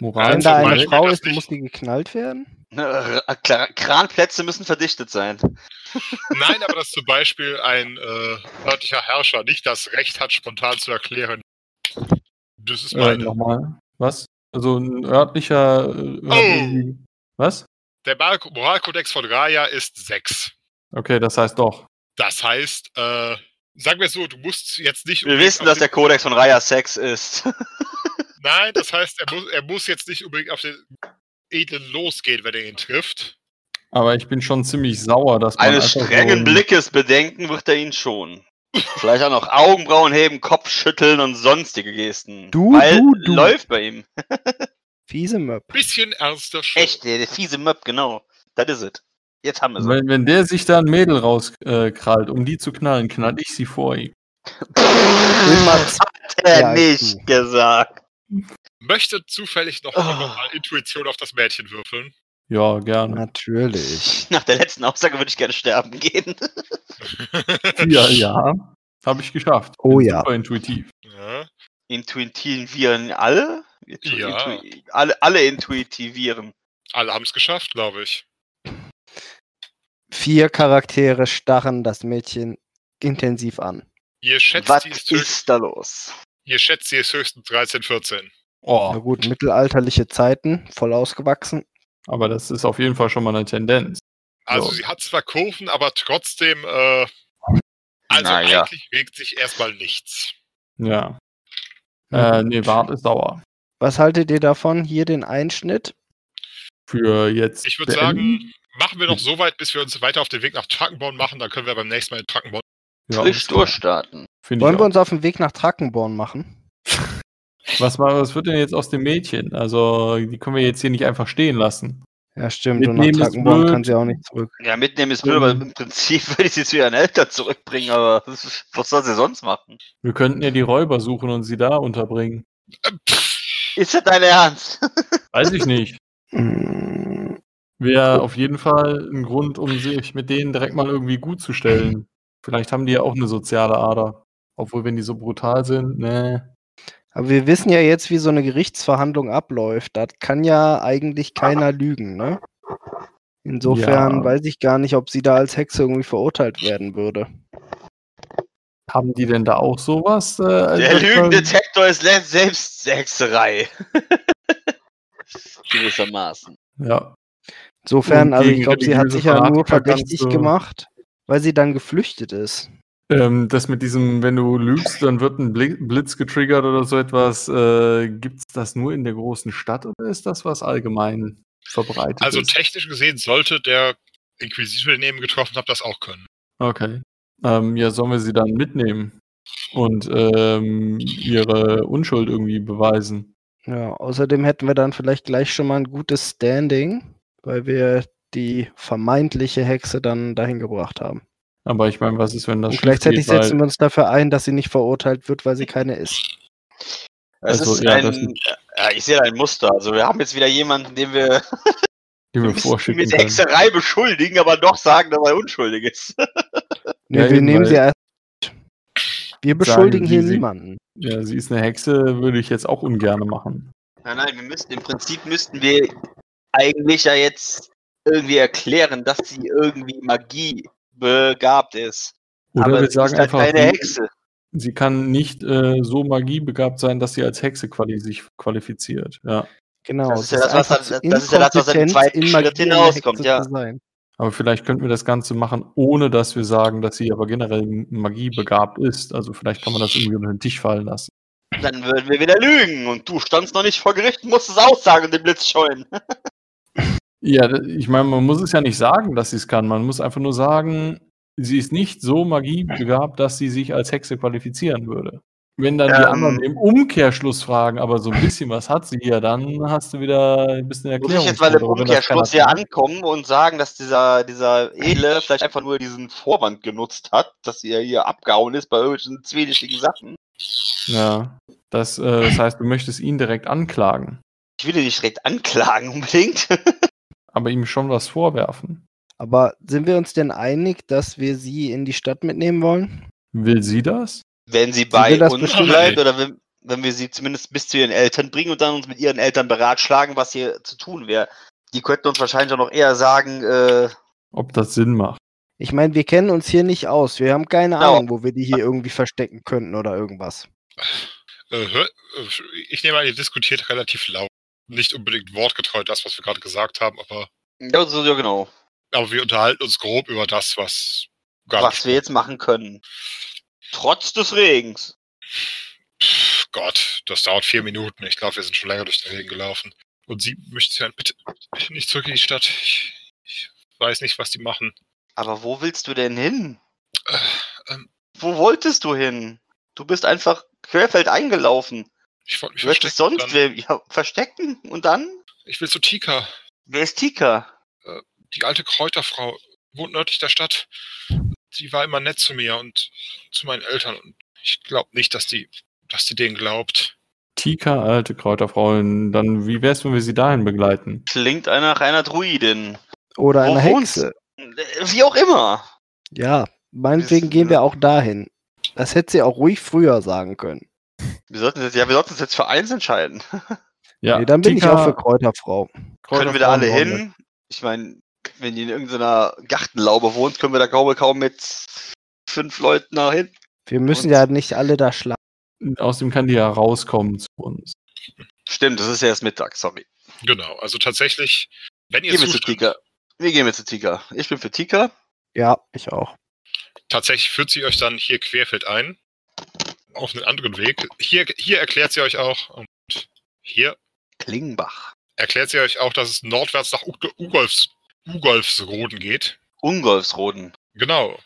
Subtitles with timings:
[0.00, 2.46] Moral Wenn da eine Frau ist, muss die geknallt werden?
[2.74, 2.78] Äh,
[3.44, 5.36] Kra- Kranplätze müssen verdichtet sein.
[6.40, 10.90] Nein, aber dass zum Beispiel ein äh, örtlicher Herrscher nicht das Recht hat, spontan zu
[10.90, 11.40] erklären.
[12.56, 13.22] Das ist Äh, meine.
[13.24, 13.78] nochmal.
[13.98, 14.26] Was?
[14.52, 15.88] Also ein örtlicher.
[15.88, 16.94] Äh, Oh.
[17.36, 17.64] Was?
[18.06, 20.50] Der Moral- Moralkodex von Raya ist 6.
[20.90, 21.86] Okay, das heißt doch.
[22.16, 23.36] Das heißt, äh,
[23.74, 25.24] sagen wir so, du musst jetzt nicht.
[25.24, 27.44] Wir wissen, dass der Kodex von Raya Sex ist.
[28.42, 30.76] Nein, das heißt, er muss, er muss jetzt nicht unbedingt auf den
[31.50, 33.38] Edlen losgehen, wenn er ihn trifft.
[33.90, 35.68] Aber ich bin schon ziemlich sauer, dass man.
[35.68, 38.44] Eines so strengen ein- Blickes bedenken wird er ihn schon.
[38.96, 42.50] Vielleicht auch noch Augenbrauen heben, Kopf schütteln und sonstige Gesten.
[42.50, 43.34] Du, Weil du, du.
[43.34, 44.04] läuft bei ihm.
[45.06, 45.64] Fiese Möb.
[45.68, 46.82] Bisschen ernster schon.
[46.82, 48.26] Echt, der, der fiese Möb, genau.
[48.56, 49.02] Das is it.
[49.44, 49.88] Jetzt haben wir sie.
[49.88, 53.48] Wenn, wenn der sich da ein Mädel rauskrallt, äh, um die zu knallen, knall ich
[53.54, 54.12] sie vor ihm.
[54.76, 55.98] Immer Hat
[56.44, 57.24] er Ja, nicht du.
[57.26, 58.00] gesagt.
[58.80, 60.00] Möchte zufällig noch Oh.
[60.02, 62.12] mal Intuition auf das Mädchen würfeln.
[62.48, 63.14] Ja, gerne.
[63.14, 64.28] Natürlich.
[64.30, 66.34] Nach der letzten Aussage würde ich gerne sterben gehen.
[67.88, 68.52] Ja, ja.
[69.04, 69.74] Habe ich geschafft.
[69.78, 70.18] Oh Bin ja.
[70.20, 70.90] Super intuitiv.
[71.02, 71.46] Ja.
[71.88, 73.64] Intuitivieren alle?
[73.86, 73.96] Ja.
[73.96, 76.52] Intu- alle, alle intuitivieren.
[76.92, 78.24] Alle haben es geschafft, glaube ich.
[80.14, 82.56] Vier Charaktere starren das Mädchen
[83.02, 83.82] intensiv an.
[84.20, 86.14] Ihr schätzt, Was sie ist ist da los?
[86.44, 88.20] ihr schätzt, sie ist höchstens 13, 14.
[88.22, 88.30] Na
[88.66, 91.64] Oh, gut, mittelalterliche Zeiten, voll ausgewachsen.
[92.06, 93.98] aber das ist auf jeden Fall schon mal eine Tendenz.
[94.46, 94.74] Also So.
[94.76, 97.06] sie hat zwar Kurven, aber trotzdem, äh,
[98.08, 98.62] also Naja.
[98.62, 100.32] eigentlich regt sich erstmal nichts.
[100.78, 101.18] Ja.
[102.10, 103.42] Na Äh, nee, Wart ist sauer.
[103.80, 104.84] Was haltet ihr davon?
[104.84, 105.94] Hier den Einschnitt.
[106.88, 107.66] Für jetzt.
[107.66, 110.54] Ich würde sagen, machen wir noch so weit, bis wir uns weiter auf den Weg
[110.54, 112.62] nach Trackenborn machen, dann können wir beim nächsten Mal in Trackenborn.
[113.12, 114.26] Ja, Frisch durchstarten.
[114.48, 116.68] Wollen wir uns auf den Weg nach Trackenborn machen?
[117.78, 119.54] Was, war- was wird denn jetzt aus dem Mädchen?
[119.54, 122.04] Also, die können wir jetzt hier nicht einfach stehen lassen.
[122.36, 122.86] Ja, stimmt.
[122.86, 123.72] Und Mitnehmen nach ist Trackenborn blöd.
[123.72, 124.50] kann sie auch nicht zurück.
[124.62, 128.22] Ja, mitnehmen ist blöd, aber im Prinzip würde ich sie zu ihren Eltern zurückbringen, aber
[128.26, 129.78] was soll sie sonst machen?
[130.02, 132.44] Wir könnten ja die Räuber suchen und sie da unterbringen.
[133.08, 134.80] Pff, Ist das dein Ernst?
[135.32, 135.96] Weiß ich nicht.
[137.78, 141.52] Wäre auf jeden Fall ein Grund, um sich mit denen direkt mal irgendwie gut zu
[141.52, 142.06] stellen.
[142.44, 144.24] Vielleicht haben die ja auch eine soziale Ader.
[144.56, 146.54] Obwohl, wenn die so brutal sind, ne.
[147.10, 149.96] Aber wir wissen ja jetzt, wie so eine Gerichtsverhandlung abläuft.
[149.96, 152.40] Da kann ja eigentlich keiner lügen, ne?
[153.44, 154.24] Insofern Ja.
[154.24, 157.26] weiß ich gar nicht, ob sie da als Hexe irgendwie verurteilt werden würde.
[158.90, 160.38] Haben die denn da auch sowas?
[160.38, 160.44] Äh,
[160.78, 163.68] Der Lügendetektor ist selbst Hexerei.
[165.70, 166.56] Gewissermaßen.
[166.78, 167.14] Ja.
[167.84, 170.86] Insofern, also ich glaube, sie hat sich ja nur verdächtig du- gemacht,
[171.26, 172.70] weil sie dann geflüchtet ist.
[173.12, 176.96] Ähm, das mit diesem, wenn du lügst, dann wird ein Bli- Blitz getriggert oder so
[176.98, 177.48] etwas.
[177.48, 182.22] Äh, Gibt es das nur in der großen Stadt oder ist das was allgemein verbreitet
[182.22, 182.54] Also ist?
[182.54, 183.96] technisch gesehen sollte der
[184.38, 186.26] Inquisitor, den eben getroffen habt, das auch können.
[186.58, 187.02] Okay.
[187.44, 189.20] Ähm, ja, sollen wir sie dann mitnehmen
[189.74, 193.34] und ähm, ihre Unschuld irgendwie beweisen?
[193.66, 197.13] Ja, außerdem hätten wir dann vielleicht gleich schon mal ein gutes Standing,
[197.44, 201.22] weil wir die vermeintliche Hexe dann dahin gebracht haben.
[201.66, 204.10] Aber ich meine, was ist, wenn das Und gleichzeitig geht, weil- setzen wir uns dafür
[204.10, 206.20] ein, dass sie nicht verurteilt wird, weil sie keine ist.
[207.40, 209.72] Es Also, ist ja, ein, das ja, ich sehe da ein Muster.
[209.72, 211.42] Also wir haben jetzt wieder jemanden, den wir
[212.34, 213.22] die wir vorschicken mit können.
[213.22, 216.14] Hexerei beschuldigen, aber doch sagen, dass er unschuldig ist.
[217.08, 217.94] Nee, Ja, wir nehmen sie erst.
[219.42, 220.78] Wir beschuldigen sie- hier sie- niemanden.
[220.98, 223.70] Ja, sie ist eine Hexe, würde ich jetzt auch ungern machen.
[224.04, 225.86] Nein, nein, wir müssten im Prinzip müssten wir
[226.54, 227.70] eigentlich ja jetzt
[228.04, 232.14] irgendwie erklären, dass sie irgendwie Magie begabt ist.
[232.54, 234.08] Oder aber wir sie sagen ist halt einfach, keine sie, Hexe.
[234.52, 239.18] sie kann nicht äh, so magiebegabt sein, dass sie als Hexe quali sich qualifiziert.
[239.24, 239.46] Ja.
[239.84, 240.10] Genau.
[240.10, 242.56] Das es ist ja das, was das ist ja das, was im zweiten in Schritt
[242.56, 243.44] hinauskommt, ja.
[244.16, 247.86] Aber vielleicht könnten wir das Ganze machen, ohne dass wir sagen, dass sie aber generell
[247.90, 249.12] magiebegabt ist.
[249.12, 251.10] Also vielleicht kann man das irgendwie unter den Tisch fallen lassen.
[251.60, 255.06] Dann würden wir wieder lügen und du standst noch nicht vor Gericht und musstest aussagen
[255.06, 255.84] und den Blitz scheuen.
[257.26, 259.66] Ja, ich meine, man muss es ja nicht sagen, dass sie es kann.
[259.66, 261.00] Man muss einfach nur sagen,
[261.36, 265.20] sie ist nicht so magiebegabt, dass sie sich als Hexe qualifizieren würde.
[265.56, 266.12] Wenn dann die Ähm.
[266.12, 270.00] anderen im Umkehrschluss fragen, aber so ein bisschen was hat sie ja, dann hast du
[270.00, 271.24] wieder ein bisschen Muss Erklärung.
[271.24, 275.62] ich jetzt mal im Umkehrschluss hier ankommen und sagen, dass dieser, dieser Edle vielleicht einfach
[275.62, 280.16] nur diesen Vorwand genutzt hat, dass sie ja hier abgehauen ist bei irgendwelchen zwielichtigen Sachen.
[280.88, 281.38] Ja,
[281.70, 284.18] das, äh, das heißt, du möchtest ihn direkt anklagen,
[284.60, 286.48] Ich will ihn nicht direkt anklagen unbedingt.
[287.34, 288.86] Aber ihm schon was vorwerfen.
[289.18, 293.08] Aber sind wir uns denn einig, dass wir sie in die Stadt mitnehmen wollen?
[293.32, 294.22] Will sie das?
[294.46, 297.78] wenn sie bei das uns bestimmt bleibt oder wenn, wenn wir sie zumindest bis zu
[297.78, 301.28] ihren Eltern bringen und dann uns mit ihren Eltern beratschlagen, was hier zu tun wäre.
[301.72, 303.88] Die könnten uns wahrscheinlich auch noch eher sagen, äh,
[304.32, 305.18] Ob das Sinn macht?
[305.58, 307.20] Ich meine, wir kennen uns hier nicht aus.
[307.20, 307.94] Wir haben keine Genau.
[307.96, 310.48] Ahnung, wo wir die hier irgendwie verstecken könnten oder irgendwas.
[311.50, 311.86] Äh, äh,
[312.68, 314.28] ich nehme an, ihr diskutiert relativ laut.
[314.66, 317.28] Nicht unbedingt wortgetreu das, was wir gerade gesagt haben, aber,
[317.60, 318.48] ja, so, ja genau,
[318.94, 321.06] aber wir unterhalten uns grob über das, was
[321.46, 322.80] was wir jetzt machen können.
[323.72, 324.96] Trotz des Regens.
[326.02, 328.04] Pff, Gott, das dauert vier Minuten.
[328.06, 329.74] Ich glaube, wir sind schon länger durch den Regen gelaufen.
[330.06, 331.14] Und Sie möchten hören, bitte
[331.70, 332.44] nicht zurück in die Stadt.
[332.44, 332.94] Ich,
[333.24, 334.72] ich weiß nicht, was die machen.
[335.14, 336.60] Aber wo willst du denn hin?
[337.06, 337.18] Äh,
[337.68, 339.40] ähm, Wo wolltest du hin?
[339.74, 341.90] Du bist einfach querfeld eingelaufen.
[342.26, 342.94] Ich wollte mich verstecken.
[342.94, 345.08] sonst Dann, wer, ja, verstecken und dann?
[345.44, 346.26] ich will zu Tika.
[346.66, 347.50] Wer ist Tika?
[348.34, 349.36] Die alte Kräuterfrau
[349.74, 350.66] wohnt nördlich der Stadt.
[351.50, 352.90] Sie war immer nett zu mir und
[353.30, 353.96] zu meinen Eltern.
[353.96, 355.48] Und ich glaube nicht, dass die,
[355.88, 356.96] dass die denen glaubt.
[357.36, 361.04] Tika, alte Kräuterfrau, dann wie wär's, wenn wir sie dahin begleiten?
[361.08, 362.78] Klingt einer nach einer Druidin.
[363.16, 364.12] Oder Wo eine wohnst Hexe.
[364.36, 365.64] Äh, Wie auch immer.
[366.10, 368.28] Ja, meinetwegen gehen wir auch dahin.
[368.74, 370.68] Das hätte sie auch ruhig früher sagen können.
[371.28, 373.22] Wir sollten jetzt, ja, wir sollten uns jetzt für eins entscheiden.
[374.00, 375.70] Ja, nee, dann bin ich Tika, auch für Kräuterfrau.
[376.02, 377.14] können wir da alle hin?
[377.48, 377.96] Ich meine,
[378.38, 381.40] wenn die in irgendeiner Gartenlaube wohnt, können wir da kaum, kaum mit
[382.28, 383.34] fünf Leuten da hin.
[383.66, 385.16] Wir müssen Und- ja nicht alle da schlafen.
[385.78, 387.72] Außerdem kann die ja rauskommen zu uns.
[388.46, 389.86] Stimmt, das ist ja erst Mittag, sorry.
[390.22, 391.48] Genau, also tatsächlich,
[391.88, 392.74] wenn ihr Gehen wir zu zustimmt, Tika.
[393.18, 394.02] Wir gehen jetzt zu Tika.
[394.14, 394.90] Ich bin für Tika.
[395.32, 396.14] Ja, ich auch.
[396.90, 398.98] tatsächlich führt sie euch dann hier querfeld ein.
[399.94, 400.86] Auf einen anderen Weg.
[401.00, 402.66] Hier, hier erklärt sie euch auch, und
[403.42, 403.76] hier
[404.18, 404.94] Klingenbach.
[405.16, 406.82] erklärt sie euch auch, dass es nordwärts nach
[407.18, 407.68] Ugolfs,
[408.08, 409.38] Ugolfsroden geht.
[409.60, 410.52] Ungolfsroden.
[410.74, 411.18] Genau.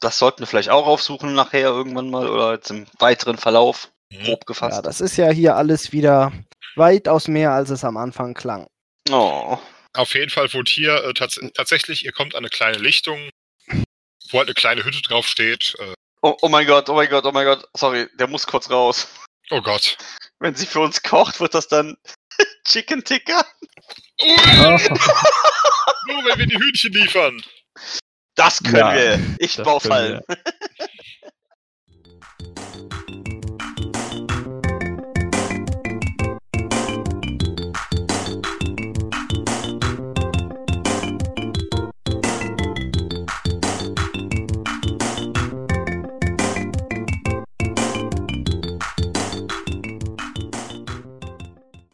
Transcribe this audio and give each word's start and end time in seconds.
Das 0.00 0.18
sollten 0.18 0.40
wir 0.40 0.46
vielleicht 0.46 0.68
auch 0.68 0.86
aufsuchen 0.86 1.34
nachher 1.34 1.68
irgendwann 1.68 2.10
mal 2.10 2.28
oder 2.28 2.54
jetzt 2.54 2.70
im 2.70 2.86
weiteren 2.98 3.38
Verlauf. 3.38 3.90
Mhm. 4.12 4.24
Grob 4.24 4.40
Ja, 4.40 4.46
gefasst. 4.46 4.86
das 4.86 5.00
ist 5.00 5.16
ja 5.16 5.30
hier 5.30 5.56
alles 5.56 5.92
wieder 5.92 6.32
weitaus 6.76 7.28
mehr, 7.28 7.52
als 7.52 7.70
es 7.70 7.84
am 7.84 7.96
Anfang 7.96 8.34
klang. 8.34 8.66
Oh. 9.10 9.58
Auf 9.94 10.14
jeden 10.14 10.30
Fall 10.30 10.52
wohnt 10.52 10.68
hier 10.68 11.02
äh, 11.04 11.14
tats 11.14 11.40
tatsächlich, 11.54 12.04
ihr 12.04 12.12
kommt 12.12 12.34
an 12.34 12.40
eine 12.40 12.50
kleine 12.50 12.76
Lichtung, 12.78 13.30
wo 14.30 14.38
halt 14.38 14.48
eine 14.48 14.54
kleine 14.54 14.84
Hütte 14.84 15.00
draufsteht. 15.00 15.74
Äh, 15.78 15.94
oh. 16.22 16.36
Oh 16.42 16.48
mein 16.48 16.66
Gott, 16.66 16.88
oh 16.88 16.94
mein 16.94 17.08
Gott, 17.08 17.24
oh 17.26 17.32
mein 17.32 17.44
Gott. 17.46 17.68
Sorry, 17.76 18.08
der 18.18 18.26
muss 18.28 18.46
kurz 18.46 18.70
raus. 18.70 19.08
oh 19.50 19.60
Gott. 19.62 19.96
Wenn 20.38 20.54
sie 20.54 20.66
für 20.66 20.80
uns 20.80 21.02
kocht, 21.02 21.40
wird 21.40 21.54
das 21.54 21.68
dann 21.68 21.96
Chicken 22.66 23.02
Ticker? 23.04 23.44
Ui, 24.22 24.28
nur 26.08 26.24
wenn 26.24 26.38
wir 26.38 26.46
die 26.46 26.58
Hühnchen 26.58 26.92
liefern. 26.92 27.42
Das 28.34 28.62
können 28.62 28.76
Ja, 28.76 28.94
wir. 28.94 29.20
Ich 29.38 29.56
baue 29.56 29.80
Fallen. 29.80 30.20